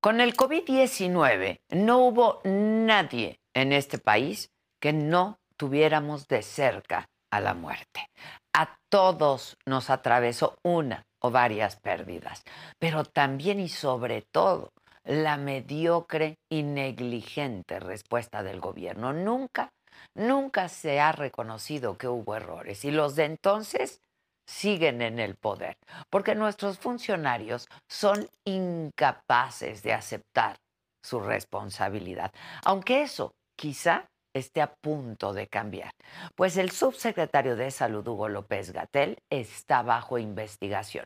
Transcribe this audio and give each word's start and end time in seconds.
Con 0.00 0.20
el 0.20 0.36
COVID-19 0.36 1.56
no 1.70 1.98
hubo 1.98 2.40
nadie 2.44 3.40
en 3.52 3.72
este 3.72 3.98
país 3.98 4.50
que 4.80 4.92
no 4.92 5.40
tuviéramos 5.56 6.28
de 6.28 6.42
cerca 6.42 7.08
a 7.32 7.40
la 7.40 7.54
muerte. 7.54 8.06
A 8.54 8.78
todos 8.88 9.56
nos 9.66 9.90
atravesó 9.90 10.58
una 10.62 11.02
o 11.18 11.32
varias 11.32 11.74
pérdidas, 11.74 12.44
pero 12.78 13.04
también 13.04 13.58
y 13.58 13.68
sobre 13.68 14.22
todo 14.22 14.70
la 15.02 15.38
mediocre 15.38 16.38
y 16.48 16.62
negligente 16.62 17.80
respuesta 17.80 18.44
del 18.44 18.60
gobierno. 18.60 19.12
Nunca, 19.12 19.72
nunca 20.14 20.68
se 20.68 21.00
ha 21.00 21.10
reconocido 21.10 21.98
que 21.98 22.06
hubo 22.06 22.36
errores 22.36 22.84
y 22.84 22.92
los 22.92 23.16
de 23.16 23.24
entonces 23.24 24.00
siguen 24.46 25.02
en 25.02 25.18
el 25.18 25.36
poder, 25.36 25.76
porque 26.10 26.34
nuestros 26.34 26.78
funcionarios 26.78 27.68
son 27.88 28.28
incapaces 28.44 29.82
de 29.82 29.92
aceptar 29.92 30.56
su 31.02 31.20
responsabilidad, 31.20 32.32
aunque 32.64 33.02
eso 33.02 33.34
quizá 33.56 34.08
esté 34.36 34.62
a 34.62 34.72
punto 34.72 35.32
de 35.32 35.46
cambiar, 35.48 35.90
pues 36.34 36.56
el 36.56 36.70
subsecretario 36.70 37.56
de 37.56 37.70
Salud, 37.70 38.06
Hugo 38.06 38.28
López 38.28 38.72
Gatel, 38.72 39.18
está 39.30 39.82
bajo 39.82 40.18
investigación. 40.18 41.04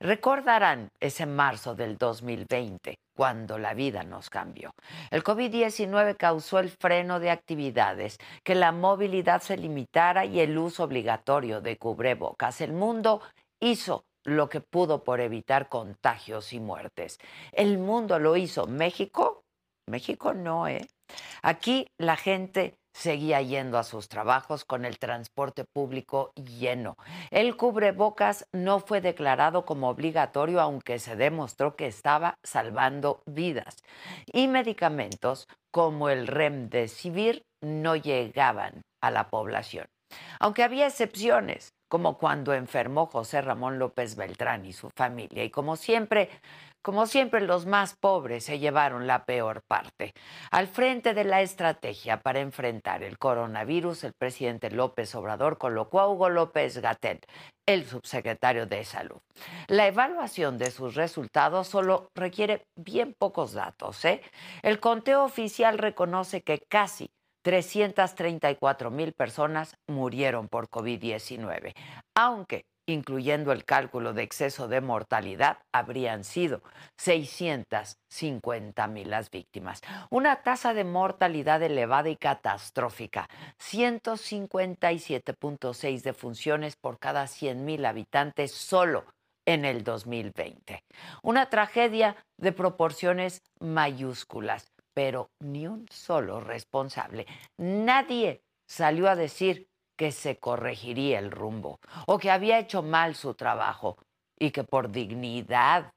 Recordarán 0.00 0.88
ese 0.98 1.26
marzo 1.26 1.74
del 1.74 1.98
2020, 1.98 2.96
cuando 3.14 3.58
la 3.58 3.74
vida 3.74 4.02
nos 4.02 4.30
cambió. 4.30 4.70
El 5.10 5.22
COVID-19 5.22 6.16
causó 6.16 6.58
el 6.58 6.70
freno 6.70 7.20
de 7.20 7.30
actividades, 7.30 8.16
que 8.42 8.54
la 8.54 8.72
movilidad 8.72 9.42
se 9.42 9.58
limitara 9.58 10.24
y 10.24 10.40
el 10.40 10.56
uso 10.56 10.84
obligatorio 10.84 11.60
de 11.60 11.76
cubrebocas. 11.76 12.62
El 12.62 12.72
mundo 12.72 13.20
hizo 13.60 14.04
lo 14.24 14.48
que 14.48 14.60
pudo 14.60 15.04
por 15.04 15.20
evitar 15.20 15.68
contagios 15.68 16.52
y 16.52 16.60
muertes. 16.60 17.18
El 17.52 17.78
mundo 17.78 18.18
lo 18.18 18.36
hizo. 18.36 18.66
México, 18.66 19.44
México 19.86 20.34
no, 20.34 20.68
¿eh? 20.68 20.86
Aquí 21.42 21.86
la 21.98 22.16
gente 22.16 22.74
seguía 22.92 23.40
yendo 23.40 23.78
a 23.78 23.84
sus 23.84 24.08
trabajos 24.08 24.64
con 24.64 24.84
el 24.84 24.98
transporte 24.98 25.64
público 25.64 26.32
lleno. 26.34 26.96
El 27.30 27.56
cubrebocas 27.56 28.46
no 28.52 28.80
fue 28.80 29.00
declarado 29.00 29.64
como 29.64 29.88
obligatorio, 29.88 30.60
aunque 30.60 30.98
se 30.98 31.16
demostró 31.16 31.76
que 31.76 31.86
estaba 31.86 32.38
salvando 32.42 33.22
vidas. 33.26 33.76
Y 34.32 34.48
medicamentos 34.48 35.46
como 35.70 36.08
el 36.08 36.26
Remdesivir 36.26 37.44
no 37.62 37.96
llegaban 37.96 38.82
a 39.00 39.10
la 39.10 39.28
población. 39.30 39.86
Aunque 40.40 40.64
había 40.64 40.86
excepciones, 40.86 41.72
como 41.88 42.18
cuando 42.18 42.52
enfermó 42.52 43.06
José 43.06 43.40
Ramón 43.42 43.78
López 43.78 44.16
Beltrán 44.16 44.64
y 44.64 44.72
su 44.72 44.90
familia. 44.96 45.44
Y 45.44 45.50
como 45.50 45.76
siempre, 45.76 46.28
como 46.82 47.06
siempre, 47.06 47.40
los 47.42 47.66
más 47.66 47.94
pobres 47.94 48.44
se 48.44 48.58
llevaron 48.58 49.06
la 49.06 49.24
peor 49.24 49.62
parte. 49.68 50.14
Al 50.50 50.66
frente 50.66 51.12
de 51.12 51.24
la 51.24 51.42
estrategia 51.42 52.20
para 52.20 52.40
enfrentar 52.40 53.02
el 53.02 53.18
coronavirus, 53.18 54.04
el 54.04 54.14
presidente 54.14 54.70
López 54.70 55.14
Obrador 55.14 55.58
colocó 55.58 56.00
a 56.00 56.08
Hugo 56.08 56.30
López 56.30 56.78
Gatel, 56.78 57.20
el 57.66 57.84
subsecretario 57.84 58.66
de 58.66 58.84
Salud. 58.84 59.18
La 59.68 59.86
evaluación 59.86 60.56
de 60.56 60.70
sus 60.70 60.94
resultados 60.94 61.68
solo 61.68 62.08
requiere 62.14 62.62
bien 62.76 63.14
pocos 63.18 63.52
datos. 63.52 64.04
¿eh? 64.04 64.22
El 64.62 64.80
conteo 64.80 65.24
oficial 65.24 65.78
reconoce 65.78 66.42
que 66.42 66.60
casi 66.68 67.10
334 67.42 68.90
mil 68.90 69.12
personas 69.12 69.74
murieron 69.88 70.48
por 70.48 70.68
COVID-19, 70.68 71.74
aunque 72.14 72.64
incluyendo 72.90 73.52
el 73.52 73.64
cálculo 73.64 74.12
de 74.12 74.22
exceso 74.22 74.66
de 74.68 74.80
mortalidad, 74.80 75.58
habrían 75.72 76.24
sido 76.24 76.62
650 76.98 78.86
mil 78.88 79.10
las 79.10 79.30
víctimas. 79.30 79.82
Una 80.10 80.42
tasa 80.42 80.74
de 80.74 80.82
mortalidad 80.84 81.62
elevada 81.62 82.10
y 82.10 82.16
catastrófica, 82.16 83.28
157.6 83.58 86.02
defunciones 86.02 86.76
por 86.76 86.98
cada 86.98 87.26
100 87.26 87.64
mil 87.64 87.86
habitantes 87.86 88.52
solo 88.52 89.06
en 89.46 89.64
el 89.64 89.82
2020. 89.82 90.84
Una 91.22 91.48
tragedia 91.48 92.16
de 92.36 92.52
proporciones 92.52 93.40
mayúsculas, 93.58 94.70
pero 94.94 95.30
ni 95.40 95.66
un 95.66 95.86
solo 95.90 96.40
responsable. 96.40 97.26
Nadie 97.56 98.42
salió 98.68 99.08
a 99.08 99.16
decir 99.16 99.69
que 100.00 100.12
se 100.12 100.38
corregiría 100.38 101.18
el 101.18 101.30
rumbo 101.30 101.78
o 102.06 102.16
que 102.16 102.30
había 102.30 102.58
hecho 102.58 102.80
mal 102.80 103.14
su 103.14 103.34
trabajo 103.34 103.98
y 104.38 104.50
que 104.50 104.64
por 104.64 104.90
dignidad, 104.90 105.92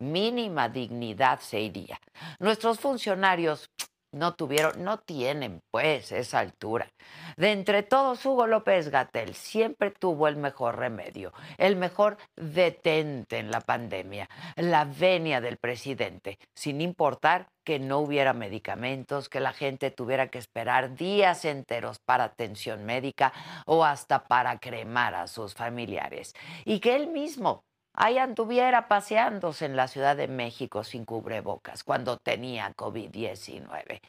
mínima 0.00 0.68
dignidad 0.68 1.38
se 1.38 1.60
iría. 1.60 1.96
Nuestros 2.40 2.80
funcionarios 2.80 3.70
no 4.16 4.34
tuvieron, 4.34 4.82
no 4.82 4.98
tienen 4.98 5.60
pues 5.70 6.10
esa 6.12 6.40
altura. 6.40 6.88
De 7.36 7.52
entre 7.52 7.82
todos, 7.82 8.24
Hugo 8.24 8.46
López 8.46 8.88
Gatel 8.88 9.34
siempre 9.34 9.90
tuvo 9.90 10.28
el 10.28 10.36
mejor 10.36 10.78
remedio, 10.78 11.32
el 11.58 11.76
mejor 11.76 12.16
detente 12.34 13.38
en 13.38 13.50
la 13.50 13.60
pandemia, 13.60 14.28
la 14.56 14.84
venia 14.84 15.40
del 15.40 15.58
presidente, 15.58 16.38
sin 16.54 16.80
importar 16.80 17.48
que 17.66 17.78
no 17.80 17.98
hubiera 17.98 18.32
medicamentos, 18.32 19.28
que 19.28 19.40
la 19.40 19.52
gente 19.52 19.90
tuviera 19.90 20.28
que 20.28 20.38
esperar 20.38 20.94
días 20.94 21.44
enteros 21.44 21.98
para 21.98 22.24
atención 22.24 22.84
médica 22.84 23.32
o 23.66 23.84
hasta 23.84 24.28
para 24.28 24.58
cremar 24.58 25.16
a 25.16 25.26
sus 25.26 25.54
familiares. 25.54 26.32
Y 26.64 26.78
que 26.78 26.94
él 26.94 27.08
mismo 27.08 27.64
ahí 27.96 28.18
anduviera 28.18 28.88
paseándose 28.88 29.64
en 29.64 29.76
la 29.76 29.88
Ciudad 29.88 30.16
de 30.16 30.28
México 30.28 30.84
sin 30.84 31.04
cubrebocas 31.04 31.82
cuando 31.82 32.18
tenía 32.18 32.72
COVID-19. 32.76 34.00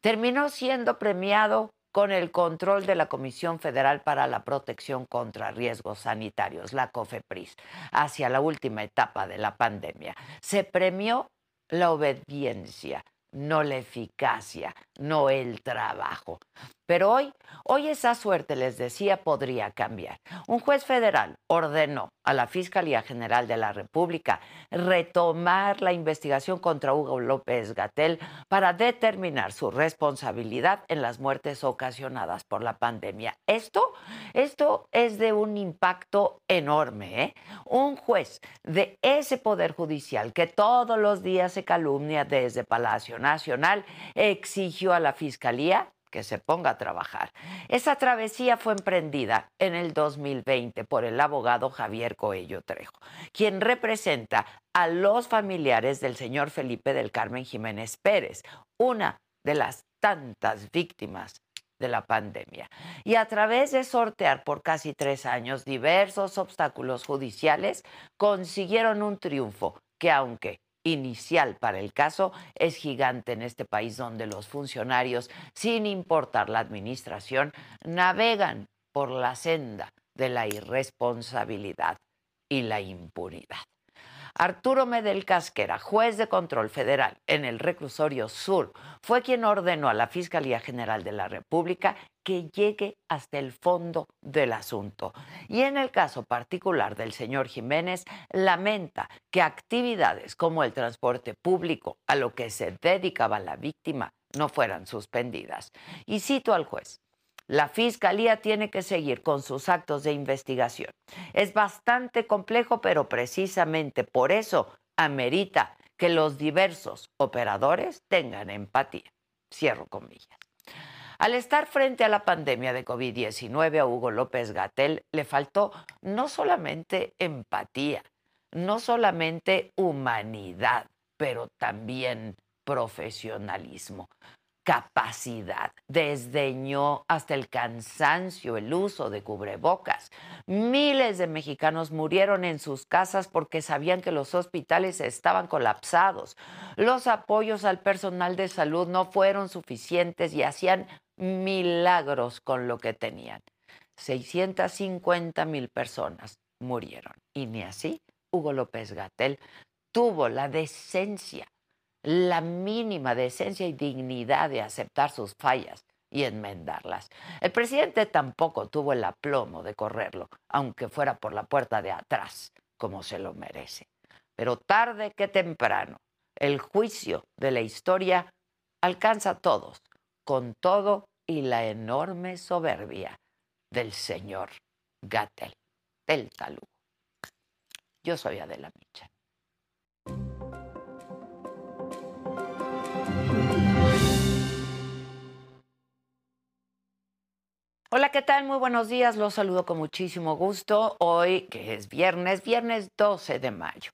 Terminó 0.00 0.48
siendo 0.48 0.98
premiado 0.98 1.70
con 1.92 2.10
el 2.10 2.30
control 2.30 2.86
de 2.86 2.94
la 2.94 3.06
Comisión 3.06 3.60
Federal 3.60 4.00
para 4.00 4.26
la 4.26 4.44
Protección 4.44 5.04
contra 5.04 5.50
Riesgos 5.50 6.00
Sanitarios, 6.00 6.72
la 6.72 6.90
COFEPRIS, 6.90 7.54
hacia 7.92 8.30
la 8.30 8.40
última 8.40 8.82
etapa 8.82 9.26
de 9.26 9.36
la 9.36 9.56
pandemia. 9.56 10.16
Se 10.40 10.64
premió 10.64 11.28
la 11.68 11.92
obediencia, 11.92 13.04
no 13.32 13.62
la 13.62 13.76
eficacia, 13.76 14.74
no 14.98 15.30
el 15.30 15.62
trabajo. 15.62 16.38
Pero 16.92 17.10
hoy, 17.10 17.32
hoy 17.64 17.88
esa 17.88 18.14
suerte, 18.14 18.54
les 18.54 18.76
decía, 18.76 19.16
podría 19.16 19.70
cambiar. 19.70 20.18
Un 20.46 20.60
juez 20.60 20.84
federal 20.84 21.36
ordenó 21.48 22.10
a 22.22 22.34
la 22.34 22.46
Fiscalía 22.46 23.00
General 23.00 23.48
de 23.48 23.56
la 23.56 23.72
República 23.72 24.40
retomar 24.70 25.80
la 25.80 25.94
investigación 25.94 26.58
contra 26.58 26.92
Hugo 26.92 27.18
López 27.18 27.72
Gatel 27.72 28.18
para 28.46 28.74
determinar 28.74 29.52
su 29.52 29.70
responsabilidad 29.70 30.84
en 30.88 31.00
las 31.00 31.18
muertes 31.18 31.64
ocasionadas 31.64 32.44
por 32.44 32.62
la 32.62 32.76
pandemia. 32.76 33.36
Esto, 33.48 33.94
esto 34.34 34.84
es 34.92 35.16
de 35.16 35.32
un 35.32 35.56
impacto 35.56 36.42
enorme. 36.46 37.22
¿eh? 37.22 37.34
Un 37.64 37.96
juez 37.96 38.38
de 38.64 38.98
ese 39.00 39.38
poder 39.38 39.72
judicial 39.72 40.34
que 40.34 40.46
todos 40.46 40.98
los 40.98 41.22
días 41.22 41.54
se 41.54 41.64
calumnia 41.64 42.26
desde 42.26 42.64
Palacio 42.64 43.18
Nacional 43.18 43.82
exigió 44.14 44.92
a 44.92 45.00
la 45.00 45.14
Fiscalía 45.14 45.88
que 46.12 46.22
se 46.22 46.38
ponga 46.38 46.70
a 46.70 46.78
trabajar. 46.78 47.32
Esa 47.68 47.96
travesía 47.96 48.56
fue 48.56 48.74
emprendida 48.74 49.48
en 49.58 49.74
el 49.74 49.94
2020 49.94 50.84
por 50.84 51.04
el 51.04 51.18
abogado 51.18 51.70
Javier 51.70 52.14
Coello 52.14 52.62
Trejo, 52.62 52.94
quien 53.32 53.60
representa 53.60 54.46
a 54.72 54.86
los 54.86 55.26
familiares 55.26 56.00
del 56.00 56.14
señor 56.14 56.50
Felipe 56.50 56.94
del 56.94 57.10
Carmen 57.10 57.44
Jiménez 57.44 57.96
Pérez, 57.96 58.42
una 58.78 59.16
de 59.44 59.54
las 59.54 59.84
tantas 60.00 60.70
víctimas 60.70 61.42
de 61.80 61.88
la 61.88 62.04
pandemia. 62.06 62.68
Y 63.04 63.16
a 63.16 63.26
través 63.26 63.72
de 63.72 63.82
sortear 63.82 64.44
por 64.44 64.62
casi 64.62 64.94
tres 64.94 65.26
años 65.26 65.64
diversos 65.64 66.38
obstáculos 66.38 67.04
judiciales, 67.04 67.82
consiguieron 68.16 69.02
un 69.02 69.18
triunfo 69.18 69.80
que 69.98 70.10
aunque 70.10 70.58
inicial 70.84 71.56
para 71.56 71.78
el 71.78 71.92
caso 71.92 72.32
es 72.54 72.76
gigante 72.76 73.32
en 73.32 73.42
este 73.42 73.64
país 73.64 73.96
donde 73.96 74.26
los 74.26 74.48
funcionarios, 74.48 75.30
sin 75.54 75.86
importar 75.86 76.48
la 76.48 76.60
administración, 76.60 77.52
navegan 77.84 78.66
por 78.92 79.10
la 79.10 79.34
senda 79.34 79.92
de 80.14 80.28
la 80.28 80.46
irresponsabilidad 80.46 81.96
y 82.48 82.62
la 82.62 82.80
impunidad. 82.80 83.64
Arturo 84.34 84.86
Medel 84.86 85.26
Casquera, 85.26 85.78
juez 85.78 86.16
de 86.16 86.28
control 86.28 86.70
federal 86.70 87.18
en 87.26 87.44
el 87.44 87.58
reclusorio 87.58 88.28
sur, 88.30 88.72
fue 89.02 89.20
quien 89.20 89.44
ordenó 89.44 89.88
a 89.88 89.94
la 89.94 90.06
Fiscalía 90.06 90.58
General 90.58 91.04
de 91.04 91.12
la 91.12 91.28
República 91.28 91.96
que 92.24 92.48
llegue 92.48 92.96
hasta 93.10 93.38
el 93.38 93.52
fondo 93.52 94.08
del 94.22 94.54
asunto. 94.54 95.12
Y 95.48 95.62
en 95.62 95.76
el 95.76 95.90
caso 95.90 96.22
particular 96.22 96.96
del 96.96 97.12
señor 97.12 97.46
Jiménez, 97.46 98.04
lamenta 98.32 99.10
que 99.30 99.42
actividades 99.42 100.34
como 100.34 100.64
el 100.64 100.72
transporte 100.72 101.34
público 101.34 101.98
a 102.06 102.14
lo 102.14 102.34
que 102.34 102.48
se 102.48 102.76
dedicaba 102.80 103.38
la 103.38 103.56
víctima 103.56 104.12
no 104.38 104.48
fueran 104.48 104.86
suspendidas. 104.86 105.72
Y 106.06 106.20
cito 106.20 106.54
al 106.54 106.64
juez. 106.64 107.00
La 107.52 107.68
Fiscalía 107.68 108.40
tiene 108.40 108.70
que 108.70 108.80
seguir 108.80 109.22
con 109.22 109.42
sus 109.42 109.68
actos 109.68 110.04
de 110.04 110.12
investigación. 110.12 110.90
Es 111.34 111.52
bastante 111.52 112.26
complejo, 112.26 112.80
pero 112.80 113.10
precisamente 113.10 114.04
por 114.04 114.32
eso 114.32 114.74
amerita 114.96 115.76
que 115.98 116.08
los 116.08 116.38
diversos 116.38 117.10
operadores 117.20 118.04
tengan 118.08 118.48
empatía. 118.48 119.12
Cierro 119.52 119.84
comillas. 119.84 120.34
Al 121.18 121.34
estar 121.34 121.66
frente 121.66 122.04
a 122.04 122.08
la 122.08 122.24
pandemia 122.24 122.72
de 122.72 122.86
COVID-19 122.86 123.80
a 123.80 123.84
Hugo 123.84 124.10
López 124.10 124.52
Gatel 124.52 125.02
le 125.12 125.26
faltó 125.26 125.72
no 126.00 126.28
solamente 126.28 127.12
empatía, 127.18 128.02
no 128.50 128.78
solamente 128.78 129.72
humanidad, 129.76 130.86
pero 131.18 131.48
también 131.58 132.34
profesionalismo 132.64 134.08
capacidad. 134.64 135.72
Desdeñó 135.88 137.04
hasta 137.08 137.34
el 137.34 137.48
cansancio 137.48 138.56
el 138.56 138.72
uso 138.72 139.10
de 139.10 139.22
cubrebocas. 139.22 140.10
Miles 140.46 141.18
de 141.18 141.26
mexicanos 141.26 141.90
murieron 141.90 142.44
en 142.44 142.58
sus 142.58 142.86
casas 142.86 143.28
porque 143.28 143.62
sabían 143.62 144.00
que 144.00 144.12
los 144.12 144.34
hospitales 144.34 145.00
estaban 145.00 145.46
colapsados. 145.46 146.36
Los 146.76 147.06
apoyos 147.06 147.64
al 147.64 147.80
personal 147.80 148.36
de 148.36 148.48
salud 148.48 148.88
no 148.88 149.06
fueron 149.06 149.48
suficientes 149.48 150.32
y 150.34 150.42
hacían 150.42 150.86
milagros 151.16 152.40
con 152.40 152.68
lo 152.68 152.78
que 152.78 152.94
tenían. 152.94 153.40
650 153.96 155.44
mil 155.44 155.68
personas 155.68 156.38
murieron. 156.60 157.14
Y 157.34 157.46
ni 157.46 157.62
así 157.62 158.00
Hugo 158.32 158.52
López 158.52 158.92
Gatel 158.92 159.38
tuvo 159.92 160.28
la 160.28 160.48
decencia 160.48 161.46
la 162.02 162.40
mínima 162.40 163.14
decencia 163.14 163.66
y 163.66 163.72
dignidad 163.72 164.50
de 164.50 164.62
aceptar 164.62 165.10
sus 165.10 165.34
fallas 165.40 165.84
y 166.10 166.24
enmendarlas. 166.24 167.08
El 167.40 167.52
presidente 167.52 168.06
tampoco 168.06 168.68
tuvo 168.68 168.92
el 168.92 169.02
aplomo 169.04 169.62
de 169.62 169.74
correrlo, 169.74 170.28
aunque 170.50 170.88
fuera 170.88 171.16
por 171.16 171.32
la 171.32 171.44
puerta 171.44 171.80
de 171.80 171.92
atrás, 171.92 172.52
como 172.76 173.02
se 173.02 173.18
lo 173.18 173.32
merece. 173.34 173.86
Pero 174.36 174.56
tarde 174.56 175.12
que 175.16 175.28
temprano, 175.28 175.96
el 176.36 176.58
juicio 176.58 177.24
de 177.38 177.50
la 177.50 177.60
historia 177.60 178.30
alcanza 178.82 179.30
a 179.30 179.38
todos, 179.38 179.80
con 180.24 180.54
todo 180.60 181.06
y 181.26 181.42
la 181.42 181.66
enorme 181.66 182.36
soberbia 182.36 183.16
del 183.70 183.92
señor 183.92 184.50
Gatel, 185.02 185.52
del 186.06 186.28
Talugo. 186.30 186.66
Yo 188.04 188.16
soy 188.16 188.38
Adela 188.40 188.70
Micha. 188.74 189.11
Hola, 197.94 198.08
¿qué 198.08 198.22
tal? 198.22 198.44
Muy 198.46 198.56
buenos 198.56 198.88
días. 198.88 199.16
Los 199.16 199.34
saludo 199.34 199.66
con 199.66 199.76
muchísimo 199.76 200.34
gusto. 200.34 200.96
Hoy, 200.98 201.42
que 201.50 201.74
es 201.74 201.90
viernes, 201.90 202.42
viernes 202.42 202.88
12 202.96 203.38
de 203.38 203.50
mayo. 203.50 203.90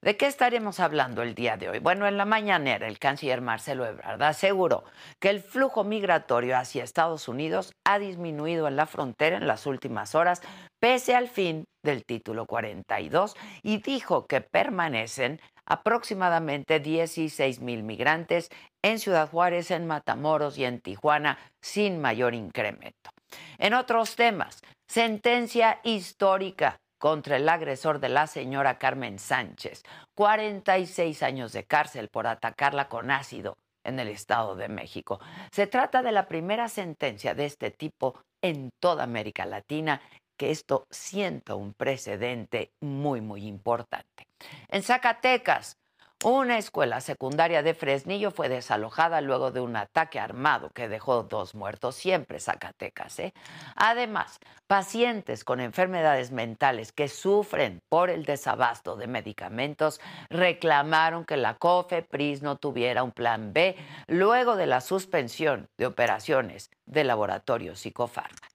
¿De 0.00 0.16
qué 0.16 0.26
estaremos 0.26 0.80
hablando 0.80 1.20
el 1.20 1.34
día 1.34 1.58
de 1.58 1.68
hoy? 1.68 1.78
Bueno, 1.78 2.06
en 2.06 2.16
la 2.16 2.24
mañanera 2.24 2.88
el 2.88 2.98
canciller 2.98 3.42
Marcelo 3.42 3.84
Ebrard 3.84 4.22
aseguró 4.22 4.84
que 5.20 5.28
el 5.28 5.42
flujo 5.42 5.84
migratorio 5.84 6.56
hacia 6.56 6.82
Estados 6.82 7.28
Unidos 7.28 7.74
ha 7.84 7.98
disminuido 7.98 8.68
en 8.68 8.76
la 8.76 8.86
frontera 8.86 9.36
en 9.36 9.46
las 9.46 9.66
últimas 9.66 10.14
horas, 10.14 10.40
pese 10.80 11.14
al 11.14 11.28
fin 11.28 11.66
del 11.84 12.06
título 12.06 12.46
42, 12.46 13.36
y 13.62 13.82
dijo 13.82 14.24
que 14.26 14.40
permanecen 14.40 15.42
aproximadamente 15.66 16.80
16 16.80 17.60
mil 17.60 17.82
migrantes 17.82 18.48
en 18.82 18.98
Ciudad 18.98 19.28
Juárez, 19.28 19.70
en 19.70 19.86
Matamoros 19.86 20.56
y 20.56 20.64
en 20.64 20.80
Tijuana, 20.80 21.38
sin 21.60 22.00
mayor 22.00 22.32
incremento. 22.32 23.11
En 23.58 23.74
otros 23.74 24.16
temas, 24.16 24.62
sentencia 24.86 25.80
histórica 25.84 26.78
contra 26.98 27.36
el 27.36 27.48
agresor 27.48 27.98
de 27.98 28.08
la 28.08 28.26
señora 28.26 28.78
Carmen 28.78 29.18
Sánchez, 29.18 29.82
46 30.14 31.22
años 31.22 31.52
de 31.52 31.64
cárcel 31.64 32.08
por 32.08 32.26
atacarla 32.26 32.88
con 32.88 33.10
ácido 33.10 33.56
en 33.84 33.98
el 33.98 34.08
Estado 34.08 34.54
de 34.54 34.68
México. 34.68 35.20
Se 35.50 35.66
trata 35.66 36.02
de 36.02 36.12
la 36.12 36.26
primera 36.26 36.68
sentencia 36.68 37.34
de 37.34 37.46
este 37.46 37.70
tipo 37.70 38.20
en 38.40 38.70
toda 38.80 39.04
América 39.04 39.46
Latina 39.46 40.00
que 40.36 40.50
esto 40.50 40.86
sienta 40.90 41.54
un 41.54 41.74
precedente 41.74 42.72
muy, 42.80 43.20
muy 43.20 43.46
importante. 43.46 44.26
En 44.68 44.82
Zacatecas, 44.82 45.76
una 46.24 46.58
escuela 46.58 47.00
secundaria 47.00 47.62
de 47.62 47.74
Fresnillo 47.74 48.30
fue 48.30 48.48
desalojada 48.48 49.20
luego 49.20 49.50
de 49.50 49.60
un 49.60 49.76
ataque 49.76 50.20
armado 50.20 50.70
que 50.70 50.88
dejó 50.88 51.24
dos 51.24 51.54
muertos, 51.54 51.96
siempre 51.96 52.38
Zacatecas. 52.38 53.18
¿eh? 53.18 53.34
Además, 53.74 54.38
pacientes 54.66 55.44
con 55.44 55.60
enfermedades 55.60 56.30
mentales 56.30 56.92
que 56.92 57.08
sufren 57.08 57.80
por 57.88 58.10
el 58.10 58.24
desabasto 58.24 58.96
de 58.96 59.06
medicamentos 59.06 60.00
reclamaron 60.30 61.24
que 61.24 61.36
la 61.36 61.54
COFEPRIS 61.54 62.42
no 62.42 62.56
tuviera 62.56 63.02
un 63.02 63.12
plan 63.12 63.52
B 63.52 63.76
luego 64.06 64.56
de 64.56 64.66
la 64.66 64.80
suspensión 64.80 65.68
de 65.76 65.86
operaciones 65.86 66.70
de 66.86 67.04
laboratorio 67.04 67.74
psicofarma. 67.74 68.51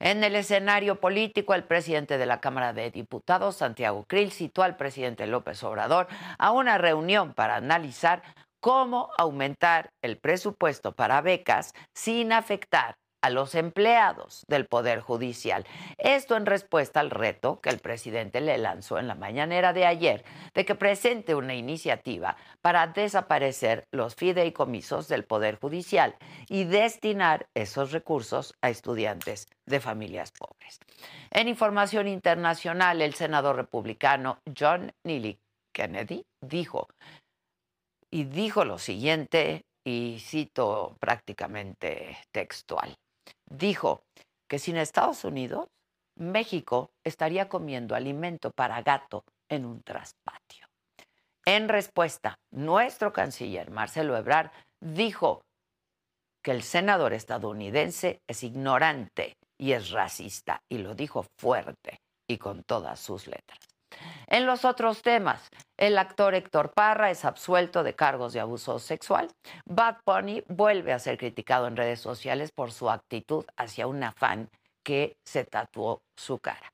En 0.00 0.22
el 0.22 0.36
escenario 0.36 1.00
político, 1.00 1.54
el 1.54 1.64
presidente 1.64 2.18
de 2.18 2.26
la 2.26 2.40
Cámara 2.40 2.72
de 2.72 2.90
Diputados, 2.90 3.56
Santiago 3.56 4.04
Krill, 4.06 4.30
citó 4.30 4.62
al 4.62 4.76
presidente 4.76 5.26
López 5.26 5.62
Obrador 5.64 6.06
a 6.38 6.52
una 6.52 6.78
reunión 6.78 7.34
para 7.34 7.56
analizar 7.56 8.22
cómo 8.60 9.10
aumentar 9.18 9.90
el 10.02 10.18
presupuesto 10.18 10.92
para 10.94 11.20
becas 11.20 11.72
sin 11.94 12.32
afectar 12.32 12.96
a 13.20 13.30
los 13.30 13.54
empleados 13.54 14.44
del 14.48 14.66
Poder 14.66 15.00
Judicial. 15.00 15.66
Esto 15.98 16.36
en 16.36 16.46
respuesta 16.46 17.00
al 17.00 17.10
reto 17.10 17.60
que 17.60 17.70
el 17.70 17.78
presidente 17.78 18.40
le 18.40 18.58
lanzó 18.58 18.98
en 18.98 19.08
la 19.08 19.14
mañanera 19.14 19.72
de 19.72 19.86
ayer 19.86 20.24
de 20.54 20.64
que 20.64 20.74
presente 20.74 21.34
una 21.34 21.54
iniciativa 21.54 22.36
para 22.62 22.86
desaparecer 22.86 23.84
los 23.92 24.14
fideicomisos 24.14 25.08
del 25.08 25.24
Poder 25.24 25.58
Judicial 25.58 26.16
y 26.48 26.64
destinar 26.64 27.48
esos 27.54 27.92
recursos 27.92 28.54
a 28.62 28.70
estudiantes 28.70 29.48
de 29.66 29.80
familias 29.80 30.32
pobres. 30.32 30.78
En 31.30 31.48
información 31.48 32.06
internacional, 32.06 33.02
el 33.02 33.14
senador 33.14 33.56
republicano 33.56 34.38
John 34.58 34.92
Neely 35.04 35.38
Kennedy 35.74 36.24
dijo, 36.40 36.88
y 38.10 38.24
dijo 38.24 38.64
lo 38.64 38.78
siguiente, 38.78 39.62
y 39.84 40.18
cito 40.20 40.96
prácticamente 41.00 42.18
textual 42.30 42.94
dijo 43.46 44.02
que 44.48 44.58
sin 44.58 44.76
Estados 44.76 45.24
Unidos, 45.24 45.68
México 46.16 46.90
estaría 47.04 47.48
comiendo 47.48 47.94
alimento 47.94 48.50
para 48.50 48.82
gato 48.82 49.24
en 49.48 49.64
un 49.64 49.82
traspatio. 49.82 50.66
En 51.44 51.68
respuesta, 51.68 52.38
nuestro 52.50 53.12
canciller 53.12 53.70
Marcelo 53.70 54.16
Ebrard 54.16 54.50
dijo 54.80 55.42
que 56.42 56.50
el 56.50 56.62
senador 56.62 57.12
estadounidense 57.12 58.20
es 58.26 58.42
ignorante 58.42 59.36
y 59.58 59.72
es 59.72 59.90
racista, 59.90 60.62
y 60.68 60.78
lo 60.78 60.94
dijo 60.94 61.24
fuerte 61.38 62.00
y 62.28 62.38
con 62.38 62.62
todas 62.64 63.00
sus 63.00 63.26
letras. 63.26 63.67
En 64.26 64.46
los 64.46 64.64
otros 64.64 65.02
temas, 65.02 65.48
El 65.76 65.96
actor 65.96 66.34
Héctor 66.34 66.72
Parra 66.74 67.10
es 67.10 67.24
absuelto 67.24 67.84
de 67.84 67.94
cargos 67.94 68.32
de 68.32 68.40
abuso 68.40 68.80
sexual. 68.80 69.28
Bad 69.64 69.98
Bunny 70.04 70.42
vuelve 70.48 70.92
a 70.92 70.98
ser 70.98 71.16
criticado 71.18 71.68
en 71.68 71.76
redes 71.76 72.00
sociales 72.00 72.50
por 72.50 72.72
su 72.72 72.90
actitud 72.90 73.44
hacia 73.56 73.86
una 73.86 74.12
fan 74.12 74.50
que 74.82 75.18
se 75.22 75.44
tatuó 75.44 76.02
su 76.16 76.38
cara. 76.38 76.72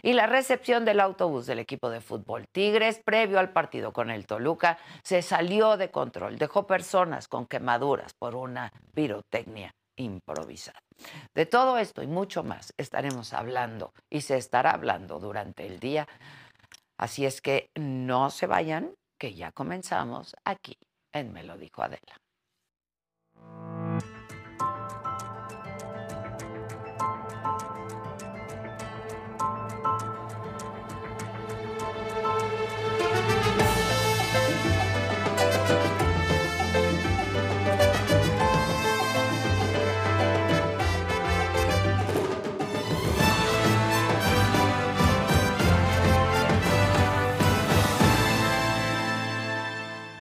Y 0.00 0.12
la 0.12 0.26
recepción 0.26 0.84
del 0.84 1.00
autobús 1.00 1.46
del 1.46 1.58
equipo 1.58 1.90
de 1.90 2.00
fútbol 2.00 2.46
Tigres, 2.52 3.00
previo 3.04 3.40
al 3.40 3.50
partido 3.50 3.92
con 3.92 4.10
el 4.10 4.24
Toluca, 4.24 4.78
se 5.02 5.20
salió 5.20 5.76
de 5.76 5.90
control. 5.90 6.38
Dejó 6.38 6.66
personas 6.66 7.26
con 7.28 7.46
quemaduras 7.46 8.14
por 8.14 8.36
una 8.36 8.72
pirotecnia 8.94 9.74
improvisada. 9.96 10.78
De 11.34 11.46
todo 11.46 11.78
esto 11.78 12.02
y 12.02 12.06
mucho 12.06 12.44
más 12.44 12.72
estaremos 12.76 13.32
hablando 13.32 13.92
y 14.08 14.20
se 14.20 14.36
estará 14.36 14.70
hablando 14.70 15.18
durante 15.18 15.66
el 15.66 15.80
día 15.80 16.06
Así 16.98 17.26
es 17.26 17.40
que 17.40 17.70
no 17.74 18.30
se 18.30 18.46
vayan, 18.46 18.94
que 19.18 19.34
ya 19.34 19.52
comenzamos 19.52 20.34
aquí 20.44 20.78
en 21.12 21.32
Me 21.32 21.42
lo 21.42 21.56
dijo 21.56 21.82
Adela. 21.82 22.16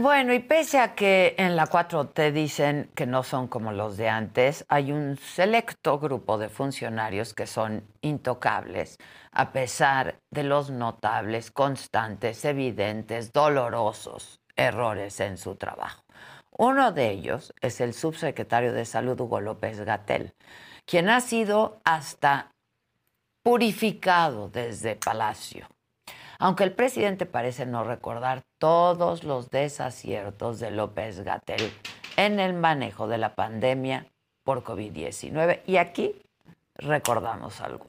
Bueno, 0.00 0.32
y 0.32 0.38
pese 0.38 0.78
a 0.78 0.94
que 0.94 1.34
en 1.38 1.56
la 1.56 1.66
4 1.66 2.10
te 2.10 2.30
dicen 2.30 2.88
que 2.94 3.04
no 3.04 3.24
son 3.24 3.48
como 3.48 3.72
los 3.72 3.96
de 3.96 4.08
antes, 4.08 4.64
hay 4.68 4.92
un 4.92 5.16
selecto 5.16 5.98
grupo 5.98 6.38
de 6.38 6.48
funcionarios 6.48 7.34
que 7.34 7.48
son 7.48 7.82
intocables, 8.00 8.96
a 9.32 9.50
pesar 9.50 10.20
de 10.30 10.44
los 10.44 10.70
notables, 10.70 11.50
constantes, 11.50 12.44
evidentes, 12.44 13.32
dolorosos 13.32 14.38
errores 14.54 15.18
en 15.18 15.36
su 15.36 15.56
trabajo. 15.56 16.04
Uno 16.56 16.92
de 16.92 17.10
ellos 17.10 17.52
es 17.60 17.80
el 17.80 17.92
subsecretario 17.92 18.72
de 18.72 18.84
Salud, 18.84 19.20
Hugo 19.20 19.40
López 19.40 19.80
Gatel, 19.80 20.32
quien 20.86 21.08
ha 21.08 21.20
sido 21.20 21.80
hasta 21.82 22.52
purificado 23.42 24.48
desde 24.48 24.94
Palacio 24.94 25.66
aunque 26.38 26.64
el 26.64 26.72
presidente 26.72 27.26
parece 27.26 27.66
no 27.66 27.82
recordar 27.84 28.44
todos 28.58 29.24
los 29.24 29.50
desaciertos 29.50 30.60
de 30.60 30.70
López 30.70 31.20
Gatel 31.20 31.72
en 32.16 32.38
el 32.38 32.54
manejo 32.54 33.08
de 33.08 33.18
la 33.18 33.34
pandemia 33.34 34.06
por 34.44 34.62
COVID-19. 34.62 35.60
Y 35.66 35.76
aquí 35.76 36.14
recordamos 36.76 37.60
algo. 37.60 37.86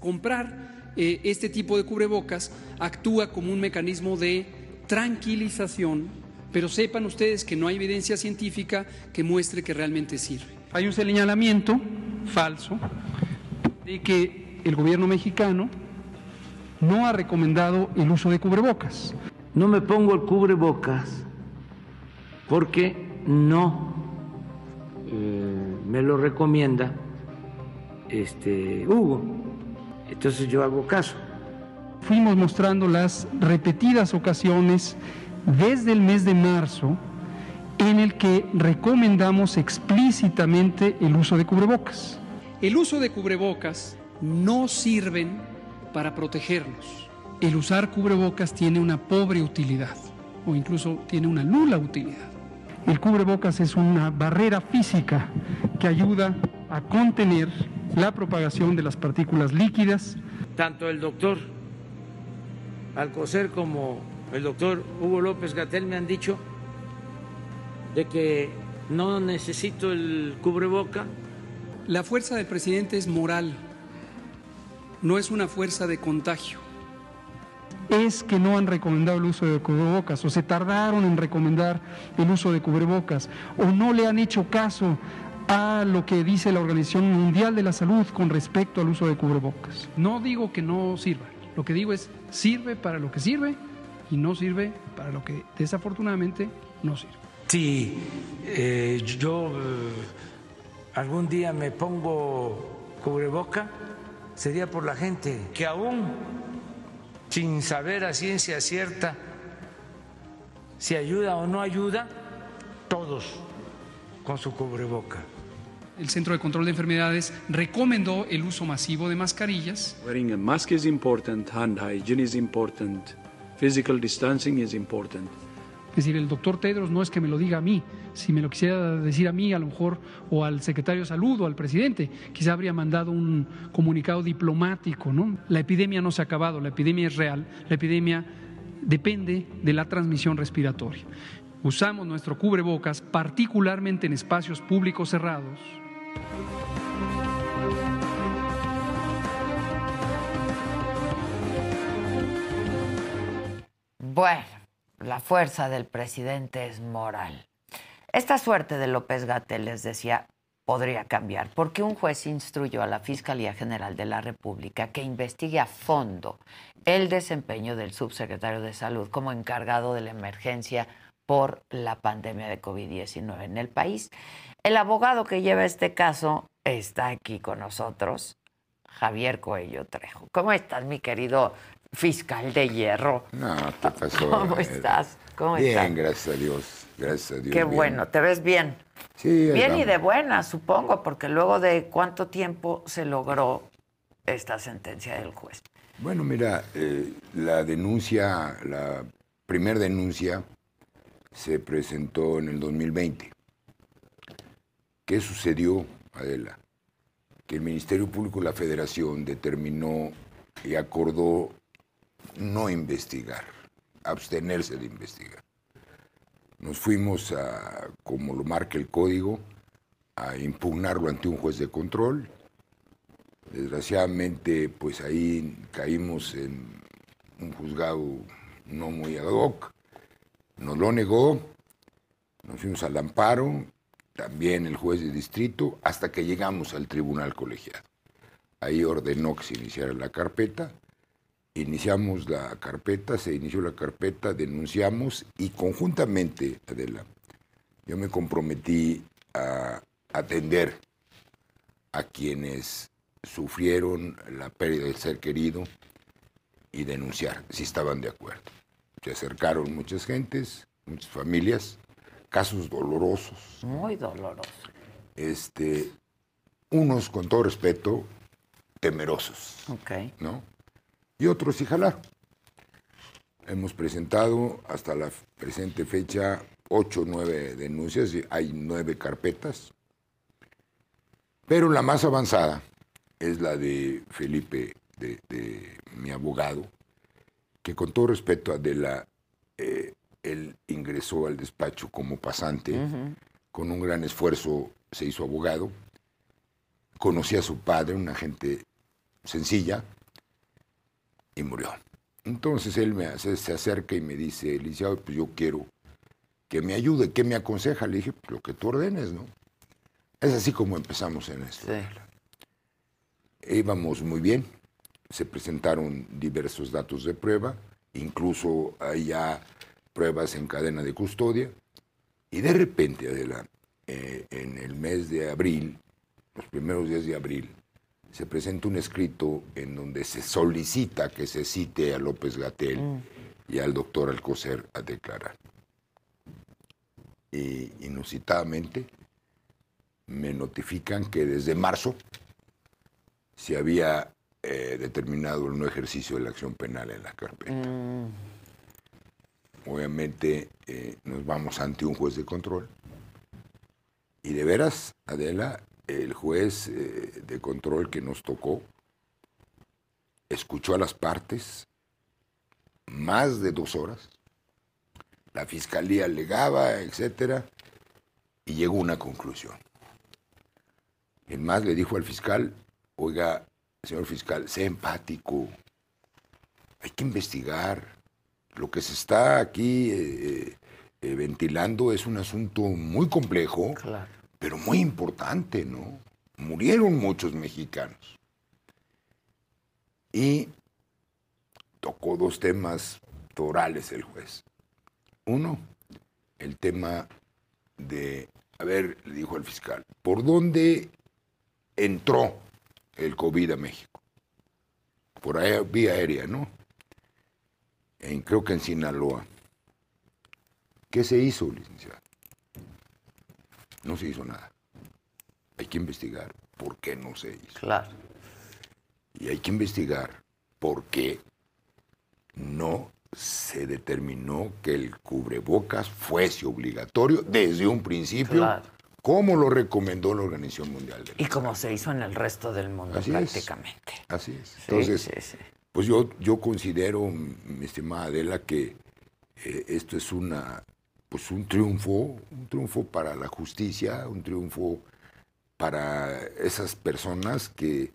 Comprar 0.00 0.92
eh, 0.96 1.20
este 1.24 1.50
tipo 1.50 1.76
de 1.76 1.84
cubrebocas 1.84 2.52
actúa 2.78 3.30
como 3.30 3.52
un 3.52 3.60
mecanismo 3.60 4.16
de 4.16 4.46
tranquilización, 4.86 6.08
pero 6.52 6.68
sepan 6.68 7.04
ustedes 7.04 7.44
que 7.44 7.56
no 7.56 7.66
hay 7.66 7.76
evidencia 7.76 8.16
científica 8.16 8.86
que 9.12 9.22
muestre 9.22 9.62
que 9.62 9.74
realmente 9.74 10.16
sirve. 10.16 10.56
Hay 10.72 10.86
un 10.86 10.92
señalamiento 10.92 11.78
falso 12.26 12.78
de 13.84 14.00
que 14.00 14.60
el 14.64 14.74
gobierno 14.74 15.06
mexicano 15.06 15.68
no 16.80 17.06
ha 17.06 17.12
recomendado 17.12 17.90
el 17.96 18.10
uso 18.10 18.30
de 18.30 18.38
cubrebocas. 18.38 19.14
No 19.54 19.68
me 19.68 19.80
pongo 19.80 20.14
el 20.14 20.22
cubrebocas 20.22 21.24
porque 22.48 22.94
no 23.26 23.94
eh, 25.06 25.76
me 25.88 26.02
lo 26.02 26.16
recomienda 26.16 26.92
este 28.08 28.86
Hugo. 28.86 29.22
Entonces 30.10 30.48
yo 30.48 30.62
hago 30.62 30.86
caso. 30.86 31.16
Fuimos 32.02 32.36
mostrando 32.36 32.86
las 32.86 33.26
repetidas 33.40 34.14
ocasiones 34.14 34.96
desde 35.46 35.92
el 35.92 36.00
mes 36.00 36.24
de 36.24 36.34
marzo 36.34 36.96
en 37.78 38.00
el 38.00 38.14
que 38.14 38.46
recomendamos 38.54 39.56
explícitamente 39.56 40.96
el 41.00 41.16
uso 41.16 41.36
de 41.36 41.44
cubrebocas. 41.44 42.18
El 42.62 42.76
uso 42.76 43.00
de 43.00 43.10
cubrebocas 43.10 43.96
no 44.20 44.68
sirven 44.68 45.40
para 45.96 46.14
protegernos. 46.14 47.08
El 47.40 47.56
usar 47.56 47.90
cubrebocas 47.90 48.52
tiene 48.52 48.78
una 48.78 48.98
pobre 48.98 49.40
utilidad 49.40 49.96
o 50.44 50.54
incluso 50.54 50.98
tiene 51.08 51.26
una 51.26 51.42
nula 51.42 51.78
utilidad. 51.78 52.28
El 52.86 53.00
cubrebocas 53.00 53.60
es 53.60 53.76
una 53.76 54.10
barrera 54.10 54.60
física 54.60 55.30
que 55.80 55.86
ayuda 55.88 56.36
a 56.68 56.82
contener 56.82 57.48
la 57.94 58.12
propagación 58.12 58.76
de 58.76 58.82
las 58.82 58.94
partículas 58.94 59.54
líquidas. 59.54 60.18
Tanto 60.54 60.90
el 60.90 61.00
doctor 61.00 61.38
Alcocer 62.94 63.48
como 63.48 64.00
el 64.34 64.42
doctor 64.42 64.84
Hugo 65.00 65.22
López 65.22 65.54
Gatel 65.54 65.86
me 65.86 65.96
han 65.96 66.06
dicho 66.06 66.36
de 67.94 68.04
que 68.04 68.50
no 68.90 69.18
necesito 69.18 69.92
el 69.92 70.36
cubreboca. 70.42 71.06
La 71.86 72.02
fuerza 72.02 72.36
del 72.36 72.44
presidente 72.44 72.98
es 72.98 73.08
moral, 73.08 73.54
no 75.02 75.18
es 75.18 75.30
una 75.30 75.48
fuerza 75.48 75.86
de 75.86 75.98
contagio. 75.98 76.58
Es 77.88 78.24
que 78.24 78.38
no 78.38 78.58
han 78.58 78.66
recomendado 78.66 79.18
el 79.18 79.24
uso 79.24 79.46
de 79.46 79.60
cubrebocas 79.60 80.24
o 80.24 80.30
se 80.30 80.42
tardaron 80.42 81.04
en 81.04 81.16
recomendar 81.16 81.80
el 82.18 82.30
uso 82.30 82.52
de 82.52 82.60
cubrebocas 82.60 83.28
o 83.56 83.66
no 83.66 83.92
le 83.92 84.06
han 84.06 84.18
hecho 84.18 84.50
caso 84.50 84.98
a 85.48 85.84
lo 85.86 86.04
que 86.04 86.24
dice 86.24 86.50
la 86.50 86.60
Organización 86.60 87.12
Mundial 87.12 87.54
de 87.54 87.62
la 87.62 87.72
Salud 87.72 88.06
con 88.08 88.28
respecto 88.30 88.80
al 88.80 88.88
uso 88.88 89.06
de 89.06 89.16
cubrebocas. 89.16 89.88
No 89.96 90.20
digo 90.20 90.52
que 90.52 90.62
no 90.62 90.96
sirva, 90.96 91.26
lo 91.54 91.64
que 91.64 91.72
digo 91.72 91.92
es 91.92 92.10
sirve 92.30 92.74
para 92.74 92.98
lo 92.98 93.12
que 93.12 93.20
sirve 93.20 93.54
y 94.10 94.16
no 94.16 94.34
sirve 94.34 94.72
para 94.96 95.10
lo 95.12 95.24
que 95.24 95.44
desafortunadamente 95.56 96.48
no 96.82 96.96
sirve. 96.96 97.14
Si 97.46 97.96
eh, 98.44 99.00
yo 99.04 99.52
eh, 99.54 99.92
algún 100.94 101.28
día 101.28 101.52
me 101.52 101.70
pongo 101.70 102.96
cubreboca, 103.04 103.70
sería 104.36 104.70
por 104.70 104.84
la 104.84 104.94
gente 104.94 105.40
que 105.52 105.66
aún 105.66 106.04
sin 107.28 107.62
saber 107.62 108.04
a 108.04 108.14
ciencia 108.14 108.60
cierta 108.60 109.16
si 110.78 110.94
ayuda 110.94 111.36
o 111.36 111.46
no 111.46 111.60
ayuda, 111.60 112.06
todos 112.88 113.40
con 114.22 114.38
su 114.38 114.52
cubreboca. 114.52 115.24
El 115.98 116.10
Centro 116.10 116.34
de 116.34 116.38
Control 116.38 116.66
de 116.66 116.72
Enfermedades 116.72 117.32
recomendó 117.48 118.26
el 118.28 118.42
uso 118.42 118.66
masivo 118.66 119.08
de 119.08 119.16
mascarillas. 119.16 119.96
Wearing 120.04 120.32
a 120.32 120.36
mask 120.36 120.72
is 120.72 120.84
important, 120.84 121.48
hand 121.50 121.78
hygiene 121.80 122.22
is 122.22 122.34
important, 122.34 123.14
physical 123.56 123.98
distancing 123.98 124.58
is 124.58 124.74
important. 124.74 125.30
Es 125.96 126.04
decir, 126.04 126.16
el 126.16 126.28
doctor 126.28 126.60
Tedros 126.60 126.90
no 126.90 127.00
es 127.00 127.10
que 127.10 127.22
me 127.22 127.28
lo 127.28 127.38
diga 127.38 127.56
a 127.56 127.62
mí, 127.62 127.82
si 128.12 128.30
me 128.30 128.42
lo 128.42 128.50
quisiera 128.50 128.96
decir 128.96 129.28
a 129.28 129.32
mí, 129.32 129.54
a 129.54 129.58
lo 129.58 129.64
mejor, 129.64 129.98
o 130.28 130.44
al 130.44 130.60
secretario 130.60 131.00
de 131.00 131.06
salud 131.06 131.40
o 131.40 131.46
al 131.46 131.54
presidente, 131.54 132.10
quizá 132.34 132.52
habría 132.52 132.74
mandado 132.74 133.10
un 133.12 133.48
comunicado 133.72 134.22
diplomático, 134.22 135.10
¿no? 135.10 135.38
La 135.48 135.60
epidemia 135.60 136.02
no 136.02 136.10
se 136.10 136.20
ha 136.20 136.24
acabado, 136.24 136.60
la 136.60 136.68
epidemia 136.68 137.06
es 137.06 137.16
real, 137.16 137.46
la 137.66 137.74
epidemia 137.76 138.26
depende 138.82 139.46
de 139.62 139.72
la 139.72 139.88
transmisión 139.88 140.36
respiratoria. 140.36 141.04
Usamos 141.62 142.06
nuestro 142.06 142.36
cubrebocas, 142.36 143.00
particularmente 143.00 144.06
en 144.06 144.12
espacios 144.12 144.60
públicos 144.60 145.08
cerrados. 145.08 145.58
Bueno, 153.98 154.55
la 154.98 155.20
fuerza 155.20 155.68
del 155.68 155.86
presidente 155.86 156.66
es 156.66 156.80
moral. 156.80 157.46
Esta 158.12 158.38
suerte 158.38 158.78
de 158.78 158.86
López 158.86 159.24
Gatel, 159.24 159.66
les 159.66 159.82
decía, 159.82 160.26
podría 160.66 161.04
cambiar, 161.04 161.50
porque 161.54 161.82
un 161.82 161.94
juez 161.94 162.26
instruyó 162.26 162.82
a 162.82 162.86
la 162.86 163.00
Fiscalía 163.00 163.54
General 163.54 163.94
de 163.94 164.06
la 164.06 164.20
República 164.20 164.88
que 164.88 165.02
investigue 165.02 165.60
a 165.60 165.66
fondo 165.66 166.38
el 166.84 167.08
desempeño 167.08 167.76
del 167.76 167.92
subsecretario 167.92 168.60
de 168.60 168.72
Salud 168.72 169.08
como 169.10 169.32
encargado 169.32 169.94
de 169.94 170.00
la 170.00 170.10
emergencia 170.10 170.88
por 171.26 171.62
la 171.70 171.96
pandemia 172.00 172.48
de 172.48 172.60
COVID-19 172.60 173.44
en 173.44 173.58
el 173.58 173.68
país. 173.68 174.10
El 174.62 174.76
abogado 174.76 175.24
que 175.24 175.42
lleva 175.42 175.64
este 175.64 175.94
caso 175.94 176.46
está 176.64 177.08
aquí 177.08 177.38
con 177.38 177.58
nosotros, 177.60 178.36
Javier 178.88 179.40
Coello 179.40 179.84
Trejo. 179.84 180.28
¿Cómo 180.32 180.52
estás, 180.52 180.84
mi 180.84 181.00
querido 181.00 181.52
fiscal 181.92 182.52
de 182.52 182.68
hierro? 182.68 183.24
No, 183.32 183.56
¿qué 183.80 183.90
pasó? 183.90 184.30
¿Cómo 184.30 184.56
estás? 184.56 185.16
¿Cómo 185.34 185.56
bien, 185.56 185.70
estás? 185.70 185.94
gracias 185.94 186.28
a 186.34 186.38
Dios. 186.38 186.86
Gracias 186.98 187.30
a 187.32 187.34
Dios. 187.42 187.52
Qué 187.52 187.64
bien. 187.64 187.76
bueno, 187.76 188.08
te 188.08 188.20
ves 188.20 188.42
bien. 188.42 188.76
Sí, 189.14 189.50
Bien 189.52 189.76
y 189.76 189.84
de 189.84 189.98
buena, 189.98 190.42
supongo, 190.42 191.02
porque 191.02 191.28
luego 191.28 191.58
de 191.60 191.84
cuánto 191.84 192.28
tiempo 192.28 192.82
se 192.86 193.04
logró 193.04 193.70
esta 194.24 194.58
sentencia 194.58 195.14
del 195.14 195.32
juez. 195.32 195.62
Bueno, 195.98 196.22
mira, 196.24 196.64
eh, 196.74 197.12
la 197.34 197.64
denuncia, 197.64 198.56
la 198.64 199.04
primer 199.46 199.78
denuncia 199.78 200.42
se 201.32 201.58
presentó 201.58 202.38
en 202.38 202.48
el 202.48 202.60
2020. 202.60 203.30
¿Qué 205.06 205.20
sucedió, 205.20 205.86
Adela? 206.12 206.58
Que 207.46 207.56
el 207.56 207.62
Ministerio 207.62 208.06
Público 208.08 208.40
de 208.40 208.46
la 208.46 208.52
Federación 208.52 209.24
determinó 209.24 210.10
y 210.64 210.74
acordó 210.74 211.50
no 212.38 212.68
investigar, 212.70 213.44
abstenerse 214.04 214.76
de 214.76 214.86
investigar. 214.86 215.42
Nos 216.58 216.78
fuimos 216.78 217.32
a, 217.32 217.88
como 218.02 218.34
lo 218.34 218.44
marca 218.44 218.78
el 218.78 218.88
código, 218.88 219.38
a 220.16 220.36
impugnarlo 220.36 221.08
ante 221.08 221.28
un 221.28 221.36
juez 221.36 221.58
de 221.58 221.68
control. 221.68 222.28
Desgraciadamente, 223.52 224.68
pues 224.68 225.00
ahí 225.00 225.56
caímos 225.72 226.34
en 226.34 226.82
un 227.40 227.52
juzgado 227.52 228.02
no 228.64 228.90
muy 228.90 229.16
ad 229.18 229.26
hoc. 229.26 229.70
Nos 230.56 230.78
lo 230.78 230.90
negó, 230.90 231.40
nos 232.42 232.60
fuimos 232.60 232.82
al 232.82 232.96
amparo, 232.96 233.66
también 234.14 234.66
el 234.66 234.76
juez 234.76 235.00
de 235.00 235.10
distrito, 235.10 235.78
hasta 235.82 236.10
que 236.10 236.24
llegamos 236.24 236.72
al 236.72 236.88
tribunal 236.88 237.34
colegiado. 237.34 237.84
Ahí 238.60 238.82
ordenó 238.82 239.36
que 239.36 239.44
se 239.44 239.54
iniciara 239.54 239.92
la 239.92 240.08
carpeta. 240.08 240.72
Iniciamos 241.56 242.28
la 242.28 242.54
carpeta, 242.56 243.16
se 243.16 243.34
inició 243.34 243.62
la 243.62 243.74
carpeta, 243.74 244.34
denunciamos 244.34 245.24
y 245.38 245.48
conjuntamente, 245.48 246.60
Adela, 246.66 247.02
yo 247.86 247.96
me 247.96 248.10
comprometí 248.10 249.02
a 249.32 249.82
atender 250.12 250.78
a 251.92 252.02
quienes 252.02 252.90
sufrieron 253.22 254.18
la 254.32 254.50
pérdida 254.50 254.84
del 254.84 254.96
ser 254.96 255.18
querido 255.18 255.64
y 256.72 256.84
denunciar 256.84 257.42
si 257.48 257.62
estaban 257.62 258.02
de 258.02 258.10
acuerdo. 258.10 258.42
Se 259.02 259.12
acercaron 259.12 259.74
muchas 259.74 260.04
gentes, 260.04 260.66
muchas 260.84 261.10
familias, 261.10 261.78
casos 262.28 262.68
dolorosos, 262.68 263.60
Muy 263.62 263.96
doloroso. 263.96 264.50
este, 265.14 265.90
unos 266.70 267.08
con 267.08 267.30
todo 267.30 267.44
respeto, 267.44 268.04
temerosos, 268.78 269.64
Ok. 269.70 269.90
¿no? 270.20 270.42
Y 271.18 271.26
otros 271.26 271.56
sí 271.56 271.64
jalar. 271.64 272.00
Hemos 273.46 273.72
presentado 273.72 274.60
hasta 274.68 274.94
la 274.94 275.10
presente 275.36 275.84
fecha 275.84 276.42
ocho 276.68 277.02
o 277.02 277.04
nueve 277.04 277.54
denuncias, 277.54 278.12
y 278.14 278.24
hay 278.28 278.52
nueve 278.52 278.98
carpetas, 278.98 279.72
pero 281.46 281.70
la 281.70 281.80
más 281.80 282.04
avanzada 282.04 282.60
es 283.18 283.40
la 283.40 283.56
de 283.56 284.02
Felipe, 284.10 284.74
de, 284.98 285.20
de 285.28 285.78
mi 285.94 286.10
abogado, 286.10 286.66
que 287.62 287.74
con 287.74 287.92
todo 287.92 288.08
respeto 288.08 288.52
a 288.52 288.56
Adela, 288.56 289.06
eh, 289.56 289.94
él 290.22 290.56
ingresó 290.66 291.28
al 291.28 291.36
despacho 291.36 291.88
como 291.88 292.16
pasante, 292.16 292.76
con 293.52 293.70
un 293.70 293.80
gran 293.80 294.02
esfuerzo 294.02 294.70
se 294.90 295.04
hizo 295.04 295.22
abogado, 295.22 295.70
conocí 296.98 297.36
a 297.36 297.42
su 297.42 297.58
padre, 297.58 297.94
una 297.94 298.14
gente 298.14 298.64
sencilla, 299.22 299.84
y 301.36 301.44
murió. 301.44 301.68
Entonces 302.24 302.76
él 302.78 302.94
me 302.94 303.06
hace- 303.06 303.36
se 303.36 303.52
acerca 303.52 303.94
y 303.94 304.00
me 304.00 304.16
dice, 304.16 304.58
licenciado, 304.58 304.96
pues 304.96 305.16
yo 305.16 305.28
quiero 305.36 305.64
que 306.48 306.60
me 306.62 306.74
ayude, 306.74 307.12
¿qué 307.12 307.22
me 307.22 307.36
aconseja? 307.36 307.86
Le 307.86 307.98
dije, 307.98 308.12
pues 308.12 308.30
lo 308.32 308.40
que 308.40 308.54
tú 308.54 308.68
ordenes, 308.68 309.12
¿no? 309.12 309.24
Es 310.20 310.32
así 310.32 310.50
como 310.50 310.76
empezamos 310.76 311.28
en 311.28 311.42
esto. 311.42 311.66
Íbamos 313.48 314.02
muy 314.02 314.20
bien, 314.20 314.44
se 315.10 315.24
presentaron 315.24 316.06
diversos 316.18 316.72
datos 316.72 317.04
de 317.04 317.14
prueba, 317.14 317.54
incluso 317.94 318.74
hay 318.80 319.04
ya 319.06 319.40
pruebas 319.92 320.34
en 320.34 320.48
cadena 320.48 320.82
de 320.82 320.94
custodia, 320.94 321.50
y 322.30 322.40
de 322.40 322.52
repente, 322.52 323.08
Adela, 323.08 323.46
eh, 323.86 324.26
en 324.30 324.58
el 324.58 324.74
mes 324.74 325.10
de 325.10 325.30
abril, 325.30 325.78
los 326.34 326.46
primeros 326.46 326.88
días 326.88 327.04
de 327.06 327.14
abril, 327.14 327.48
se 328.12 328.26
presenta 328.26 328.68
un 328.68 328.76
escrito 328.76 329.42
en 329.54 329.76
donde 329.76 330.04
se 330.04 330.22
solicita 330.22 331.08
que 331.10 331.26
se 331.26 331.44
cite 331.44 331.94
a 331.94 331.98
López 331.98 332.36
Gatel 332.36 333.00
y 333.48 333.58
al 333.58 333.74
doctor 333.74 334.10
Alcocer 334.10 334.68
a 334.72 334.82
declarar. 334.82 335.36
Y 337.30 337.72
inusitadamente 337.80 338.86
me 340.06 340.32
notifican 340.32 341.04
que 341.10 341.26
desde 341.26 341.54
marzo 341.54 341.94
se 343.34 343.56
había 343.56 344.10
eh, 344.42 344.76
determinado 344.78 345.48
el 345.48 345.58
no 345.58 345.66
ejercicio 345.66 346.16
de 346.16 346.22
la 346.22 346.30
acción 346.30 346.54
penal 346.54 346.90
en 346.90 347.02
la 347.02 347.12
carpeta. 347.12 347.68
Obviamente 349.66 350.48
eh, 350.66 350.96
nos 351.04 351.26
vamos 351.26 351.60
ante 351.60 351.84
un 351.84 351.94
juez 351.94 352.16
de 352.16 352.24
control. 352.24 352.68
Y 354.22 354.32
de 354.32 354.44
veras, 354.44 354.94
Adela, 355.06 355.60
el 355.86 356.12
juez 356.12 356.68
eh, 356.68 357.22
de 357.26 357.40
control 357.40 357.90
que 357.90 358.00
nos 358.00 358.22
tocó 358.22 358.62
escuchó 360.28 360.74
a 360.74 360.78
las 360.78 360.94
partes 360.94 361.68
más 362.86 363.40
de 363.40 363.52
dos 363.52 363.76
horas. 363.76 364.08
La 365.32 365.46
fiscalía 365.46 366.06
alegaba, 366.06 366.80
etcétera, 366.80 367.46
y 368.44 368.54
llegó 368.54 368.78
a 368.78 368.80
una 368.80 368.98
conclusión. 368.98 369.54
El 371.26 371.40
más 371.40 371.64
le 371.64 371.74
dijo 371.74 371.96
al 371.96 372.04
fiscal, 372.04 372.54
oiga, 372.96 373.44
señor 373.82 374.06
fiscal, 374.06 374.48
sea 374.48 374.64
empático, 374.64 375.48
hay 376.80 376.90
que 376.90 377.04
investigar. 377.04 377.96
Lo 378.54 378.70
que 378.70 378.80
se 378.80 378.94
está 378.94 379.38
aquí 379.38 379.90
eh, 379.90 380.56
eh, 381.02 381.14
ventilando 381.14 381.92
es 381.92 382.06
un 382.06 382.16
asunto 382.16 382.62
muy 382.62 383.08
complejo, 383.08 383.74
pero 384.38 384.58
muy 384.58 384.78
importante, 384.80 385.64
¿no? 385.64 385.98
Murieron 386.36 386.96
muchos 386.98 387.32
mexicanos. 387.32 388.18
Y 390.12 390.48
tocó 391.80 392.16
dos 392.16 392.40
temas 392.40 393.00
torales 393.34 393.92
el 393.92 394.02
juez. 394.02 394.44
Uno, 395.24 395.58
el 396.38 396.56
tema 396.56 397.08
de, 397.76 398.28
a 398.58 398.64
ver, 398.64 398.96
le 399.04 399.14
dijo 399.14 399.36
al 399.36 399.44
fiscal, 399.44 399.84
¿por 400.02 400.24
dónde 400.24 400.90
entró 401.76 402.38
el 402.96 403.16
COVID 403.16 403.52
a 403.52 403.56
México? 403.56 404.00
Por 405.20 405.38
ahí, 405.38 405.58
vía 405.70 405.92
aérea, 405.92 406.26
¿no? 406.26 406.48
Creo 408.24 408.44
que 408.44 408.52
en 408.52 408.60
Sinaloa. 408.60 409.26
¿Qué 410.90 411.02
se 411.02 411.18
hizo, 411.18 411.50
licenciado? 411.50 411.98
No 413.86 413.96
se 413.96 414.08
hizo 414.08 414.24
nada. 414.24 414.50
Hay 415.58 415.66
que 415.66 415.78
investigar 415.78 416.32
por 416.56 416.76
qué 416.78 416.96
no 416.96 417.14
se 417.16 417.30
hizo. 417.30 417.60
Claro. 417.60 417.88
Y 419.18 419.28
hay 419.28 419.38
que 419.38 419.50
investigar 419.50 420.10
por 420.58 420.84
qué 420.84 421.20
no 422.34 422.90
se 423.12 423.66
determinó 423.66 424.52
que 424.62 424.74
el 424.74 424.98
cubrebocas 424.98 425.88
fuese 425.88 426.44
obligatorio 426.46 427.22
desde 427.22 427.66
un 427.66 427.82
principio, 427.82 428.40
Claro. 428.40 428.62
como 429.00 429.36
lo 429.36 429.48
recomendó 429.48 430.12
la 430.14 430.22
Organización 430.22 430.72
Mundial 430.72 431.02
de 431.04 431.12
la 431.16 431.22
Y 431.22 431.26
como 431.26 431.54
se 431.54 431.72
hizo 431.72 431.92
en 431.92 432.02
el 432.02 432.14
resto 432.14 432.52
del 432.52 432.68
mundo 432.68 432.98
Así 432.98 433.10
es. 433.14 433.16
prácticamente. 433.32 433.92
Así 434.08 434.32
es. 434.42 434.48
Sí, 434.50 434.62
Entonces, 434.68 435.00
sí, 435.02 435.10
sí. 435.20 435.38
pues 435.72 435.86
yo, 435.86 436.10
yo 436.20 436.38
considero, 436.40 437.06
mi 437.08 437.64
estimada 437.64 438.06
Adela, 438.06 438.40
que 438.42 438.76
eh, 439.44 439.64
esto 439.68 439.96
es 439.96 440.12
una, 440.12 440.62
pues 441.08 441.30
un 441.30 441.46
triunfo, 441.46 442.16
un 442.30 442.48
triunfo 442.48 442.84
para 442.84 443.14
la 443.14 443.28
justicia, 443.28 444.06
un 444.08 444.22
triunfo 444.22 444.80
para 445.56 446.20
esas 446.38 446.74
personas 446.74 447.48
que, 447.48 447.92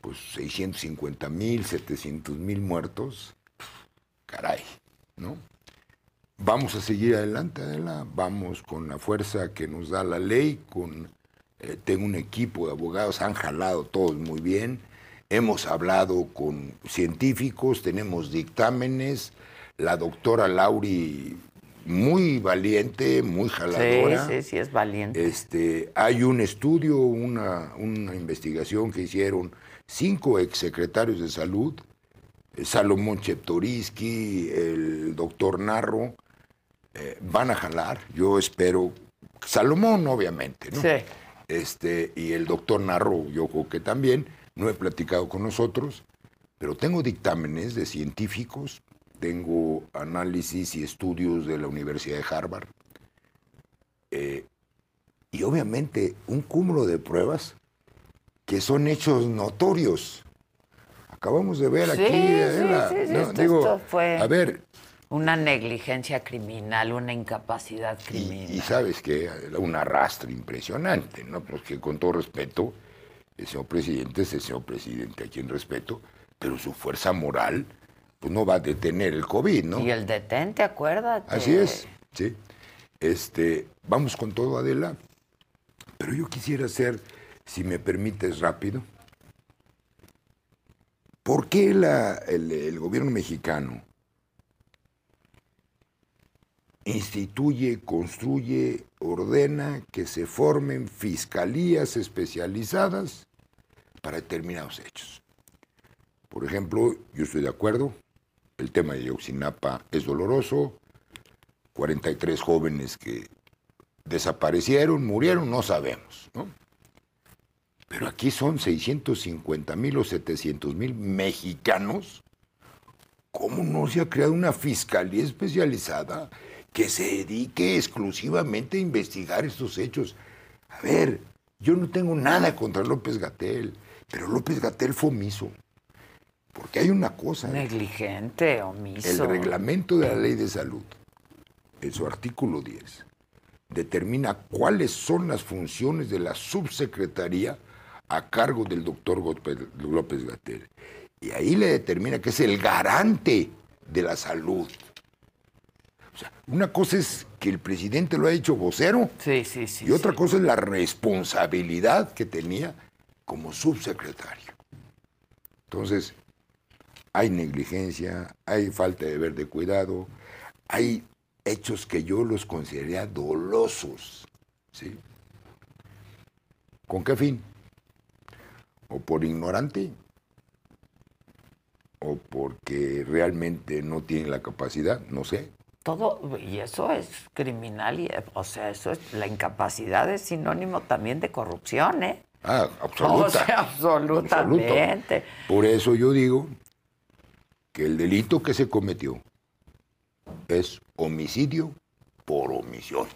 pues 0.00 0.18
650 0.34 1.28
mil, 1.28 1.64
700 1.64 2.36
mil 2.36 2.60
muertos, 2.60 3.34
caray, 4.26 4.62
¿no? 5.16 5.36
Vamos 6.36 6.76
a 6.76 6.80
seguir 6.80 7.16
adelante, 7.16 7.62
Adela, 7.62 8.06
vamos 8.14 8.62
con 8.62 8.86
la 8.86 8.98
fuerza 8.98 9.52
que 9.52 9.66
nos 9.66 9.90
da 9.90 10.04
la 10.04 10.20
ley, 10.20 10.60
con 10.70 11.08
eh, 11.58 11.76
tengo 11.82 12.04
un 12.04 12.14
equipo 12.14 12.66
de 12.66 12.72
abogados, 12.72 13.20
han 13.20 13.34
jalado 13.34 13.84
todos 13.84 14.14
muy 14.14 14.40
bien, 14.40 14.78
hemos 15.30 15.66
hablado 15.66 16.28
con 16.32 16.74
científicos, 16.86 17.82
tenemos 17.82 18.30
dictámenes, 18.30 19.32
la 19.78 19.96
doctora 19.96 20.46
Lauri 20.46 21.36
muy 21.84 22.38
valiente, 22.38 23.22
muy 23.22 23.48
jaladora. 23.48 24.26
Sí, 24.26 24.34
sí, 24.34 24.50
sí, 24.50 24.58
es 24.58 24.72
valiente. 24.72 25.24
Este, 25.24 25.92
hay 25.94 26.22
un 26.22 26.40
estudio, 26.40 26.98
una, 26.98 27.72
una 27.76 28.14
investigación 28.14 28.90
que 28.90 29.02
hicieron 29.02 29.52
cinco 29.86 30.38
exsecretarios 30.38 31.20
de 31.20 31.28
salud, 31.28 31.74
eh, 32.56 32.64
Salomón 32.64 33.20
Cheptoriski, 33.20 34.50
el 34.50 35.16
doctor 35.16 35.58
Narro, 35.58 36.14
eh, 36.94 37.18
van 37.20 37.50
a 37.50 37.54
jalar, 37.54 38.00
yo 38.14 38.38
espero, 38.38 38.92
Salomón 39.44 40.06
obviamente, 40.06 40.70
¿no? 40.70 40.80
Sí. 40.80 41.04
Este, 41.48 42.12
y 42.14 42.32
el 42.32 42.44
doctor 42.44 42.80
Narro, 42.80 43.26
yo 43.28 43.46
creo 43.46 43.68
que 43.68 43.80
también, 43.80 44.26
no 44.54 44.68
he 44.68 44.74
platicado 44.74 45.28
con 45.28 45.42
nosotros, 45.42 46.04
pero 46.58 46.76
tengo 46.76 47.02
dictámenes 47.02 47.74
de 47.74 47.86
científicos, 47.86 48.82
tengo 49.20 49.82
análisis 49.92 50.74
y 50.74 50.82
estudios 50.82 51.46
de 51.46 51.58
la 51.58 51.66
Universidad 51.66 52.18
de 52.18 52.24
Harvard, 52.34 52.68
eh, 54.10 54.44
y 55.30 55.42
obviamente 55.42 56.14
un 56.26 56.40
cúmulo 56.42 56.86
de 56.86 56.98
pruebas 56.98 57.54
que 58.46 58.60
son 58.60 58.88
hechos 58.88 59.26
notorios. 59.26 60.24
Acabamos 61.08 61.58
de 61.58 61.68
ver 61.68 61.86
Sí, 61.90 62.02
aquí, 62.02 62.12
sí, 62.12 62.40
Adela, 62.42 62.88
sí, 62.88 62.94
sí, 63.06 63.12
¿no? 63.12 63.20
esto- 63.20 63.42
digo, 63.42 63.58
esto 63.58 63.78
fue- 63.86 64.18
a 64.18 64.26
ver, 64.26 64.62
Una 65.10 65.36
negligencia 65.36 66.22
criminal, 66.22 66.92
una 66.92 67.12
incapacidad 67.14 67.98
criminal. 68.06 68.50
y 68.54 68.60
sabes 68.60 69.00
que 69.02 69.28
un 69.58 69.74
arrastre 69.74 70.30
impresionante, 70.32 71.24
¿no? 71.24 71.40
Porque 71.42 71.80
con 71.80 71.98
todo 71.98 72.12
respeto, 72.12 72.72
el 73.38 73.46
señor 73.46 73.66
presidente 73.66 74.22
es 74.22 74.32
el 74.34 74.40
señor 74.42 74.64
presidente, 74.64 75.24
a 75.24 75.28
quien 75.28 75.48
respeto, 75.48 76.00
pero 76.38 76.58
su 76.58 76.72
fuerza 76.74 77.12
moral, 77.12 77.64
pues 78.18 78.32
no 78.32 78.44
va 78.44 78.54
a 78.54 78.60
detener 78.60 79.14
el 79.14 79.26
COVID, 79.26 79.64
¿no? 79.64 79.80
Y 79.80 79.90
el 79.90 80.06
detente, 80.06 80.62
acuérdate. 80.62 81.34
Así 81.34 81.54
es, 81.54 81.86
sí. 82.12 82.34
Este, 83.00 83.68
vamos 83.86 84.16
con 84.16 84.32
todo, 84.32 84.58
Adela. 84.58 84.96
Pero 85.96 86.12
yo 86.14 86.26
quisiera 86.26 86.66
hacer, 86.66 87.00
si 87.46 87.62
me 87.64 87.78
permites 87.78 88.40
rápido, 88.40 88.82
¿por 91.22 91.48
qué 91.48 91.74
la- 91.74 92.14
el, 92.16 92.50
el 92.50 92.78
gobierno 92.78 93.10
mexicano 93.10 93.82
instituye, 96.84 97.80
construye, 97.84 98.84
ordena 99.00 99.82
que 99.92 100.06
se 100.06 100.26
formen 100.26 100.88
fiscalías 100.88 101.96
especializadas 101.96 103.26
para 104.02 104.16
determinados 104.16 104.80
hechos? 104.80 105.22
Por 106.28 106.44
ejemplo, 106.44 106.94
yo 107.14 107.24
estoy 107.24 107.42
de 107.42 107.48
acuerdo, 107.48 107.92
el 108.58 108.72
tema 108.72 108.94
de 108.94 109.04
Yoxinapa 109.04 109.84
es 109.92 110.04
doloroso, 110.04 110.74
43 111.72 112.40
jóvenes 112.40 112.98
que 112.98 113.28
desaparecieron, 114.04 115.06
murieron, 115.06 115.48
no 115.50 115.62
sabemos, 115.62 116.28
¿no? 116.34 116.48
Pero 117.88 118.08
aquí 118.08 118.30
son 118.30 118.58
650 118.58 119.76
mil 119.76 119.96
o 119.96 120.04
700 120.04 120.74
mil 120.74 120.94
mexicanos. 120.94 122.22
¿Cómo 123.30 123.62
no 123.62 123.86
se 123.86 124.00
ha 124.00 124.10
creado 124.10 124.32
una 124.32 124.52
fiscalía 124.52 125.24
especializada 125.24 126.28
que 126.72 126.88
se 126.88 127.04
dedique 127.04 127.76
exclusivamente 127.76 128.76
a 128.76 128.80
investigar 128.80 129.44
estos 129.44 129.78
hechos? 129.78 130.16
A 130.68 130.80
ver, 130.82 131.20
yo 131.60 131.76
no 131.76 131.88
tengo 131.88 132.14
nada 132.14 132.56
contra 132.56 132.82
López 132.82 133.18
Gatel, 133.18 133.74
pero 134.10 134.26
López 134.26 134.60
Gatel 134.60 134.92
fue 134.92 135.10
omiso. 135.10 135.50
Porque 136.58 136.80
hay 136.80 136.90
una 136.90 137.10
cosa. 137.16 137.48
Negligente, 137.48 138.62
omiso. 138.62 139.08
El 139.24 139.30
reglamento 139.30 139.96
de 139.98 140.08
la 140.08 140.16
ley 140.16 140.34
de 140.34 140.48
salud, 140.48 140.82
en 141.80 141.92
su 141.92 142.04
artículo 142.06 142.60
10, 142.60 143.04
determina 143.68 144.34
cuáles 144.34 144.90
son 144.90 145.28
las 145.28 145.42
funciones 145.42 146.10
de 146.10 146.18
la 146.18 146.34
subsecretaría 146.34 147.56
a 148.08 148.28
cargo 148.28 148.64
del 148.64 148.82
doctor 148.82 149.18
López 149.78 150.24
Gatel. 150.24 150.68
Y 151.20 151.30
ahí 151.30 151.54
le 151.56 151.66
determina 151.66 152.18
que 152.20 152.30
es 152.30 152.40
el 152.40 152.58
garante 152.58 153.50
de 153.86 154.02
la 154.02 154.16
salud. 154.16 154.68
O 156.14 156.18
sea, 156.18 156.32
una 156.48 156.72
cosa 156.72 156.96
es 156.96 157.26
que 157.38 157.48
el 157.48 157.60
presidente 157.60 158.18
lo 158.18 158.26
ha 158.26 158.32
hecho 158.32 158.56
vocero 158.56 159.08
Sí, 159.20 159.44
sí, 159.44 159.68
sí. 159.68 159.84
y 159.86 159.92
otra 159.92 160.10
sí. 160.10 160.16
cosa 160.16 160.36
es 160.36 160.42
la 160.42 160.56
responsabilidad 160.56 162.12
que 162.12 162.24
tenía 162.24 162.74
como 163.24 163.52
subsecretario. 163.52 164.52
Entonces, 165.70 166.14
hay 167.18 167.30
negligencia, 167.30 168.32
hay 168.46 168.70
falta 168.70 169.04
de 169.04 169.18
ver 169.18 169.34
de 169.34 169.46
cuidado, 169.46 170.06
hay 170.68 171.02
hechos 171.44 171.84
que 171.84 172.04
yo 172.04 172.22
los 172.22 172.46
consideraría 172.46 173.06
dolosos. 173.08 174.24
¿sí? 174.70 174.96
¿Con 176.86 177.02
qué 177.02 177.16
fin? 177.16 177.42
O 178.88 179.00
por 179.00 179.24
ignorante, 179.24 179.90
o 181.98 182.14
porque 182.14 183.04
realmente 183.04 183.82
no 183.82 184.02
tienen 184.02 184.30
la 184.30 184.40
capacidad, 184.40 185.00
no 185.08 185.24
sé. 185.24 185.50
Todo, 185.82 186.38
y 186.38 186.60
eso 186.60 186.92
es 186.92 187.08
criminal, 187.34 187.98
y, 187.98 188.08
o 188.34 188.44
sea, 188.44 188.70
eso 188.70 188.92
es, 188.92 189.12
la 189.12 189.26
incapacidad 189.26 190.08
es 190.08 190.22
sinónimo 190.22 190.82
también 190.82 191.18
de 191.18 191.32
corrupción, 191.32 192.04
¿eh? 192.04 192.22
Ah, 192.44 192.68
absoluta. 192.80 193.26
O 193.26 193.30
sea, 193.30 193.58
absolutamente. 193.58 195.16
Absoluto. 195.16 195.48
Por 195.48 195.64
eso 195.64 195.96
yo 195.96 196.12
digo 196.12 196.46
que 197.72 197.84
el 197.84 197.96
delito 197.96 198.42
que 198.42 198.54
se 198.54 198.68
cometió 198.68 199.20
es 200.48 200.80
homicidio 200.96 201.72
por 202.24 202.52
omisión. 202.52 203.06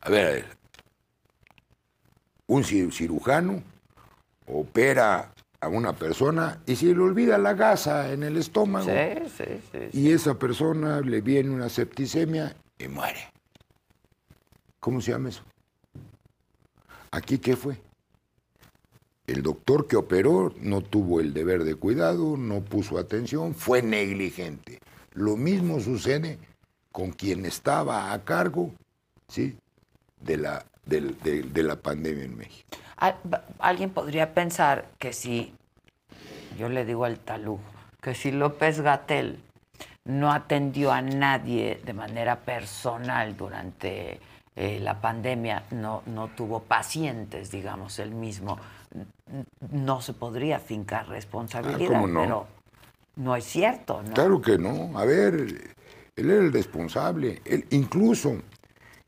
A 0.00 0.10
ver, 0.10 0.26
a 0.26 0.30
ver. 0.30 0.46
Un 2.46 2.62
cir- 2.64 2.92
cirujano 2.92 3.62
opera 4.46 5.32
a 5.60 5.68
una 5.68 5.92
persona 5.94 6.60
y 6.66 6.76
se 6.76 6.86
le 6.86 7.00
olvida 7.00 7.38
la 7.38 7.54
gasa 7.54 8.12
en 8.12 8.22
el 8.24 8.36
estómago. 8.36 8.86
Sí, 8.86 9.28
sí. 9.36 9.60
sí. 9.70 9.78
Y 9.92 10.10
esa 10.12 10.38
persona 10.38 11.00
le 11.00 11.20
viene 11.20 11.50
una 11.50 11.68
septicemia 11.68 12.54
y 12.78 12.88
muere. 12.88 13.30
¿Cómo 14.80 15.00
se 15.00 15.12
llama 15.12 15.28
eso? 15.28 15.42
¿Aquí 17.12 17.38
qué 17.38 17.54
fue? 17.56 17.80
El 19.32 19.42
doctor 19.42 19.86
que 19.88 19.96
operó 19.96 20.52
no 20.60 20.82
tuvo 20.82 21.18
el 21.20 21.32
deber 21.32 21.64
de 21.64 21.74
cuidado, 21.74 22.36
no 22.36 22.60
puso 22.60 22.98
atención, 22.98 23.54
fue 23.54 23.80
negligente. 23.80 24.78
Lo 25.14 25.38
mismo 25.38 25.80
sucede 25.80 26.38
con 26.92 27.12
quien 27.12 27.46
estaba 27.46 28.12
a 28.12 28.24
cargo 28.24 28.72
¿sí? 29.28 29.56
de, 30.20 30.36
la, 30.36 30.66
de- 30.84 31.62
la 31.62 31.76
pandemia 31.76 32.24
en 32.24 32.36
México. 32.36 32.68
Alguien 33.58 33.88
podría 33.88 34.34
pensar 34.34 34.90
que 34.98 35.14
si, 35.14 35.54
yo 36.58 36.68
le 36.68 36.84
digo 36.84 37.06
al 37.06 37.18
talú, 37.18 37.58
que 38.02 38.14
si 38.14 38.32
López 38.32 38.82
Gatel 38.82 39.40
no 40.04 40.30
atendió 40.30 40.92
a 40.92 41.00
nadie 41.00 41.80
de 41.82 41.94
manera 41.94 42.40
personal 42.40 43.34
durante 43.34 44.20
eh, 44.56 44.78
la 44.78 45.00
pandemia, 45.00 45.62
no, 45.70 46.02
no 46.04 46.28
tuvo 46.28 46.64
pacientes, 46.64 47.50
digamos, 47.50 47.98
él 47.98 48.10
mismo, 48.10 48.58
no 49.70 50.00
se 50.00 50.12
podría 50.12 50.58
fincar 50.58 51.08
responsabilidad. 51.08 51.80
Ah, 51.82 52.00
¿cómo 52.00 52.06
no? 52.06 52.20
Pero 52.20 52.46
no 53.16 53.36
es 53.36 53.44
cierto, 53.44 54.02
¿no? 54.02 54.12
Claro 54.14 54.40
que 54.40 54.58
no. 54.58 54.98
A 54.98 55.04
ver, 55.04 55.34
él 55.34 56.30
era 56.30 56.40
el 56.40 56.52
responsable. 56.52 57.40
Él, 57.44 57.66
incluso, 57.70 58.36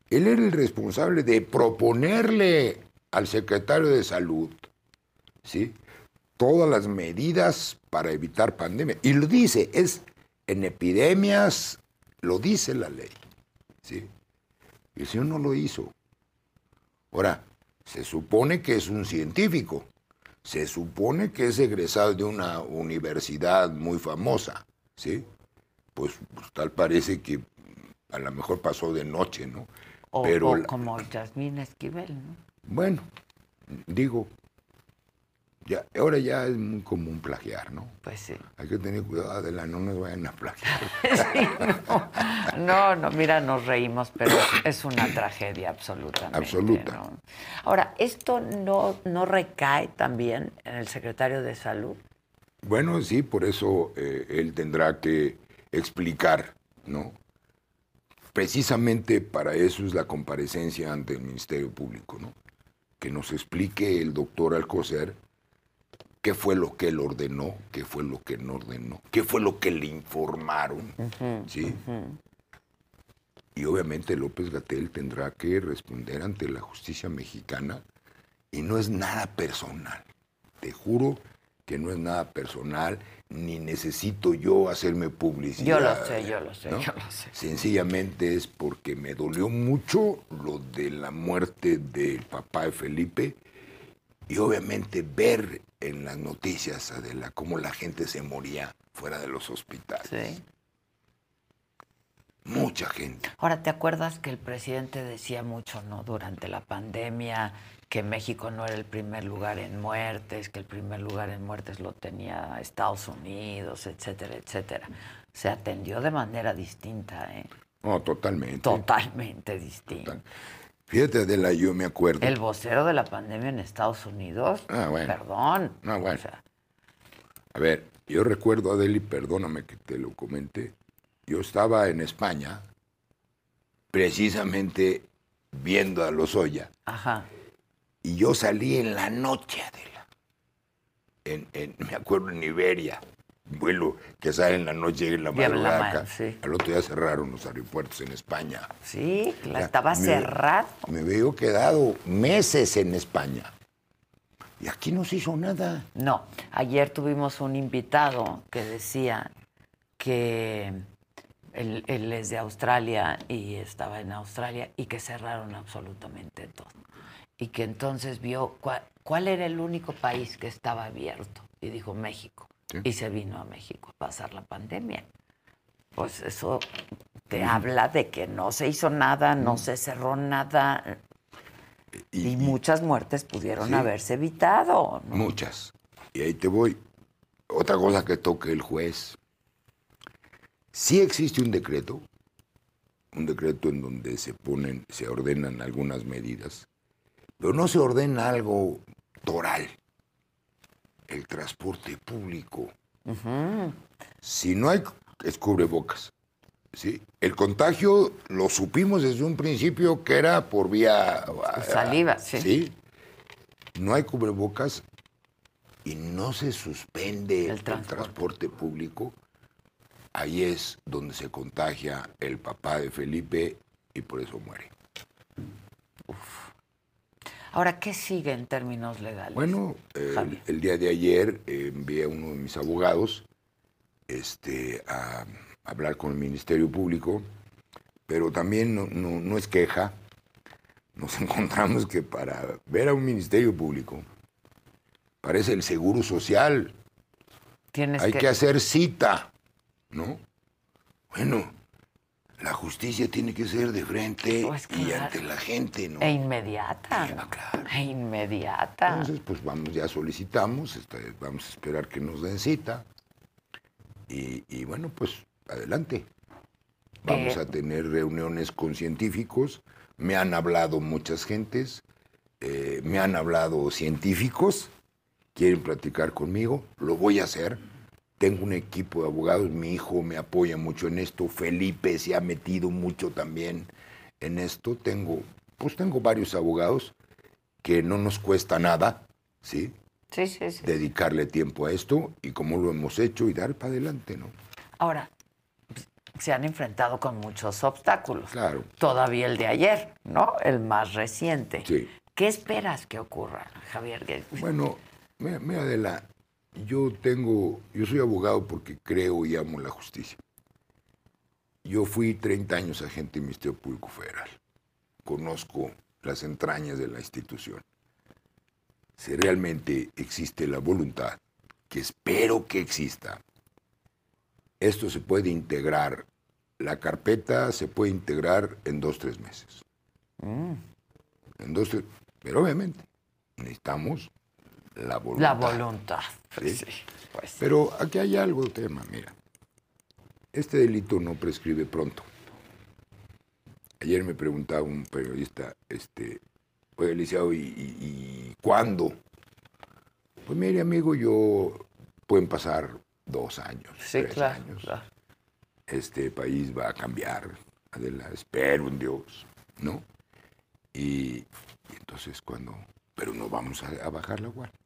él 0.09 0.27
era 0.27 0.41
el 0.41 0.51
responsable 0.51 1.23
de 1.23 1.41
proponerle 1.41 2.81
al 3.11 3.27
secretario 3.27 3.87
de 3.87 4.03
Salud, 4.03 4.49
¿sí? 5.43 5.73
Todas 6.37 6.69
las 6.69 6.87
medidas 6.87 7.77
para 7.89 8.11
evitar 8.11 8.55
pandemia. 8.57 8.97
Y 9.01 9.13
lo 9.13 9.27
dice, 9.27 9.69
es 9.73 10.01
En 10.47 10.63
epidemias 10.63 11.79
lo 12.21 12.37
dice 12.37 12.75
la 12.75 12.89
ley. 12.89 13.09
¿sí? 13.81 14.07
Y 14.95 15.01
el 15.01 15.07
señor 15.07 15.27
no 15.27 15.39
lo 15.39 15.53
hizo. 15.53 15.91
Ahora, 17.11 17.43
se 17.85 18.03
supone 18.03 18.61
que 18.61 18.75
es 18.75 18.89
un 18.89 19.05
científico. 19.05 19.85
Se 20.43 20.67
supone 20.67 21.31
que 21.31 21.47
es 21.47 21.59
egresado 21.59 22.13
de 22.13 22.23
una 22.23 22.59
universidad 22.59 23.71
muy 23.71 23.97
famosa. 23.97 24.65
¿sí? 24.95 25.25
Pues, 25.93 26.13
pues 26.33 26.51
tal 26.53 26.71
parece 26.71 27.21
que 27.21 27.39
a 28.11 28.19
lo 28.19 28.31
mejor 28.31 28.61
pasó 28.61 28.93
de 28.93 29.03
noche, 29.03 29.47
¿no? 29.47 29.67
O, 30.11 30.23
Pero 30.23 30.51
o 30.51 30.63
como 30.63 30.99
Yasmín 31.01 31.57
Esquivel, 31.57 32.13
¿no? 32.15 32.35
Bueno, 32.63 33.01
digo, 33.87 34.27
ya, 35.67 35.83
ahora 35.97 36.19
ya 36.19 36.45
es 36.45 36.55
muy 36.55 36.81
común 36.81 37.19
plagiar, 37.19 37.73
¿no? 37.73 37.87
Pues 38.03 38.19
sí. 38.19 38.35
Hay 38.57 38.67
que 38.67 38.77
tener 38.77 39.01
cuidado, 39.01 39.31
Adela, 39.31 39.65
no 39.65 39.79
nos 39.79 39.99
vayan 39.99 40.27
a 40.27 40.31
plagiar. 40.31 40.79
Sí, 41.33 41.47
no. 41.87 42.09
no, 42.57 42.95
no, 42.95 43.09
mira, 43.11 43.41
nos 43.41 43.65
reímos, 43.65 44.11
pero 44.15 44.35
es 44.63 44.85
una 44.85 45.07
tragedia 45.07 45.69
absolutamente. 45.69 46.37
Absoluta. 46.37 46.93
¿no? 46.93 47.17
Ahora, 47.63 47.95
¿esto 47.97 48.39
no, 48.39 48.97
no 49.05 49.25
recae 49.25 49.87
también 49.87 50.51
en 50.65 50.75
el 50.75 50.87
secretario 50.87 51.41
de 51.41 51.55
Salud? 51.55 51.95
Bueno, 52.67 53.01
sí, 53.01 53.23
por 53.23 53.43
eso 53.43 53.91
eh, 53.95 54.27
él 54.29 54.53
tendrá 54.53 54.99
que 54.99 55.37
explicar, 55.71 56.53
¿no? 56.85 57.11
Precisamente 58.33 59.19
para 59.19 59.55
eso 59.55 59.83
es 59.83 59.95
la 59.95 60.05
comparecencia 60.05 60.93
ante 60.93 61.13
el 61.13 61.21
Ministerio 61.21 61.71
Público, 61.71 62.17
¿no? 62.19 62.33
Que 62.99 63.09
nos 63.09 63.31
explique 63.31 63.99
el 63.99 64.13
doctor 64.13 64.53
Alcocer 64.53 65.15
qué 66.25 66.33
fue 66.33 66.55
lo 66.55 66.75
que 66.75 66.87
él 66.87 66.99
ordenó, 66.99 67.53
qué 67.71 67.85
fue 67.85 68.03
lo 68.03 68.19
que 68.23 68.35
no 68.35 68.55
ordenó, 68.55 68.99
qué 69.11 69.23
fue 69.23 69.39
lo 69.39 69.59
que 69.59 69.69
le 69.69 69.85
informaron, 69.85 70.91
¿sí? 71.45 71.71
Y 73.53 73.65
obviamente 73.65 74.15
López 74.15 74.49
Gatel 74.49 74.89
tendrá 74.89 75.29
que 75.29 75.59
responder 75.59 76.23
ante 76.23 76.49
la 76.49 76.61
justicia 76.61 77.09
mexicana 77.09 77.83
y 78.49 78.63
no 78.63 78.79
es 78.79 78.89
nada 78.89 79.27
personal. 79.27 80.03
Te 80.61 80.71
juro 80.71 81.19
que 81.63 81.77
no 81.77 81.91
es 81.91 81.99
nada 81.99 82.31
personal, 82.31 82.97
ni 83.29 83.59
necesito 83.59 84.33
yo 84.33 84.69
hacerme 84.69 85.11
publicidad. 85.11 85.67
Yo 85.67 85.79
lo 85.79 86.05
sé, 86.07 86.25
yo 86.25 86.39
lo 86.39 86.55
sé, 86.55 86.71
¿no? 86.71 86.81
yo 86.81 86.91
lo 86.93 87.11
sé. 87.11 87.29
Sencillamente 87.33 88.33
es 88.33 88.47
porque 88.47 88.95
me 88.95 89.13
dolió 89.13 89.47
mucho 89.47 90.23
lo 90.43 90.57
de 90.57 90.89
la 90.89 91.11
muerte 91.11 91.77
del 91.77 92.23
papá 92.23 92.63
de 92.65 92.71
Felipe 92.71 93.35
y 94.27 94.39
obviamente 94.39 95.03
ver 95.03 95.61
en 95.87 96.05
las 96.05 96.17
noticias, 96.17 96.91
Adela, 96.91 97.31
cómo 97.31 97.57
la 97.57 97.71
gente 97.71 98.07
se 98.07 98.21
moría 98.21 98.75
fuera 98.93 99.19
de 99.19 99.27
los 99.27 99.49
hospitales. 99.49 100.07
Sí. 100.09 100.43
Mucha 102.45 102.87
gente. 102.87 103.29
Ahora, 103.39 103.63
¿te 103.63 103.71
acuerdas 103.71 104.19
que 104.19 104.29
el 104.29 104.37
presidente 104.37 105.03
decía 105.03 105.41
mucho, 105.41 105.81
¿no? 105.83 106.03
Durante 106.03 106.47
la 106.47 106.61
pandemia, 106.61 107.53
que 107.89 108.03
México 108.03 108.51
no 108.51 108.65
era 108.65 108.75
el 108.75 108.85
primer 108.85 109.23
lugar 109.23 109.57
en 109.57 109.81
muertes, 109.81 110.49
que 110.49 110.59
el 110.59 110.65
primer 110.65 110.99
lugar 110.99 111.29
en 111.29 111.43
muertes 111.43 111.79
lo 111.79 111.93
tenía 111.93 112.59
Estados 112.61 113.07
Unidos, 113.07 113.87
etcétera, 113.87 114.35
etcétera. 114.35 114.87
Se 115.33 115.49
atendió 115.49 116.01
de 116.01 116.11
manera 116.11 116.53
distinta, 116.53 117.35
¿eh? 117.35 117.45
No, 117.81 118.01
totalmente. 118.01 118.59
Totalmente 118.59 119.59
distinta. 119.59 120.19
Fíjate, 120.95 121.23
Adela, 121.23 121.51
yo 121.51 121.73
me 121.73 121.83
acuerdo. 121.83 122.25
El 122.25 122.39
vocero 122.39 122.85
de 122.85 122.93
la 122.93 123.03
pandemia 123.03 123.49
en 123.49 123.59
Estados 123.59 124.05
Unidos, 124.05 124.63
Ah, 124.69 124.87
bueno. 124.89 125.13
perdón. 125.13 125.73
Ah, 125.83 125.97
bueno. 125.97 126.13
o 126.17 126.17
sea, 126.17 126.41
A 127.53 127.59
ver, 127.59 127.83
yo 128.07 128.23
recuerdo, 128.23 128.71
Adeli, 128.71 129.01
perdóname 129.01 129.65
que 129.65 129.75
te 129.75 129.97
lo 129.97 130.11
comente. 130.11 130.71
Yo 131.25 131.41
estaba 131.41 131.89
en 131.89 131.99
España, 131.99 132.61
precisamente 133.91 135.03
viendo 135.51 136.01
a 136.05 136.11
los 136.11 136.33
Oya, 136.33 136.71
ajá. 136.85 137.25
y 138.01 138.15
yo 138.15 138.33
salí 138.33 138.77
en 138.77 138.95
la 138.95 139.09
noche, 139.09 139.61
Adela. 139.63 140.07
En, 141.25 141.45
en- 141.51 141.75
me 141.77 141.93
acuerdo 141.93 142.29
en 142.29 142.41
Iberia, 142.41 143.01
vuelo 143.45 143.97
que 144.19 144.33
sale 144.33 144.55
en 144.55 144.65
la 144.65 144.73
noche 144.73 145.05
y 145.09 145.13
en 145.13 145.23
la 145.23 145.31
la 145.31 145.35
madrugada. 145.49 145.79
ma- 145.79 145.89
acá. 145.89 146.05
sí. 146.07 146.37
Al 146.41 146.53
otro 146.53 146.67
día 146.67 146.81
cerraron 146.81 147.31
los 147.31 147.45
aeropuertos 147.45 148.01
en 148.01 148.11
España. 148.11 148.61
Sí, 148.83 149.35
la 149.45 149.61
estaba 149.61 149.91
me- 149.91 149.95
cerrado. 150.05 150.67
Me 150.87 151.03
veo 151.03 151.35
quedado 151.35 151.95
meses 152.05 152.75
en 152.77 152.95
España. 152.95 153.51
Y 154.59 154.67
aquí 154.67 154.91
no 154.91 155.03
se 155.03 155.17
hizo 155.17 155.35
nada. 155.35 155.83
No, 155.93 156.23
ayer 156.51 156.89
tuvimos 156.89 157.39
un 157.41 157.55
invitado 157.55 158.41
que 158.49 158.63
decía 158.63 159.29
que 159.97 160.73
él, 161.53 161.83
él 161.87 162.11
es 162.13 162.29
de 162.29 162.37
Australia 162.37 163.19
y 163.27 163.55
estaba 163.55 163.99
en 163.99 164.11
Australia 164.11 164.71
y 164.77 164.85
que 164.87 164.99
cerraron 164.99 165.53
absolutamente 165.55 166.47
todo. 166.47 166.67
Y 167.37 167.47
que 167.47 167.63
entonces 167.63 168.21
vio 168.21 168.55
cuál, 168.61 168.81
cuál 169.03 169.27
era 169.27 169.45
el 169.45 169.59
único 169.59 169.91
país 169.93 170.37
que 170.37 170.47
estaba 170.47 170.85
abierto. 170.85 171.41
Y 171.61 171.69
dijo 171.69 171.93
México. 171.93 172.47
Y 172.83 172.93
se 172.93 173.09
vino 173.09 173.37
a 173.39 173.45
México 173.45 173.89
a 173.89 173.97
pasar 173.97 174.33
la 174.33 174.41
pandemia. 174.43 175.05
Pues 175.93 176.21
eso 176.21 176.59
te 177.27 177.43
habla 177.43 177.87
de 177.87 178.09
que 178.09 178.27
no 178.27 178.51
se 178.51 178.67
hizo 178.67 178.89
nada, 178.89 179.35
no 179.35 179.57
se 179.57 179.77
cerró 179.77 180.15
nada. 180.15 180.97
Y, 182.11 182.35
muchas 182.35 182.81
muertes 182.81 183.23
pudieron 183.23 183.69
Sí. 183.69 183.73
haberse 183.73 184.15
evitado. 184.15 185.01
¿no? 185.07 185.15
Muchas. 185.15 185.71
Y 186.13 186.21
ahí 186.21 186.33
te 186.33 186.47
voy. 186.47 186.77
Otra 187.47 187.77
cosa 187.77 188.03
que 188.03 188.17
toque 188.17 188.51
el 188.51 188.61
juez. 188.61 189.17
Sí 190.71 190.99
existe 190.99 191.41
un 191.41 191.51
decreto, 191.51 192.01
un 193.15 193.25
decreto 193.25 193.69
en 193.69 193.81
donde 193.81 194.17
se 194.17 194.33
ponen, 194.33 194.83
se 194.89 195.07
ordenan 195.07 195.61
algunas 195.61 196.03
medidas, 196.03 196.67
pero 197.37 197.53
no 197.53 197.69
se 197.69 197.79
ordena 197.79 198.27
algo 198.27 198.81
toral. 199.23 199.69
El 201.15 201.27
transporte 201.27 201.97
público. 201.97 202.69
Si 204.19 204.53
no 204.53 204.69
hay, 204.69 204.83
es 205.23 205.37
cubrebocas. 205.37 206.11
¿sí? 206.73 207.01
El 207.21 207.37
contagio 207.37 208.11
lo 208.27 208.49
supimos 208.49 209.01
desde 209.01 209.23
un 209.23 209.37
principio 209.37 210.03
que 210.03 210.17
era 210.17 210.49
por 210.49 210.69
vía... 210.69 211.23
ah, 211.23 211.63
Saliva, 211.63 212.19
sí. 212.19 212.41
Sí. 212.41 212.73
No 213.79 213.93
hay 213.93 214.03
cubrebocas 214.03 214.83
y 215.85 215.95
no 215.95 216.33
se 216.33 216.51
suspende 216.51 217.47
el 217.49 217.63
transporte. 217.63 217.95
transporte, 217.95 218.49
público. 218.49 219.13
Ahí 220.11 220.43
es 220.43 220.77
donde 220.85 221.13
se 221.13 221.29
contagia 221.29 222.09
el 222.19 222.39
papá 222.39 222.79
de 222.79 222.91
Felipe 222.91 223.57
y 223.93 224.01
por 224.01 224.21
eso 224.21 224.37
muere. 224.39 224.69
Ahora, 227.55 227.79
¿qué 227.79 227.93
sigue 227.93 228.33
en 228.33 228.47
términos 228.47 228.99
legales? 228.99 229.33
Bueno, 229.33 229.77
eh, 229.93 230.41
el, 230.45 230.59
día 230.59 230.77
de 230.77 230.89
ayer 230.89 231.39
eh, 231.47 231.71
envié 231.73 232.03
a 232.03 232.09
uno 232.09 232.27
de 232.31 232.35
mis 232.35 232.57
abogados 232.57 233.23
este, 234.09 234.83
a 234.89 235.25
hablar 235.63 235.95
con 235.95 236.11
el 236.11 236.17
Ministerio 236.17 236.69
Público, 236.69 237.21
pero 238.05 238.29
también 238.29 238.75
no, 238.75 238.87
no- 238.87 239.21
no 239.21 239.37
es 239.37 239.47
queja. 239.47 239.93
Nos 240.95 241.17
encontramos 241.21 241.87
que 241.87 242.03
para 242.03 242.59
ver 242.65 242.89
a 242.89 242.93
un 242.93 243.05
Ministerio 243.05 243.55
Público 243.55 244.03
parece 245.21 245.53
el 245.53 245.63
Seguro 245.63 246.03
Social. 246.03 246.73
Tienes 247.71 248.01
Hay 248.01 248.11
que, 248.11 248.19
que 248.19 248.27
hacer 248.27 248.59
cita, 248.59 249.31
¿no? 249.91 250.19
Bueno, 251.15 251.53
la 252.41 252.53
justicia 252.53 253.09
tiene 253.09 253.33
que 253.33 253.45
ser 253.47 253.71
de 253.71 253.85
frente 253.85 254.43
Pues 254.45 254.67
y 254.77 254.91
ante 254.91 255.23
la 255.23 255.37
gente, 255.37 255.87
¿no? 255.89 256.01
E 256.01 256.11
inmediata. 256.11 257.07
Claro. 257.29 257.67
E 257.73 257.83
inmediata. 257.83 258.89
Entonces, 258.89 259.21
pues 259.25 259.43
vamos, 259.43 259.73
ya 259.73 259.87
solicitamos, 259.87 260.75
este, 260.75 261.13
vamos 261.19 261.45
a 261.45 261.49
esperar 261.49 261.87
que 261.87 261.99
nos 261.99 262.21
den 262.21 262.37
cita. 262.39 262.83
Y, 264.07 264.43
y 264.49 264.65
bueno, 264.65 264.89
pues 264.89 265.25
adelante. 265.49 266.05
Vamos 267.03 267.37
Eh, 267.37 267.39
a 267.39 267.45
tener 267.45 267.87
reuniones 267.89 268.51
con 268.51 268.75
científicos. 268.75 269.61
Me 269.97 270.15
han 270.15 270.33
hablado 270.33 270.79
muchas 270.81 271.23
gentes, 271.23 271.83
eh, 272.41 272.81
me 272.83 272.99
han 272.99 273.15
hablado 273.15 273.71
científicos, 273.71 274.69
quieren 275.33 275.61
platicar 275.61 276.13
conmigo, 276.13 276.65
lo 276.77 276.97
voy 276.97 277.19
a 277.19 277.23
hacer. 277.23 277.57
Tengo 278.17 278.45
un 278.45 278.53
equipo 278.53 279.01
de 279.01 279.07
abogados, 279.07 279.49
mi 279.49 279.73
hijo 279.73 280.01
me 280.01 280.17
apoya 280.17 280.55
mucho 280.55 280.87
en 280.87 280.99
esto, 280.99 281.27
Felipe 281.27 281.99
se 281.99 282.15
ha 282.15 282.21
metido 282.21 282.69
mucho 282.69 283.11
también 283.11 283.67
en 284.21 284.39
esto. 284.39 284.75
Tengo, 284.75 285.21
pues 285.57 285.75
tengo 285.75 285.99
varios 285.99 286.33
abogados 286.33 286.93
que 287.61 287.83
no 287.83 287.97
nos 287.97 288.19
cuesta 288.19 288.57
nada, 288.57 289.01
¿sí? 289.41 289.73
Sí, 290.11 290.27
sí, 290.27 290.51
sí. 290.51 290.63
Dedicarle 290.65 291.25
tiempo 291.25 291.65
a 291.65 291.71
esto 291.71 292.13
y 292.21 292.31
como 292.31 292.57
lo 292.57 292.71
hemos 292.71 292.99
hecho 292.99 293.27
y 293.27 293.33
dar 293.33 293.53
para 293.55 293.71
adelante, 293.71 294.15
¿no? 294.15 294.27
Ahora, 294.77 295.09
se 296.19 296.31
han 296.31 296.45
enfrentado 296.45 296.99
con 296.99 297.17
muchos 297.17 297.63
obstáculos. 297.63 298.31
Claro. 298.31 298.63
Todavía 298.77 299.25
el 299.25 299.37
de 299.37 299.47
ayer, 299.47 299.93
¿no? 300.05 300.33
El 300.41 300.59
más 300.61 300.93
reciente. 300.93 301.63
Sí. 301.65 301.89
¿Qué 302.13 302.27
esperas 302.27 302.87
que 302.87 302.99
ocurra, 302.99 303.47
Javier? 303.73 304.23
Bueno, 304.39 304.77
mira, 305.19 305.39
mira, 305.39 305.61
Adela, 305.63 306.03
yo 306.63 306.91
tengo, 306.93 307.59
yo 307.73 307.85
soy 307.85 307.99
abogado 307.99 308.47
porque 308.47 308.77
creo 308.81 309.25
y 309.25 309.35
amo 309.35 309.59
la 309.59 309.69
justicia. 309.69 310.17
yo 311.63 311.83
fui 311.85 312.13
30 312.13 312.55
años 312.55 312.81
agente 312.83 313.13
del 313.13 313.23
Ministerio 313.23 313.57
Público 313.57 313.87
Federal. 313.87 314.29
Conozco 315.03 315.71
las 316.03 316.21
entrañas 316.23 316.77
de 316.77 316.87
la 316.87 316.99
institución. 316.99 317.59
Si 318.95 319.15
realmente 319.15 319.89
existe 319.95 320.47
la 320.47 320.59
voluntad, 320.59 321.17
que 321.67 321.79
espero 321.79 322.45
que 322.45 322.59
exista, 322.59 323.19
esto 324.59 324.89
se 324.89 324.99
puede 324.99 325.29
integrar, 325.29 326.05
la 326.59 326.79
carpeta 326.79 327.51
se 327.51 327.67
puede 327.67 327.91
integrar 327.91 328.57
en 328.63 328.79
dos, 328.79 328.99
tres 328.99 329.19
meses. 329.19 329.63
Mm. 330.21 330.53
En 331.39 331.53
dos, 331.53 331.69
tres, 331.69 331.83
pero 332.19 332.43
obviamente 332.43 332.83
necesitamos 333.37 334.11
la 334.75 334.83
La 334.83 334.97
voluntad. 334.99 335.35
voluntad. 335.37 335.99
¿sí? 336.41 336.49
Sí, 336.55 336.65
pues. 337.11 337.35
Pero 337.39 337.71
aquí 337.79 337.97
hay 337.99 338.15
algo, 338.17 338.43
tema, 338.49 338.83
mira. 338.91 339.13
Este 340.33 340.57
delito 340.57 340.99
no 340.99 341.13
prescribe 341.15 341.65
pronto. 341.65 342.03
Ayer 343.79 344.03
me 344.03 344.13
preguntaba 344.15 344.61
un 344.63 344.83
periodista, 344.85 345.55
este, 345.69 346.19
oye, 346.77 346.95
licenciado, 346.95 347.33
¿y, 347.33 347.37
y- 347.39 347.77
y 347.79 348.35
cuándo? 348.41 348.93
Pues 350.25 350.37
mire, 350.37 350.61
amigo, 350.61 350.95
yo 350.95 351.53
pueden 352.07 352.27
pasar 352.27 352.77
dos 353.05 353.37
años, 353.39 353.73
Sí, 353.79 353.99
tres 354.01 354.13
claro, 354.15 354.35
años. 354.43 354.61
claro. 354.63 354.81
Este 355.67 356.09
país 356.11 356.55
va 356.57 356.69
a 356.69 356.73
cambiar, 356.73 357.29
Adela, 357.71 358.09
espero 358.13 358.67
en 358.67 358.79
Dios, 358.79 359.25
¿no? 359.59 359.83
Y, 360.73 361.17
y 361.17 361.25
entonces 361.79 362.21
cuando, 362.21 362.55
pero 362.95 363.13
no 363.13 363.29
vamos 363.29 363.61
a, 363.63 363.67
a 363.85 363.89
bajar 363.89 364.19
la 364.19 364.29
guardia. 364.29 364.59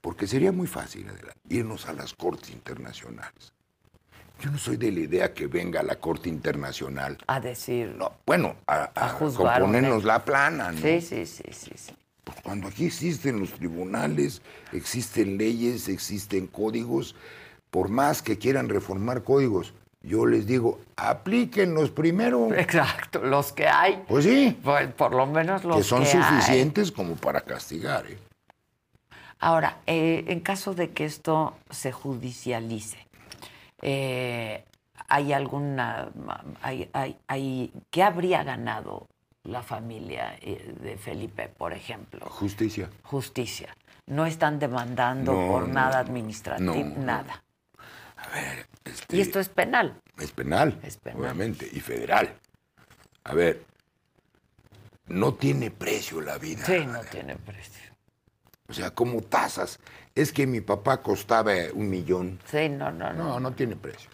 Porque 0.00 0.26
sería 0.26 0.52
muy 0.52 0.66
fácil, 0.66 1.06
irnos 1.48 1.86
a 1.86 1.92
las 1.92 2.14
cortes 2.14 2.50
internacionales. 2.50 3.52
Yo 4.40 4.50
no 4.50 4.56
soy 4.58 4.76
de 4.78 4.90
la 4.90 5.00
idea 5.00 5.34
que 5.34 5.46
venga 5.46 5.80
a 5.80 5.82
la 5.82 5.96
corte 5.96 6.28
internacional, 6.30 7.18
A 7.26 7.40
decir. 7.40 7.94
no, 7.98 8.12
bueno, 8.26 8.56
a, 8.66 8.90
a, 8.94 9.06
A 9.06 9.08
juzgar, 9.10 9.60
componernos 9.60 10.02
¿no? 10.02 10.06
la 10.08 10.24
plana, 10.24 10.72
¿no? 10.72 10.80
Sí, 10.80 11.00
sí, 11.02 11.26
sí, 11.26 11.44
sí, 11.52 11.72
sí. 11.76 11.92
Pues 12.24 12.38
cuando 12.42 12.68
aquí 12.68 12.86
existen 12.86 13.38
los 13.40 13.52
tribunales, 13.52 14.40
existen 14.72 15.36
leyes, 15.36 15.88
existen 15.88 16.46
códigos, 16.46 17.14
por 17.70 17.88
más 17.90 18.22
que 18.22 18.38
quieran 18.38 18.68
reformar 18.70 19.24
códigos, 19.24 19.74
yo 20.02 20.24
les 20.24 20.46
digo, 20.46 20.80
aplíquenlos 20.96 21.90
primero. 21.90 22.54
Exacto, 22.54 23.22
los 23.22 23.52
que 23.52 23.66
hay. 23.68 24.02
Pues 24.08 24.24
sí, 24.24 24.58
Pues, 24.64 24.88
por 24.94 25.14
lo 25.14 25.26
menos 25.26 25.64
los 25.64 25.76
que 25.76 25.82
son 25.82 26.02
hay. 26.02 26.08
suficientes 26.10 26.90
como 26.90 27.14
para 27.16 27.42
castigar. 27.42 28.06
¿eh? 28.06 28.16
Ahora, 29.40 29.78
eh, 29.86 30.24
en 30.28 30.40
caso 30.40 30.74
de 30.74 30.90
que 30.90 31.04
esto 31.06 31.56
se 31.70 31.92
judicialice, 31.92 32.98
eh, 33.80 34.64
¿hay 35.08 35.32
alguna, 35.32 36.10
hay, 36.62 36.88
hay, 36.92 37.16
hay- 37.26 37.72
qué 37.90 38.02
habría 38.02 38.44
ganado 38.44 39.06
la 39.44 39.62
familia 39.62 40.36
eh, 40.42 40.74
de 40.80 40.98
Felipe, 40.98 41.48
por 41.48 41.72
ejemplo? 41.72 42.26
Justicia. 42.28 42.90
Justicia. 43.02 43.74
No 44.06 44.26
están 44.26 44.58
demandando 44.58 45.32
No, 45.32 45.48
por 45.48 45.68
no, 45.68 45.74
nada 45.74 45.98
administrativo, 46.00 46.74
No, 46.74 46.96
no. 46.96 47.04
nada. 47.04 47.42
Este, 48.84 49.16
Y 49.16 49.20
esto 49.22 49.40
es 49.40 49.48
penal. 49.48 49.98
es 50.18 50.32
penal, 50.32 50.78
Es 50.82 50.98
penal. 50.98 51.20
obviamente, 51.22 51.66
y 51.72 51.80
federal. 51.80 52.28
A 53.24 53.34
ver, 53.34 53.64
no 55.06 55.32
tiene 55.34 55.70
precio 55.70 56.20
la 56.20 56.36
vida. 56.36 56.64
Sí, 56.66 56.84
no 56.86 57.00
tiene 57.04 57.36
precio. 57.36 57.89
O 58.70 58.72
sea, 58.72 58.92
como 58.92 59.20
tasas. 59.20 59.78
Es 60.14 60.32
que 60.32 60.46
mi 60.46 60.60
papá 60.60 61.02
costaba 61.02 61.52
un 61.74 61.90
millón. 61.90 62.38
Sí, 62.46 62.68
no, 62.68 62.90
no, 62.92 63.12
no. 63.12 63.24
No, 63.24 63.40
no 63.40 63.52
tiene 63.52 63.74
precio. 63.76 64.08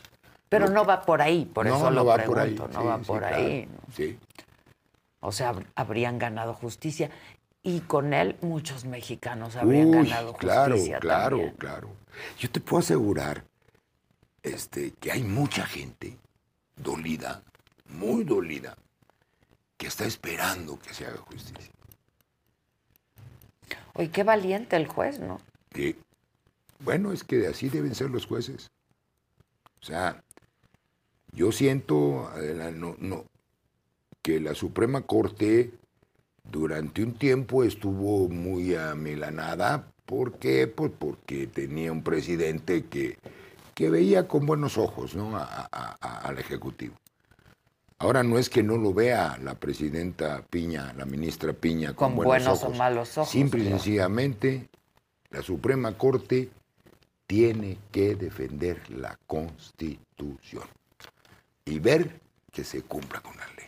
Pero 0.48 0.68
no 0.70 0.84
va 0.84 1.02
por 1.02 1.20
ahí, 1.20 1.44
por 1.44 1.66
no, 1.66 1.76
eso 1.76 1.84
no 1.84 1.90
lo 1.90 2.04
va 2.06 2.14
pregunto, 2.16 2.34
por 2.34 2.42
ahí. 2.42 2.54
no 2.74 2.80
Sí, 2.80 2.86
va 2.86 2.98
por 2.98 3.18
claro. 3.18 3.36
ahí. 3.36 3.68
Sí. 3.94 4.18
O 5.20 5.32
sea, 5.32 5.52
hab- 5.52 5.66
habrían 5.74 6.18
ganado 6.18 6.54
justicia. 6.54 7.10
Y 7.62 7.80
con 7.80 8.14
él 8.14 8.36
muchos 8.42 8.84
mexicanos 8.84 9.56
habrían 9.56 9.88
Uy, 9.88 10.08
ganado 10.08 10.32
claro, 10.34 10.72
justicia 10.74 11.00
claro, 11.00 11.36
también. 11.36 11.56
claro. 11.56 11.90
Yo 12.38 12.50
te 12.50 12.60
puedo 12.60 12.78
asegurar 12.80 13.44
este, 14.42 14.92
que 14.92 15.10
hay 15.10 15.22
mucha 15.24 15.66
gente 15.66 16.16
dolida, 16.76 17.42
muy 17.86 18.22
dolida, 18.22 18.76
que 19.76 19.88
está 19.88 20.04
esperando 20.04 20.78
que 20.78 20.94
se 20.94 21.06
haga 21.06 21.18
justicia. 21.18 21.72
Oye, 23.96 24.10
qué 24.10 24.24
valiente 24.24 24.76
el 24.76 24.86
juez, 24.86 25.20
¿no? 25.20 25.38
Bueno, 26.80 27.12
es 27.12 27.24
que 27.24 27.46
así 27.46 27.70
deben 27.70 27.94
ser 27.94 28.10
los 28.10 28.26
jueces. 28.26 28.70
O 29.80 29.84
sea, 29.86 30.22
yo 31.32 31.50
siento 31.50 32.30
no, 32.74 32.96
no, 32.98 33.24
que 34.22 34.40
la 34.40 34.54
Suprema 34.54 35.02
Corte 35.02 35.72
durante 36.50 37.02
un 37.02 37.14
tiempo 37.14 37.64
estuvo 37.64 38.28
muy 38.28 38.74
amilanada. 38.74 39.90
¿Por 40.04 40.38
qué? 40.38 40.66
Pues 40.66 40.92
porque 40.98 41.46
tenía 41.46 41.90
un 41.90 42.02
presidente 42.02 42.84
que, 42.84 43.18
que 43.74 43.88
veía 43.88 44.28
con 44.28 44.44
buenos 44.44 44.76
ojos 44.76 45.14
¿no? 45.16 45.36
a- 45.36 45.64
al 46.22 46.38
Ejecutivo. 46.38 46.94
Ahora 47.98 48.22
no 48.22 48.38
es 48.38 48.50
que 48.50 48.62
no 48.62 48.76
lo 48.76 48.92
vea 48.92 49.38
la 49.42 49.54
presidenta 49.54 50.42
Piña, 50.50 50.92
la 50.94 51.06
ministra 51.06 51.52
Piña, 51.54 51.94
con, 51.94 52.14
Con 52.14 52.24
buenos 52.24 52.60
buenos 52.60 52.62
o 52.62 52.70
malos 52.70 53.16
ojos, 53.16 53.30
Simple 53.30 53.64
y 53.64 53.68
sencillamente, 53.68 54.68
la 55.30 55.42
Suprema 55.42 55.96
Corte 55.96 56.50
tiene 57.26 57.78
que 57.90 58.14
defender 58.14 58.90
la 58.90 59.18
Constitución 59.26 60.64
y 61.64 61.78
ver 61.78 62.20
que 62.52 62.64
se 62.64 62.82
cumpla 62.82 63.20
con 63.20 63.36
la 63.36 63.46
ley. 63.56 63.66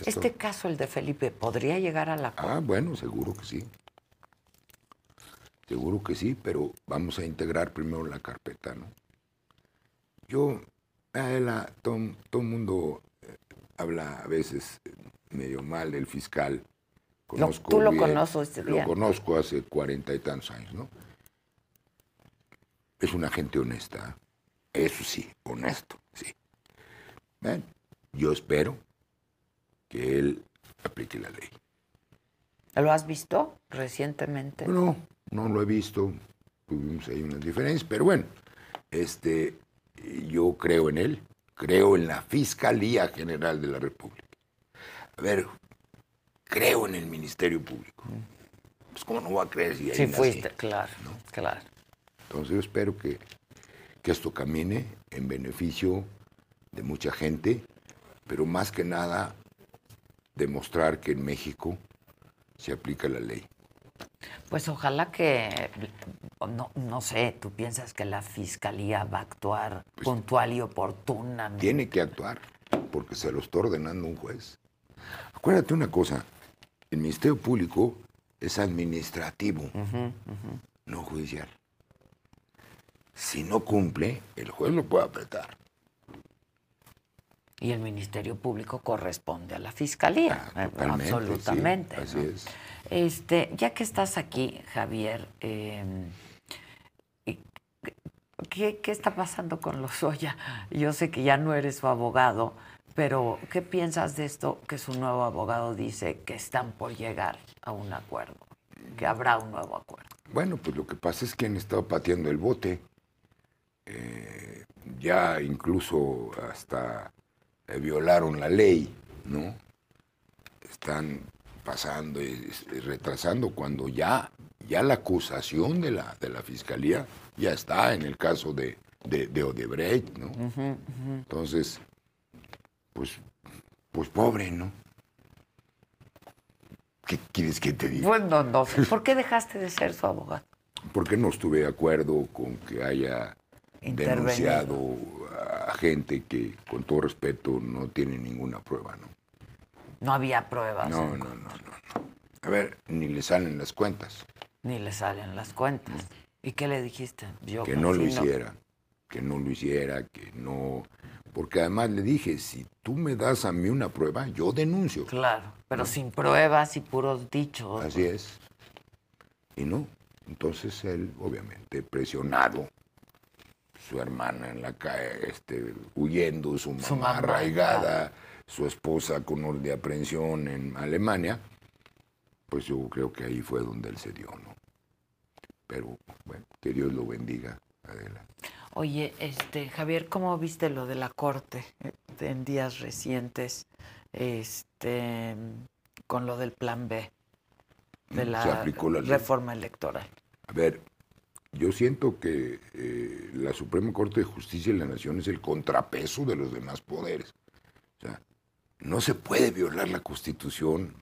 Es 0.00 0.08
Este 0.08 0.32
caso, 0.32 0.68
el 0.68 0.76
de 0.76 0.86
Felipe, 0.86 1.30
¿podría 1.30 1.78
llegar 1.78 2.10
a 2.10 2.16
la 2.16 2.34
Ah, 2.36 2.60
bueno, 2.62 2.94
seguro 2.96 3.34
que 3.34 3.44
sí. 3.44 3.64
Seguro 5.66 6.02
que 6.02 6.14
sí, 6.14 6.36
pero 6.40 6.72
vamos 6.86 7.18
a 7.18 7.24
integrar 7.24 7.72
primero 7.72 8.06
la 8.06 8.18
carpeta, 8.18 8.74
¿no? 8.74 8.86
Yo, 10.28 10.60
Adela, 11.14 11.72
todo, 11.82 11.98
todo 12.30 12.42
el 12.42 12.48
mundo 12.48 13.02
eh, 13.04 13.11
habla 13.76 14.20
a 14.20 14.26
veces 14.26 14.80
eh, 14.84 14.92
medio 15.30 15.62
mal 15.62 15.90
del 15.90 16.06
fiscal. 16.06 16.62
Conozco 17.26 17.70
tú 17.70 17.80
lo 17.80 17.90
bien, 17.90 18.02
conoces 18.02 18.64
Lo 18.64 18.84
conozco 18.84 19.38
hace 19.38 19.62
cuarenta 19.62 20.14
y 20.14 20.18
tantos 20.18 20.50
años, 20.50 20.74
¿no? 20.74 20.88
Es 23.00 23.14
una 23.14 23.30
gente 23.30 23.58
honesta. 23.58 24.16
Eso 24.72 25.02
sí, 25.02 25.30
honesto, 25.44 25.98
sí. 26.12 26.26
Ven, 27.40 27.64
yo 28.12 28.32
espero 28.32 28.76
que 29.88 30.18
él 30.18 30.42
aplique 30.84 31.18
la 31.18 31.30
ley. 31.30 31.48
¿Lo 32.74 32.92
has 32.92 33.06
visto 33.06 33.58
recientemente? 33.68 34.66
No, 34.66 34.96
no 35.30 35.48
lo 35.48 35.60
he 35.62 35.66
visto. 35.66 36.12
Tuvimos 36.66 37.08
ahí 37.08 37.22
unas 37.22 37.40
diferencias, 37.40 37.84
pero 37.84 38.04
bueno, 38.04 38.24
este, 38.90 39.58
yo 40.28 40.56
creo 40.56 40.88
en 40.88 40.98
él, 40.98 41.22
creo 41.54 41.96
en 41.96 42.06
la 42.06 42.22
Fiscalía 42.22 43.08
General 43.08 43.60
de 43.60 43.68
la 43.68 43.78
República. 43.78 44.24
A 45.16 45.22
ver, 45.22 45.46
creo 46.44 46.86
en 46.86 46.94
el 46.94 47.06
Ministerio 47.06 47.60
Público. 47.62 48.04
Pues 48.92 49.04
cómo 49.04 49.20
no 49.20 49.30
voy 49.30 49.46
a 49.46 49.50
creer 49.50 49.76
si 49.76 49.90
ahí 49.90 49.96
Sí, 49.96 50.02
nací? 50.02 50.14
fuiste, 50.14 50.50
claro, 50.50 50.92
claro. 51.30 51.60
Entonces 52.24 52.54
yo 52.54 52.60
espero 52.60 52.96
que, 52.96 53.18
que 54.02 54.10
esto 54.10 54.32
camine 54.32 54.86
en 55.10 55.28
beneficio 55.28 56.04
de 56.72 56.82
mucha 56.82 57.10
gente, 57.12 57.64
pero 58.26 58.46
más 58.46 58.72
que 58.72 58.84
nada 58.84 59.34
demostrar 60.34 61.00
que 61.00 61.12
en 61.12 61.24
México 61.24 61.76
se 62.56 62.72
aplica 62.72 63.08
la 63.08 63.20
ley. 63.20 63.44
Pues 64.48 64.68
ojalá 64.68 65.10
que, 65.10 65.70
no, 66.46 66.70
no 66.74 67.00
sé, 67.00 67.36
tú 67.40 67.50
piensas 67.50 67.94
que 67.94 68.04
la 68.04 68.20
fiscalía 68.20 69.04
va 69.04 69.18
a 69.18 69.22
actuar 69.22 69.84
puntual 70.02 70.52
y 70.52 70.60
oportunamente. 70.60 71.60
Tiene 71.60 71.88
que 71.88 72.02
actuar 72.02 72.38
porque 72.90 73.14
se 73.14 73.32
lo 73.32 73.38
está 73.40 73.60
ordenando 73.60 74.06
un 74.06 74.16
juez. 74.16 74.58
Acuérdate 75.32 75.74
una 75.74 75.90
cosa, 75.90 76.24
el 76.90 76.98
Ministerio 76.98 77.36
Público 77.36 77.96
es 78.40 78.58
administrativo, 78.58 79.70
no 80.84 81.02
judicial. 81.02 81.48
Si 83.14 83.42
no 83.42 83.60
cumple, 83.60 84.20
el 84.36 84.50
juez 84.50 84.72
lo 84.72 84.84
puede 84.84 85.04
apretar. 85.04 85.56
Y 87.62 87.70
el 87.70 87.78
Ministerio 87.78 88.34
Público 88.34 88.80
corresponde 88.80 89.54
a 89.54 89.60
la 89.60 89.70
Fiscalía, 89.70 90.50
Ah, 90.56 90.68
sí, 90.68 90.80
absolutamente. 90.80 91.94
así 91.94 92.16
¿no? 92.16 92.22
es. 92.24 92.46
Este, 92.90 93.52
ya 93.56 93.70
que 93.70 93.84
estás 93.84 94.18
aquí, 94.18 94.60
Javier, 94.74 95.28
eh, 95.40 95.84
y- 97.24 97.38
¿qué, 98.50 98.78
qué 98.78 98.90
está 98.90 99.14
pasando 99.14 99.60
con 99.60 99.80
Lozoya? 99.80 100.36
Yo 100.72 100.92
sé 100.92 101.12
que 101.12 101.22
ya 101.22 101.36
no 101.36 101.54
eres 101.54 101.76
su 101.76 101.86
abogado, 101.86 102.54
pero 102.96 103.38
¿qué 103.52 103.62
piensas 103.62 104.16
de 104.16 104.24
esto 104.24 104.60
que 104.66 104.76
su 104.76 104.98
nuevo 104.98 105.22
abogado 105.22 105.76
dice 105.76 106.18
que 106.26 106.34
están 106.34 106.72
por 106.72 106.96
llegar 106.96 107.38
a 107.62 107.70
un 107.70 107.92
acuerdo, 107.92 108.34
que 108.96 109.06
habrá 109.06 109.38
un 109.38 109.52
nuevo 109.52 109.76
acuerdo? 109.76 110.08
Bueno, 110.32 110.56
pues 110.56 110.76
lo 110.76 110.84
que 110.84 110.96
pasa 110.96 111.24
es 111.24 111.36
que 111.36 111.46
han 111.46 111.56
estado 111.56 111.86
pateando 111.86 112.28
el 112.28 112.38
bote. 112.38 112.80
Eh, 113.86 114.64
ya 114.98 115.40
incluso 115.40 116.32
hasta 116.50 117.12
violaron 117.80 118.38
la 118.38 118.48
ley, 118.48 118.92
¿no? 119.24 119.54
Están 120.60 121.20
pasando 121.64 122.20
y, 122.20 122.50
retrasando 122.84 123.50
cuando 123.50 123.88
ya, 123.88 124.30
ya 124.68 124.82
la 124.82 124.94
acusación 124.94 125.80
de 125.80 125.92
la, 125.92 126.16
de 126.20 126.28
la 126.28 126.42
fiscalía 126.42 127.06
ya 127.36 127.52
está 127.52 127.94
en 127.94 128.02
el 128.02 128.16
caso 128.16 128.52
de, 128.52 128.78
de, 129.04 129.26
de 129.28 129.42
Odebrecht, 129.42 130.18
¿no? 130.18 130.32
Entonces, 130.56 131.80
pues, 132.92 133.18
pues 133.90 134.08
pobre, 134.08 134.50
¿no? 134.50 134.72
¿Qué 137.06 137.18
quieres 137.32 137.60
que 137.60 137.72
te 137.72 137.88
diga? 137.88 138.08
Pues 138.08 138.22
no, 138.22 138.42
no. 138.42 138.64
¿Por 138.88 139.02
qué 139.02 139.14
dejaste 139.14 139.58
de 139.58 139.70
ser 139.70 139.92
su 139.92 140.06
abogado? 140.06 140.44
Porque 140.92 141.16
no 141.16 141.28
estuve 141.28 141.60
de 141.60 141.66
acuerdo 141.66 142.26
con 142.32 142.56
que 142.58 142.82
haya. 142.82 143.36
Denunciado 143.82 144.96
a 145.68 145.74
gente 145.74 146.22
que, 146.24 146.54
con 146.70 146.84
todo 146.84 147.02
respeto, 147.02 147.58
no 147.60 147.88
tiene 147.88 148.16
ninguna 148.18 148.60
prueba, 148.60 148.96
¿no? 148.96 149.08
No 150.00 150.12
había 150.12 150.48
pruebas. 150.48 150.88
No, 150.88 151.16
no, 151.16 151.16
no, 151.16 151.34
no, 151.34 151.34
no. 151.34 151.72
A 152.42 152.50
ver, 152.50 152.78
ni 152.88 153.08
le 153.08 153.22
salen 153.22 153.58
las 153.58 153.72
cuentas. 153.72 154.24
Ni 154.62 154.78
le 154.78 154.92
salen 154.92 155.36
las 155.36 155.52
cuentas. 155.52 156.06
¿Y 156.42 156.52
qué 156.52 156.66
le 156.66 156.82
dijiste? 156.82 157.26
Yo 157.46 157.62
que 157.62 157.76
no 157.76 157.92
lo 157.92 158.02
hiciera, 158.02 158.54
que 159.08 159.22
no 159.22 159.38
lo 159.38 159.50
hiciera, 159.50 160.04
que 160.04 160.32
no... 160.34 160.82
Porque 161.32 161.60
además 161.60 161.90
le 161.90 162.02
dije, 162.02 162.38
si 162.38 162.66
tú 162.82 162.94
me 162.94 163.16
das 163.16 163.44
a 163.44 163.52
mí 163.52 163.68
una 163.68 163.88
prueba, 163.88 164.26
yo 164.28 164.52
denuncio. 164.52 165.06
Claro, 165.06 165.44
pero 165.68 165.86
sin 165.86 166.10
pruebas 166.10 166.76
y 166.76 166.80
puros 166.80 167.30
dichos. 167.30 167.82
Así 167.82 168.04
es. 168.04 168.38
Y 169.56 169.64
no. 169.64 169.86
Entonces 170.28 170.84
él, 170.84 171.12
obviamente, 171.20 171.82
presionado, 171.82 172.68
su 173.92 174.00
hermana 174.00 174.48
en 174.48 174.62
la 174.62 174.72
calle, 174.72 175.28
este, 175.28 175.74
huyendo, 175.94 176.56
su 176.56 176.70
mamá, 176.70 176.82
Su 176.82 176.96
mamá, 176.96 177.18
arraigada, 177.18 178.12
su 178.46 178.66
esposa 178.66 179.22
con 179.22 179.44
orden 179.44 179.62
de 179.62 179.72
aprehensión 179.74 180.48
en 180.48 180.74
Alemania, 180.78 181.38
pues 182.48 182.64
yo 182.64 182.88
creo 182.88 183.12
que 183.12 183.24
ahí 183.24 183.42
fue 183.42 183.60
donde 183.60 183.90
él 183.90 183.98
se 183.98 184.12
dio, 184.12 184.28
¿no? 184.30 184.54
Pero, 185.66 185.98
bueno, 186.24 186.44
que 186.60 186.72
Dios 186.72 186.92
lo 186.92 187.06
bendiga, 187.06 187.58
Adela. 187.84 188.24
Oye, 188.74 189.12
este, 189.18 189.68
Javier, 189.68 190.08
¿cómo 190.08 190.36
viste 190.38 190.70
lo 190.70 190.86
de 190.86 190.94
la 190.94 191.10
corte 191.10 191.62
eh, 191.80 191.92
en 192.20 192.46
días 192.46 192.80
recientes? 192.80 193.66
Este, 194.12 195.36
con 196.06 196.24
lo 196.24 196.38
del 196.38 196.52
plan 196.52 196.88
B 196.88 197.10
de 198.08 198.14
Mm, 198.14 198.16
Se 198.16 198.24
la 198.26 198.52
aplicó 198.60 198.90
la 198.90 199.00
reforma 199.00 199.52
electoral. 199.52 200.08
A 200.46 200.52
ver, 200.52 200.80
yo 201.52 201.70
siento 201.70 202.18
que 202.18 202.58
eh, 202.74 203.30
la 203.34 203.52
Suprema 203.52 203.92
Corte 203.92 204.20
de 204.20 204.24
Justicia 204.24 204.72
de 204.72 204.78
la 204.78 204.86
Nación 204.86 205.18
es 205.20 205.28
el 205.28 205.40
contrapeso 205.40 206.24
de 206.24 206.36
los 206.36 206.52
demás 206.52 206.80
poderes. 206.80 207.34
O 207.98 208.00
sea, 208.00 208.20
no 208.80 209.00
se 209.00 209.14
puede 209.14 209.50
violar 209.50 209.88
la 209.88 210.00
Constitución 210.00 210.94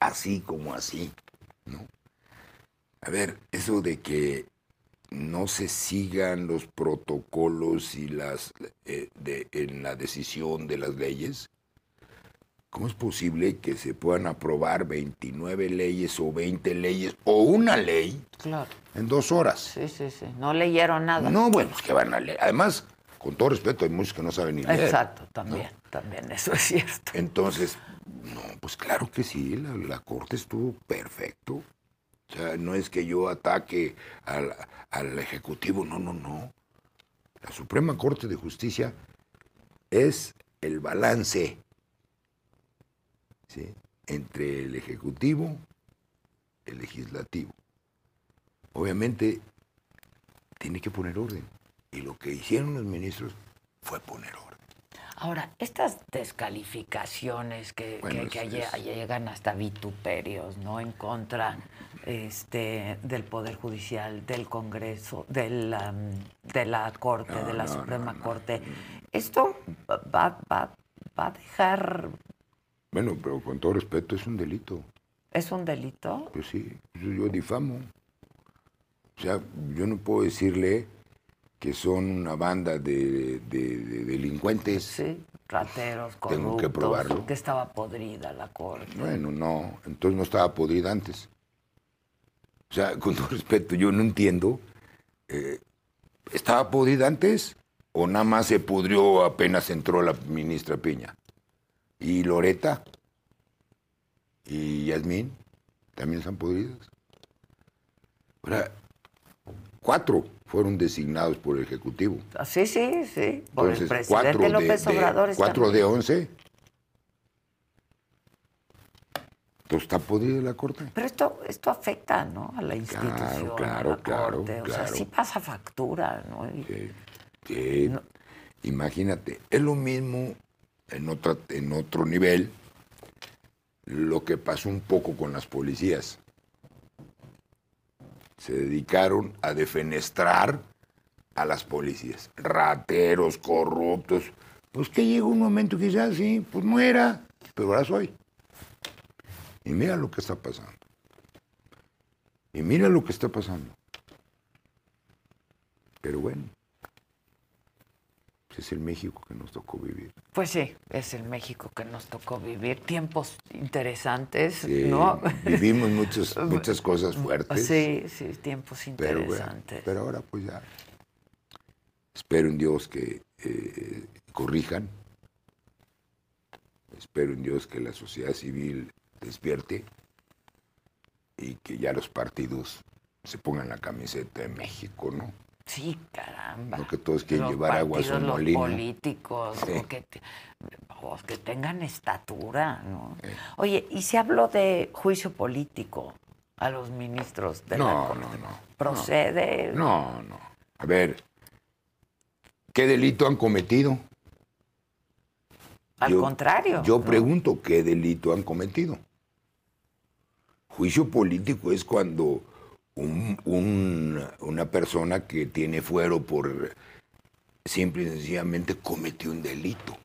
así 0.00 0.40
como 0.40 0.74
así, 0.74 1.12
¿no? 1.64 1.86
A 3.00 3.10
ver, 3.10 3.38
eso 3.52 3.82
de 3.82 4.00
que 4.00 4.46
no 5.10 5.46
se 5.46 5.68
sigan 5.68 6.46
los 6.46 6.66
protocolos 6.66 7.94
y 7.94 8.08
las 8.08 8.52
eh, 8.84 9.10
de, 9.14 9.48
en 9.52 9.82
la 9.82 9.96
decisión 9.96 10.66
de 10.66 10.78
las 10.78 10.94
leyes, 10.94 11.50
¿cómo 12.74 12.88
es 12.88 12.94
posible 12.94 13.58
que 13.58 13.76
se 13.76 13.94
puedan 13.94 14.26
aprobar 14.26 14.84
29 14.84 15.70
leyes 15.70 16.18
o 16.18 16.32
20 16.32 16.74
leyes 16.74 17.14
o 17.22 17.42
una 17.42 17.76
ley 17.76 18.20
Claro. 18.36 18.66
en 18.96 19.06
dos 19.06 19.30
horas? 19.30 19.60
Sí, 19.60 19.86
sí, 19.86 20.10
sí. 20.10 20.26
No 20.40 20.52
leyeron 20.52 21.06
nada. 21.06 21.30
No, 21.30 21.50
bueno, 21.50 21.70
es 21.72 21.80
que 21.82 21.92
van 21.92 22.12
a 22.12 22.18
leer. 22.18 22.36
Además, 22.42 22.84
con 23.18 23.36
todo 23.36 23.50
respeto, 23.50 23.84
hay 23.84 23.92
muchos 23.92 24.12
que 24.12 24.24
no 24.24 24.32
saben 24.32 24.56
ni 24.56 24.64
leer. 24.64 24.80
Exacto, 24.80 25.28
también, 25.32 25.68
también, 25.88 26.32
eso 26.32 26.52
es 26.52 26.62
cierto. 26.62 27.12
Entonces, 27.14 27.78
no, 28.24 28.40
pues 28.58 28.76
claro 28.76 29.08
que 29.08 29.22
sí, 29.22 29.56
la, 29.56 29.72
la 29.76 30.00
corte 30.00 30.34
estuvo 30.34 30.72
perfecto. 30.88 31.62
O 32.28 32.34
sea, 32.36 32.56
no 32.56 32.74
es 32.74 32.90
que 32.90 33.06
yo 33.06 33.28
ataque 33.28 33.94
al, 34.24 34.52
al 34.90 35.16
Ejecutivo, 35.20 35.84
no, 35.84 36.00
no, 36.00 36.12
no. 36.12 36.52
La 37.40 37.52
Suprema 37.52 37.96
Corte 37.96 38.26
de 38.26 38.34
Justicia 38.34 38.92
es 39.92 40.34
el 40.60 40.80
balance 40.80 41.56
¿sí? 43.54 43.72
entre 44.06 44.64
el 44.64 44.74
Ejecutivo 44.74 45.56
y 46.66 46.70
el 46.72 46.78
Legislativo. 46.78 47.52
Obviamente, 48.72 49.40
tiene 50.58 50.80
que 50.80 50.90
poner 50.90 51.18
orden. 51.18 51.44
Y 51.92 52.00
lo 52.02 52.16
que 52.18 52.32
hicieron 52.32 52.74
los 52.74 52.84
ministros 52.84 53.32
fue 53.82 54.00
poner 54.00 54.34
orden. 54.34 54.58
Ahora, 55.16 55.50
estas 55.58 55.98
descalificaciones 56.10 57.72
que, 57.72 57.98
Bueno, 58.00 58.22
que- 58.28 58.48
que 58.48 58.58
es- 58.58 58.84
llegan 58.84 59.28
hasta 59.28 59.54
vituperios, 59.54 60.58
¿no? 60.58 60.80
En 60.80 60.90
contra 60.92 61.56
este, 62.04 62.98
del 63.02 63.22
Poder 63.24 63.54
Judicial, 63.54 64.26
del 64.26 64.46
Congreso, 64.48 65.24
del, 65.28 65.72
am, 65.72 66.10
de 66.42 66.66
la 66.66 66.92
Corte, 66.92 67.32
No, 67.32 67.44
de 67.46 67.54
la 67.54 67.64
no, 67.64 67.72
Suprema 67.72 68.12
no. 68.12 68.22
Corte. 68.22 68.60
¿Esto 69.12 69.56
va, 69.88 70.38
va, 70.50 70.74
va 71.18 71.26
a 71.26 71.30
dejar... 71.30 72.10
Bueno, 72.94 73.16
pero 73.20 73.40
con 73.40 73.58
todo 73.58 73.72
respeto, 73.72 74.14
es 74.14 74.24
un 74.26 74.36
delito. 74.36 74.80
¿Es 75.32 75.50
un 75.50 75.64
delito? 75.64 76.30
Pues 76.32 76.46
sí, 76.46 76.70
yo, 76.94 77.28
difamo. 77.28 77.80
O 79.18 79.20
sea, 79.20 79.40
yo 79.74 79.84
no 79.88 79.96
puedo 79.96 80.22
decirle 80.22 80.86
que 81.58 81.72
son 81.72 82.08
una 82.08 82.36
banda 82.36 82.78
de, 82.78 83.40
de- 83.50 83.78
de 83.78 84.04
delincuentes. 84.04 84.84
Sí, 84.84 85.24
rateros, 85.48 86.14
corruptos. 86.14 86.28
Tengo 86.36 86.56
que 86.56 86.68
probarlo. 86.68 87.26
Que 87.26 87.32
estaba 87.34 87.72
podrida 87.72 88.32
la 88.32 88.46
Corte. 88.52 88.96
Bueno, 88.96 89.32
no, 89.32 89.80
entonces 89.86 90.16
no 90.16 90.22
estaba 90.22 90.54
podrida 90.54 90.92
antes. 90.92 91.28
O 92.70 92.74
sea, 92.74 92.96
con 93.00 93.16
todo 93.16 93.26
respeto, 93.28 93.74
yo 93.74 93.90
no 93.90 94.02
entiendo. 94.02 94.60
eh, 95.26 95.58
¿Estaba 96.32 96.70
podrida 96.70 97.08
antes 97.08 97.56
o 97.92 98.06
nada 98.06 98.24
más 98.24 98.46
se 98.46 98.60
pudrió 98.60 99.24
apenas 99.24 99.68
entró 99.70 100.00
la 100.00 100.12
ministra 100.28 100.76
Piña? 100.76 101.14
¿Y 101.98 102.22
Loreta? 102.24 102.84
¿Y 104.46 104.86
Yasmín? 104.86 105.32
¿También 105.94 106.18
están 106.20 106.36
podridas? 106.36 106.78
Ahora, 108.42 108.70
cuatro 109.80 110.24
fueron 110.46 110.76
designados 110.76 111.36
por 111.38 111.56
el 111.56 111.64
Ejecutivo. 111.64 112.18
Ah, 112.38 112.44
Sí, 112.44 112.66
sí, 112.66 113.04
sí. 113.06 113.44
Por 113.54 113.70
el 113.70 113.86
presidente 113.88 114.06
cuatro 114.08 114.48
López 114.48 114.84
de- 114.84 114.90
Obrador. 114.98 115.30
cuatro 115.36 115.70
de 115.70 115.84
once. 115.84 116.28
Entonces 119.62 119.84
está 119.84 119.98
podrida 119.98 120.42
la 120.42 120.54
Corte. 120.54 120.84
Pero 120.92 121.06
esto, 121.06 121.40
esto 121.48 121.70
afecta, 121.70 122.24
¿no? 122.26 122.52
A 122.56 122.60
la 122.60 122.76
institución, 122.76 123.56
claro, 123.56 123.92
a 123.94 123.96
la 123.96 124.02
claro, 124.02 124.36
corte. 124.38 124.60
O 124.60 124.66
sea, 124.66 124.74
claro. 124.80 124.94
sí 124.94 125.04
pasa 125.06 125.40
factura, 125.40 126.22
¿no? 126.28 126.46
Y- 126.50 126.64
Sí, 126.64 126.90
sí. 127.46 127.90
Imagínate, 128.64 129.40
es 129.50 129.60
lo 129.60 129.74
mismo 129.74 130.34
en, 130.88 131.08
otra, 131.08 131.36
en 131.48 131.72
otro 131.72 132.04
nivel 132.04 132.50
lo 133.86 134.24
que 134.24 134.36
pasó 134.36 134.68
un 134.68 134.80
poco 134.80 135.16
con 135.16 135.32
las 135.32 135.46
policías. 135.46 136.18
Se 138.38 138.52
dedicaron 138.52 139.32
a 139.42 139.54
defenestrar 139.54 140.60
a 141.34 141.44
las 141.44 141.64
policías. 141.64 142.30
Rateros, 142.36 143.38
corruptos. 143.38 144.32
Pues 144.72 144.88
que 144.88 145.06
llegó 145.06 145.28
un 145.28 145.38
momento 145.38 145.78
que 145.78 145.90
ya 145.90 146.12
sí, 146.12 146.44
pues 146.50 146.64
no 146.64 146.80
era, 146.80 147.24
pero 147.54 147.68
ahora 147.68 147.84
soy. 147.84 148.12
Y 149.64 149.70
mira 149.70 149.96
lo 149.96 150.10
que 150.10 150.20
está 150.20 150.34
pasando. 150.34 150.72
Y 152.52 152.62
mira 152.62 152.88
lo 152.88 153.02
que 153.02 153.12
está 153.12 153.28
pasando. 153.28 153.74
Pero 156.00 156.20
bueno, 156.20 156.42
es 158.60 158.72
el 158.72 158.80
México 158.80 159.22
que 159.26 159.34
nos 159.34 159.52
tocó 159.52 159.78
vivir. 159.78 160.12
Pues 160.32 160.50
sí, 160.50 160.74
es 160.90 161.14
el 161.14 161.24
México 161.24 161.70
que 161.74 161.84
nos 161.84 162.06
tocó 162.06 162.38
vivir. 162.38 162.80
Tiempos 162.80 163.36
interesantes, 163.52 164.54
Sí, 164.56 164.84
¿no? 164.86 165.20
Vivimos 165.44 165.90
muchas, 165.90 166.36
muchas 166.46 166.80
cosas 166.80 167.16
fuertes. 167.16 167.66
Sí, 167.66 168.04
sí, 168.08 168.26
tiempos 168.40 168.80
pero, 168.96 169.20
interesantes. 169.20 169.82
pero 169.84 170.00
ahora 170.00 170.20
pues 170.20 170.44
ya. 170.44 170.62
Espero 172.14 172.48
en 172.48 172.58
Dios 172.58 172.88
que 172.88 173.22
eh, 173.38 174.04
corrijan. 174.32 174.88
Espero 176.96 177.32
en 177.32 177.42
Dios 177.42 177.66
que 177.66 177.80
la 177.80 177.92
sociedad 177.92 178.32
civil 178.32 178.92
despierte 179.20 179.84
y 181.36 181.56
que 181.56 181.78
ya 181.78 181.92
los 181.92 182.08
partidos 182.08 182.84
se 183.24 183.38
pongan 183.38 183.68
la 183.68 183.78
camiseta 183.78 184.42
de 184.42 184.48
México, 184.48 185.10
¿no? 185.10 185.32
Sí, 185.66 185.98
caramba. 186.12 186.86
Que 186.88 186.98
todos 186.98 187.24
quieren 187.24 187.46
Los 187.46 187.52
llevar 187.54 187.72
agua 187.78 187.98
a 187.98 188.02
su 188.02 188.08
partidos, 188.10 188.22
los 188.28 188.38
molino. 188.38 188.58
políticos, 188.60 189.58
Sí. 189.64 189.72
o 189.78 189.88
que, 189.88 190.00
te- 190.02 190.22
o 191.02 191.16
que 191.26 191.38
tengan 191.38 191.82
estatura, 191.82 192.82
¿no? 192.82 193.16
Oye, 193.56 193.86
¿y 193.90 194.02
se 194.02 194.18
habló 194.18 194.48
de 194.48 194.90
juicio 194.92 195.32
político 195.32 196.12
a 196.58 196.68
los 196.70 196.90
ministros 196.90 197.64
de 197.66 197.78
la 197.78 197.84
No, 197.84 198.08
Corte? 198.08 198.20
no, 198.20 198.36
no. 198.48 198.58
¿Procede? 198.76 199.72
No, 199.74 200.22
no. 200.22 200.38
A 200.78 200.86
ver, 200.86 201.24
¿qué 202.74 202.86
delito 202.86 203.26
han 203.26 203.36
cometido? 203.36 203.98
Al 205.98 206.14
contrario. 206.16 206.82
Yo 206.82 207.00
pregunto 207.00 207.62
qué 207.62 207.82
delito 207.82 208.32
han 208.34 208.42
cometido. 208.42 208.98
Juicio 210.68 211.08
político 211.08 211.72
es 211.72 211.84
cuando 211.84 212.42
un- 212.96 213.38
un- 213.44 214.24
una 214.40 214.70
persona 214.70 215.26
que 215.26 215.46
tiene 215.46 215.82
fuero 215.82 216.22
por 216.22 216.74
simple 217.64 218.04
y 218.04 218.08
sencillamente 218.08 218.76
cometió 218.76 219.30
un 219.30 219.42
delito. 219.42 219.96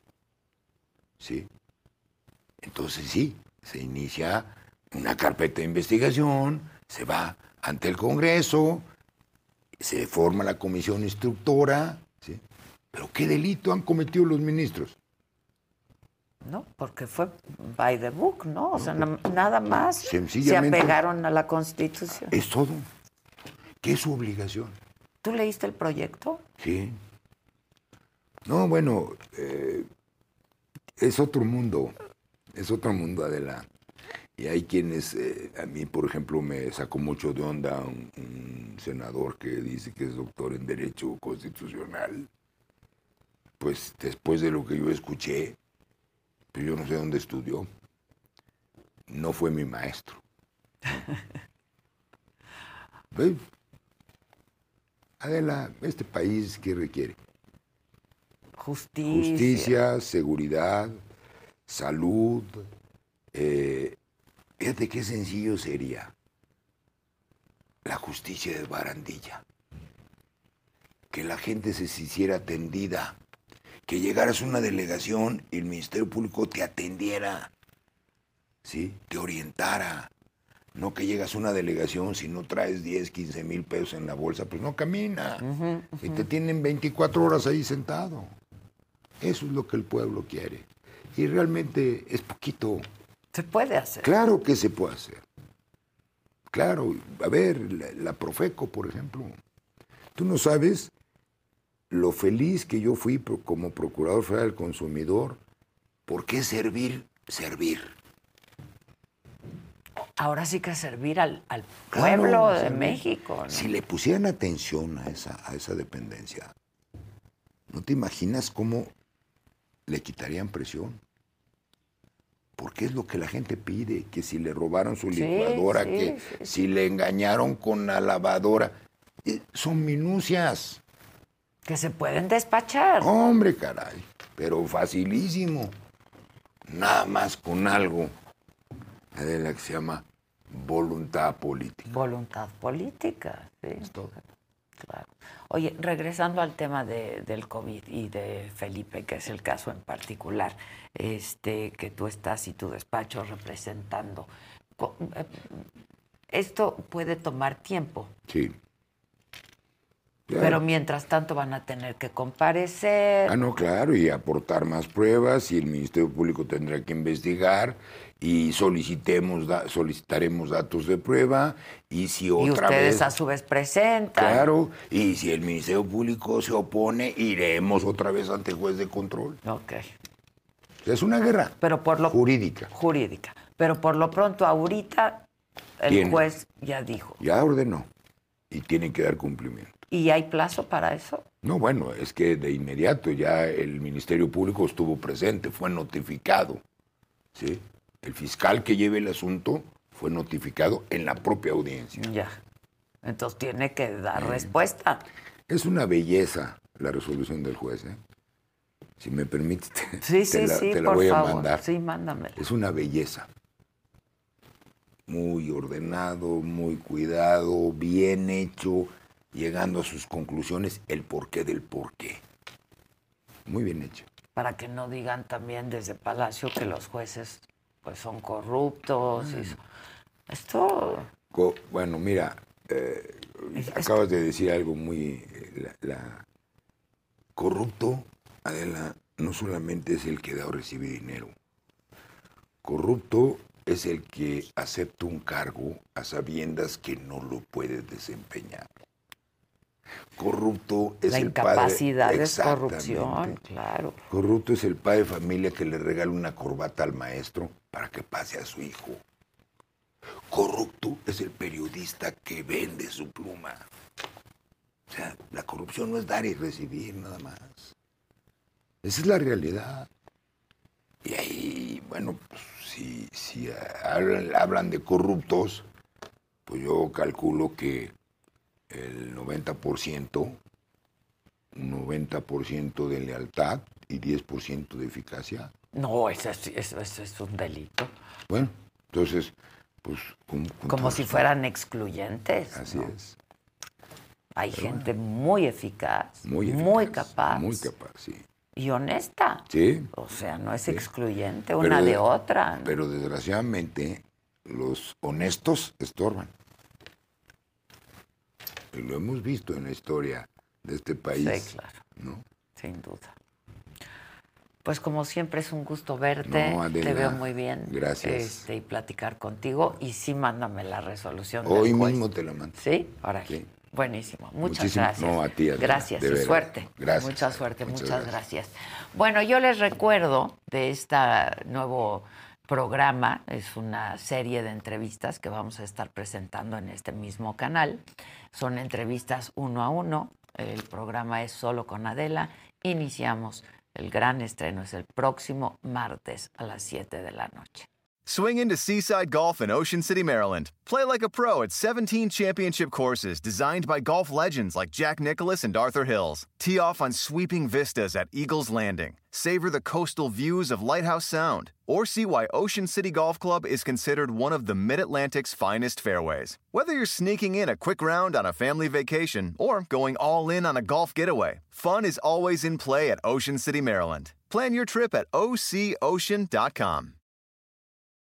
¿Sí? 1.19 1.45
Entonces 2.61 3.07
sí, 3.07 3.35
se 3.61 3.79
inicia 3.79 4.45
una 4.93 5.15
carpeta 5.15 5.61
de 5.61 5.65
investigación, 5.65 6.61
se 6.87 7.05
va 7.05 7.35
ante 7.61 7.89
el 7.89 7.97
Congreso, 7.97 8.81
se 9.79 10.07
forma 10.07 10.43
la 10.43 10.57
comisión 10.57 11.03
instructora, 11.03 11.99
¿sí? 12.21 12.39
Pero 12.91 13.09
¿qué 13.13 13.27
delito 13.27 13.71
han 13.71 13.81
cometido 13.81 14.25
los 14.25 14.39
ministros? 14.39 14.97
No, 16.45 16.65
porque 16.77 17.05
fue 17.05 17.29
by 17.77 17.99
the 17.99 18.09
book, 18.09 18.45
¿no? 18.45 18.71
O 18.71 18.79
sea, 18.79 18.93
na- 18.93 19.19
nada 19.33 19.59
más 19.59 19.97
se 19.97 20.57
apegaron 20.57 21.25
a 21.25 21.29
la 21.29 21.45
Constitución. 21.45 22.29
Es 22.31 22.49
todo. 22.49 22.73
¿Qué 23.81 23.93
es 23.93 23.99
su 24.01 24.13
obligación? 24.13 24.69
¿Tú 25.21 25.33
leíste 25.33 25.67
el 25.67 25.73
proyecto? 25.73 26.39
Sí. 26.57 26.91
No, 28.45 28.67
bueno, 28.67 29.11
eh, 29.37 29.83
es 30.97 31.19
otro 31.19 31.43
mundo, 31.43 31.93
es 32.53 32.71
otro 32.71 32.93
mundo, 32.93 33.25
Adela. 33.25 33.63
Y 34.37 34.47
hay 34.47 34.63
quienes, 34.63 35.13
eh, 35.15 35.51
a 35.61 35.65
mí, 35.65 35.85
por 35.85 36.05
ejemplo, 36.05 36.41
me 36.41 36.71
sacó 36.71 36.97
mucho 36.97 37.33
de 37.33 37.43
onda 37.43 37.81
un, 37.81 38.09
un 38.15 38.77
senador 38.79 39.37
que 39.37 39.49
dice 39.49 39.91
que 39.91 40.05
es 40.05 40.15
doctor 40.15 40.53
en 40.53 40.65
Derecho 40.65 41.17
Constitucional. 41.19 42.27
Pues 43.57 43.93
después 43.99 44.39
de 44.39 44.51
lo 44.51 44.65
que 44.65 44.77
yo 44.77 44.89
escuché, 44.89 45.57
yo 46.63 46.75
no 46.75 46.85
sé 46.87 46.95
dónde 46.95 47.17
estudió. 47.17 47.67
No 49.07 49.33
fue 49.33 49.51
mi 49.51 49.65
maestro. 49.65 50.21
¿Ve? 53.11 53.35
Adela, 55.19 55.71
este 55.81 56.05
país, 56.05 56.57
¿qué 56.59 56.75
requiere? 56.75 57.15
Justicia. 58.55 59.31
Justicia, 59.31 60.01
seguridad, 60.01 60.89
salud. 61.65 62.43
eh, 63.33 63.95
fíjate 64.57 64.87
qué 64.87 65.03
sencillo 65.03 65.57
sería 65.57 66.13
la 67.83 67.95
justicia 67.95 68.57
de 68.57 68.65
barandilla. 68.65 69.43
Que 71.11 71.23
la 71.23 71.37
gente 71.37 71.73
se 71.73 71.83
hiciera 71.85 72.37
atendida. 72.37 73.17
Que 73.89 73.99
llegaras 73.99 74.43
a 74.43 74.45
una 74.45 74.61
delegación 74.61 75.41
y 75.49 75.57
el 75.57 75.65
Ministerio 75.65 76.07
Público 76.07 76.47
te 76.47 76.61
atendiera. 76.61 77.51
¿Sí? 78.61 78.93
Te 79.07 79.17
orientara. 79.17 80.11
No 80.75 80.93
que 80.93 81.07
llegas 81.07 81.33
a 81.33 81.39
una 81.39 81.53
delegación, 81.53 82.13
si 82.13 82.27
no 82.27 82.43
traes 82.43 82.83
10, 82.83 83.09
15 83.09 83.43
mil 83.43 83.63
pesos 83.63 83.93
en 83.93 84.05
la 84.05 84.13
bolsa, 84.13 84.45
pues 84.45 84.61
no 84.61 84.75
camina. 84.75 85.37
Y 86.03 86.09
te 86.09 86.23
tienen 86.23 86.61
24 86.61 87.23
horas 87.23 87.47
ahí 87.47 87.63
sentado. 87.63 88.27
Eso 89.21 89.47
es 89.47 89.53
lo 89.53 89.65
que 89.65 89.77
el 89.77 89.83
pueblo 89.83 90.23
quiere. 90.29 90.65
Y 91.17 91.25
realmente 91.25 92.05
es 92.09 92.21
poquito. 92.21 92.79
Se 93.33 93.41
puede 93.41 93.75
hacer. 93.75 94.03
Claro 94.03 94.39
que 94.39 94.55
se 94.55 94.69
puede 94.69 94.93
hacer. 94.93 95.17
Claro, 96.51 96.95
a 97.25 97.27
ver, 97.27 97.73
la, 97.73 97.91
la 97.93 98.13
Profeco, 98.13 98.67
por 98.67 98.87
ejemplo. 98.87 99.25
Tú 100.13 100.25
no 100.25 100.37
sabes 100.37 100.91
lo 101.89 102.11
feliz 102.11 102.65
que 102.65 102.79
yo 102.81 102.95
fui 102.95 103.17
como 103.19 103.71
Procurador 103.71 104.23
Federal 104.23 104.47
del 104.47 104.55
Consumidor. 104.55 105.37
¿Por 106.05 106.25
qué 106.25 106.43
servir? 106.43 107.05
Servir. 107.27 107.81
Ahora 110.17 110.45
sí 110.45 110.59
que 110.59 110.75
servir 110.75 111.19
al, 111.19 111.43
al 111.47 111.63
Claro, 111.89 112.21
pueblo 112.23 112.49
de 112.51 112.59
servir. 112.61 112.77
México. 112.77 113.41
¿no? 113.43 113.49
Si 113.49 113.67
le 113.67 113.81
pusieran 113.81 114.25
atención 114.25 114.97
a 114.97 115.05
esa, 115.05 115.39
a 115.49 115.55
esa 115.55 115.75
dependencia, 115.75 116.51
¿no 117.71 117.81
te 117.81 117.93
imaginas 117.93 118.51
cómo 118.51 118.87
le 119.85 120.01
quitarían 120.01 120.49
presión? 120.49 120.99
Porque 122.55 122.85
es 122.85 122.93
lo 122.93 123.07
que 123.07 123.17
la 123.17 123.27
gente 123.27 123.55
pide, 123.55 124.03
que 124.11 124.21
si 124.21 124.37
le 124.37 124.53
robaron 124.53 124.97
su 124.97 125.09
licuadora, 125.09 125.83
sí, 125.85 125.89
que 125.89 126.19
sí, 126.39 126.45
si 126.45 126.67
le 126.67 126.85
engañaron 126.85 127.55
con 127.55 127.85
la 127.87 128.01
lavadora. 128.01 128.73
Eh, 129.23 129.41
Son 129.53 129.85
minucias. 129.85 130.81
Que 131.63 131.77
se 131.77 131.89
pueden 131.89 132.27
despachar. 132.27 133.03
Hombre, 133.03 133.55
caray. 133.55 134.03
Pero 134.35 134.65
facilísimo. 134.65 135.69
Nada 136.71 137.05
más 137.05 137.37
con 137.37 137.67
algo. 137.67 138.09
Adela, 139.15 139.53
que 139.53 139.59
se 139.59 139.73
llama 139.73 140.03
voluntad 140.65 141.35
política. 141.35 141.89
Voluntad 141.91 142.47
política, 142.59 143.49
sí. 143.61 143.69
Claro. 144.87 145.07
Oye, 145.49 145.75
regresando 145.79 146.41
al 146.41 146.55
tema 146.55 146.85
de- 146.85 147.21
del 147.25 147.47
COVID 147.47 147.83
y 147.87 148.07
de 148.07 148.49
Felipe, 148.55 149.03
que 149.03 149.15
es 149.15 149.27
el 149.29 149.41
caso 149.41 149.71
en 149.71 149.81
particular, 149.81 150.55
este, 150.93 151.71
que 151.71 151.91
tú 151.91 152.07
estás 152.07 152.47
y 152.47 152.53
tu 152.53 152.69
despacho 152.69 153.23
representando, 153.23 154.25
eh, 155.15 155.25
esto 156.29 156.77
puede 156.89 157.15
tomar 157.17 157.55
tiempo, 157.55 158.07
Sí. 158.27 158.51
Claro. 160.29 160.43
pero 160.43 160.61
mientras 160.61 161.07
tanto 161.07 161.33
van 161.33 161.53
a 161.55 161.65
tener 161.65 161.95
que 161.95 162.09
comparecer. 162.11 163.29
Ah, 163.31 163.35
no, 163.35 163.55
claro, 163.55 163.95
y 163.95 164.09
aportar 164.09 164.63
más 164.63 164.85
pruebas 164.87 165.51
y 165.51 165.57
el 165.57 165.65
Ministerio 165.65 166.07
Público 166.07 166.45
tendrá 166.45 166.81
que 166.83 166.93
investigar 166.93 167.75
y 168.19 168.53
solicitemos 168.53 169.47
da- 169.47 169.67
solicitaremos 169.67 170.51
datos 170.51 170.85
de 170.85 170.99
prueba 170.99 171.55
y 171.89 172.09
si 172.09 172.25
y 172.27 172.29
otra 172.31 172.67
ustedes 172.67 172.93
vez 172.95 173.01
a 173.01 173.09
su 173.09 173.25
vez 173.25 173.41
presentan. 173.41 174.33
claro 174.33 174.69
y 174.91 175.15
si 175.15 175.31
el 175.31 175.41
Ministerio 175.41 175.83
Público 175.83 176.41
se 176.43 176.51
opone 176.51 177.11
iremos 177.17 177.83
otra 177.83 178.11
vez 178.11 178.29
ante 178.29 178.51
el 178.51 178.57
juez 178.57 178.77
de 178.77 178.87
control. 178.87 179.37
Ok. 179.47 179.73
Es 180.85 181.01
una 181.01 181.19
guerra 181.19 181.51
Pero 181.59 181.83
por 181.83 181.99
lo 181.99 182.09
jurídica. 182.11 182.67
jurídica. 182.71 183.33
Pero 183.57 183.81
por 183.81 183.95
lo 183.95 184.11
pronto 184.11 184.45
ahorita 184.45 185.25
el 185.81 185.89
Tiene. 185.89 186.11
juez 186.11 186.45
ya 186.61 186.83
dijo. 186.83 187.15
Ya 187.19 187.43
ordenó 187.43 187.85
y 188.51 188.61
tiene 188.61 188.91
que 188.93 189.01
dar 189.03 189.17
cumplimiento. 189.17 189.71
¿Y 189.89 190.09
hay 190.11 190.23
plazo 190.23 190.67
para 190.67 190.93
eso? 190.93 191.23
No, 191.41 191.57
bueno, 191.57 191.93
es 191.93 192.13
que 192.13 192.35
de 192.35 192.51
inmediato 192.51 193.11
ya 193.11 193.45
el 193.45 193.79
Ministerio 193.81 194.29
Público 194.29 194.65
estuvo 194.65 194.97
presente, 194.97 195.49
fue 195.49 195.69
notificado. 195.69 196.59
¿sí? 197.33 197.59
El 198.01 198.13
fiscal 198.13 198.63
que 198.63 198.77
lleve 198.77 198.99
el 198.99 199.07
asunto 199.07 199.63
fue 199.91 200.09
notificado 200.11 200.83
en 200.89 201.05
la 201.05 201.15
propia 201.15 201.53
audiencia. 201.53 202.03
Ya. 202.11 202.29
Entonces 203.01 203.39
tiene 203.39 203.73
que 203.73 203.91
dar 203.91 204.27
respuesta. 204.27 204.99
Es 205.47 205.65
una 205.65 205.85
belleza 205.85 206.59
la 206.77 206.91
resolución 206.91 207.41
del 207.43 207.55
juez. 207.55 207.85
¿eh? 207.85 207.95
Si 208.97 209.09
me 209.09 209.25
permites, 209.25 209.69
te, 209.71 209.81
Sí, 210.01 210.19
te 210.19 210.25
sí, 210.25 210.47
la, 210.47 210.55
sí, 210.55 210.71
te 210.71 210.81
la 210.81 210.89
por 210.89 210.95
voy 210.97 211.07
a 211.07 211.13
favor. 211.15 211.33
mandar. 211.35 211.61
Sí, 211.63 211.79
mándamela. 211.79 212.35
Es 212.37 212.51
una 212.51 212.71
belleza. 212.71 213.27
Muy 215.07 215.49
ordenado, 215.49 216.27
muy 216.27 216.75
cuidado, 216.75 217.71
bien 217.73 218.29
hecho, 218.29 218.87
llegando 219.33 219.81
a 219.81 219.83
sus 219.83 220.07
conclusiones, 220.07 220.81
el 220.87 221.03
porqué 221.03 221.43
del 221.43 221.61
porqué. 221.61 222.19
Muy 223.45 223.63
bien 223.63 223.81
hecho. 223.83 224.05
Para 224.33 224.55
que 224.57 224.67
no 224.67 224.89
digan 224.89 225.23
también 225.27 225.69
desde 225.69 225.95
Palacio 225.95 226.49
que 226.53 226.65
los 226.65 226.87
jueces 226.87 227.41
pues 227.81 227.99
son 227.99 228.19
corruptos. 228.21 229.33
y 229.33 229.45
so- 229.45 229.57
Esto 230.27 231.05
Co- 231.31 231.55
Bueno, 231.71 231.99
mira, 231.99 232.35
eh, 232.69 233.19
acabas 233.75 234.09
de 234.09 234.21
decir 234.21 234.51
algo 234.51 234.75
muy... 234.75 235.23
eh, 235.31 235.73
La, 235.81 235.87
la- 235.89 236.25
Corrupto, 237.33 238.03
Adela, 238.43 238.95
no 239.17 239.31
solamente 239.33 239.93
es 239.93 240.05
el 240.05 240.21
que 240.21 240.35
da 240.35 240.45
o 240.47 240.51
recibe 240.51 240.87
dinero. 240.87 241.29
Corrupto 242.61 243.37
es 243.65 243.85
el 243.85 244.01
que 244.03 244.45
acepta 244.55 245.05
un 245.05 245.19
cargo 245.19 245.79
a 245.95 246.03
sabiendas 246.03 246.77
que 246.77 246.95
no 246.97 247.21
lo 247.23 247.39
puede 247.39 247.81
desempeñar. 247.81 248.67
Corrupto 250.15 250.97
es 251.01 251.11
la 251.11 251.19
el 251.19 251.31
padre... 251.31 251.51
incapacidad 251.51 252.13
es 252.13 252.39
corrupción, 252.39 253.39
claro. 253.43 253.93
Corrupto 254.09 254.53
es 254.53 254.63
el 254.63 254.75
padre 254.75 254.99
de 254.99 255.05
familia 255.05 255.51
que 255.51 255.65
le 255.65 255.77
regala 255.77 256.11
una 256.11 256.35
corbata 256.35 256.83
al 256.83 256.93
maestro 256.93 257.49
para 257.71 257.89
que 257.89 258.03
pase 258.03 258.37
a 258.37 258.45
su 258.45 258.61
hijo. 258.61 258.91
Corrupto 260.29 260.97
es 261.05 261.21
el 261.21 261.31
periodista 261.31 262.11
que 262.11 262.43
vende 262.43 262.89
su 262.89 263.09
pluma. 263.11 263.53
O 264.89 264.91
sea, 264.91 265.15
la 265.31 265.43
corrupción 265.43 265.91
no 265.91 265.97
es 265.97 266.07
dar 266.07 266.25
y 266.25 266.33
recibir 266.33 266.95
nada 266.95 267.19
más. 267.19 267.75
Esa 268.81 269.01
es 269.01 269.07
la 269.07 269.19
realidad. 269.19 269.87
Y 271.03 271.13
ahí, 271.13 271.83
bueno, 271.87 272.17
pues, 272.27 272.41
si, 272.65 273.07
si 273.11 273.49
hablan, 273.83 274.35
hablan 274.35 274.69
de 274.69 274.79
corruptos, 274.79 275.63
pues 276.43 276.61
yo 276.63 276.91
calculo 276.91 277.55
que 277.55 277.91
el 278.69 279.15
90%, 279.15 280.31
un 281.55 281.87
90% 281.87 282.87
de 282.87 282.99
lealtad 282.99 283.61
y 283.87 283.99
10% 283.99 284.67
de 284.75 284.85
eficacia. 284.85 285.51
No, 285.73 286.09
eso 286.09 286.29
es, 286.29 286.47
eso, 286.47 286.79
eso 286.79 287.03
es 287.03 287.19
un 287.19 287.35
delito. 287.35 287.87
Bueno, 288.27 288.49
entonces, 288.91 289.33
pues... 289.81 289.99
un- 290.31 290.49
un 290.61 290.67
Como 290.69 290.91
si 290.91 291.03
fueran 291.03 291.45
excluyentes. 291.45 292.55
Así 292.57 292.77
¿no? 292.77 292.87
es. 292.87 293.17
Hay 294.35 294.51
gente 294.51 294.93
muy 294.93 295.45
eficaz, 295.47 296.23
Muy 296.25 296.51
muy, 296.53 296.85
eficaz, 296.85 297.09
capaz 297.09 297.39
Muy 297.39 297.57
capaz, 297.57 297.91
sí. 297.97 298.15
y 298.55 298.69
honesta. 298.69 299.43
Sí. 299.49 299.85
O 299.95 300.07
sea, 300.07 300.37
no 300.37 300.53
es 300.53 300.67
excluyente 300.67 301.55
una 301.55 301.81
de- 301.81 301.91
de 301.91 301.97
otra. 301.97 302.57
¿no? 302.57 302.63
Pero 302.63 302.87
desgraciadamente, 302.87 304.03
los 304.45 304.95
honestos 305.01 305.73
estorban. 305.79 306.29
Y 308.73 308.81
lo 308.81 308.95
hemos 308.97 309.21
visto 309.23 309.53
en 309.53 309.63
la 309.65 309.71
historia 309.71 310.27
de 310.63 310.75
este 310.75 310.95
país. 310.95 311.27
Sí, 311.43 311.55
claro. 311.57 311.79
¿no? 312.03 312.23
Sin 312.55 312.81
duda. 312.81 313.13
Pues 314.63 314.79
como 314.79 315.05
siempre 315.05 315.39
es 315.39 315.51
un 315.51 315.63
gusto 315.63 315.97
verte, 315.97 316.51
No, 316.51 316.61
Adela, 316.63 316.85
te 316.85 316.93
veo 316.93 317.11
muy 317.11 317.33
bien. 317.33 317.65
gracias. 317.69 318.13
Este, 318.13 318.55
y 318.57 318.61
platicar 318.61 319.17
contigo 319.17 319.75
y 319.79 319.93
sí 319.93 320.13
mándame 320.13 320.63
la 320.63 320.81
resolución 320.81 321.45
Hoy 321.47 321.73
mismo 321.73 322.09
te 322.09 322.23
la 322.23 322.33
mando. 322.33 322.57
¿Sí? 322.61 322.87
Ahora 323.01 323.25
Sí. 323.25 323.45
Buenísimo. 323.71 324.29
Muchas 324.33 324.63
Muchísimo- 324.65 324.83
gracias. 324.85 325.11
no, 325.11 325.21
a 325.21 325.29
ti, 325.29 325.49
Adela, 325.49 325.61
Gracias 325.61 326.03
y 326.03 326.17
suerte. 326.17 326.69
Gracias, 326.77 327.03
Mucha 327.05 327.31
suerte, 327.31 327.65
muchas 327.65 327.81
muchas, 327.83 328.01
gracias. 328.07 328.47
gracias. 328.49 328.49
Bueno, 328.95 329.21
yo 329.21 329.39
les 329.39 329.59
recuerdo 329.59 330.37
de 330.51 330.71
este 330.71 330.95
nuevo 331.45 332.03
programa, 332.47 333.21
es 333.27 333.55
una 333.55 333.97
serie 333.99 334.41
de 334.41 334.49
entrevistas 334.49 335.19
que 335.19 335.29
vamos 335.29 335.59
a 335.59 335.63
estar 335.63 335.91
presentando 335.91 336.57
en 336.57 336.69
este 336.69 336.91
mismo 336.91 337.37
canal. 337.37 337.79
Son 338.31 338.57
entrevistas 338.57 339.31
uno 339.35 339.63
a 339.63 339.69
uno. 339.69 340.11
El 340.35 340.63
programa 340.63 341.23
es 341.23 341.31
solo 341.31 341.65
con 341.65 341.87
Adela. 341.87 342.29
Iniciamos. 342.63 343.43
El 343.73 343.89
gran 343.89 344.21
estreno 344.21 344.63
es 344.63 344.73
el 344.73 344.85
próximo 344.85 345.59
martes 345.61 346.31
a 346.37 346.45
las 346.45 346.63
7 346.63 347.01
de 347.01 347.11
la 347.11 347.27
noche. 347.29 347.69
Swing 348.11 348.39
into 348.39 348.57
Seaside 348.57 349.11
Golf 349.11 349.39
in 349.39 349.51
Ocean 349.51 349.83
City, 349.83 350.01
Maryland. 350.01 350.49
Play 350.65 350.83
like 350.83 351.03
a 351.03 351.09
pro 351.09 351.43
at 351.43 351.51
17 351.51 352.09
championship 352.09 352.71
courses 352.71 353.21
designed 353.21 353.67
by 353.67 353.79
golf 353.79 354.09
legends 354.09 354.55
like 354.55 354.71
Jack 354.71 354.99
Nicklaus 354.99 355.43
and 355.43 355.55
Arthur 355.55 355.85
Hills. 355.85 356.25
Tee 356.39 356.57
off 356.57 356.81
on 356.81 356.91
sweeping 356.91 357.47
vistas 357.47 357.95
at 357.95 358.07
Eagles 358.11 358.49
Landing. 358.49 358.93
Savor 359.11 359.51
the 359.51 359.61
coastal 359.61 360.09
views 360.09 360.49
of 360.49 360.59
Lighthouse 360.59 361.05
Sound. 361.05 361.51
Or 361.67 361.85
see 361.85 362.03
why 362.03 362.25
Ocean 362.33 362.65
City 362.65 362.89
Golf 362.89 363.19
Club 363.19 363.45
is 363.45 363.63
considered 363.63 364.09
one 364.09 364.33
of 364.33 364.47
the 364.47 364.55
Mid 364.55 364.79
Atlantic's 364.79 365.35
finest 365.35 365.79
fairways. 365.79 366.39
Whether 366.49 366.73
you're 366.73 366.87
sneaking 366.87 367.35
in 367.35 367.47
a 367.47 367.55
quick 367.55 367.79
round 367.79 368.15
on 368.15 368.25
a 368.25 368.33
family 368.33 368.69
vacation 368.69 369.35
or 369.37 369.67
going 369.69 369.95
all 369.97 370.31
in 370.31 370.47
on 370.47 370.57
a 370.57 370.63
golf 370.63 370.95
getaway, 370.95 371.41
fun 371.51 371.85
is 371.85 371.99
always 371.99 372.43
in 372.43 372.57
play 372.57 372.89
at 372.89 372.99
Ocean 373.03 373.37
City, 373.37 373.61
Maryland. 373.61 374.13
Plan 374.31 374.55
your 374.55 374.65
trip 374.65 374.95
at 374.95 375.05
OCOcean.com. 375.11 376.95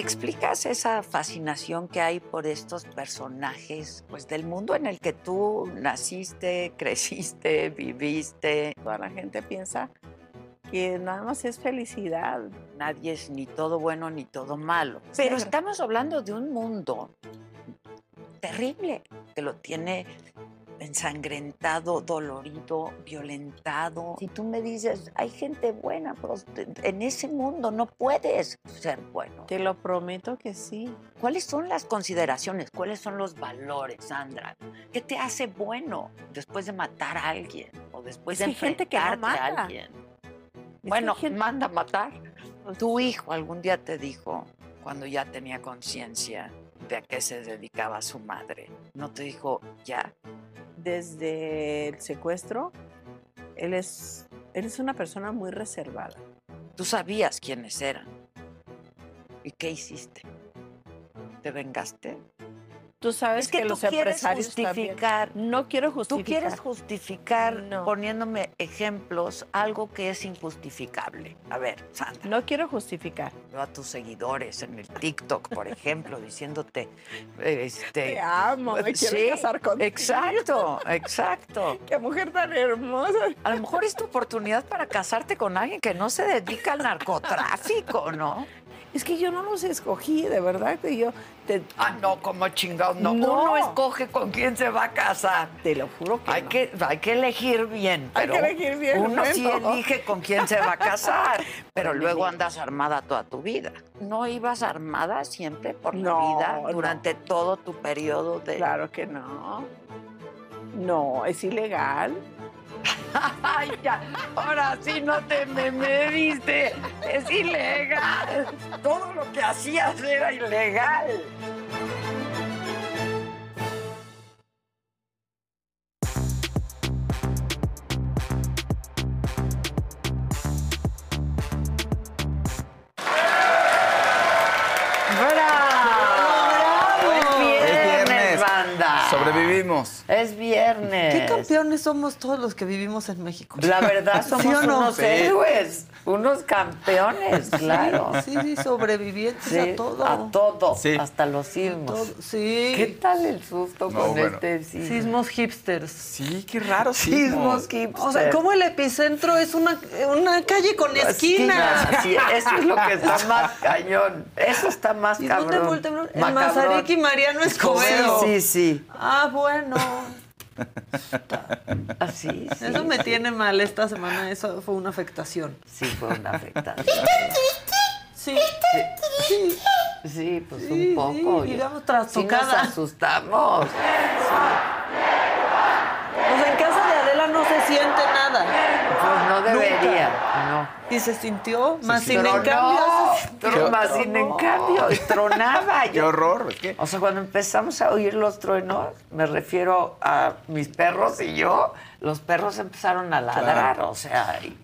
¿Te 0.00 0.04
explicas 0.04 0.64
esa 0.64 1.02
fascinación 1.02 1.86
que 1.86 2.00
hay 2.00 2.20
por 2.20 2.46
estos 2.46 2.86
personajes, 2.86 4.02
pues 4.08 4.26
del 4.26 4.46
mundo 4.46 4.74
en 4.74 4.86
el 4.86 4.98
que 4.98 5.12
tú 5.12 5.70
naciste, 5.74 6.72
creciste, 6.78 7.68
viviste? 7.68 8.72
Toda 8.82 8.96
la 8.96 9.10
gente 9.10 9.42
piensa 9.42 9.90
que 10.70 10.98
nada 10.98 11.22
más 11.22 11.44
es 11.44 11.58
felicidad. 11.58 12.40
Nadie 12.78 13.12
es 13.12 13.28
ni 13.28 13.44
todo 13.44 13.78
bueno 13.78 14.08
ni 14.08 14.24
todo 14.24 14.56
malo. 14.56 15.02
Pero 15.14 15.36
estamos 15.36 15.80
hablando 15.80 16.22
de 16.22 16.32
un 16.32 16.50
mundo 16.50 17.14
terrible 18.40 19.02
que 19.34 19.42
lo 19.42 19.56
tiene 19.56 20.06
ensangrentado, 20.80 22.00
dolorido, 22.00 22.92
violentado. 23.04 24.16
Si 24.18 24.28
tú 24.28 24.44
me 24.44 24.60
dices, 24.62 25.12
hay 25.14 25.28
gente 25.30 25.72
buena, 25.72 26.14
pero 26.14 26.34
en 26.82 27.02
ese 27.02 27.28
mundo 27.28 27.70
no 27.70 27.86
puedes 27.86 28.58
ser 28.66 28.98
bueno. 29.12 29.44
Te 29.46 29.58
lo 29.58 29.74
prometo 29.74 30.36
que 30.36 30.54
sí. 30.54 30.92
¿Cuáles 31.20 31.44
son 31.44 31.68
las 31.68 31.84
consideraciones? 31.84 32.70
¿Cuáles 32.70 33.00
son 33.00 33.18
los 33.18 33.34
valores, 33.38 34.04
Sandra? 34.04 34.56
¿Qué 34.92 35.00
te 35.00 35.18
hace 35.18 35.46
bueno 35.46 36.10
después 36.32 36.66
de 36.66 36.72
matar 36.72 37.16
a 37.18 37.28
alguien 37.28 37.70
o 37.92 38.02
después 38.02 38.34
Es 38.36 38.38
de 38.40 38.44
hay 38.46 38.54
gente 38.54 38.86
que 38.86 38.98
no 38.98 39.04
enfrentarte 39.14 39.38
a 39.38 39.62
alguien? 39.62 39.88
Bueno, 40.82 41.14
gente- 41.14 41.38
manda 41.38 41.66
a 41.66 41.68
matar. 41.68 42.10
Tu 42.78 43.00
hijo 43.00 43.32
algún 43.32 43.60
día 43.60 43.76
te 43.84 43.98
dijo, 43.98 44.44
cuando 44.82 45.04
ya 45.06 45.24
tenía 45.26 45.60
conciencia 45.60 46.50
de 46.88 46.96
a 46.96 47.02
qué 47.02 47.20
se 47.20 47.42
dedicaba 47.42 48.00
su 48.00 48.18
madre, 48.18 48.70
¿no 48.94 49.10
te 49.10 49.24
dijo 49.24 49.60
ya? 49.84 50.12
Desde 50.82 51.88
el 51.88 52.00
secuestro, 52.00 52.72
él 53.56 53.74
es, 53.74 54.26
él 54.54 54.64
es 54.64 54.78
una 54.78 54.94
persona 54.94 55.30
muy 55.30 55.50
reservada. 55.50 56.16
Tú 56.74 56.84
sabías 56.84 57.38
quiénes 57.38 57.82
eran. 57.82 58.08
¿Y 59.44 59.50
qué 59.50 59.70
hiciste? 59.70 60.22
¿Te 61.42 61.50
vengaste? 61.50 62.16
Tú 63.02 63.14
sabes 63.14 63.46
Es 63.46 63.50
que, 63.50 63.56
que, 63.58 63.62
tú 63.62 63.68
los 63.70 63.80
quieres 63.80 63.98
empresarios 64.22 64.54
también- 64.54 64.88
justificar. 64.88 65.30
No 65.34 65.68
quiero 65.70 65.88
Tú 65.88 65.94
justificar. 65.94 66.24
quieres 66.42 66.60
justificar 66.60 67.54
No. 67.62 67.82
poniéndome 67.86 68.50
ejemplos, 68.58 69.46
algo 69.52 69.90
que 69.90 70.10
es 70.10 70.22
injustificable. 70.26 71.34
A 71.48 71.56
ver, 71.56 71.82
Sandra. 71.92 72.28
No 72.28 72.44
quiero 72.44 72.68
justificar. 72.68 73.32
Veo 73.50 73.62
a 73.62 73.66
tus 73.68 73.86
seguidores 73.86 74.62
en 74.62 74.78
el 74.78 74.86
TikTok, 74.86 75.48
por 75.48 75.66
ejemplo, 75.66 76.20
diciéndote, 76.20 76.90
este... 77.38 77.90
Te 77.92 78.20
amo, 78.20 78.74
me 78.76 78.92
quiero 78.92 79.16
sí, 79.16 79.28
casar 79.30 79.60
contigo. 79.62 79.86
Exacto, 79.86 80.80
exacto. 80.86 81.78
Qué 81.86 81.96
mujer 81.98 82.30
tan 82.32 82.52
hermosa. 82.52 83.18
A 83.44 83.50
lo 83.54 83.60
mejor 83.62 83.82
es 83.82 83.94
tu 83.96 84.04
oportunidad 84.04 84.62
para 84.66 84.84
casarte 84.86 85.38
con 85.38 85.56
alguien 85.56 85.80
que 85.80 85.94
no 85.94 86.10
se 86.10 86.24
dedica 86.24 86.74
al 86.74 86.80
narcotráfico, 86.82 88.12
¿no? 88.12 88.46
Es 88.92 89.04
que 89.04 89.18
yo 89.18 89.30
no 89.30 89.42
los 89.42 89.62
escogí, 89.62 90.22
de 90.22 90.40
verdad 90.40 90.78
que 90.80 90.96
yo 90.96 91.12
te, 91.46 91.62
Ah, 91.78 91.92
no, 92.00 92.20
como 92.20 92.48
chingados, 92.48 92.96
no. 92.96 93.14
No. 93.14 93.42
Uno 93.42 93.56
escoge 93.56 94.08
con 94.08 94.30
quién 94.32 94.56
se 94.56 94.68
va 94.68 94.84
a 94.84 94.92
casar. 94.92 95.48
te 95.62 95.76
lo 95.76 95.88
juro 95.98 96.22
que 96.24 96.30
Hay, 96.30 96.42
no. 96.42 96.48
que, 96.48 96.72
hay 96.80 96.98
que 96.98 97.12
elegir 97.12 97.66
bien. 97.66 98.10
Hay 98.14 98.26
Pero 98.26 98.32
que 98.42 98.50
elegir 98.50 98.78
bien, 98.78 98.98
Uno 99.00 99.24
sí 99.26 99.48
elige 99.48 100.02
con 100.02 100.20
quién 100.20 100.48
se 100.48 100.58
va 100.58 100.72
a 100.72 100.76
casar. 100.76 101.42
Pero 101.72 101.94
luego 101.94 102.26
andas 102.26 102.58
armada 102.58 103.02
toda 103.02 103.22
tu 103.24 103.42
vida. 103.42 103.72
¿No 104.00 104.26
ibas 104.26 104.62
armada 104.62 105.24
siempre 105.24 105.72
por 105.72 105.94
la 105.94 106.14
vida 106.14 106.60
durante 106.72 107.14
todo 107.14 107.56
tu 107.58 107.74
periodo 107.74 108.40
de. 108.40 108.56
Claro 108.56 108.90
que 108.90 109.06
no. 109.06 109.64
No, 110.74 111.24
es 111.26 111.42
ilegal. 111.44 112.16
Ay, 113.42 113.72
ya. 113.82 114.00
Ahora 114.36 114.78
sí 114.80 115.00
no 115.00 115.20
te 115.26 115.46
me, 115.46 115.70
me 115.70 116.08
viste. 116.08 116.74
Es 117.08 117.30
ilegal. 117.30 118.46
Todo 118.82 119.12
lo 119.14 119.30
que 119.32 119.42
hacías 119.42 120.00
era 120.00 120.32
ilegal. 120.32 121.22
Viernes. 139.82 140.04
Es 140.08 140.36
viernes. 140.36 141.14
¿Qué 141.14 141.26
campeones 141.26 141.82
somos 141.82 142.16
todos 142.16 142.38
los 142.38 142.54
que 142.54 142.64
vivimos 142.64 143.08
en 143.08 143.22
México? 143.22 143.56
La 143.62 143.80
verdad, 143.80 144.24
somos 144.28 144.42
¿Sí 144.42 144.48
o 144.48 144.62
no? 144.62 144.78
unos 144.78 144.96
Sí. 144.96 145.04
héroes, 145.04 145.86
unos 146.04 146.42
campeones, 146.42 147.50
claro. 147.50 148.12
Sí, 148.24 148.34
sí, 148.42 148.56
sobrevivientes 148.56 149.44
Sí, 149.44 149.58
a 149.58 149.76
todo. 149.76 150.04
A 150.04 150.30
todo, 150.30 150.74
Sí. 150.76 150.96
hasta 150.98 151.26
los 151.26 151.46
sismos. 151.46 151.86
Todo, 151.86 152.06
sí. 152.20 152.72
¿Qué 152.76 152.98
tal 153.00 153.24
el 153.26 153.42
susto 153.42 153.90
No, 153.90 153.98
con 154.00 154.10
bueno. 154.12 154.26
este 154.28 154.64
sismo? 154.64 154.88
Sismos 154.88 155.28
hipsters. 155.28 155.90
Sí, 155.92 156.44
qué 156.50 156.60
raro 156.60 156.92
Sismos 156.92 157.62
sismos. 157.62 157.68
hipster. 157.68 158.06
O 158.08 158.12
sea, 158.12 158.30
como 158.30 158.52
el 158.52 158.62
epicentro 158.62 159.36
es 159.36 159.54
una, 159.54 159.78
una 160.12 160.42
calle 160.44 160.76
con 160.76 160.96
esquina. 160.96 161.10
Esquina, 161.90 162.00
sí, 162.02 162.16
eso 162.34 162.50
es 162.58 162.64
lo 162.64 162.76
que 162.76 162.92
está 162.94 163.18
más 163.28 163.52
cañón. 163.60 164.24
Eso 164.36 164.68
está 164.68 164.92
más 164.94 165.20
¿Y 165.20 165.28
dónde 165.28 165.44
cabrón. 165.44 165.66
fue 165.68 165.76
el 165.76 165.82
temblor? 165.82 166.10
En 166.14 166.20
Macabrón. 166.20 166.54
Mazarik 166.68 166.90
y 166.90 166.96
Mariano 166.96 167.40
Escobedo. 167.40 168.20
Sí, 168.20 168.40
sí, 168.40 168.48
sí. 168.76 168.86
Ah, 168.98 169.28
bueno. 169.32 169.69
Así, 171.98 172.48
sí. 172.58 172.64
Eso 172.66 172.84
me 172.84 172.98
tiene 172.98 173.30
mal 173.30 173.60
esta 173.60 173.88
semana. 173.88 174.30
Eso 174.30 174.60
fue 174.62 174.74
una 174.74 174.90
afectación. 174.90 175.56
Sí, 175.66 175.84
fue 175.86 176.08
una 176.08 176.30
afectación. 176.32 176.86
Sí. 178.14 178.36
Sí. 179.28 179.58
Sí, 180.06 180.46
pues 180.48 180.62
Sí, 180.66 180.88
un 180.90 180.94
poco. 180.94 181.44
sí, 181.44 181.50
digamos, 181.52 181.80
Sí 181.80 181.86
trastocada. 181.86 182.42
nos 182.62 182.70
asustamos. 182.70 183.66
Sea, 186.28 186.52
en 186.52 186.56
casa 186.58 186.86
de 186.86 186.99
no 187.32 187.44
se 187.44 187.60
siente 187.62 188.02
nada. 188.14 188.44
Pues 189.00 189.28
no 189.28 189.40
debería, 189.42 190.10
no. 190.50 190.68
Y 190.94 190.98
se 190.98 191.14
sintió, 191.14 191.78
más 191.82 192.02
sin 192.02 192.24
en 192.26 192.42
cambio. 192.42 193.70
más 193.70 193.90
sin 193.94 194.16
en 194.16 194.32
cambio, 194.36 194.88
tronaba. 195.06 195.82
Qué 195.92 196.02
horror, 196.02 196.46
es 196.50 196.56
que 196.60 196.74
O 196.78 196.86
sea, 196.86 196.98
cuando 197.00 197.20
empezamos 197.20 197.80
a 197.80 197.90
oír 197.90 198.14
los 198.14 198.38
truenos, 198.40 198.88
me 199.12 199.26
refiero 199.26 199.96
a 200.00 200.32
mis 200.48 200.68
perros 200.68 201.20
y 201.20 201.34
yo, 201.36 201.74
los 202.00 202.20
perros 202.20 202.58
empezaron 202.58 203.14
a 203.14 203.20
ladrar, 203.20 203.80
o 203.82 203.94
sea, 203.94 204.38
y- 204.42 204.56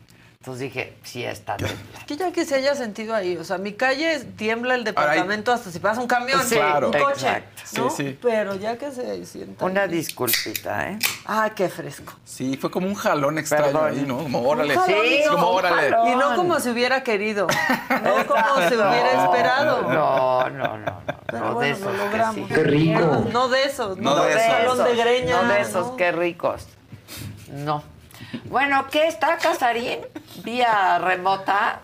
entonces 0.47 0.73
dije, 0.73 0.97
sí 1.03 1.25
está 1.25 1.57
temblando. 1.57 1.83
Es 1.99 2.05
que 2.05 2.17
ya 2.17 2.31
que 2.31 2.45
se 2.45 2.55
haya 2.55 2.77
sentido 2.77 3.17
ahí, 3.17 3.37
o 3.37 3.43
sea, 3.43 3.59
mi 3.59 3.73
calle 3.73 4.21
tiembla 4.37 4.77
el 4.77 4.85
departamento 4.85 5.53
hasta 5.53 5.73
si 5.73 5.81
pasa 5.81 6.01
un 6.01 6.07
camión, 6.07 6.41
Sí, 6.47 6.55
un 6.57 6.93
coche, 6.93 7.27
exacto. 7.27 7.63
¿no? 7.83 7.91
Sí, 7.91 7.97
sí. 8.05 8.19
Pero 8.23 8.55
ya 8.55 8.79
que 8.79 8.93
se 8.93 9.27
sienta. 9.27 9.65
Una 9.65 9.89
disculpita, 9.89 10.91
¿eh? 10.91 10.99
Ah, 11.25 11.51
qué 11.53 11.69
fresco. 11.69 12.13
sí, 12.25 12.57
fue 12.57 12.71
como 12.71 12.87
un 12.87 12.95
jalón 12.95 13.39
extraño 13.39 13.65
Perdón. 13.73 13.91
ahí, 13.91 14.05
¿no? 14.07 14.19
Como 14.19 14.49
órale. 14.49 14.77
Un 14.79 14.85
jalón, 14.85 15.01
Sí, 15.05 15.21
no, 15.27 15.33
como 15.33 15.51
un 15.51 15.57
órale. 15.59 15.91
jalón. 15.91 16.09
Y 16.09 16.15
no 16.15 16.37
como 16.37 16.61
se 16.61 16.71
hubiera 16.71 17.03
querido, 17.03 17.49
no 18.05 18.27
como 18.29 18.69
se 18.69 18.75
hubiera 18.77 19.25
esperado. 19.25 19.83
No, 19.93 20.49
no, 20.51 20.79
no, 20.79 20.79
no. 20.79 21.03
Pero 21.27 21.39
no 21.41 21.49
de 21.49 21.55
bueno, 21.55 21.77
esos 21.77 21.87
lo 21.93 21.99
que 21.99 22.05
logramos. 22.05 22.35
sí. 22.37 22.45
Qué 22.55 22.63
rico. 22.63 23.27
No 23.33 23.49
de 23.49 23.65
esos, 23.65 23.99
No 23.99 24.15
no, 24.15 24.23
de 24.25 24.31
esos. 24.31 24.43
jalón 24.47 24.85
de 24.85 24.95
greña. 24.95 25.43
No 25.43 25.49
de 25.49 25.61
esos, 25.61 25.87
no. 25.89 25.97
qué 25.97 26.13
ricos. 26.13 26.69
No. 27.51 27.96
Bueno, 28.45 28.87
¿qué 28.91 29.07
está 29.09 29.37
Casarín? 29.39 30.01
¿Vía 30.45 30.99
remota? 30.99 31.81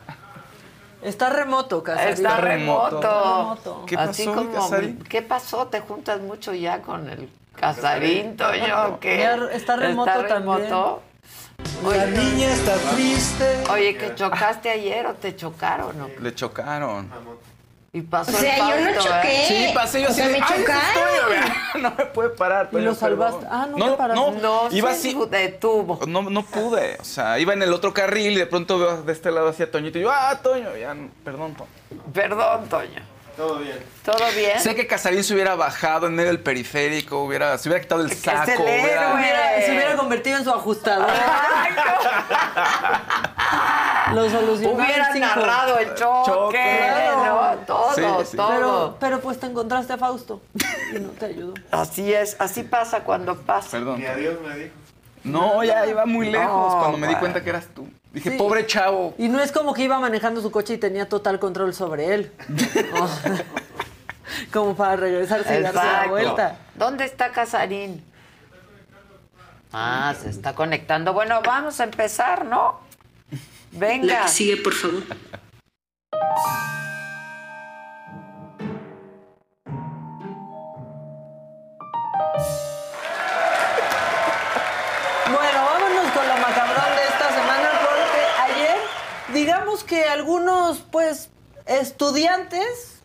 Está 1.03 1.31
remoto, 1.31 1.83
Casarín. 1.83 2.13
Está 2.15 2.37
remoto. 2.37 3.01
remoto. 3.01 3.85
¿Qué 3.87 3.97
Así 3.97 4.25
pasó, 4.25 4.41
mi 4.41 4.47
como, 4.47 4.61
Casarín? 4.61 5.05
¿Qué 5.05 5.23
pasó? 5.23 5.67
¿Te 5.67 5.81
juntas 5.81 6.21
mucho 6.21 6.55
ya 6.55 6.81
con 6.81 7.09
el 7.11 7.29
Casarín, 7.57 8.37
Toño? 8.37 9.01
qué? 9.01 9.29
Está 9.53 9.77
remoto 9.77 10.23
remoto? 10.23 11.03
La 11.85 12.07
niña 12.07 12.53
está 12.53 12.77
triste. 12.95 13.65
Oye, 13.71 13.97
¿que 13.97 14.15
chocaste 14.15 14.71
ayer 14.71 15.07
o 15.07 15.15
te 15.15 15.35
chocaron? 15.37 16.01
o 16.01 16.07
qué? 16.07 16.21
Le 16.21 16.35
chocaron. 16.35 17.11
Y 17.95 18.01
pasó 18.01 18.31
O 18.31 18.35
sea, 18.41 18.55
el 18.55 18.85
yo 18.87 18.91
no 18.91 18.91
¿eh? 18.91 18.97
choqué. 19.03 19.45
Sí, 19.49 19.71
pasé 19.75 20.01
yo 20.01 20.07
O 20.09 20.11
así 20.11 20.17
sea, 20.21 20.29
de, 20.29 20.33
me 20.33 20.47
"Ay, 20.47 20.61
chocaron". 20.61 20.83
estoy, 20.83 21.31
vea". 21.31 21.57
No 21.83 21.95
me 21.99 22.07
puede 22.07 22.29
parar. 22.31 22.69
Y 22.73 22.77
lo 22.79 22.95
salvaste. 22.95 23.47
Ah, 23.51 23.67
no, 23.71 23.77
no, 23.77 23.91
te 23.91 23.97
paraste. 23.99 24.21
no, 24.21 24.31
No, 24.41 24.69
iba 24.71 24.91
se 24.95 24.97
así. 25.11 25.19
detuvo. 25.31 26.01
No, 26.07 26.23
no 26.23 26.43
pude, 26.43 26.97
o 27.01 27.05
sea, 27.05 27.39
iba 27.39 27.53
en 27.53 27.63
el 27.63 27.73
otro 27.75 27.93
carril 27.93 28.33
y 28.33 28.37
de 28.37 28.47
pronto 28.47 28.79
veo 28.79 29.03
de 29.03 29.13
este 29.13 29.31
lado 29.31 29.49
hacia 29.49 29.71
Toñito 29.71 29.99
y 29.99 30.03
yo, 30.03 30.11
ah, 30.11 30.39
Toño, 30.43 30.75
ya, 30.75 30.95
no, 30.95 31.11
perdón, 31.23 31.55
Toño. 31.55 32.03
Perdón, 32.15 32.67
Toño. 32.71 33.13
Todo 33.37 33.57
bien. 33.59 33.79
¿Todo 34.05 34.19
bien? 34.37 34.61
Sé 34.61 34.75
que 34.75 34.87
Casarín 34.87 35.25
se 35.25 35.33
hubiera 35.35 35.55
bajado 35.55 36.07
en 36.07 36.15
medio 36.15 36.29
del 36.29 36.41
periférico, 36.41 37.25
hubiera, 37.25 37.57
se 37.59 37.69
hubiera 37.69 37.83
quitado 37.83 38.03
el 38.03 38.13
saco, 38.13 38.53
el 38.53 38.59
hubiera-. 38.61 39.15
Hubiera- 39.15 39.61
se 39.67 39.71
hubiera 39.71 39.97
convertido 39.97 40.39
en 40.39 40.45
su 40.45 40.51
ajustador. 40.51 41.09
Lo 44.15 44.29
solucionó 44.29 44.71
en 44.73 44.77
Hubieran 44.85 45.21
narrado 45.21 45.79
el 45.79 45.95
choque, 45.95 46.31
Choque. 46.31 46.59
¿No? 47.69 47.75
Todo, 47.75 47.95
Sí, 48.25 48.31
sí. 48.31 48.37
todo. 48.37 48.49
Pero, 48.49 48.97
pero 49.01 49.21
pues 49.21 49.39
te 49.41 49.47
encontraste 49.47 49.93
a 49.95 49.99
Fausto 49.99 50.41
y 50.95 50.99
no 51.01 51.09
te 51.11 51.27
ayudó. 51.27 51.55
Así 51.71 52.13
es, 52.13 52.37
así 52.39 52.63
pasa 52.63 53.05
cuando 53.05 53.37
pasa. 53.41 53.71
Perdón. 53.73 53.99
Ni 54.01 54.07
adiós 54.07 54.37
me 54.47 54.57
dijo. 54.57 54.75
No, 55.25 55.63
ya 55.63 55.87
iba 55.87 56.05
muy 56.05 56.31
lejos 56.31 56.73
No, 56.75 56.79
cuando 56.81 56.99
me 56.99 57.07
di 57.07 57.15
cuenta 57.15 57.43
que 57.45 57.51
eras 57.51 57.67
tú. 57.75 57.89
Dije, 58.13 58.33
Sí. 58.33 58.37
pobre 58.37 58.67
chavo. 58.67 59.15
Y 59.19 59.29
no 59.29 59.41
es 59.41 59.53
como 59.53 59.73
que 59.73 59.83
iba 59.85 59.99
manejando 60.01 60.41
su 60.43 60.51
coche 60.51 60.75
y 60.75 60.79
tenía 60.79 61.09
total 61.09 61.39
control 61.39 61.73
sobre 61.75 62.13
él. 62.15 62.33
Como 64.53 64.75
para 64.75 64.97
regresarse 64.97 65.59
y 65.59 65.63
darse 65.63 65.77
la 65.79 65.85
Exacto. 65.85 66.11
vuelta. 66.11 66.57
¿Dónde 66.75 67.05
está 67.05 67.33
Casarín? 67.33 68.03
Ah, 69.73 70.15
se 70.21 70.31
está 70.31 70.55
conectando. 70.55 71.13
Bueno, 71.13 71.41
vamos 71.45 71.81
a 71.81 71.85
empezar, 71.85 72.45
¿no? 72.47 72.81
Venga. 73.73 74.15
La 74.15 74.23
que 74.23 74.29
sigue, 74.29 74.57
por 74.59 74.73
favor. 74.73 75.03
Digamos 89.73 89.85
que 89.85 90.05
algunos, 90.05 90.79
pues, 90.91 91.31
estudiantes, 91.67 93.01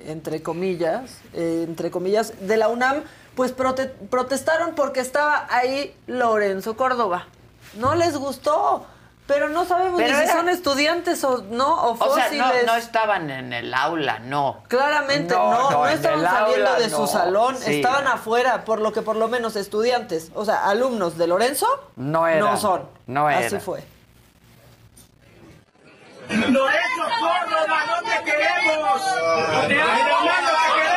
entre 0.00 0.42
comillas, 0.42 1.10
eh, 1.34 1.64
entre 1.68 1.90
comillas, 1.90 2.32
de 2.40 2.56
la 2.56 2.68
UNAM, 2.68 3.02
pues 3.34 3.54
prote- 3.54 3.90
protestaron 4.08 4.74
porque 4.74 5.00
estaba 5.00 5.46
ahí 5.50 5.94
Lorenzo 6.06 6.74
Córdoba. 6.76 7.26
No 7.74 7.94
les 7.94 8.16
gustó, 8.16 8.86
pero 9.26 9.50
no 9.50 9.66
sabemos 9.66 10.00
Pero 10.00 10.14
ni 10.14 10.18
si 10.20 10.24
era- 10.24 10.32
son 10.36 10.48
estudiantes 10.48 11.22
o 11.24 11.42
no, 11.50 11.74
o 11.74 11.92
O 11.92 12.14
sea, 12.14 12.24
fósiles. 12.24 12.64
no, 12.64 12.72
no 12.72 12.76
estaban 12.78 13.28
en 13.30 13.52
el 13.52 13.74
aula, 13.74 14.18
no. 14.20 14.62
Claramente 14.68 15.34
no, 15.34 15.70
no, 15.70 15.86
estaban 15.86 16.22
saliendo 16.24 16.68
aula 16.70 16.78
de 16.78 16.88
su 16.88 17.06
salón, 17.06 17.56
Sí. 17.58 17.76
estaban 17.76 18.06
afuera, 18.06 18.64
por 18.64 18.80
lo 18.80 18.92
que 18.92 19.02
por 19.02 19.16
lo 19.16 19.28
menos 19.28 19.54
estudiantes, 19.56 20.30
o 20.34 20.46
sea, 20.46 20.66
alumnos 20.66 21.18
de 21.18 21.26
Lorenzo, 21.26 21.66
No 21.96 22.26
eran. 22.26 22.40
no 22.40 22.56
son. 22.56 22.88
No 23.06 23.26
Así 23.28 23.44
eran. 23.48 23.60
fue. 23.60 23.95
Lorenzo 26.28 27.04
Córdoba, 27.20 27.84
no 27.86 28.02
te 28.02 28.24
queremos. 28.24 29.02
Te 29.68 29.80
amamos, 29.80 30.24
no 30.24 30.50
te 30.50 30.80
queremos. 30.80 30.95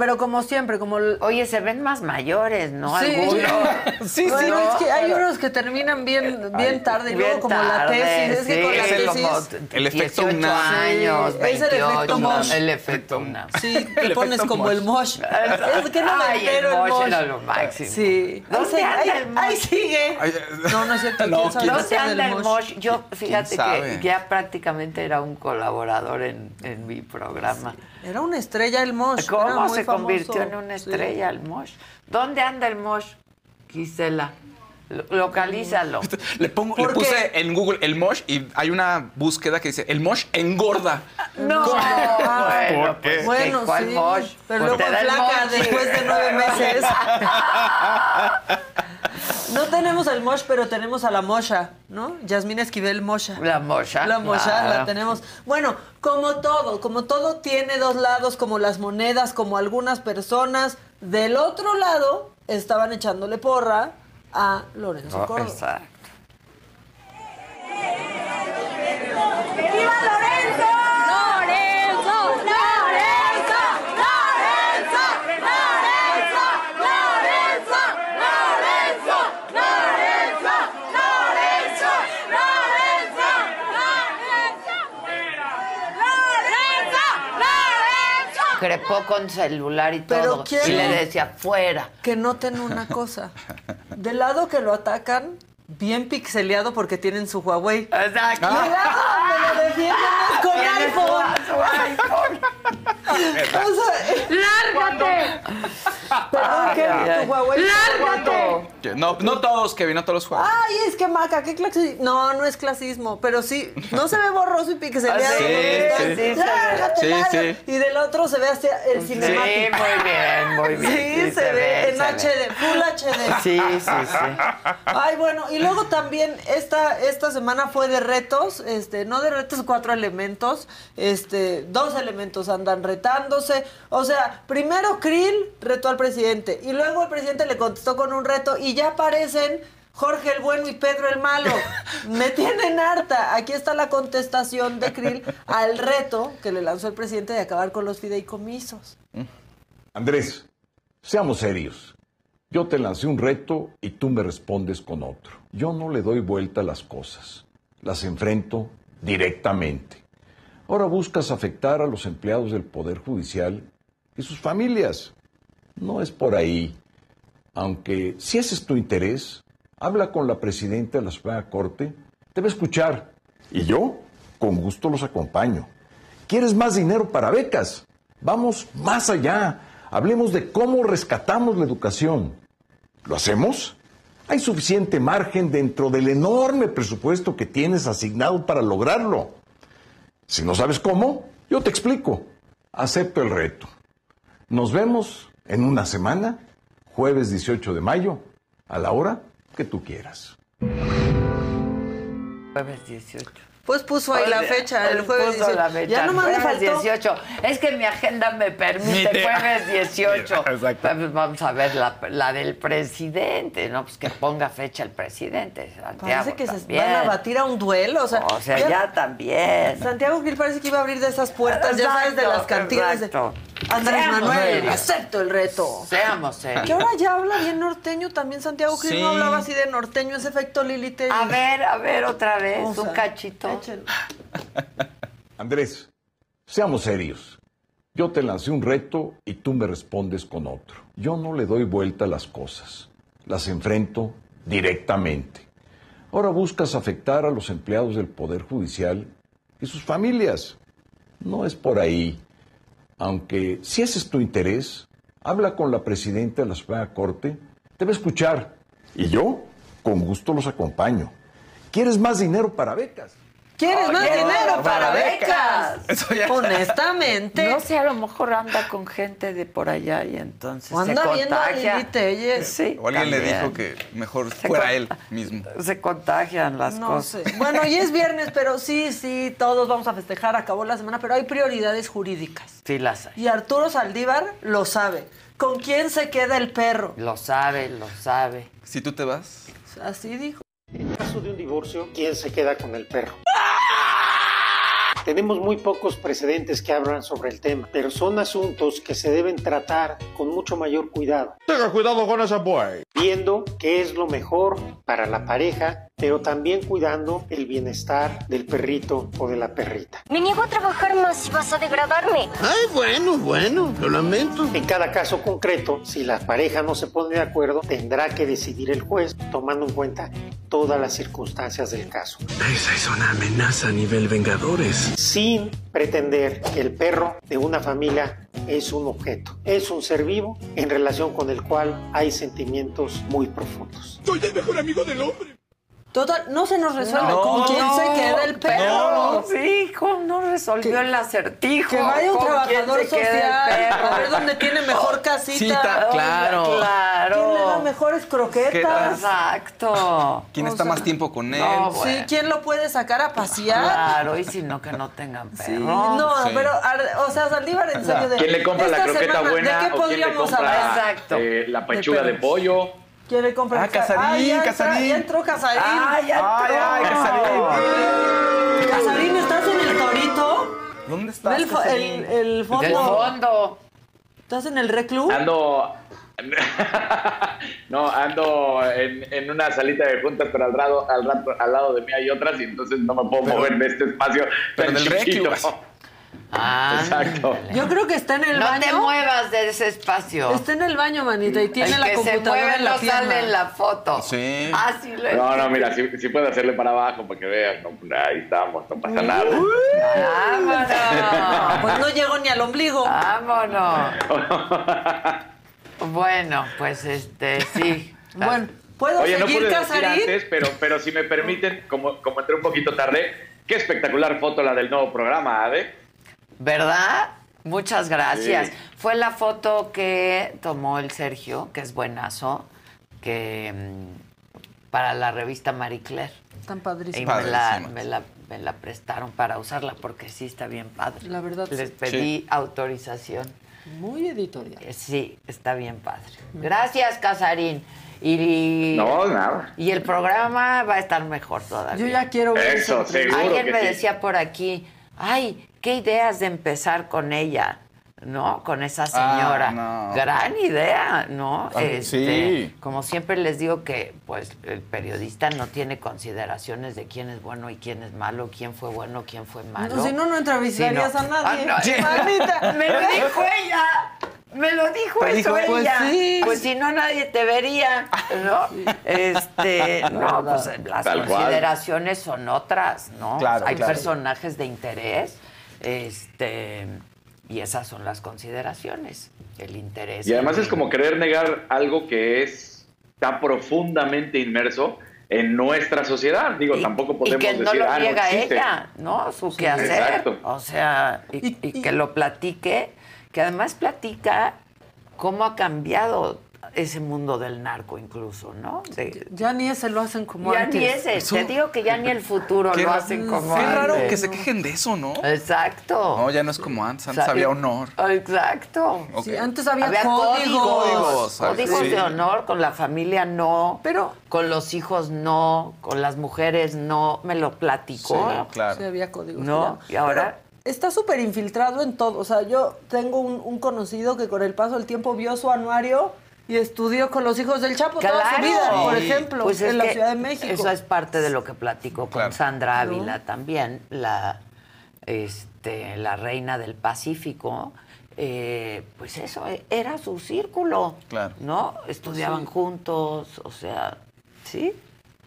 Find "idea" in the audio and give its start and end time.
450.38-451.06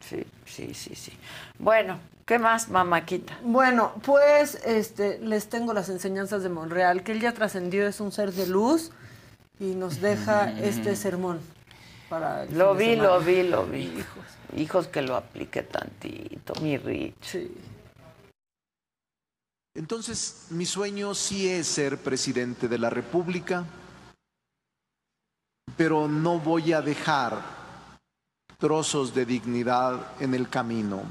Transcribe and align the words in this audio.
sí, 0.01 0.25
sí, 0.45 0.73
sí, 0.73 0.93
sí. 0.93 1.13
Bueno, 1.57 1.99
¿qué 2.25 2.37
más, 2.37 2.67
mamáquita? 2.67 3.39
Bueno, 3.43 3.93
pues 4.05 4.55
este, 4.65 5.19
les 5.19 5.47
tengo 5.47 5.73
las 5.73 5.87
enseñanzas 5.87 6.43
de 6.43 6.49
Monreal, 6.49 7.01
que 7.03 7.13
él 7.13 7.21
ya 7.21 7.31
trascendió, 7.31 7.87
es 7.87 8.01
un 8.01 8.11
ser 8.11 8.33
de 8.33 8.45
luz 8.45 8.91
y 9.63 9.75
nos 9.75 10.01
deja 10.01 10.51
este 10.59 10.95
sermón. 10.95 11.39
Para 12.09 12.43
el 12.43 12.57
Lo 12.57 12.75
vi, 12.75 12.97
lo 12.97 13.21
vi, 13.21 13.43
lo 13.43 13.65
vi. 13.65 14.03
Hijos. 14.57 14.87
que 14.87 15.01
lo 15.01 15.15
aplique 15.15 15.63
tantito, 15.63 16.53
mi 16.61 16.77
Rich. 16.77 17.15
Sí. 17.21 17.51
Entonces, 19.73 20.47
mi 20.49 20.65
sueño 20.65 21.15
sí 21.15 21.49
es 21.49 21.65
ser 21.67 21.97
presidente 21.97 22.67
de 22.67 22.77
la 22.77 22.89
República, 22.89 23.65
pero 25.77 26.07
no 26.07 26.39
voy 26.39 26.73
a 26.73 26.81
dejar 26.81 27.41
trozos 28.59 29.15
de 29.15 29.25
dignidad 29.25 30.21
en 30.21 30.35
el 30.35 30.49
camino. 30.49 31.01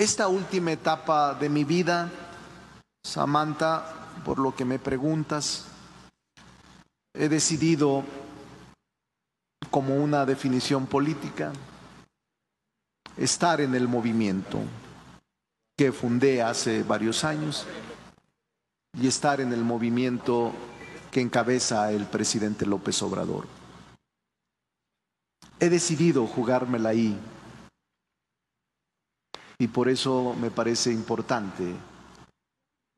Esta 0.00 0.26
última 0.26 0.72
etapa 0.72 1.34
de 1.34 1.48
mi 1.48 1.64
vida, 1.64 2.10
Samantha, 3.04 3.84
por 4.24 4.38
lo 4.38 4.56
que 4.56 4.64
me 4.64 4.78
preguntas, 4.78 5.66
he 7.18 7.28
decidido 7.28 8.04
como 9.70 9.96
una 9.96 10.24
definición 10.24 10.86
política 10.86 11.52
estar 13.16 13.60
en 13.60 13.74
el 13.74 13.88
movimiento 13.88 14.60
que 15.76 15.90
fundé 15.90 16.42
hace 16.42 16.84
varios 16.84 17.24
años 17.24 17.66
y 18.96 19.08
estar 19.08 19.40
en 19.40 19.52
el 19.52 19.64
movimiento 19.64 20.52
que 21.10 21.20
encabeza 21.20 21.90
el 21.90 22.06
presidente 22.06 22.64
López 22.64 23.02
Obrador. 23.02 23.48
He 25.58 25.68
decidido 25.68 26.24
jugármela 26.24 26.90
ahí 26.90 27.18
y 29.58 29.66
por 29.66 29.88
eso 29.88 30.36
me 30.40 30.52
parece 30.52 30.92
importante 30.92 31.74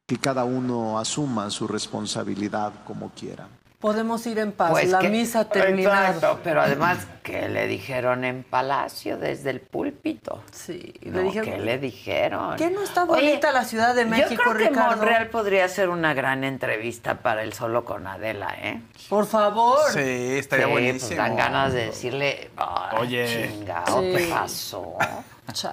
que 0.07 0.18
cada 0.18 0.45
uno 0.45 0.99
asuma 0.99 1.49
su 1.49 1.66
responsabilidad 1.66 2.85
como 2.85 3.09
quiera. 3.12 3.49
Podemos 3.81 4.26
ir 4.26 4.39
en 4.39 4.53
paz. 4.53 4.72
Pues 4.72 4.91
la 4.91 4.99
que- 4.99 5.09
misa 5.09 5.49
terminada. 5.49 6.09
Exacto, 6.09 6.41
pero 6.45 6.61
además, 6.61 6.99
¿qué 7.22 7.49
le 7.49 7.66
dijeron 7.66 8.24
en 8.26 8.43
Palacio 8.43 9.16
desde 9.16 9.49
el 9.49 9.61
púlpito? 9.62 10.43
Sí, 10.53 10.93
No, 11.07 11.16
le 11.16 11.22
dijeron- 11.24 11.51
¿Qué 11.51 11.59
le 11.59 11.78
dijeron? 11.78 12.57
¿Qué 12.57 12.68
no 12.70 12.83
está 12.83 13.05
Oye, 13.05 13.12
bonita 13.31 13.53
la 13.53 13.64
Ciudad 13.64 13.95
de 13.95 14.05
México, 14.05 14.43
Yo 14.45 14.51
creo 14.53 14.53
que 14.64 14.68
Ricardo? 14.68 14.97
Monreal 14.99 15.28
podría 15.31 15.66
ser 15.68 15.89
una 15.89 16.12
gran 16.12 16.45
entrevista 16.45 17.20
para 17.22 17.43
el 17.43 17.55
solo 17.55 17.87
con 17.87 18.07
Adela, 18.07 18.55
¿eh? 18.61 18.83
Por 19.09 19.24
favor. 19.24 19.78
Sí, 19.95 20.37
estaría 20.37 20.66
Sí, 20.66 20.72
buenísimo. 20.72 21.07
Pues 21.09 21.16
dan 21.16 21.37
ganas 21.37 21.72
de 21.72 21.87
decirle, 21.87 22.51
Oye. 22.99 23.49
chingao, 23.51 24.03
Sí. 24.03 24.12
¿qué 24.14 24.28
pasó? 24.31 24.99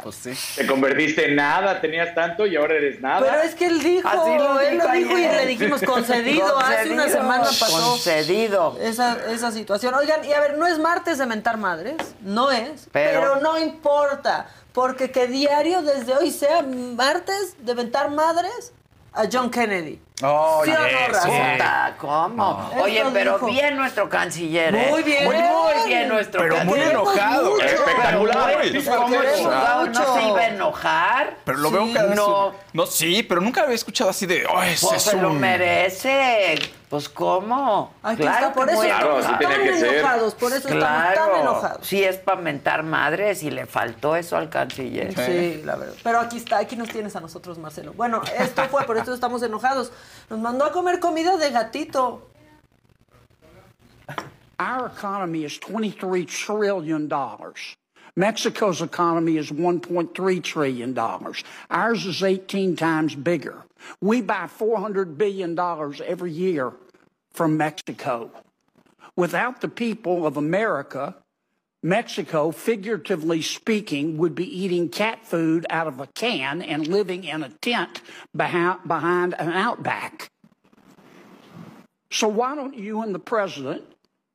Pues 0.03 0.15
sí. 0.15 0.33
Te 0.55 0.65
convertiste 0.67 1.29
en 1.29 1.35
nada, 1.35 1.79
tenías 1.81 2.13
tanto 2.15 2.45
y 2.45 2.55
ahora 2.55 2.75
eres 2.75 2.99
nada. 3.01 3.19
Pero 3.25 3.41
es 3.41 3.55
que 3.55 3.65
él 3.67 3.81
dijo, 3.81 4.07
Así 4.07 4.37
lo 4.37 4.59
él 4.59 4.73
dijo 4.75 4.87
lo 4.87 4.93
dijo 4.93 5.17
y 5.17 5.21
le 5.21 5.45
dijimos 5.45 5.81
concedido. 5.83 6.57
Hace 6.59 6.91
una 6.91 7.09
semana 7.09 7.43
pasó 7.45 7.91
Concedido. 7.91 8.77
esa, 8.81 9.17
esa 9.31 9.51
situación. 9.51 9.93
Oigan, 9.95 10.23
y 10.25 10.33
a 10.33 10.39
ver, 10.39 10.57
no 10.57 10.67
es 10.67 10.79
martes 10.79 11.17
de 11.17 11.25
mentar 11.25 11.57
madres, 11.57 11.95
no 12.21 12.51
es, 12.51 12.87
Pero- 12.91 13.19
pero, 13.21 13.35
no 13.41 13.57
importa, 13.57 14.47
porque 14.73 15.11
que 15.11 15.27
diario 15.27 15.81
desde 15.81 16.13
hoy 16.15 16.31
sea 16.31 16.61
martes 16.61 17.55
de 17.59 17.73
mentar 17.75 18.11
madres 18.11 18.73
a 19.17 19.27
John 19.31 19.49
Kennedy. 19.49 19.99
Oye, 20.23 20.71
¿Sí 20.71 20.77
o 20.77 21.57
no, 21.57 21.97
¿cómo? 21.99 22.29
No. 22.73 22.81
Oye, 22.81 23.03
pero 23.13 23.33
dijo. 23.33 23.45
bien 23.47 23.75
nuestro 23.77 24.09
canciller, 24.09 24.73
¿eh? 24.73 24.87
Muy 24.89 25.03
bien. 25.03 25.25
Muy, 25.25 25.35
muy 25.35 25.87
bien 25.87 26.07
nuestro 26.09 26.41
Pero 26.41 26.55
muy 26.65 26.79
canciller. 26.79 26.91
enojado. 26.91 27.51
mucho. 27.51 27.63
Espectacular. 27.65 28.45
Pero 28.47 28.57
muy- 28.57 28.83
Lo 28.83 28.95
¿Cómo 28.95 29.07
queremos 29.11 29.37
chingado 29.37 29.85
no 29.87 30.15
se 30.15 30.23
iba 30.27 30.39
a 30.39 30.47
enojar? 30.47 31.37
Pero 31.45 31.57
lo 31.59 31.69
veo 31.71 31.85
Sí. 31.85 31.93
cada 31.93 32.07
vez. 32.07 32.15
No. 32.15 32.53
No, 32.73 32.85
sí, 32.87 33.21
pero 33.23 33.41
nunca 33.41 33.61
había 33.61 33.75
escuchado 33.75 34.09
así 34.09 34.25
de. 34.25 34.43
Oh, 34.47 34.63
ese 34.63 34.87
Pues 34.87 35.05
es 35.05 35.11
se 35.11 35.17
lo 35.17 35.29
un-". 35.29 35.39
merece. 35.39 36.55
Pues, 36.89 37.09
¿cómo? 37.09 37.93
Aquí 38.01 38.21
claro 38.21 38.47
está, 38.47 38.53
por 38.53 38.69
eso 38.69 38.81
Claro, 38.81 39.19
estamos 39.19 39.41
tan 39.41 39.51
ser. 39.51 39.93
enojados, 39.95 40.35
por 40.35 40.47
eso 40.53 40.69
estamos 40.69 40.83
tan 40.85 41.13
Claro. 41.13 41.41
enojados. 41.41 41.85
Sí, 41.87 42.01
es 42.01 42.15
para 42.17 42.41
mentar 42.41 42.83
madres 42.83 43.43
y 43.43 43.51
le 43.51 43.65
faltó 43.65 44.15
eso 44.15 44.37
al 44.37 44.49
canciller. 44.49 45.13
Sí, 45.13 45.63
la 45.65 45.75
verdad. 45.75 45.95
Pero 46.01 46.19
aquí 46.21 46.37
está, 46.37 46.59
aquí 46.59 46.77
nos 46.77 46.87
tienes 46.87 47.13
a 47.17 47.19
nosotros, 47.19 47.57
Marcelo. 47.57 47.91
Bueno, 47.91 48.21
esto 48.39 48.63
fue, 48.69 48.85
por 48.85 48.97
eso 48.97 49.13
estamos 49.13 49.43
enojados. 49.43 49.91
Nos 50.29 50.39
mandó 50.39 50.63
a 50.63 50.71
comer 50.71 51.01
comida 51.01 51.35
de 51.35 51.51
gatito. 51.51 52.21
Our 54.59 54.87
economy 54.87 55.43
is 55.43 55.59
$23 55.59 56.25
trillion. 56.25 57.09
Mexico's 58.15 58.81
economy 58.81 59.37
is 59.37 59.51
$1.3 59.51 60.41
trillion. 60.41 60.97
Ours 60.97 62.05
is 62.05 62.23
18 62.23 62.75
times 62.77 63.13
bigger. 63.15 63.65
We 64.01 64.21
buy 64.21 64.47
$400 64.47 65.17
billion 65.17 65.57
every 65.59 66.31
year 66.31 66.73
from 67.31 67.57
Mexico. 67.57 68.31
Without 69.15 69.61
the 69.61 69.67
people 69.67 70.27
of 70.27 70.37
America, 70.37 71.15
Mexico, 71.83 72.51
figuratively 72.51 73.41
speaking, 73.41 74.17
would 74.17 74.35
be 74.35 74.45
eating 74.45 74.89
cat 74.89 75.25
food 75.25 75.65
out 75.69 75.87
of 75.87 75.99
a 75.99 76.07
can 76.15 76.61
and 76.61 76.87
living 76.87 77.23
in 77.23 77.43
a 77.43 77.49
tent 77.49 78.01
behind, 78.35 79.35
an 79.39 79.49
outback. 79.53 80.29
So 82.11 82.27
why 82.27 82.55
don't 82.55 82.75
you 82.75 83.01
and 83.01 83.13
the 83.13 83.19
president, 83.19 83.83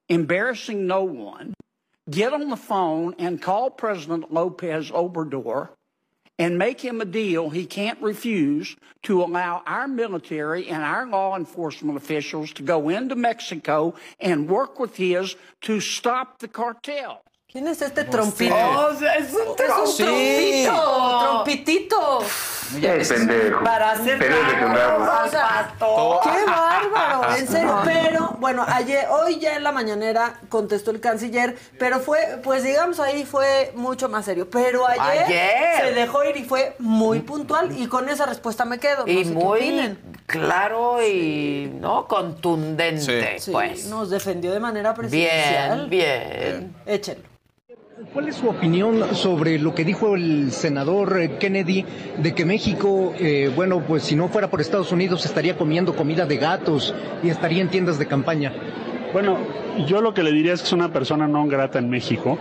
embarrassing 0.08 0.86
no 0.86 1.04
one, 1.04 1.54
get 2.10 2.32
on 2.32 2.50
the 2.50 2.56
phone 2.56 3.14
and 3.18 3.40
call 3.40 3.70
President 3.70 4.32
Lopez 4.32 4.90
Obrador 4.90 5.70
and 6.38 6.58
make 6.58 6.80
him 6.80 7.00
a 7.00 7.04
deal 7.04 7.50
he 7.50 7.66
can't 7.66 8.00
refuse 8.00 8.76
to 9.02 9.22
allow 9.22 9.62
our 9.66 9.86
military 9.86 10.68
and 10.68 10.82
our 10.82 11.06
law 11.06 11.36
enforcement 11.36 11.96
officials 11.96 12.52
to 12.52 12.62
go 12.62 12.88
into 12.88 13.14
Mexico 13.14 13.94
and 14.20 14.48
work 14.48 14.78
with 14.80 14.96
his 14.96 15.36
to 15.60 15.80
stop 15.80 16.38
the 16.38 16.48
cartel. 16.48 17.22
¿Quién 17.52 17.68
es 17.68 17.82
este 17.82 18.04
trompito? 18.04 18.54
Oh, 18.54 18.88
es 18.92 18.98
un 19.02 19.06
Es 19.62 19.72
un 19.78 19.86
Sí. 19.86 20.64
trompito, 20.64 21.20
trompitito. 21.20 22.18
pendejo. 22.80 23.62
Para 23.62 23.90
hacer 23.90 24.18
Pero 24.18 24.36
es 24.36 24.52
tacos 24.52 25.26
O 25.26 25.30
sea. 25.30 25.74
¡Qué 25.78 26.44
bárbaro! 26.50 27.36
En 27.36 27.46
serio. 27.46 27.80
Pero, 27.84 28.36
bueno, 28.40 28.64
ayer, 28.66 29.06
hoy 29.10 29.38
ya 29.38 29.56
en 29.56 29.64
la 29.64 29.72
mañanera 29.72 30.40
contestó 30.48 30.92
el 30.92 31.00
canciller, 31.00 31.54
pero 31.78 32.00
fue, 32.00 32.40
pues 32.42 32.62
digamos 32.62 32.98
ahí 33.00 33.26
fue 33.26 33.72
mucho 33.74 34.08
más 34.08 34.24
serio. 34.24 34.48
Pero 34.48 34.86
ayer, 34.88 35.24
Ayer. 35.26 35.84
se 35.88 35.92
dejó 35.92 36.24
ir 36.24 36.38
y 36.38 36.44
fue 36.44 36.74
muy 36.78 37.20
puntual 37.20 37.78
y 37.78 37.86
con 37.86 38.08
esa 38.08 38.24
respuesta 38.24 38.64
me 38.64 38.78
quedo. 38.78 39.04
No 39.04 39.12
Y 39.12 39.26
sé 39.26 39.30
muy 39.30 39.98
claro 40.24 41.02
y 41.06 41.70
no 41.78 42.08
contundente, 42.08 43.38
Sí, 43.38 43.50
pues. 43.52 43.84
nos 43.88 44.08
defendió 44.08 44.52
de 44.52 44.60
manera 44.60 44.94
presidencial. 44.94 45.88
Bien, 45.90 46.72
bien. 46.72 46.76
Échenlo. 46.86 47.31
¿Cuál 48.10 48.28
es 48.28 48.36
su 48.36 48.48
opinión 48.48 49.14
sobre 49.14 49.58
lo 49.58 49.74
que 49.74 49.84
dijo 49.84 50.16
el 50.16 50.50
senador 50.50 51.20
eh, 51.20 51.36
Kennedy 51.38 51.84
de 52.18 52.34
que 52.34 52.44
México, 52.44 53.14
eh, 53.18 53.50
bueno, 53.54 53.82
pues 53.86 54.02
si 54.02 54.16
no 54.16 54.28
fuera 54.28 54.50
por 54.50 54.60
Estados 54.60 54.92
Unidos 54.92 55.24
estaría 55.24 55.56
comiendo 55.56 55.94
comida 55.94 56.26
de 56.26 56.36
gatos 56.36 56.94
y 57.22 57.28
estaría 57.28 57.62
en 57.62 57.68
tiendas 57.68 57.98
de 57.98 58.06
campaña? 58.06 58.52
Bueno, 59.12 59.38
yo 59.86 60.00
lo 60.00 60.14
que 60.14 60.22
le 60.22 60.32
diría 60.32 60.54
es 60.54 60.62
que 60.62 60.66
es 60.66 60.72
una 60.72 60.92
persona 60.92 61.28
no 61.28 61.46
grata 61.46 61.78
en 61.78 61.90
México. 61.90 62.38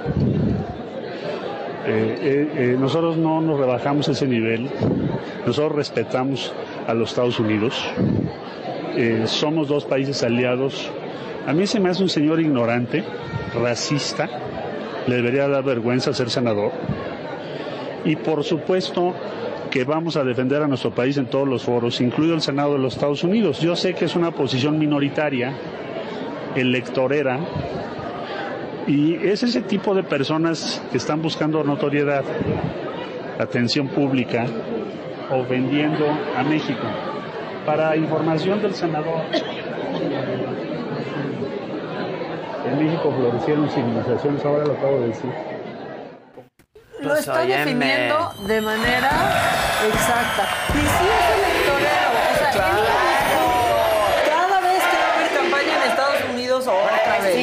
Eh, 1.85 2.49
eh, 2.55 2.75
nosotros 2.79 3.17
no 3.17 3.41
nos 3.41 3.59
rebajamos 3.59 4.07
ese 4.07 4.27
nivel. 4.27 4.69
Nosotros 5.45 5.75
respetamos 5.75 6.53
a 6.87 6.93
los 6.93 7.09
Estados 7.09 7.39
Unidos. 7.39 7.85
Somos 9.25 9.67
dos 9.67 9.85
países 9.85 10.23
aliados. 10.23 10.91
A 11.45 11.53
mí 11.53 11.67
se 11.67 11.79
me 11.79 11.89
hace 11.89 12.03
un 12.03 12.09
señor 12.09 12.39
ignorante, 12.39 13.03
racista. 13.53 14.29
Le 15.07 15.15
debería 15.15 15.47
dar 15.47 15.63
vergüenza 15.63 16.13
ser 16.13 16.29
senador. 16.29 16.71
Y 18.05 18.15
por 18.15 18.43
supuesto 18.43 19.13
que 19.69 19.83
vamos 19.85 20.17
a 20.17 20.23
defender 20.23 20.61
a 20.61 20.67
nuestro 20.67 20.91
país 20.91 21.17
en 21.17 21.27
todos 21.27 21.47
los 21.47 21.63
foros, 21.63 22.01
incluido 22.01 22.35
el 22.35 22.41
Senado 22.41 22.73
de 22.73 22.79
los 22.79 22.95
Estados 22.95 23.23
Unidos. 23.23 23.59
Yo 23.61 23.75
sé 23.75 23.93
que 23.93 24.05
es 24.05 24.15
una 24.15 24.31
posición 24.31 24.77
minoritaria, 24.77 25.53
electorera, 26.55 27.39
y 28.87 29.15
es 29.15 29.43
ese 29.43 29.61
tipo 29.61 29.95
de 29.95 30.03
personas 30.03 30.81
que 30.91 30.97
están 30.97 31.21
buscando 31.21 31.63
notoriedad, 31.63 32.23
atención 33.39 33.87
pública, 33.87 34.45
ofendiendo 35.31 36.05
a 36.37 36.43
México. 36.43 36.81
Para 37.65 37.95
información 37.95 38.61
del 38.61 38.73
senador, 38.73 39.21
en 42.71 42.85
México 42.85 43.13
florecieron 43.17 43.69
civilizaciones, 43.69 44.45
ahora 44.45 44.65
lo 44.65 44.73
acabo 44.73 44.99
de 45.01 45.07
decir. 45.07 45.31
Lo 47.01 47.09
Pues, 47.09 47.19
está 47.21 47.41
óyeme. 47.41 47.57
definiendo 47.65 48.33
de 48.47 48.61
manera 48.61 49.09
exacta. 49.87 50.43
Y 50.69 50.77
sí 50.77 51.07
es 51.09 51.25
electorero. 51.37 52.09
O 52.31 52.53
sea, 52.53 52.69
él 52.69 52.75
lo 52.75 52.81
dijo. 52.83 53.43
cada 54.29 54.59
vez 54.61 54.83
que 54.91 54.97
va 54.97 55.03
a 55.03 55.13
haber 55.15 55.29
campaña 55.35 55.73
en 55.83 55.89
Estados 55.89 56.21
Unidos 56.31 56.67
otra 56.67 57.19
vez. 57.19 57.35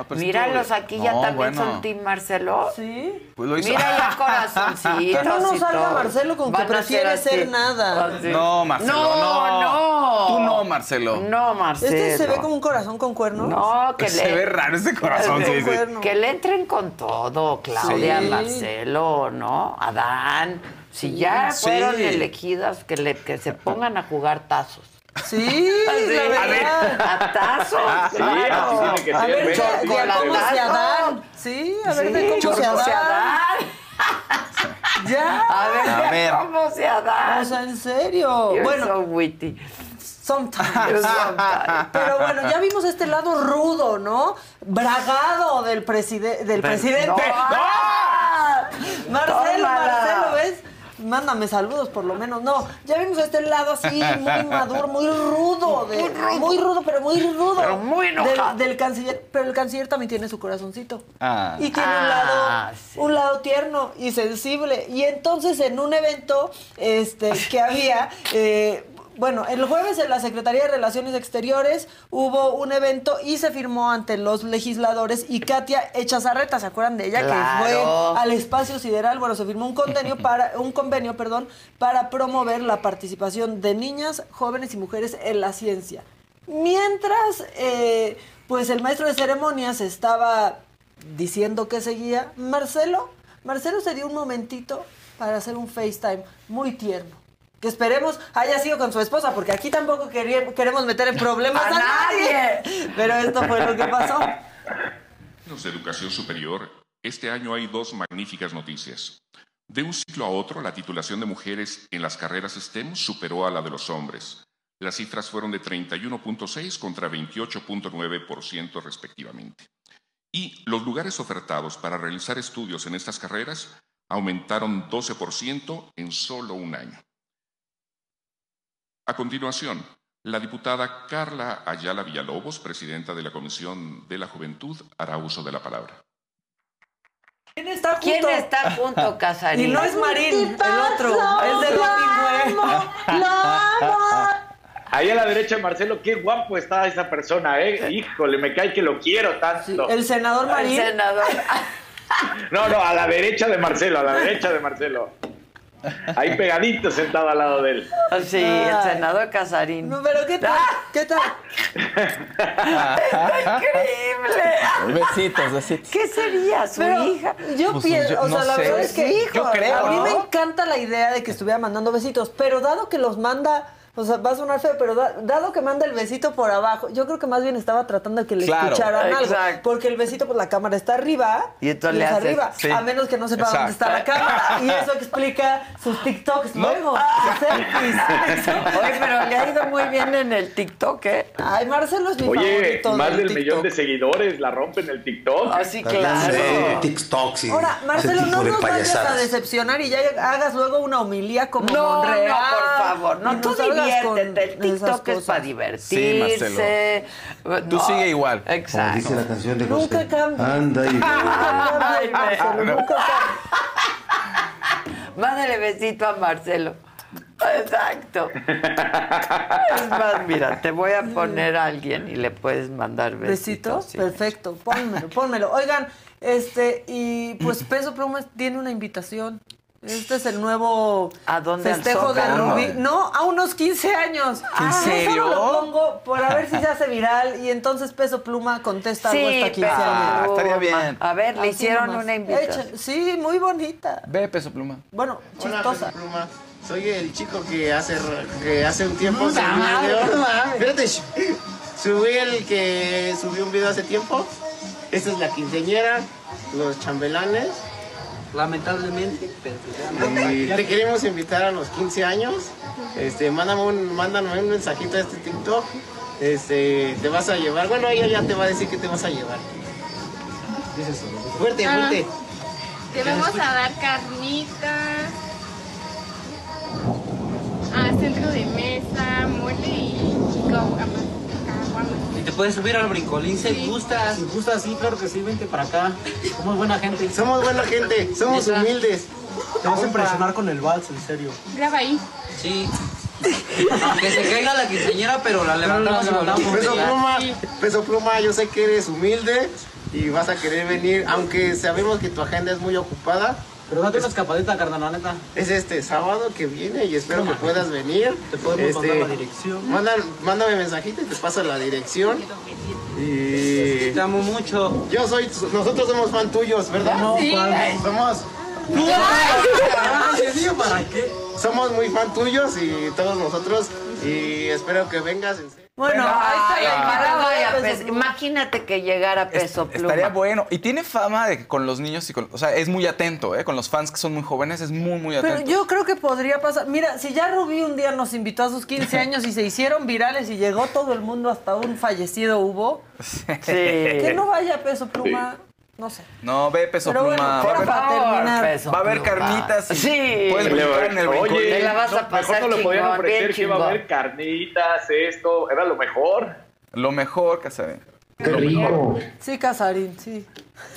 Ah, 0.00 0.04
pues 0.08 0.20
Míralos 0.20 0.70
aquí 0.70 0.98
ya 0.98 1.12
No, 1.12 1.20
también 1.20 1.36
bueno. 1.54 1.64
son 1.72 1.82
Team 1.82 2.02
Marcelo. 2.02 2.68
Sí. 2.74 3.30
Pues 3.34 3.48
lo 3.50 3.58
hizo. 3.58 3.68
Mira 3.68 3.80
ya 3.98 4.16
corazoncitos. 4.16 5.22
Que 5.22 5.28
no 5.28 5.38
nos 5.40 5.58
salga 5.58 5.84
todo. 5.84 5.94
Marcelo 5.94 6.36
con 6.36 6.52
que 6.52 6.58
Van 6.58 6.66
prefiere 6.66 7.16
ser 7.16 7.48
nada. 7.48 8.06
Así. 8.06 8.28
No, 8.28 8.64
Marcelo, 8.64 8.92
No, 8.92 9.60
no. 9.60 9.60
no. 9.60 10.26
Tú 10.28 10.40
no, 10.40 10.64
Marcelo. 10.64 11.16
No, 11.20 11.54
Marcelo. 11.54 11.96
Este 11.96 12.18
se 12.18 12.26
ve 12.26 12.36
como 12.36 12.54
un 12.54 12.60
corazón 12.60 12.98
con 12.98 13.14
cuernos. 13.14 13.48
No, 13.48 13.94
que 13.98 14.08
Se 14.08 14.24
le... 14.26 14.34
ve 14.34 14.46
raro 14.46 14.76
ese 14.76 14.94
corazón, 14.94 15.44
sí, 15.44 15.60
sí. 15.62 15.70
Que 16.00 16.14
le 16.14 16.30
entren 16.30 16.66
con 16.66 16.92
todo, 16.92 17.60
Claudia, 17.62 18.20
Sí. 18.20 18.28
Marcelo, 18.28 19.30
¿no? 19.30 19.76
Adán. 19.78 20.60
Si 20.92 21.14
ya 21.16 21.52
Sí. 21.52 21.64
fueron 21.64 22.00
elegidas, 22.00 22.84
que, 22.84 22.96
le, 22.96 23.14
que 23.16 23.38
se 23.38 23.52
pongan 23.52 23.96
a 23.96 24.02
jugar 24.04 24.40
tazos. 24.48 24.84
Sí, 25.26 25.70
la 26.32 26.46
verdad. 26.46 27.00
A 27.00 27.32
tazos, 27.32 27.80
Sí, 28.10 28.16
claro. 28.16 28.54
así 28.62 28.76
tiene 28.78 29.04
que 29.04 29.14
A 29.14 29.20
ser, 29.20 29.30
ver, 29.30 29.44
tiene 29.44 29.52
que 29.82 30.18
cómo 30.18 30.34
se 30.50 30.60
Adán. 30.60 31.22
Sí, 31.36 31.76
a 31.84 31.88
ver, 31.94 32.06
Sí, 32.06 32.12
de 32.12 32.40
cómo 32.42 32.54
se 32.56 32.62
¿cómo 32.66 32.84
se 32.84 32.92
Adán. 32.92 33.40
Ya. 35.06 35.40
A 35.48 35.68
ver, 35.68 35.88
A 35.90 36.00
ve 36.02 36.10
ver. 36.10 36.32
cómo 36.38 36.70
se 36.70 36.86
Adán. 36.88 37.38
O 37.40 37.44
sea, 37.44 37.62
en 37.62 37.76
serio. 37.76 38.50
You're 38.52 38.62
bueno, 38.62 38.86
so 38.86 39.00
witty. 39.00 39.56
sometimes. 39.98 40.68
Sometimes. 41.02 41.86
Pero 41.92 42.18
bueno, 42.18 42.50
ya 42.50 42.58
vimos 42.58 42.84
este 42.84 43.06
lado 43.06 43.42
rudo, 43.42 43.98
¿no? 43.98 44.36
Bragado 44.60 45.62
del, 45.62 45.82
preside 45.84 46.44
del 46.44 46.60
Pero- 46.60 46.62
presidente. 46.62 47.06
¡No! 47.06 47.16
¡Ah! 47.34 48.68
Marcelo, 49.10 49.34
Tómala. 49.66 49.86
Marcelo, 49.86 50.32
¿ves? 50.34 50.62
Mándame 51.10 51.48
saludos 51.48 51.88
por 51.88 52.04
lo 52.04 52.14
menos. 52.14 52.42
No, 52.42 52.66
ya 52.86 52.96
vimos 52.98 53.18
este 53.18 53.42
lado 53.42 53.72
así, 53.72 54.00
muy 54.20 54.44
maduro, 54.44 54.86
muy 54.88 55.06
rudo. 55.06 55.86
de- 55.86 56.08
muy 56.38 56.56
rudo, 56.56 56.82
pero 56.84 57.00
muy 57.00 57.20
rudo. 57.20 57.56
Pero 57.60 57.76
muy 57.78 58.06
enojado. 58.06 58.56
Del, 58.56 58.68
del 58.68 58.76
canciller. 58.76 59.26
Pero 59.32 59.44
el 59.46 59.52
canciller 59.52 59.88
también 59.88 60.08
tiene 60.08 60.28
su 60.28 60.38
corazoncito. 60.38 61.02
Ah. 61.18 61.56
Y 61.58 61.70
tiene 61.70 61.88
un 61.88 61.94
Ah, 61.94 62.08
lado, 62.70 62.76
sí. 62.92 62.98
un 63.00 63.14
lado 63.14 63.40
tierno 63.40 63.90
y 63.98 64.12
sensible. 64.12 64.86
Y 64.88 65.02
entonces 65.02 65.58
en 65.60 65.78
un 65.80 65.92
evento 65.92 66.50
este, 66.76 67.32
que 67.50 67.60
había, 67.60 68.08
eh, 68.32 68.84
bueno, 69.20 69.44
el 69.46 69.62
jueves 69.66 69.98
en 69.98 70.08
la 70.08 70.18
Secretaría 70.18 70.62
de 70.62 70.68
Relaciones 70.70 71.14
Exteriores 71.14 71.88
hubo 72.08 72.54
un 72.54 72.72
evento 72.72 73.18
y 73.22 73.36
se 73.36 73.50
firmó 73.50 73.90
ante 73.90 74.16
los 74.16 74.44
legisladores 74.44 75.26
y 75.28 75.40
Katia 75.40 75.90
Echazarreta, 75.92 76.58
¿se 76.58 76.64
acuerdan 76.64 76.96
de 76.96 77.06
ella? 77.06 77.20
Que 77.20 77.26
Claro. 77.26 77.64
fue 78.14 78.18
al 78.18 78.32
espacio 78.32 78.78
sideral. 78.78 79.18
Bueno, 79.18 79.34
se 79.34 79.44
firmó 79.44 79.66
un 79.66 79.74
convenio 79.74 80.16
para, 80.22 80.52
un 80.58 80.72
convenio, 80.72 81.18
perdón, 81.18 81.48
para 81.78 82.08
promover 82.08 82.62
la 82.62 82.80
participación 82.80 83.60
de 83.60 83.74
niñas, 83.74 84.22
jóvenes 84.30 84.72
y 84.72 84.78
mujeres 84.78 85.18
en 85.22 85.42
la 85.42 85.52
ciencia. 85.52 86.02
Mientras, 86.46 87.44
eh, 87.58 88.16
pues 88.48 88.70
el 88.70 88.80
maestro 88.82 89.06
de 89.06 89.12
ceremonias 89.12 89.82
estaba 89.82 90.60
diciendo 91.18 91.68
que 91.68 91.82
seguía, 91.82 92.32
Marcelo, 92.36 93.10
Marcelo 93.44 93.82
se 93.82 93.94
dio 93.94 94.06
un 94.06 94.14
momentito 94.14 94.82
para 95.18 95.36
hacer 95.36 95.58
un 95.58 95.68
FaceTime 95.68 96.24
muy 96.48 96.72
tierno. 96.72 97.19
Que 97.60 97.68
esperemos 97.68 98.18
haya 98.34 98.58
sido 98.58 98.78
con 98.78 98.92
su 98.92 99.00
esposa, 99.00 99.34
porque 99.34 99.52
aquí 99.52 99.70
tampoco 99.70 100.08
quería- 100.08 100.54
queremos 100.54 100.84
meter 100.86 101.08
en 101.08 101.16
problemas 101.18 101.62
a, 101.62 101.76
¡A 101.76 101.78
nadie. 102.10 102.62
Pero 102.96 103.14
esto 103.14 103.42
fue 103.44 103.64
lo 103.64 103.76
que 103.76 103.86
pasó. 103.88 104.18
de 104.18 105.68
educación 105.68 106.10
superior, 106.10 106.70
este 107.02 107.30
año 107.30 107.52
hay 107.54 107.66
dos 107.66 107.92
magníficas 107.92 108.54
noticias. 108.54 109.18
De 109.68 109.82
un 109.82 109.92
ciclo 109.92 110.24
a 110.24 110.30
otro, 110.30 110.60
la 110.62 110.74
titulación 110.74 111.20
de 111.20 111.26
mujeres 111.26 111.86
en 111.90 112.02
las 112.02 112.16
carreras 112.16 112.54
STEM 112.54 112.96
superó 112.96 113.46
a 113.46 113.50
la 113.50 113.62
de 113.62 113.70
los 113.70 113.88
hombres. 113.90 114.42
Las 114.80 114.96
cifras 114.96 115.28
fueron 115.30 115.50
de 115.50 115.60
31.6 115.60 116.78
contra 116.78 117.08
28.9% 117.10 118.82
respectivamente. 118.82 119.66
Y 120.32 120.62
los 120.66 120.82
lugares 120.82 121.20
ofertados 121.20 121.76
para 121.76 121.98
realizar 121.98 122.38
estudios 122.38 122.86
en 122.86 122.94
estas 122.94 123.18
carreras 123.18 123.76
aumentaron 124.08 124.88
12% 124.88 125.92
en 125.96 126.10
solo 126.12 126.54
un 126.54 126.74
año. 126.74 126.98
A 129.10 129.16
continuación, 129.16 129.84
la 130.22 130.38
diputada 130.38 131.04
Carla 131.08 131.64
Ayala 131.66 132.04
Villalobos, 132.04 132.60
presidenta 132.60 133.12
de 133.12 133.24
la 133.24 133.32
Comisión 133.32 134.06
de 134.06 134.18
la 134.18 134.28
Juventud, 134.28 134.76
hará 134.98 135.16
uso 135.16 135.42
de 135.42 135.50
la 135.50 135.58
palabra. 135.58 135.94
¿Quién 137.52 137.66
está 137.66 137.94
junto? 137.94 138.06
¿Quién 138.06 138.28
está 138.28 138.70
junto, 138.70 139.18
Casarín? 139.18 139.64
Y 139.64 139.72
no 139.72 139.82
es 139.82 139.96
Marín, 139.96 140.54
el 140.54 140.78
otro, 140.94 141.08
es 141.42 141.60
de 141.60 141.74
¡Lo 141.74 141.82
Dopingüe. 141.82 143.18
¡Lo 143.18 143.26
amo! 143.26 143.98
Ahí 144.92 145.10
a 145.10 145.14
la 145.16 145.26
derecha, 145.26 145.58
Marcelo, 145.58 146.00
qué 146.00 146.14
guapo 146.14 146.56
está 146.56 146.86
esa 146.86 147.10
persona, 147.10 147.60
¿eh? 147.60 147.90
Híjole, 147.90 148.38
me 148.38 148.54
cae 148.54 148.72
que 148.72 148.80
lo 148.80 149.00
quiero 149.00 149.40
tanto. 149.40 149.88
El 149.88 150.04
senador 150.04 150.46
Marín. 150.46 150.78
El 150.78 150.90
senador. 150.90 151.24
No, 152.52 152.68
no, 152.68 152.80
a 152.80 152.94
la 152.94 153.08
derecha 153.08 153.48
de 153.48 153.58
Marcelo, 153.58 153.98
a 153.98 154.02
la 154.04 154.14
derecha 154.14 154.52
de 154.52 154.60
Marcelo. 154.60 155.12
Ahí 156.16 156.36
pegadito 156.36 156.90
sentado 156.90 157.28
al 157.28 157.38
lado 157.38 157.62
de 157.62 157.70
él. 157.70 157.90
Sí, 158.26 158.42
el 158.42 158.82
senador 158.82 159.30
Casarín. 159.30 159.88
No, 159.88 160.02
pero 160.02 160.26
¿qué 160.26 160.38
tal? 160.38 160.58
¿Qué 160.92 161.06
tal? 161.06 161.20
Increíble. 163.56 165.00
Besitos, 165.00 165.52
besitos. 165.52 165.90
¿Qué 165.90 166.06
sería 166.08 166.66
su 166.66 166.80
Pero 166.80 167.04
hija? 167.04 167.34
Yo 167.56 167.72
Pues, 167.72 167.84
pienso, 167.84 168.12
yo 168.14 168.22
o 168.22 168.28
sea, 168.28 168.38
no 168.38 168.44
la 168.44 168.54
sé. 168.56 168.62
verdad 168.62 168.80
es 168.80 168.92
que 168.92 169.08
Hijo, 169.12 169.34
Yo 169.34 169.50
creo, 169.52 169.78
a 169.86 169.90
mí 169.90 169.96
¿no? 169.96 170.02
me 170.02 170.10
encanta 170.12 170.66
la 170.66 170.78
idea 170.78 171.12
de 171.12 171.22
que 171.22 171.30
estuviera 171.30 171.58
mandando 171.58 171.92
besitos, 171.92 172.30
pero 172.30 172.60
dado 172.60 172.88
que 172.88 172.98
los 172.98 173.18
manda, 173.18 173.68
o 174.00 174.04
sea, 174.04 174.16
va 174.18 174.30
a 174.30 174.36
sonar 174.36 174.60
feo, 174.60 174.72
pero 174.78 174.94
da- 174.94 175.14
dado 175.22 175.52
que 175.52 175.60
manda 175.60 175.86
el 175.86 175.92
besito 175.92 176.32
por 176.34 176.50
abajo, 176.50 176.88
yo 176.90 177.06
creo 177.06 177.18
que 177.18 177.26
más 177.26 177.42
bien 177.42 177.56
estaba 177.56 177.86
tratando 177.86 178.22
de 178.22 178.26
que 178.26 178.36
le 178.36 178.46
Claro. 178.46 178.68
escucharan 178.68 179.06
algo, 179.06 179.20
Exacto. 179.20 179.60
porque 179.62 179.88
el 179.88 179.96
besito 179.96 180.26
pues 180.26 180.36
la 180.36 180.48
cámara 180.48 180.76
está 180.76 180.94
arriba 180.94 181.46
Y 181.60 181.70
entonces 181.70 181.98
le 181.98 182.04
es 182.04 182.10
haces- 182.10 182.24
arriba, 182.24 182.52
sí. 182.56 182.70
a 182.70 182.80
menos 182.80 183.08
que 183.08 183.18
no 183.18 183.28
sepa 183.28 183.50
dónde 183.50 183.72
está 183.72 183.88
la 183.90 183.98
Exacto. 184.00 184.20
cámara 184.26 184.58
y 184.62 184.70
eso 184.70 184.92
explica 184.94 185.62
sus 185.82 186.02
TikToks 186.02 186.54
No. 186.56 186.68
luego, 186.68 186.96
sus 186.96 187.38
selfies. 187.48 187.96
Oye, 188.80 188.96
pero 189.00 189.26
le 189.26 189.36
ha 189.36 189.48
ido 189.50 189.64
muy 189.66 189.84
bien 189.84 190.14
en 190.14 190.32
el 190.32 190.54
TikTok, 190.54 191.04
¿eh? 191.06 191.32
Ay, 191.42 191.66
Marcelo 191.66 192.10
es 192.10 192.20
mi 192.20 192.28
Oye, 192.28 192.56
favorito 192.58 192.92
más 192.94 193.08
del 193.08 193.16
del 193.16 193.28
millón 193.28 193.44
TikTok. 193.44 193.62
de 193.64 193.70
seguidores 193.70 194.40
la 194.40 194.50
rompen 194.50 194.88
el 194.88 195.02
TikTok. 195.04 195.52
Así, 195.52 195.82
claro. 195.82 196.80
TikToks 196.80 197.44
y 197.44 197.50
Ahora, 197.50 197.78
Marcelo, 197.86 198.22
no 198.26 198.42
nos 198.42 198.60
vayas 198.60 198.94
a 198.96 199.14
decepcionar 199.14 199.80
y 199.80 199.88
ya 199.90 199.98
hagas 200.18 200.54
luego 200.54 200.78
una 200.78 201.00
homilía 201.00 201.50
como 201.50 201.66
No, 201.72 201.98
Monreal. 202.02 202.28
no, 202.28 202.34
por 202.34 202.86
favor. 202.86 203.20
No, 203.20 203.40
tú 203.40 203.54
diviértete. 203.90 204.44
El 204.44 204.64
esas 204.74 204.80
TikTok 204.80 205.08
es 205.08 205.14
cosas. 205.14 205.26
para 205.26 205.40
divertirse. 205.40 207.04
Tú 207.42 207.76
No, 207.76 207.86
sigue 207.86 208.08
igual. 208.08 208.42
Como 208.42 208.54
Exacto. 208.54 208.96
dice 208.96 209.14
la 209.16 209.26
canción 209.26 209.58
de 209.58 209.66
Nunca 209.66 209.96
José. 209.96 210.06
cambia. 210.08 210.54
Anda 210.54 210.86
y 210.86 210.88
Ay, 211.02 212.10
Marcelo, 212.10 212.54
me- 212.64 212.64
nunca 212.72 212.86
cambia. 212.96 213.06
Mándale 215.16 215.58
besito 215.58 216.06
a 216.06 216.16
Marcelo. 216.16 216.74
Exacto. 217.58 218.28
Es 218.46 219.88
más, 219.88 220.26
mira, 220.26 220.60
te 220.60 220.70
voy 220.70 220.92
a 220.92 221.02
poner 221.02 221.56
a 221.56 221.64
alguien 221.64 222.08
y 222.08 222.14
le 222.16 222.30
puedes 222.30 222.70
mandar 222.70 223.16
¿Besito? 223.16 223.76
besitos. 223.78 223.84
sí. 223.86 223.98
Perfecto, 223.98 224.54
pónmelo, 224.56 225.08
pónmelo. 225.08 225.50
Oigan, 225.50 225.88
este, 226.20 226.84
y 226.86 227.34
pues 227.34 227.62
Peso 227.64 227.94
Pluma 227.94 228.20
tiene 228.36 228.58
una 228.58 228.70
invitación. 228.70 229.40
Este 229.82 230.16
es 230.16 230.26
el 230.26 230.42
nuevo 230.42 231.10
¿A 231.24 231.40
dónde? 231.40 231.70
¿Al 231.72 231.76
festejo 231.76 232.12
de? 232.12 232.22
Rubí. 232.36 232.72
No, 232.76 233.06
a 233.14 233.22
unos 233.22 233.54
15 233.54 233.94
años. 233.94 234.42
¿En 234.60 234.66
Yo 234.70 234.72
serio? 234.84 235.22
solo 235.22 235.52
lo 235.52 235.60
pongo 235.60 236.00
por 236.04 236.22
a 236.22 236.34
ver 236.34 236.50
si 236.50 236.56
se 236.60 236.66
hace 236.66 236.86
viral 236.86 237.42
y 237.42 237.50
entonces 237.50 237.94
Peso 237.94 238.22
Pluma 238.22 238.62
contesta 238.62 239.10
algo 239.10 239.26
Sí, 239.30 239.36
hasta 239.42 239.52
15 239.52 239.70
Peso 239.70 239.82
años. 239.82 239.96
Ah, 239.96 240.26
estaría 240.28 240.56
bien. 240.58 240.96
A 241.00 241.14
ver, 241.14 241.34
le 241.36 241.40
Así 241.40 241.50
hicieron 241.50 241.86
nomás. 241.86 242.04
una 242.04 242.14
invitación. 242.14 242.66
Echa- 242.68 242.76
sí, 242.76 243.16
muy 243.18 243.38
bonita. 243.38 244.02
Ve, 244.06 244.28
peso 244.28 244.50
pluma. 244.50 244.76
Bueno, 244.92 245.18
Hola, 245.40 245.54
chistosa. 245.54 245.86
Peso 245.86 245.98
Pluma. 245.98 246.28
Soy 246.68 246.86
el 246.90 247.12
chico 247.14 247.42
que 247.48 247.72
hace, 247.72 247.96
que 248.42 248.66
hace 248.66 248.86
un 248.86 248.96
tiempo 248.96 249.30
subí 249.30 249.40
un 249.40 249.80
video. 249.82 250.26
Espérate, 250.52 250.88
subí 250.88 252.18
el 252.18 252.44
que 252.44 253.16
subió 253.18 253.46
un 253.46 253.50
video 253.52 253.70
hace 253.70 253.82
tiempo. 253.82 254.26
Esta 254.92 255.10
es 255.12 255.18
la 255.18 255.30
quinceañera, 255.30 256.00
los 256.54 256.78
chambelanes. 256.80 257.48
Lamentablemente, 258.34 259.28
pero 259.42 260.30
Y 260.32 260.46
te 260.48 260.66
queremos 260.66 261.02
invitar 261.04 261.42
a 261.42 261.50
los 261.50 261.68
15 261.68 262.04
años. 262.04 262.34
Este, 262.96 263.30
mándame 263.30 263.62
un, 263.62 263.94
mándame 263.96 264.38
un 264.40 264.48
mensajito 264.50 264.96
a 264.96 265.00
este 265.00 265.16
TikTok. 265.16 265.64
Este, 266.20 266.96
te 267.02 267.08
vas 267.08 267.28
a 267.28 267.36
llevar. 267.36 267.68
Bueno, 267.68 267.88
ella 267.88 268.06
ya 268.06 268.22
te 268.22 268.34
va 268.34 268.44
a 268.44 268.46
decir 268.48 268.68
que 268.68 268.76
te 268.76 268.86
vas 268.86 269.02
a 269.04 269.10
llevar. 269.10 269.38
Dices 270.76 271.02
Fuerte, 271.38 271.66
Ah. 271.66 271.88
fuerte. 271.88 272.06
Te 272.94 273.02
vamos 273.04 273.28
a 273.34 273.54
dar 273.54 273.72
carnitas, 273.80 275.10
a 277.74 278.00
centro 278.00 278.30
de 278.30 278.46
mesa, 278.46 279.28
mole 279.28 279.56
y 279.66 280.42
caguamas. 280.50 281.19
Y 282.18 282.22
te 282.22 282.32
puedes 282.32 282.54
subir 282.54 282.76
al 282.76 282.88
brincolín 282.88 283.38
si 283.38 283.66
gustas. 283.66 284.16
Si 284.16 284.22
gustas, 284.24 284.62
sí, 284.62 284.76
claro 284.78 284.98
que 284.98 285.08
sí, 285.08 285.22
vente 285.22 285.46
para 285.46 285.62
acá. 285.64 285.92
Somos 286.36 286.56
buena 286.56 286.78
gente. 286.78 287.10
Somos 287.10 287.42
buena 287.42 287.62
gente, 287.64 288.14
somos 288.16 288.46
Neta. 288.46 288.60
humildes. 288.60 289.06
Te 289.62 289.68
vas 289.68 289.82
a 289.82 289.86
impresionar 289.86 290.34
con 290.34 290.48
el 290.48 290.60
vals, 290.60 290.90
en 290.90 291.00
serio. 291.00 291.30
Graba 291.56 291.78
ahí. 291.78 291.98
Sí. 292.40 292.68
Aunque 293.82 294.10
se 294.10 294.22
caiga 294.22 294.54
la 294.54 294.68
quinceañera, 294.68 295.22
pero 295.22 295.44
la 295.44 295.56
levantamos 295.56 296.06
y 296.06 296.10
volvamos. 296.10 296.56
Peso. 296.56 296.74
Pluma, 296.74 297.18
Peso 297.60 297.84
Pluma, 297.84 298.20
yo 298.20 298.32
sé 298.32 298.48
que 298.48 298.64
eres 298.64 298.88
humilde 298.88 299.50
y 299.92 300.08
vas 300.08 300.28
a 300.28 300.36
querer 300.36 300.66
venir, 300.66 301.04
aunque 301.08 301.54
sabemos 301.54 301.98
que 301.98 302.08
tu 302.08 302.22
agenda 302.22 302.52
es 302.52 302.60
muy 302.60 302.76
ocupada. 302.76 303.36
Pero 303.70 303.82
date 303.82 303.98
una 303.98 304.08
escapadita, 304.08 304.56
carnal, 304.58 304.80
la 304.80 304.90
neta. 304.90 305.14
Es 305.36 305.48
este 305.48 305.80
sábado 305.82 306.30
que 306.36 306.46
viene 306.46 306.84
y 306.86 306.96
espero 306.96 307.24
que 307.24 307.34
puedas 307.34 307.70
venir. 307.70 308.08
Este, 308.08 308.36
Te 308.36 308.38
podemos 308.38 308.74
mandar 308.74 308.96
la 308.96 309.06
dirección. 309.08 309.70
manda- 309.70 309.94
mándame 310.22 310.56
mensajito 310.56 311.02
y 311.02 311.04
te 311.04 311.14
paso 311.16 311.42
la 311.44 311.56
dirección. 311.58 312.18
Y... 312.98 313.92
Te 313.92 314.00
amo 314.00 314.18
mucho. 314.22 314.86
Yo 314.90 315.06
soy, 315.06 315.28
nosotros 315.52 315.88
somos 315.88 316.10
fan 316.10 316.30
tuyos, 316.30 316.70
¿verdad? 316.70 316.96
No, 316.98 317.16
Sí. 317.18 317.32
Somos... 317.82 318.18
Ah. 319.82 320.12
¿Para 320.58 320.84
qué? 320.88 321.10
Somos 321.40 321.72
muy 321.72 321.88
fan 321.88 322.12
tuyos 322.14 322.52
y 322.60 322.90
todos 322.96 323.16
nosotros 323.16 323.66
y 324.04 324.46
espero 324.48 324.88
que 324.88 325.00
vengas. 325.00 325.38
Bueno, 325.80 326.04
ahí 326.06 326.66
está 326.66 327.16
la 327.16 327.56
de 327.58 327.62
Peso. 327.62 327.88
Imagínate 327.88 328.64
que 328.66 328.82
llegara 328.82 329.30
peso 329.30 329.66
pluma. 329.66 329.88
Estaría 329.88 330.10
bueno. 330.10 330.46
Y 330.50 330.58
tiene 330.58 330.84
fama 330.84 331.26
de 331.26 331.38
que 331.38 331.46
con 331.48 331.64
los 331.64 331.80
niños 331.80 332.10
y 332.10 332.12
con. 332.12 332.28
O 332.32 332.36
sea, 332.36 332.54
es 332.54 332.68
muy 332.68 332.86
atento, 332.86 333.34
¿eh? 333.34 333.44
Con 333.44 333.56
los 333.56 333.70
fans 333.70 333.90
que 333.90 333.96
son 333.96 334.12
muy 334.12 334.22
jóvenes, 334.22 334.60
es 334.60 334.72
muy, 334.72 335.00
muy 335.00 335.16
Pero 335.16 335.32
atento. 335.34 335.50
yo 335.50 335.66
creo 335.66 335.86
que 335.86 335.96
podría 335.96 336.38
pasar. 336.42 336.66
Mira, 336.66 336.98
si 336.98 337.14
ya 337.14 337.28
Rubí 337.28 337.62
un 337.62 337.76
día 337.76 337.92
nos 337.92 338.12
invitó 338.12 338.42
a 338.42 338.50
sus 338.50 338.66
15 338.66 338.98
años 338.98 339.26
y 339.26 339.32
se 339.32 339.42
hicieron 339.42 339.86
virales 339.86 340.28
y 340.28 340.36
llegó 340.36 340.66
todo 340.66 340.92
el 340.92 341.00
mundo, 341.00 341.30
hasta 341.30 341.56
un 341.56 341.78
fallecido 341.78 342.40
hubo. 342.40 342.82
Que 343.46 344.12
no 344.14 344.26
vaya 344.26 344.62
Peso 344.62 344.86
Pluma, 344.88 345.38
no 345.80 345.90
sé. 345.90 346.04
No, 346.22 346.50
ve 346.50 346.68
peso 346.68 346.90
Pero 346.90 347.04
bueno, 347.04 347.16
pluma. 347.16 347.42
era 347.42 347.52
va, 347.52 347.62
a 347.62 347.64
para 347.64 347.86
haber, 347.88 348.00
terminar. 348.02 348.44
Peso 348.44 348.70
va 348.70 348.78
a 348.78 348.80
haber 348.82 349.02
carnitas. 349.02 349.70
y 349.70 349.74
Sí. 349.74 350.28
Puedes 350.30 350.52
brincar 350.52 350.84
en 350.84 350.98
el 350.98 351.08
Oye. 351.08 351.50
Te 351.50 351.62
la 351.62 351.72
vas 351.72 351.92
a 351.92 352.02
no, 352.02 352.08
pasar 352.08 352.34
mejor 352.42 352.50
no 352.50 352.56
lo 352.56 352.62
podían 352.62 352.86
ofrecer 352.86 353.34
que 353.34 353.42
iba 353.42 353.56
a 353.56 353.68
haber 353.68 353.86
carnitas, 353.86 354.90
esto, 354.90 355.50
era 355.50 355.64
lo 355.64 355.74
mejor. 355.76 356.36
Lo 356.72 356.92
mejor, 356.92 357.40
Casarín. 357.40 357.80
Qué 358.18 358.30
rico. 358.30 358.98
Sí, 359.18 359.38
Casarín, 359.38 359.98
sí. 359.98 360.26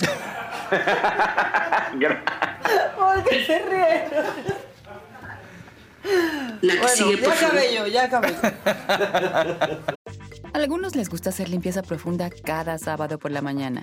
¿Por 2.96 3.24
qué 3.24 3.44
se 3.44 3.58
ríe? 3.60 4.08
La 6.62 6.72
que 6.74 6.78
Bueno, 6.80 6.88
sigue, 6.88 7.22
ya 7.22 7.32
acabé 7.32 7.74
yo, 7.74 7.86
ya 7.86 8.04
acabé. 8.04 8.34
A 10.52 10.56
algunos 10.58 10.94
les 10.94 11.08
gusta 11.08 11.30
hacer 11.30 11.48
limpieza 11.48 11.82
profunda 11.82 12.30
cada 12.30 12.78
sábado 12.78 13.18
por 13.18 13.30
la 13.32 13.42
mañana. 13.42 13.82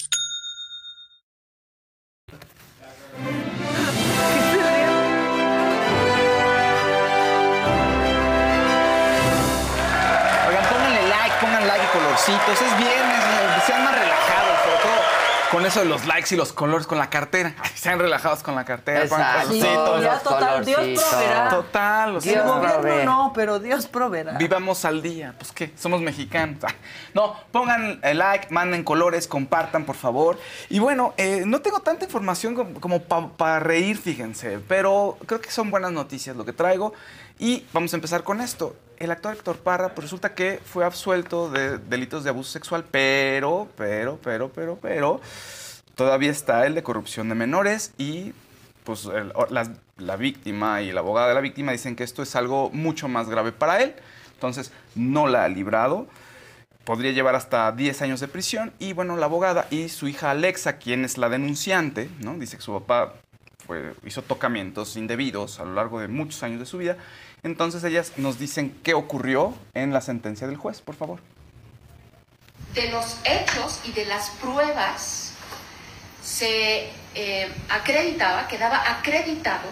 Oigan, 3.11 3.27
pónganle 10.69 11.09
like, 11.09 11.35
pongan 11.41 11.67
like 11.67 11.83
y 11.83 11.87
colorcitos. 11.91 12.61
Es 12.61 12.77
viernes, 12.77 13.19
eh, 13.19 13.61
sean 13.67 13.83
más 13.83 13.95
relajados, 13.95 14.59
sobre 14.63 14.77
todo 14.77 15.31
con 15.51 15.65
eso 15.65 15.81
de 15.81 15.85
los 15.85 16.05
likes 16.07 16.33
y 16.33 16.37
los 16.37 16.53
colores 16.53 16.87
con 16.87 16.97
la 16.97 17.09
cartera. 17.09 17.53
Ay, 17.59 17.71
sean 17.75 17.99
relajados 17.99 18.41
con 18.41 18.55
la 18.55 18.63
cartera. 18.63 19.03
pongan 19.07 19.41
Exacto. 19.41 19.51
Sí, 19.51 19.59
ya 20.03 20.19
total, 20.19 20.65
Dios 20.65 20.79
proveerá. 20.79 21.49
Total, 21.49 22.15
o 22.15 22.19
El 22.19 22.41
gobierno 22.41 23.05
no, 23.05 23.33
pero 23.35 23.59
Dios 23.59 23.87
proveerá. 23.87 24.33
Vivamos 24.33 24.85
al 24.85 25.01
día, 25.01 25.35
pues 25.37 25.51
qué, 25.51 25.73
somos 25.77 26.01
mexicanos. 26.01 26.63
Ah, 26.63 26.73
No, 27.13 27.35
pongan 27.51 27.99
el 28.03 28.17
like, 28.17 28.47
manden 28.49 28.83
colores, 28.83 29.27
compartan, 29.27 29.83
por 29.83 29.95
favor. 29.95 30.39
Y 30.69 30.79
bueno, 30.79 31.13
eh, 31.17 31.43
no 31.45 31.61
tengo 31.61 31.81
tanta 31.81 32.05
información 32.05 32.73
como, 32.79 33.01
para 33.01 33.59
reír, 33.59 33.97
fíjense, 33.97 34.59
pero 34.67 35.17
creo 35.25 35.41
que 35.41 35.51
son 35.51 35.69
buenas 35.69 35.91
noticias 35.91 36.35
lo 36.35 36.45
que 36.45 36.53
traigo. 36.53 36.93
Y 37.41 37.65
vamos 37.73 37.91
a 37.91 37.95
empezar 37.95 38.23
con 38.23 38.39
esto. 38.39 38.75
El 38.99 39.09
actor 39.09 39.33
Héctor 39.33 39.57
Parra, 39.57 39.95
pues 39.95 40.05
resulta 40.05 40.35
que 40.35 40.59
fue 40.63 40.85
absuelto 40.85 41.49
de 41.49 41.79
delitos 41.79 42.23
de 42.23 42.29
abuso 42.29 42.51
sexual, 42.51 42.85
pero, 42.91 43.67
pero, 43.75 44.19
pero, 44.21 44.49
pero, 44.49 44.77
pero, 44.79 45.19
todavía 45.95 46.29
está 46.29 46.67
el 46.67 46.75
de 46.75 46.83
corrupción 46.83 47.27
de 47.29 47.33
menores 47.33 47.93
y 47.97 48.33
pues 48.83 49.09
la 49.97 50.15
víctima 50.17 50.83
y 50.83 50.91
la 50.91 50.99
abogada 50.99 51.29
de 51.29 51.33
la 51.33 51.41
víctima 51.41 51.71
dicen 51.71 51.95
que 51.95 52.03
esto 52.03 52.21
es 52.21 52.35
algo 52.35 52.69
mucho 52.69 53.07
más 53.07 53.27
grave 53.27 53.51
para 53.51 53.81
él. 53.81 53.95
Entonces, 54.35 54.71
no 54.93 55.27
la 55.27 55.45
ha 55.45 55.49
librado. 55.49 56.05
Podría 56.83 57.11
llevar 57.11 57.33
hasta 57.33 57.71
10 57.71 58.03
años 58.03 58.19
de 58.19 58.27
prisión. 58.27 58.71
Y 58.77 58.93
bueno, 58.93 59.17
la 59.17 59.25
abogada 59.25 59.65
y 59.71 59.89
su 59.89 60.07
hija 60.07 60.29
Alexa, 60.29 60.77
quien 60.77 61.05
es 61.05 61.17
la 61.17 61.27
denunciante, 61.27 62.07
¿no? 62.19 62.35
dice 62.35 62.57
que 62.57 62.61
su 62.61 62.73
papá 62.73 63.15
hizo 64.05 64.21
tocamientos 64.21 64.95
indebidos 64.97 65.59
a 65.59 65.65
lo 65.65 65.73
largo 65.73 65.99
de 65.99 66.07
muchos 66.07 66.43
años 66.43 66.59
de 66.59 66.65
su 66.65 66.77
vida. 66.77 66.97
Entonces, 67.43 67.83
ellas 67.83 68.13
nos 68.17 68.37
dicen 68.37 68.77
qué 68.83 68.93
ocurrió 68.93 69.53
en 69.73 69.93
la 69.93 70.01
sentencia 70.01 70.47
del 70.47 70.57
juez, 70.57 70.81
por 70.81 70.95
favor. 70.95 71.19
de 72.73 72.89
los 72.89 73.17
hechos 73.25 73.81
y 73.83 73.91
de 73.91 74.05
las 74.05 74.29
pruebas 74.41 75.33
se 76.23 76.89
eh, 77.15 77.53
acreditaba, 77.69 78.47
quedaba 78.47 78.89
acreditado 78.89 79.67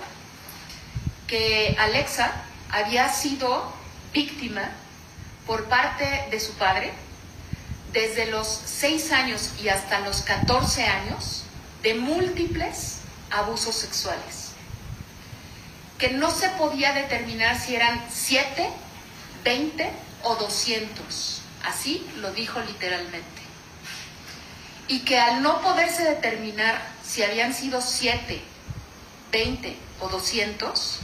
que 1.28 1.78
Alexa 1.80 2.32
había 2.72 3.08
sido 3.10 3.72
víctima 4.14 4.70
por 5.46 5.66
parte 5.66 6.28
de 6.32 6.40
su 6.40 6.54
padre 6.54 6.91
desde 7.94 8.26
los 8.28 8.48
6 8.48 9.12
años 9.12 9.52
y 9.64 9.70
hasta 9.70 10.00
los 10.02 10.22
14 10.22 10.84
años 10.86 11.44
de 11.82 11.96
múltiples 11.96 12.98
abusos 13.32 13.76
sexuales, 13.76 14.39
que 15.99 16.09
no 16.11 16.31
se 16.31 16.47
podía 16.51 16.93
determinar 16.93 17.59
si 17.59 17.76
eran 17.76 18.01
7, 18.09 18.69
20 19.43 19.91
o 20.23 20.35
200. 20.35 21.41
Así 21.65 22.09
lo 22.17 22.31
dijo 22.31 22.59
literalmente. 22.61 23.27
Y 24.88 25.01
que 25.01 25.19
al 25.19 25.43
no 25.43 25.61
poderse 25.61 26.03
determinar 26.03 26.81
si 27.03 27.21
habían 27.21 27.53
sido 27.53 27.81
7, 27.81 28.41
20 29.31 29.77
o 29.99 30.07
200, 30.07 30.99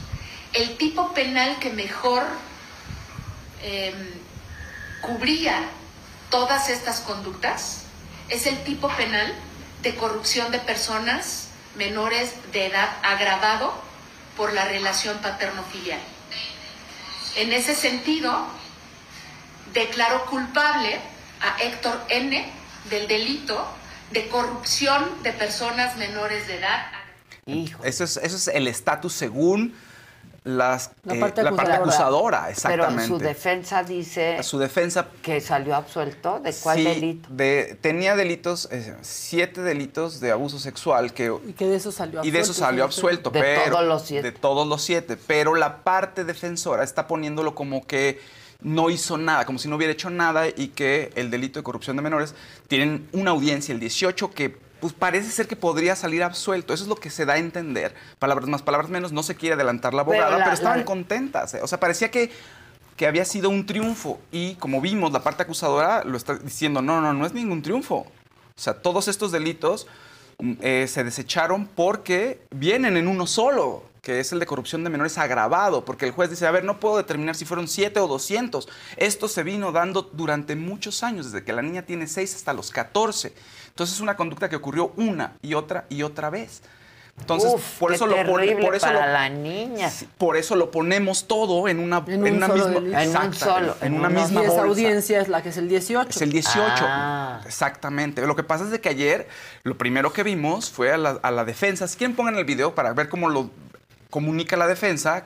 el 0.54 0.76
tipo 0.78 1.12
penal 1.12 1.58
que 1.58 1.70
mejor 1.70 2.24
em, 3.62 3.94
cubría 5.02 5.68
todas 6.30 6.70
estas 6.70 7.00
conductas 7.00 7.82
es 8.30 8.46
el 8.46 8.64
tipo 8.64 8.88
penal 8.96 9.32
de 9.82 9.94
corrupción 9.94 10.50
de 10.50 10.58
personas 10.58 11.48
menores 11.76 12.32
de 12.52 12.66
edad 12.66 12.96
agravado 13.02 13.85
por 14.36 14.52
la 14.52 14.66
relación 14.66 15.18
paterno-filial. 15.18 16.00
En 17.36 17.52
ese 17.52 17.74
sentido, 17.74 18.46
declaró 19.72 20.24
culpable 20.26 21.00
a 21.40 21.62
Héctor 21.62 22.00
N. 22.08 22.52
del 22.90 23.08
delito 23.08 23.66
de 24.10 24.28
corrupción 24.28 25.22
de 25.22 25.32
personas 25.32 25.96
menores 25.96 26.46
de 26.46 26.56
edad. 26.56 26.86
Eso 27.84 28.04
es, 28.04 28.16
eso 28.16 28.36
es 28.36 28.48
el 28.48 28.68
estatus 28.68 29.12
según 29.12 29.74
las, 30.46 30.92
La 31.04 31.16
eh, 31.16 31.18
parte 31.20 31.42
la 31.42 31.50
parte 31.50 31.72
acusadora. 31.72 32.44
acusadora. 32.44 32.50
Exactamente. 32.50 32.94
Pero 33.02 33.06
su 33.08 33.18
defensa 33.18 33.82
dice 33.82 34.42
Su 34.44 34.58
defensa 34.58 35.08
que 35.20 35.40
salió 35.40 35.74
absuelto. 35.74 36.38
¿De 36.38 36.54
cuál 36.54 36.78
sí, 36.78 36.84
delito? 36.84 37.28
de- 37.32 37.76
tenía 37.80 38.14
delitos, 38.14 38.68
eh, 38.70 38.94
siete 39.02 39.60
delitos 39.62 40.20
de 40.20 40.30
abuso 40.30 40.60
sexual 40.60 41.12
que 41.12 41.32
Y 41.48 41.52
que 41.54 41.66
de 41.66 41.76
eso 41.76 41.90
salió 41.90 42.22
y 42.22 42.30
de 42.30 42.38
eso 42.38 42.52
absuelto, 42.52 42.66
salió 42.66 42.84
absuelto, 42.84 43.30
De 43.30 43.40
pero 43.40 43.72
todos 43.72 43.84
los 43.86 44.02
siete. 44.06 44.30
de 44.30 44.38
todos 44.38 44.66
los 44.68 44.82
siete, 44.82 45.16
pero 45.26 45.56
la 45.56 45.82
parte 45.82 46.24
defensora 46.24 46.84
está 46.84 47.08
poniéndolo 47.08 47.54
como 47.56 47.84
que 47.84 48.20
no 48.60 48.88
hizo 48.88 49.18
nada, 49.18 49.44
como 49.46 49.58
si 49.58 49.68
no 49.68 49.74
hubiera 49.76 49.92
hecho 49.92 50.10
nada 50.10 50.46
y 50.48 50.68
que 50.68 51.10
el 51.16 51.30
delito 51.30 51.58
de 51.58 51.64
corrupción 51.64 51.96
de 51.96 52.02
menores 52.02 52.34
tienen 52.68 53.08
una 53.12 53.32
audiencia 53.32 53.72
el 53.74 53.80
18 53.80 54.30
que 54.30 54.56
pues 54.80 54.92
parece 54.92 55.30
ser 55.30 55.48
que 55.48 55.56
podría 55.56 55.96
salir 55.96 56.22
absuelto. 56.22 56.74
Eso 56.74 56.84
es 56.84 56.88
lo 56.88 56.96
que 56.96 57.10
se 57.10 57.24
da 57.24 57.34
a 57.34 57.38
entender. 57.38 57.94
Palabras 58.18 58.48
más, 58.48 58.62
palabras 58.62 58.90
menos, 58.90 59.12
no 59.12 59.22
se 59.22 59.34
quiere 59.34 59.54
adelantar 59.54 59.94
la 59.94 60.02
abogada, 60.02 60.36
pero, 60.36 60.46
la- 60.46 60.52
estaban 60.54 60.78
la- 60.80 60.84
contentas. 60.84 61.54
eh. 61.54 61.60
O 61.62 61.66
sea, 61.66 61.80
parecía 61.80 62.10
que, 62.10 62.30
que 62.96 63.06
había 63.06 63.24
sido 63.24 63.48
un 63.50 63.66
triunfo. 63.66 64.20
Y 64.32 64.54
como 64.56 64.80
vimos, 64.80 65.12
la 65.12 65.22
parte 65.22 65.42
acusadora 65.42 66.04
lo 66.04 66.16
está 66.16 66.34
diciendo, 66.36 66.82
no, 66.82 67.00
no, 67.00 67.12
no 67.12 67.26
es 67.26 67.32
ningún 67.32 67.62
triunfo. 67.62 68.06
O 68.58 68.60
sea, 68.60 68.74
todos 68.74 69.08
estos 69.08 69.32
delitos 69.32 69.86
mm, 70.38 70.52
eh, 70.60 70.86
se 70.88 71.04
desecharon 71.04 71.66
porque 71.66 72.40
vienen 72.50 72.96
en 72.96 73.06
uno 73.08 73.26
solo, 73.26 73.84
que 74.02 74.20
es 74.20 74.30
el 74.32 74.38
de 74.38 74.46
corrupción 74.46 74.84
de 74.84 74.88
menores 74.90 75.18
agravado, 75.18 75.84
porque 75.84 76.04
el 76.06 76.12
juez 76.12 76.30
dice, 76.30 76.46
a 76.46 76.50
ver, 76.52 76.62
no 76.64 76.78
puedo 76.78 76.96
determinar 76.96 77.34
si 77.34 77.44
fueron 77.44 77.66
7 77.66 77.98
o 78.00 78.06
200. 78.06 78.68
Esto 78.96 79.26
se 79.28 79.42
vino 79.42 79.72
dando 79.72 80.02
durante 80.02 80.54
muchos 80.54 81.02
años, 81.02 81.32
desde 81.32 81.44
que 81.44 81.52
la 81.52 81.60
niña 81.60 81.82
tiene 81.82 82.06
6 82.06 82.36
hasta 82.36 82.52
los 82.52 82.70
14. 82.70 83.34
Entonces 83.76 83.96
es 83.96 84.00
una 84.00 84.16
conducta 84.16 84.48
que 84.48 84.56
ocurrió 84.56 84.92
una 84.96 85.34
y 85.42 85.52
otra 85.52 85.84
y 85.90 86.02
otra 86.02 86.30
vez. 86.30 86.62
Entonces, 87.18 87.52
Uf, 87.54 87.78
por 87.78 87.90
qué 87.90 87.96
eso 87.96 88.06
lo 88.06 88.16
pone- 88.24 88.56
por 88.56 88.74
eso 88.74 88.86
para 88.86 89.06
lo- 89.06 89.12
la 89.12 89.28
niña. 89.28 89.90
por 90.16 90.38
eso 90.38 90.56
lo 90.56 90.70
ponemos 90.70 91.26
todo 91.26 91.68
en 91.68 91.80
una, 91.80 92.02
en 92.06 92.22
un 92.24 92.36
una 92.36 92.46
solo 92.46 92.80
misma. 92.80 93.02
En 93.02 93.16
un 93.16 93.34
solo, 93.34 93.76
en 93.82 93.86
en 93.86 93.98
una 94.00 94.08
misma 94.08 94.40
Y 94.40 94.44
esa 94.44 94.52
bolsa. 94.54 94.62
audiencia 94.68 95.20
es 95.20 95.28
la 95.28 95.42
que 95.42 95.50
es 95.50 95.56
el 95.58 95.68
18. 95.68 96.08
Es 96.10 96.22
el 96.22 96.30
18. 96.32 96.62
Ah. 96.86 97.40
Exactamente. 97.44 98.26
Lo 98.26 98.34
que 98.34 98.42
pasa 98.44 98.64
es 98.64 98.70
de 98.70 98.80
que 98.80 98.88
ayer 98.88 99.28
lo 99.62 99.76
primero 99.76 100.10
que 100.12 100.22
vimos 100.22 100.70
fue 100.70 100.90
a 100.92 100.96
la, 100.96 101.18
a 101.22 101.30
la 101.30 101.44
defensa. 101.44 101.86
Si 101.86 101.98
quieren 101.98 102.16
pongan 102.16 102.36
el 102.36 102.44
video 102.46 102.74
para 102.74 102.94
ver 102.94 103.10
cómo 103.10 103.28
lo 103.28 103.50
comunica 104.10 104.56
la 104.56 104.66
defensa. 104.66 105.24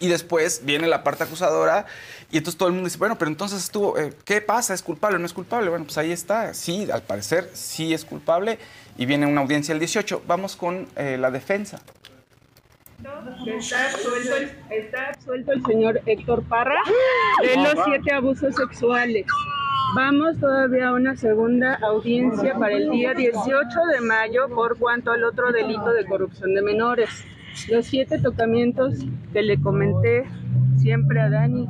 Y 0.00 0.08
después 0.08 0.62
viene 0.64 0.88
la 0.88 1.02
parte 1.04 1.22
acusadora 1.24 1.86
y 2.34 2.38
entonces 2.38 2.58
todo 2.58 2.68
el 2.68 2.74
mundo 2.74 2.88
dice, 2.88 2.98
bueno, 2.98 3.16
pero 3.16 3.30
entonces 3.30 3.62
estuvo, 3.62 3.96
eh, 3.96 4.12
¿qué 4.24 4.40
pasa? 4.40 4.74
¿Es 4.74 4.82
culpable 4.82 5.14
o 5.14 5.20
no 5.20 5.26
es 5.26 5.32
culpable? 5.32 5.70
Bueno, 5.70 5.84
pues 5.84 5.96
ahí 5.98 6.10
está. 6.10 6.52
Sí, 6.52 6.88
al 6.92 7.02
parecer 7.02 7.48
sí 7.52 7.94
es 7.94 8.04
culpable 8.04 8.58
y 8.98 9.06
viene 9.06 9.24
una 9.24 9.42
audiencia 9.42 9.72
el 9.72 9.78
18. 9.78 10.22
Vamos 10.26 10.56
con 10.56 10.88
eh, 10.96 11.16
la 11.16 11.30
defensa. 11.30 11.80
está 13.46 13.86
absuelto, 13.86 14.36
el, 14.36 14.50
está 14.68 15.10
absuelto 15.10 15.52
el 15.52 15.64
señor 15.64 16.00
Héctor 16.06 16.42
Parra 16.42 16.80
de 17.40 17.54
los 17.54 17.76
siete 17.84 18.12
abusos 18.12 18.56
sexuales. 18.56 19.26
Vamos 19.94 20.36
todavía 20.40 20.88
a 20.88 20.92
una 20.92 21.14
segunda 21.14 21.78
audiencia 21.84 22.58
para 22.58 22.74
el 22.74 22.90
día 22.90 23.14
18 23.14 23.46
de 23.92 24.00
mayo 24.00 24.48
por 24.48 24.76
cuanto 24.76 25.12
al 25.12 25.22
otro 25.22 25.52
delito 25.52 25.92
de 25.92 26.04
corrupción 26.04 26.52
de 26.52 26.62
menores. 26.62 27.10
Los 27.68 27.86
siete 27.86 28.18
tocamientos 28.18 28.96
que 29.32 29.42
le 29.42 29.60
comenté 29.60 30.24
siempre 30.78 31.20
a 31.20 31.30
Dani 31.30 31.68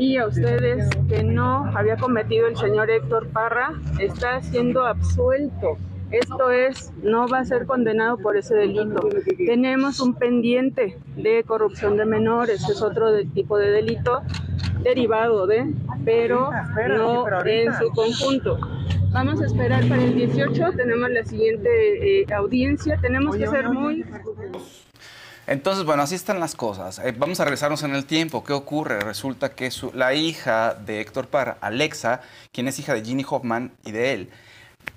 y 0.00 0.16
a 0.16 0.26
ustedes 0.26 0.88
que 1.08 1.22
no 1.22 1.66
había 1.76 1.96
cometido 1.96 2.46
el 2.48 2.56
señor 2.56 2.88
Héctor 2.90 3.28
Parra 3.28 3.74
está 3.98 4.40
siendo 4.40 4.86
absuelto. 4.86 5.76
Esto 6.10 6.50
es, 6.50 6.90
no 7.02 7.28
va 7.28 7.40
a 7.40 7.44
ser 7.44 7.66
condenado 7.66 8.16
por 8.16 8.36
ese 8.36 8.54
delito. 8.54 9.08
Tenemos 9.46 10.00
un 10.00 10.14
pendiente 10.14 10.98
de 11.16 11.44
corrupción 11.44 11.96
de 11.98 12.06
menores, 12.06 12.66
es 12.68 12.82
otro 12.82 13.12
de- 13.12 13.26
tipo 13.26 13.58
de 13.58 13.70
delito 13.70 14.22
derivado 14.82 15.46
de, 15.46 15.72
pero 16.04 16.50
no 16.88 17.26
en 17.44 17.72
su 17.74 17.90
conjunto. 17.90 18.58
Vamos 19.12 19.40
a 19.42 19.46
esperar 19.46 19.86
para 19.86 20.02
el 20.02 20.14
18, 20.14 20.72
tenemos 20.76 21.10
la 21.10 21.24
siguiente 21.24 22.22
eh, 22.22 22.26
audiencia, 22.34 22.96
tenemos 23.02 23.36
que 23.36 23.46
ser 23.46 23.68
muy 23.68 24.04
Entonces, 25.50 25.84
bueno, 25.84 26.04
así 26.04 26.14
están 26.14 26.38
las 26.38 26.54
cosas. 26.54 27.00
Eh, 27.00 27.12
vamos 27.18 27.40
a 27.40 27.44
regresarnos 27.44 27.82
en 27.82 27.92
el 27.92 28.04
tiempo. 28.04 28.44
¿Qué 28.44 28.52
ocurre? 28.52 29.00
Resulta 29.00 29.52
que 29.52 29.72
su- 29.72 29.90
la 29.92 30.14
hija 30.14 30.74
de 30.74 31.00
Héctor 31.00 31.26
Parra, 31.26 31.58
Alexa, 31.60 32.20
quien 32.52 32.68
es 32.68 32.78
hija 32.78 32.94
de 32.94 33.04
Ginny 33.04 33.26
Hoffman 33.28 33.72
y 33.84 33.90
de 33.90 34.12
él, 34.12 34.30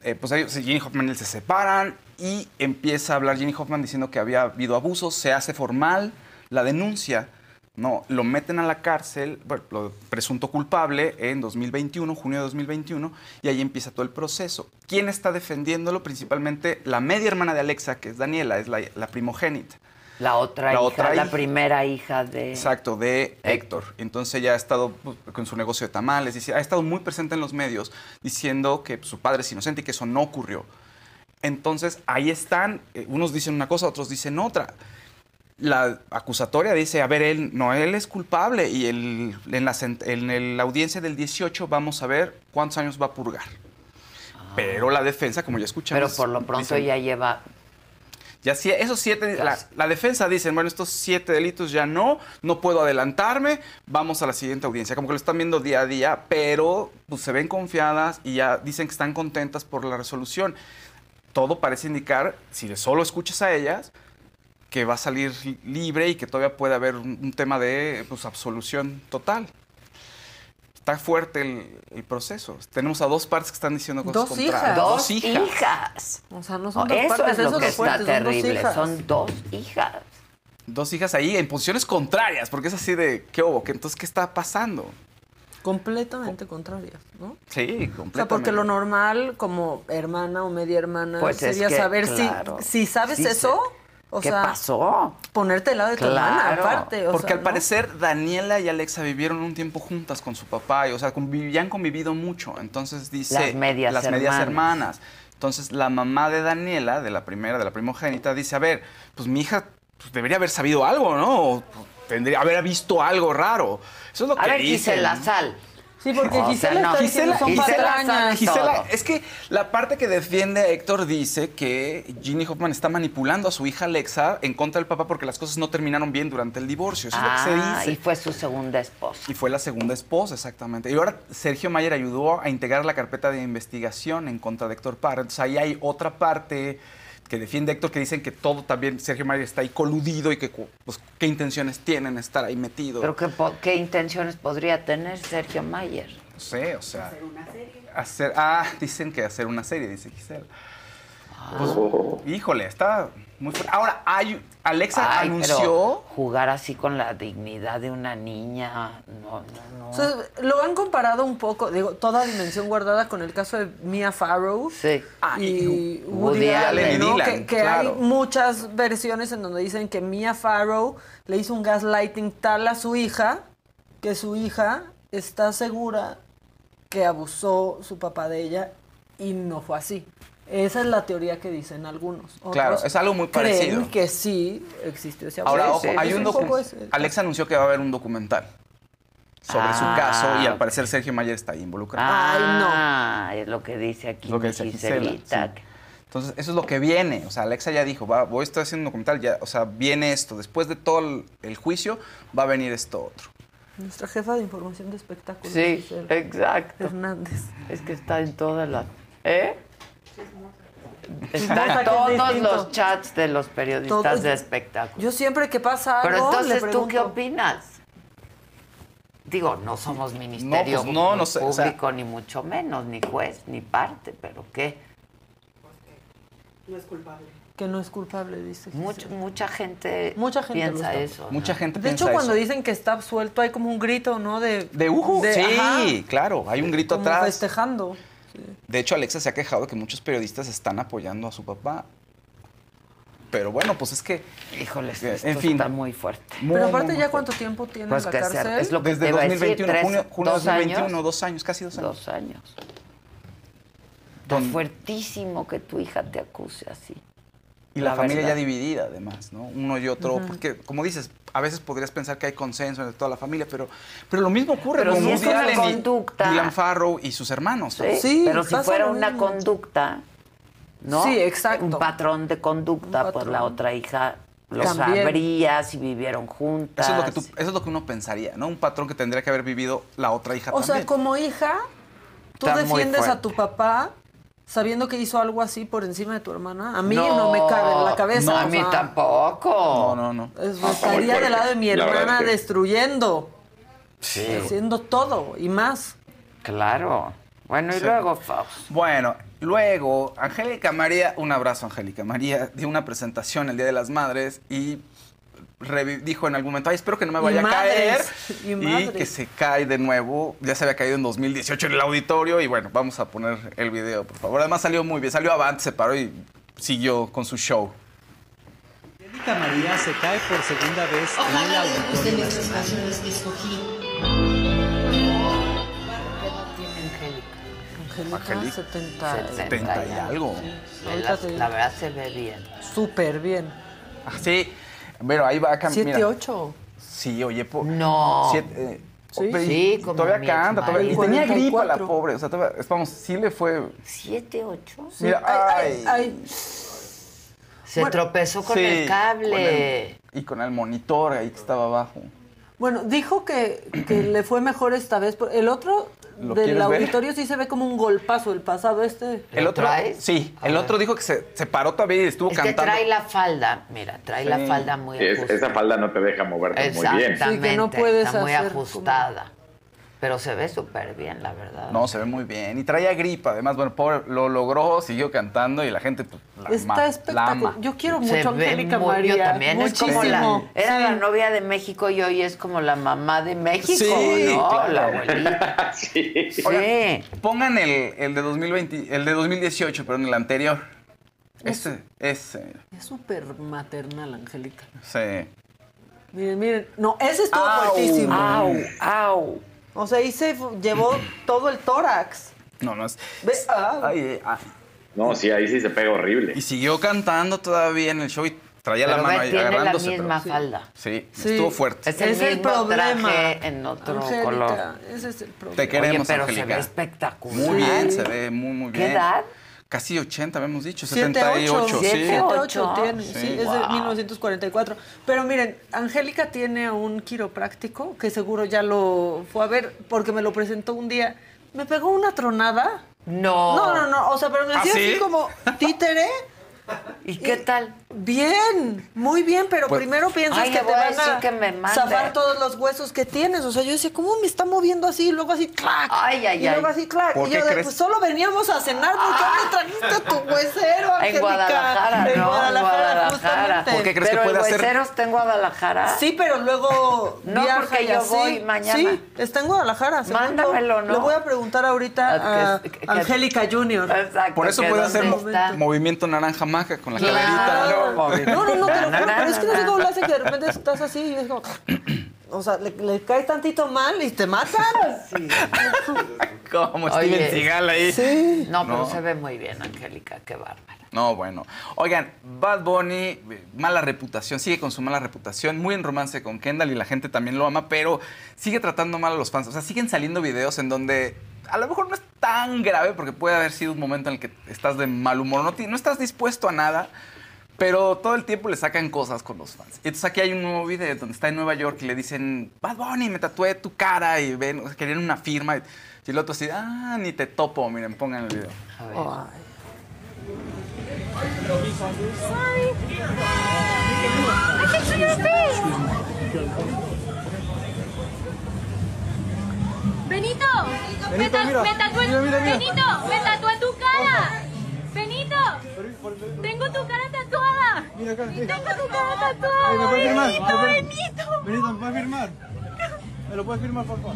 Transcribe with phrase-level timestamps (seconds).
[0.03, 3.81] eh, pues ellos, Ginny Hoffman y él se separan y empieza a hablar Ginny Hoffman
[3.81, 6.13] diciendo que había habido abusos, se hace formal
[6.51, 7.29] la denuncia,
[7.75, 9.39] no, lo meten a la cárcel,
[9.71, 13.11] lo presunto culpable en 2021, junio de 2021,
[13.41, 14.69] y ahí empieza todo el proceso.
[14.85, 16.03] ¿Quién está defendiéndolo?
[16.03, 19.77] Principalmente la media hermana de Alexa, que es Daniela, es la primogénita.
[20.23, 21.31] La otra La hija, otra la hija.
[21.31, 22.51] primera hija de...
[22.51, 23.83] Exacto, de Héctor.
[23.97, 27.35] Entonces ella ha estado pues, con su negocio de tamales, dice, ha estado muy presente
[27.35, 27.91] en los medios
[28.21, 30.65] diciendo que su padre es inocente y que eso no ocurrió.
[31.41, 34.73] Entonces ahí están, eh, unos dicen una cosa, otros dicen otra.
[35.59, 40.29] La acusatoria dice, a ver, él no, él es culpable y el- en, la, en
[40.31, 43.43] el- la audiencia del 18 vamos a ver cuántos años va a purgar.
[44.55, 46.01] Pero la defensa, como ya escuchamos...
[46.03, 47.41] Pero por lo pronto dicen- ya lleva...
[48.43, 52.59] ya sí, esos siete, la, la defensa dicen, bueno, estos siete delitos ya no, no
[52.61, 54.95] puedo adelantarme, vamos a la siguiente audiencia.
[54.95, 58.57] Como que lo están viendo día a día, pero pues, se ven confiadas y ya
[58.57, 60.55] dicen que están contentas por la resolución.
[61.31, 63.91] Todo parece indicar, si solo escuchas a ellas,
[64.69, 68.05] que va a salir li- libre y que todavía puede haber un, un tema de
[68.09, 69.47] pues, absolución total.
[70.83, 72.57] Está fuerte el, el proceso.
[72.73, 74.61] Tenemos a dos partes que están diciendo cosas Dos contrarias.
[74.63, 74.75] hijas.
[74.75, 75.41] Dos Dos hijas.
[75.47, 76.23] hijas.
[76.29, 78.01] O sea, no son No, dos eso partes, es lo eso que es lo fuerte,
[78.03, 78.59] está son dos terrible.
[78.59, 78.75] hijas.
[78.75, 79.93] Son dos hijas.
[80.65, 83.63] dos hijas ahí en posiciones contrarias, porque es así de, ¿qué hubo?
[83.63, 84.85] ¿Qué, entonces, ¿qué está pasando?
[85.61, 87.37] Completamente contrarias, ¿no?
[87.47, 88.15] Sí, O completamente.
[88.17, 92.57] sea, porque lo normal como hermana o media hermana Pues es sería que, saber claro.
[92.59, 93.57] si, si sabes Sí, eso.
[93.69, 93.82] se-
[94.15, 95.15] O ¿Qué sea, pasó?
[95.31, 97.07] Ponerte al lado de tu hermana, aparte.
[97.07, 97.43] o Porque sea, al ¿no?
[97.45, 101.59] parecer Daniela y Alexa vivieron un tiempo juntas con su papá, y, o sea, conviv-
[101.59, 102.53] han convivido mucho.
[102.59, 103.39] Entonces dice...
[103.47, 104.97] Las medias Las medias hermanas.
[104.97, 105.01] hermanas.
[105.33, 108.83] Entonces la mamá de Daniela, de la primera, de la primogénita, dice, a ver,
[109.15, 109.65] pues mi hija
[109.97, 111.41] pues, debería haber sabido algo, ¿no?
[111.41, 113.79] O, pues, tendría haber visto algo raro.
[114.13, 114.93] Eso es lo A que ver, dicen.
[114.93, 115.57] Gisela, sal.
[116.03, 116.97] Sí, porque O sea, Gisela no.
[116.97, 122.45] diciendo son Gisela Gisela, es que la parte que defiende a Héctor dice que Ginny
[122.45, 125.69] Hoffman está manipulando a su hija Alexa en contra del papá porque las cosas no
[125.69, 127.07] terminaron bien durante el divorcio.
[127.07, 127.91] Eso es lo que se Ah, dice.
[127.91, 129.21] y fue su segunda esposa.
[129.29, 130.91] Y fue la segunda esposa, exactamente.
[130.91, 134.97] Y ahora Sergio Mayer ayudó a integrar la carpeta de investigación en contra de Héctor
[134.97, 135.21] Parra.
[135.21, 136.79] Entonces ahí hay otra parte
[137.27, 140.49] que defiende Héctor que dicen que todo también Sergio Mayer está ahí coludido y que
[140.49, 143.01] pues, qué intenciones tienen estar ahí metido.
[143.01, 143.29] ¿Pero qué,
[143.61, 146.09] qué intenciones podría tener Sergio Mayer?
[146.33, 147.07] No sé, o sea.
[147.07, 147.83] Hacer una serie.
[147.95, 150.45] Hacer, ah, dicen que hacer una serie, dice Gisela.
[151.57, 151.71] Pues,
[152.27, 153.53] híjole, está muy.
[153.71, 156.03] Ahora, hay, Alexa Ay, anunció.
[156.15, 159.89] jugar así con la dignidad de una niña, no, no, no.
[159.89, 163.65] O sea, lo han comparado un poco, digo, toda dimensión guardada con el caso de
[163.83, 165.03] Mia Farrow Sí.
[165.39, 167.11] y Woody Woody, Allen Allen, y ¿no?
[167.13, 167.89] Dylan, que, que claro.
[167.89, 170.95] hay muchas versiones en donde dicen que Mia Farrow
[171.25, 173.39] le hizo un gaslighting tal a su hija
[174.01, 176.17] que su hija está segura
[176.89, 178.71] que abusó su papá de ella
[179.17, 180.05] y no fue así.
[180.49, 182.31] Esa es la teoría que dicen algunos.
[182.51, 183.89] Claro, es algo muy creen parecido.
[183.91, 185.51] que sí existió ese abuso.
[185.51, 186.59] Ahora, ojo, hay un documental.
[186.61, 188.45] ese- Alexa anunció que va a haber un documental
[189.41, 192.07] sobre su Ah, caso y al parecer Sergio Mayer está ahí involucrado.
[192.09, 195.47] Ah, es lo que dice aquí Lo que dice Giselita.
[195.55, 195.61] sí.
[196.05, 197.23] Entonces, eso es lo que viene.
[197.25, 199.65] O sea, Alexa ya dijo, va, voy a estar haciendo un documental, ya, o sea,
[199.65, 200.37] viene esto.
[200.37, 201.97] Después de todo el, el juicio,
[202.37, 203.31] va a venir esto otro.
[203.79, 205.51] Nuestra jefa de información de espectáculos.
[205.51, 206.83] Sí, Gisela exacto.
[206.83, 207.41] Hernández.
[207.67, 208.85] Es que está en todas las...
[209.23, 209.57] ¿Eh?
[211.03, 211.85] Chismosa, Está que en es
[212.17, 215.03] todos los chats de los periodistas Todo- de espectáculos.
[215.03, 217.65] Yo siempre que pasa algo, Pero entonces, le ¿tú qué opinas?
[219.25, 223.01] Digo, no somos ministerio pues, no, no sé, o público, sea- ni mucho menos, ni
[223.01, 224.77] juez, ni parte, pero ¿qué?
[226.67, 227.25] No es culpable.
[227.55, 228.69] Que no es culpable, dice.
[228.73, 231.27] Mucho- mucha gente, Mucha gente piensa eso.
[231.29, 234.39] Mucha gente De piensa hecho, cuando dicen que está absuelto, hay como un grito, ¿no?
[234.39, 234.89] De, De
[235.33, 237.39] sí, ajá, claro, hay un grito como atrás.
[243.31, 244.21] Pero bueno, pues es que.
[244.61, 245.51] Híjole, eh, esto en fin.
[245.53, 246.23] está muy fuerte.
[246.41, 247.11] Muy, Pero muy, aparte muy ya fuerte.
[247.11, 248.59] cuánto tiempo tiene Pues en que la cárcel.
[248.59, 251.03] es lo que Desde te iba a decir, 2021, tres- junio, junio dos 2021, años.
[251.03, 251.95] dos años, casi dos años.
[251.97, 252.55] Dos años.
[254.23, 256.95] Está fuertísimo que tu hija te acuse así.
[257.75, 259.43] Y la, La familia ya dividida, además, ¿no?
[259.43, 260.21] Uno y otro.
[260.27, 263.67] Porque, como dices, a veces podrías pensar que hay consenso entre toda la familia, pero,
[264.09, 266.29] pero lo mismo ocurre Pero con si y conducta.
[266.29, 267.79] Dylan Farrow y sus hermanos.
[267.79, 267.85] ¿no?
[267.99, 270.01] Sí, pero si fuera una conducta,
[270.81, 271.03] ¿no?
[271.03, 271.65] Sí, exacto.
[271.65, 274.17] Un patrón de conducta, pues la otra hija
[274.51, 274.97] lo También.
[275.03, 276.85] sabría si vivieron juntas.
[276.85, 278.47] Eso es, lo que tú- eso es lo que uno pensaría, ¿no?
[278.47, 280.77] Un patrón que tendría que haber vivido la otra hija O también.
[280.77, 281.55] sea, como hija,
[282.37, 283.89] tú Está defiendes a tu papá
[284.45, 286.77] sabiendo que hizo algo así por encima de tu hermana.
[286.77, 288.31] A mí no, me cabe en la cabeza.
[288.31, 289.93] No, a mí sea, tampoco.
[289.95, 290.31] No, no, no.
[290.69, 293.29] estaría del lado de mi La hermana es que- destruyendo,
[293.99, 294.25] Sí.
[294.43, 295.95] haciendo todo y más.
[296.43, 297.13] Claro.
[297.47, 297.85] Bueno, y Sí.
[297.85, 298.53] luego, Fausto.
[298.69, 303.89] Bueno, luego, Angélica María, un abrazo, Angélica María, dio una presentación el Día de las
[303.89, 304.79] Madres y
[306.03, 308.01] dijo en algún momento, ay, espero que no me Y vaya a caer.
[308.45, 308.91] y madres.
[308.91, 310.35] que se cae de nuevo.
[310.41, 312.39] Ya se había caído en 2018 en el auditorio.
[312.41, 314.39] Y bueno, vamos a poner el video, por favor.
[314.41, 315.11] Además salió muy bien.
[315.11, 316.11] Salió avante, se paró y
[316.57, 317.71] siguió con su show.
[318.99, 322.63] Angélica María se cae por segunda vez en el auditorio nacional.
[327.89, 328.51] Angélica, Angélica.
[328.55, 330.35] 70, 70 y algo.
[330.89, 332.43] Ahorita La, la verdad se ve bien.
[332.73, 333.45] Súper bien.
[334.21, 334.51] Sí,
[335.07, 335.85] pero ahí va a cambiar.
[335.85, 336.53] 7, 8.
[336.79, 338.27] Sí, oye, po- No.
[338.31, 338.81] siete, eh,
[339.11, 339.25] Sí.
[339.25, 341.35] y- Sí, y como todavía canta, todavía, y tenía 44.
[341.35, 343.63] gripa la pobre, o sea, todavía, vamos, sí le fue...
[343.83, 344.89] ¿Siete, ocho?
[344.99, 346.23] Mira, Ay, ay, ay,
[347.65, 349.29] Se Bueno, tropezó con sí, el cable.
[349.29, 352.01] con el- y con el monitor ahí que estaba abajo.
[352.59, 355.17] Bueno, dijo que, que le fue mejor esta vez.
[355.31, 355.89] El otro
[356.21, 356.61] ¿Lo del ver?
[356.61, 358.31] auditorio sí se ve como un golpazo.
[358.31, 359.23] El pasado este.
[359.33, 359.67] El otro,
[359.97, 362.71] sí, el otro dijo que se, se paró todavía y estuvo Es que cantando.
[362.71, 365.37] trae la falda, mira, trae la falda muy Es- ajustada.
[365.37, 367.11] esa falda no te deja moverte muy bien.
[367.13, 369.31] Exactamente, Sí, que no puedes está muy ajustada.
[370.03, 371.71] Pero se ve súper bien, la verdad.
[371.71, 372.57] No, se ve muy bien.
[372.59, 376.47] Y traía gripa, además, bueno, pobre, lo logró, siguió cantando y la gente pues, la
[376.47, 377.29] ama, Está la espectacular.
[377.31, 377.55] ama.
[377.61, 379.15] Yo quiero Se mucho a ve Angélica muy- María.
[379.15, 379.61] Yo también.
[379.61, 380.49] Es como la, Muchísimo.
[380.55, 380.83] era Sí.
[380.83, 384.49] la novia de México y hoy es como la mamá de México, Sí, ¿no?
[384.49, 384.73] claro.
[384.73, 385.71] La abuelita.
[385.73, 386.27] sí.
[386.45, 390.59] Oigan, pongan el, el de 2020, el de 2018, perdón, el anterior.
[391.45, 394.65] Ese, ese, Es súper maternal, Angélica.
[394.81, 394.99] sí.
[396.11, 396.67] Miren, miren.
[396.75, 397.71] No, ese estuvo Au.
[397.71, 398.13] fuertísimo.
[398.13, 399.41] Au, au.
[399.73, 402.31] O sea, ahí se llevó todo el tórax.
[402.61, 402.97] No, no es.
[403.49, 403.85] Au.
[403.85, 404.37] Ay, ay.
[404.95, 406.33] No, sí, ahí sí se pega horrible.
[406.35, 409.89] Y siguió cantando todavía en el show y traía Pero la mano tiene la agarrándose.
[409.89, 410.69] misma pero- falda.
[410.75, 411.29] Sí, Sí.
[411.31, 411.89] estuvo fuerte.
[411.89, 413.09] Es el Ese es el mismo problema.
[413.09, 414.57] traje en otro color.
[414.89, 415.55] Ese es el problema.
[415.63, 417.37] Te queremos, Oye, pero se ve espectacular.
[417.37, 418.85] Muy bien, se ve muy, muy bien.
[418.87, 419.23] ¿Qué edad?
[419.73, 420.85] Casi 80, habíamos dicho.
[420.85, 421.87] 7, 78, 8, sí.
[421.89, 422.81] 7, 8 Sí.
[422.83, 423.27] tiene, sí, Sí.
[423.31, 423.69] es de Wow.
[423.71, 424.75] 1944.
[425.03, 430.11] Pero miren, Angélica tiene a un quiropráctico que seguro ya lo fue a ver porque
[430.11, 431.15] me lo presentó un día.
[431.55, 432.83] Me pegó una tronada.
[433.07, 433.55] No.
[433.55, 434.89] No, no, no, o sea, pero me ¿Ah, hacía sí?
[434.91, 435.27] así como
[435.57, 436.05] títere.
[437.05, 437.73] ¿Y qué tal?
[437.95, 442.11] Bien, muy bien, pero Pues- primero piensas Ay, que te van a que me zafar
[442.13, 443.41] todos los huesos que tienes.
[443.45, 445.09] O sea, yo decía, ¿cómo me está moviendo así?
[445.09, 445.89] Y luego así, clac.
[445.91, 446.73] Ay, ay, y luego ay.
[446.73, 447.13] así, clac.
[447.13, 448.93] ¿Por Y yo de, pues solo veníamos a cenar.
[448.95, 449.49] ¿Por qué me
[449.89, 451.19] trajiste tu huesero, En Angélica?
[451.21, 452.27] Guadalajara, En ¿no?
[452.27, 453.71] Guadalajara, justamente.
[453.71, 454.59] ¿Por qué crees pero que puede el hacer?
[454.61, 455.87] huesero está en Guadalajara.
[455.99, 458.09] Sí, pero luego No, porque yo así.
[458.09, 458.79] voy mañana.
[458.79, 460.03] Sí, está en Guadalajara.
[460.11, 460.93] Mándamelo, ¿no?
[460.93, 463.89] Le voy a preguntar ahorita Ah, a que- Angélica Junior.
[463.89, 464.35] Exacto.
[464.35, 465.53] Por eso puede hacer mo- está.
[465.53, 467.13] movimiento naranja maca con la Claro.
[467.15, 467.82] caderita.
[467.91, 469.87] No, no, no, te lo Na, juro, na, pero es que no sé cómo lo
[469.87, 471.41] hace que de repente estás así y es como...
[472.35, 474.57] O sea, le, le cae tantito mal y te matan.
[476.51, 477.91] Como Oye, Steven Seagal ahí.
[477.91, 478.47] Sí.
[478.49, 478.89] No, pero No.
[478.89, 480.77] se ve muy bien, Angélica, qué bárbara.
[480.91, 481.45] No, bueno.
[481.75, 483.19] Oigan, Bad Bunny,
[483.55, 487.07] mala reputación, sigue con su mala reputación, muy en romance con Kendall y la gente
[487.09, 487.99] también lo ama, pero
[488.35, 489.47] sigue tratando mal a los fans.
[489.47, 491.15] O sea, siguen saliendo videos en donde
[491.49, 494.19] a lo mejor no es tan grave porque puede haber sido un momento en el
[494.19, 496.89] que estás de mal humor, no, no estás dispuesto a nada,
[497.57, 499.79] pero todo el tiempo le sacan cosas con los fans.
[499.83, 502.51] Y entonces aquí hay un nuevo video donde está en Nueva York y le dicen,
[502.61, 505.57] Bad Bunny, me tatué tu cara y ven, o sea, querían una firma.
[505.57, 505.61] Y,
[506.05, 508.49] el otro así, ah, ni te topo, miren, pongan el video.
[508.79, 508.97] A ver.
[508.97, 509.43] Ay.
[520.07, 520.45] Benito,
[521.17, 524.52] me, ta- me tatué, Benito, me tatué tu cara.
[524.93, 525.35] Benito,
[526.41, 527.83] tengo tu cara tatuada.
[527.97, 529.91] Tengo tu cara tatuada.
[529.91, 531.43] Benito, Benito.
[531.45, 532.29] Benito, ¿me puedes firmar?
[533.29, 534.15] ¿Me lo puedes firmar, por favor?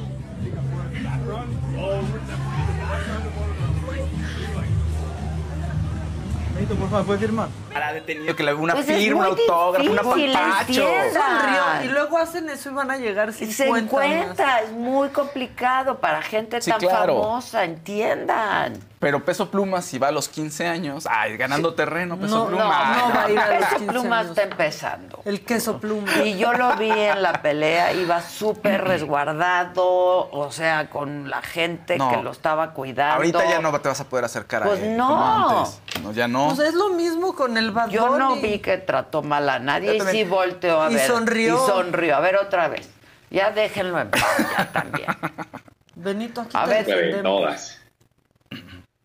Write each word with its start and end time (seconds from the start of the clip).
Benito, 6.56 6.76
por 6.76 6.90
favor, 6.90 7.06
¿puedes 7.06 7.22
firmar? 7.22 7.50
Estará 7.78 7.94
detenido, 7.94 8.36
que 8.36 8.44
le 8.44 8.54
una 8.54 8.74
Pues 8.74 8.90
es 8.90 8.98
firma, 8.98 9.20
un 9.22 9.26
autógrafo, 9.26 9.90
un 9.90 9.98
difícil, 9.98 10.36
apapacho. 10.36 10.72
entiendan. 10.72 11.14
Sonrió, 11.42 11.62
y 11.84 11.88
luego 11.94 12.18
hacen 12.18 12.50
eso 12.50 12.70
y 12.70 12.74
van 12.74 12.92
a 12.92 12.98
llegar 12.98 13.34
50 13.34 13.56
Se 13.56 13.70
más. 13.70 13.80
encuentra, 13.82 14.62
es 14.62 14.72
muy 14.72 15.10
complicado 15.10 16.00
para 16.00 16.22
gente 16.22 16.62
Sí, 16.62 16.72
tan 16.72 16.80
claro. 16.80 17.22
famosa, 17.22 17.64
entiendan. 17.64 18.78
Pero 19.00 19.24
Peso 19.24 19.52
Pluma, 19.52 19.84
si 19.84 20.00
va 20.00 20.08
a 20.08 20.12
los 20.12 20.28
15 20.28 20.66
años, 20.68 21.08
ay, 21.08 21.38
ganando 21.38 21.76
terreno, 21.76 22.18
Peso 22.18 22.36
No, 22.36 22.44
no, 22.46 22.58
Pluma. 22.58 22.64
no 22.98 23.14
va 23.16 23.24
a 23.26 23.30
ir 23.30 23.38
a 23.40 23.48
los 23.50 23.58
Peso 23.60 23.76
15 23.78 23.92
Pluma 23.94 24.20
años. 24.20 24.30
está 24.32 24.44
empezando. 24.44 25.22
El 25.24 25.42
queso 25.46 25.78
pluma. 25.80 26.12
Y 26.24 26.36
yo 26.40 26.52
lo 26.54 26.76
vi 26.78 26.90
en 26.90 27.22
la 27.22 27.34
pelea, 27.44 27.94
iba 27.94 28.20
súper 28.22 28.84
resguardado, 28.86 29.86
o 30.32 30.50
sea, 30.52 30.90
con 30.90 31.30
la 31.30 31.42
gente 31.44 31.98
No. 31.98 32.10
que 32.10 32.18
lo 32.24 32.32
estaba 32.32 32.72
cuidando. 32.74 33.16
Ahorita 33.18 33.46
ya 33.48 33.60
no 33.60 33.80
te 33.80 33.88
vas 33.90 34.00
a 34.02 34.06
poder 34.06 34.26
acercar 34.26 34.64
Pues 34.64 34.80
a 34.82 34.86
él. 34.86 34.98
no. 34.98 35.08
como 35.08 35.60
antes. 35.60 35.80
No, 36.02 36.12
ya 36.12 36.28
no. 36.28 36.48
Pues 36.56 36.70
es 36.70 36.74
lo 36.74 36.90
mismo 36.90 37.36
con 37.36 37.56
el 37.58 37.67
Bad 37.72 37.90
Yo 37.90 38.18
no 38.18 38.36
vi 38.38 38.60
que 38.60 38.78
trató 38.78 39.22
mal 39.24 39.50
a 39.50 39.60
nadie 39.60 39.96
y 39.96 40.02
sí 40.02 40.24
volteó 40.24 40.82
a 40.82 40.92
Y 40.92 40.96
ver. 40.96 41.08
sonrió. 41.08 41.56
Y 41.56 41.68
sonrió. 41.68 42.16
A 42.16 42.20
ver 42.20 42.36
otra 42.38 42.68
vez. 42.68 42.90
Ya 43.30 43.52
déjenlo 43.52 44.00
en 44.00 44.10
paz, 44.10 44.24
ya 44.58 44.72
también. 44.72 45.08
Benito, 45.96 46.42
aquí 46.42 46.52
A 46.54 46.66
te 46.66 46.84
ver. 46.84 47.22
Todas. 47.24 47.82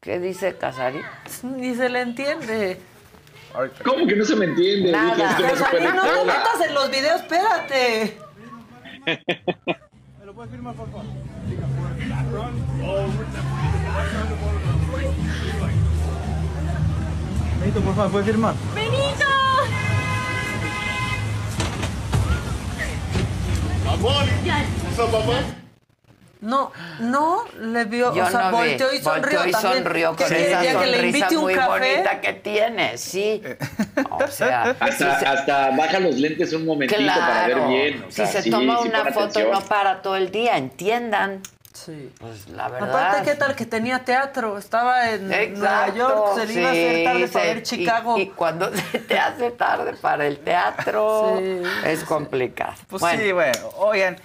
¿Qué 0.00 0.18
dice 0.18 0.56
Casari? 0.56 1.00
Ni 1.42 1.74
se 1.74 1.88
le 1.88 2.00
entiende. 2.00 2.80
¿Cómo 3.84 4.06
que 4.06 4.16
no 4.16 4.24
se 4.24 4.34
me 4.36 4.46
entiende? 4.46 4.92
Nada. 4.92 5.36
Dije, 5.36 5.52
es 5.52 5.62
que 5.62 5.80
no 5.80 5.92
no 5.92 6.02
te 6.02 6.24
metas 6.24 6.60
en 6.66 6.74
los 6.74 6.90
videos, 6.90 7.20
espérate. 7.20 8.18
Benito, 17.62 17.80
por 17.80 17.94
favor, 17.94 18.10
¿puede 18.12 18.24
firmar? 18.24 18.54
¡Benito! 18.74 19.26
No, 26.40 26.72
no 26.98 27.44
le 27.60 27.84
vio, 27.84 28.12
Yo 28.12 28.24
o 28.24 28.28
sea, 28.28 28.50
no 28.50 28.58
vi. 28.62 28.68
volteó 28.70 28.92
y 28.92 28.98
sonrió 28.98 29.38
Volteó 29.38 29.46
y 29.48 29.52
también. 29.52 29.84
sonrió 29.84 30.16
Que 30.16 30.24
con 30.24 30.32
quería 30.32 30.62
esa 30.62 30.80
que 30.80 30.86
le 30.88 30.92
sonrisa 30.96 31.18
invite 31.18 31.36
un 31.36 31.42
muy 31.44 31.54
café. 31.54 31.68
bonita 31.94 32.20
que 32.20 32.32
tiene, 32.32 32.98
sí. 32.98 33.42
O 34.10 34.26
sea, 34.26 34.62
Hasta, 34.80 34.90
si 34.90 35.20
se- 35.20 35.26
hasta 35.26 35.70
baja 35.70 36.00
los 36.00 36.16
lentes 36.16 36.52
un 36.52 36.66
momentito 36.66 37.00
para 37.00 37.46
ver 37.46 37.60
bien. 37.68 38.04
o 38.08 38.10
sea, 38.10 38.26
si 38.26 38.32
se 38.32 38.42
sí, 38.42 38.50
toma 38.50 38.78
sí 38.82 38.88
una 38.88 39.04
pon 39.04 39.12
foto 39.12 39.24
atención. 39.26 39.50
no 39.52 39.60
para 39.60 40.02
todo 40.02 40.16
el 40.16 40.32
día, 40.32 40.56
entiendan. 40.56 41.42
Sí. 41.72 42.12
Pues 42.18 42.48
la 42.48 42.68
verdad. 42.68 42.90
Aparte, 43.08 43.30
¿qué 43.30 43.36
tal 43.36 43.54
que 43.56 43.66
tenía 43.66 44.04
teatro? 44.04 44.58
Estaba 44.58 45.10
en 45.10 45.28
Nueva 45.28 45.88
York, 45.94 46.34
se 46.36 46.46
le 46.46 46.52
iba 46.54 46.68
a 46.68 46.70
hacer 46.72 47.04
tarde 47.04 47.28
para 47.28 47.44
se- 47.44 47.54
ver 47.54 47.62
Chicago. 47.62 48.18
Y, 48.18 48.22
y 48.22 48.28
cuando 48.28 48.70
se 48.92 48.98
te 48.98 49.18
hace 49.18 49.50
tarde 49.52 49.94
para 49.94 50.26
el 50.26 50.38
teatro, 50.38 51.36
Sí, 51.38 51.62
es 51.84 52.04
complicado. 52.04 52.74
Pues 52.88 53.00
Bueno, 53.00 53.22
sí, 53.22 53.32
bueno, 53.32 53.68
oigan, 53.76 54.16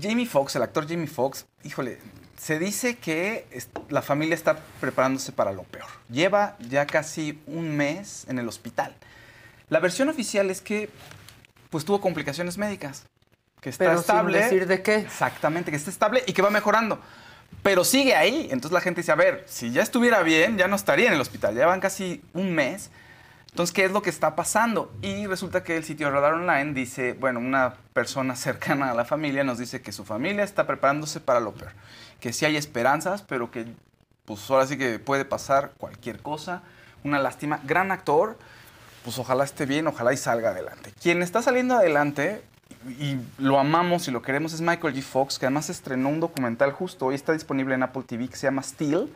Jamie 0.00 0.26
Foxx, 0.26 0.56
el 0.56 0.62
actor 0.62 0.86
Jamie 0.88 1.06
Foxx, 1.06 1.46
híjole, 1.64 1.98
se 2.36 2.58
dice 2.58 2.96
que 2.98 3.46
la 3.88 4.02
familia 4.02 4.34
está 4.34 4.58
preparándose 4.80 5.32
para 5.32 5.52
lo 5.52 5.62
peor. 5.64 5.86
Lleva 6.10 6.56
ya 6.58 6.86
casi 6.86 7.40
un 7.46 7.76
mes 7.76 8.26
en 8.28 8.38
el 8.38 8.48
hospital. 8.48 8.94
La 9.68 9.78
versión 9.78 10.08
oficial 10.08 10.50
es 10.50 10.60
que 10.60 10.90
pues 11.70 11.84
tuvo 11.84 12.00
complicaciones 12.00 12.58
médicas, 12.58 13.04
que 13.60 13.70
está 13.70 13.84
Pero 13.84 13.92
sin 13.94 14.00
estable. 14.00 14.38
decir 14.38 14.66
de 14.66 14.82
qué. 14.82 14.96
Exactamente, 14.96 15.70
que 15.70 15.76
está 15.76 15.90
estable 15.90 16.22
y 16.26 16.32
que 16.32 16.42
va 16.42 16.50
mejorando. 16.50 16.98
Pero 17.62 17.84
sigue 17.84 18.14
ahí. 18.14 18.48
Entonces 18.50 18.72
la 18.72 18.80
gente 18.80 19.02
dice, 19.02 19.12
a 19.12 19.16
ver, 19.16 19.44
si 19.46 19.70
ya 19.70 19.82
estuviera 19.82 20.22
bien, 20.22 20.56
ya 20.56 20.66
no 20.68 20.76
estaría 20.76 21.08
en 21.08 21.14
el 21.14 21.20
hospital. 21.20 21.54
Ya 21.54 21.66
van 21.66 21.80
casi 21.80 22.22
un 22.32 22.54
mes. 22.54 22.90
Entonces, 23.50 23.74
¿qué 23.74 23.84
es 23.84 23.90
lo 23.90 24.00
que 24.00 24.10
está 24.10 24.36
pasando? 24.36 24.92
Y 25.02 25.26
resulta 25.26 25.64
que 25.64 25.76
el 25.76 25.84
sitio 25.84 26.10
Radar 26.10 26.34
Online 26.34 26.72
dice, 26.72 27.14
bueno, 27.14 27.40
una 27.40 27.74
persona 27.92 28.36
cercana 28.36 28.90
a 28.90 28.94
la 28.94 29.04
familia 29.04 29.44
nos 29.44 29.58
dice 29.58 29.82
que 29.82 29.92
su 29.92 30.04
familia 30.04 30.44
está 30.44 30.66
preparándose 30.66 31.20
para 31.20 31.40
lo 31.40 31.52
peor. 31.52 31.72
Que 32.20 32.32
sí 32.32 32.44
hay 32.44 32.56
esperanzas, 32.56 33.22
pero 33.22 33.50
que 33.50 33.66
pues 34.24 34.48
ahora 34.48 34.66
sí 34.66 34.78
que 34.78 34.98
puede 35.00 35.24
pasar 35.24 35.72
cualquier 35.76 36.20
cosa. 36.20 36.62
Una 37.02 37.18
lástima. 37.18 37.60
Gran 37.64 37.90
actor, 37.90 38.38
pues 39.04 39.18
ojalá 39.18 39.44
esté 39.44 39.66
bien, 39.66 39.86
ojalá 39.86 40.12
y 40.12 40.16
salga 40.16 40.50
adelante. 40.50 40.92
Quien 41.02 41.22
está 41.22 41.42
saliendo 41.42 41.74
adelante 41.74 42.42
y 42.98 43.16
lo 43.38 43.58
amamos 43.58 44.08
y 44.08 44.10
lo 44.10 44.22
queremos 44.22 44.52
es 44.52 44.60
Michael 44.60 44.94
G. 44.94 45.02
Fox, 45.02 45.38
que 45.38 45.46
además 45.46 45.68
estrenó 45.70 46.08
un 46.08 46.20
documental 46.20 46.72
justo 46.72 47.06
hoy, 47.06 47.14
está 47.14 47.32
disponible 47.32 47.74
en 47.74 47.82
Apple 47.82 48.02
TV, 48.06 48.28
que 48.28 48.36
se 48.36 48.46
llama 48.46 48.62
Steel, 48.62 49.08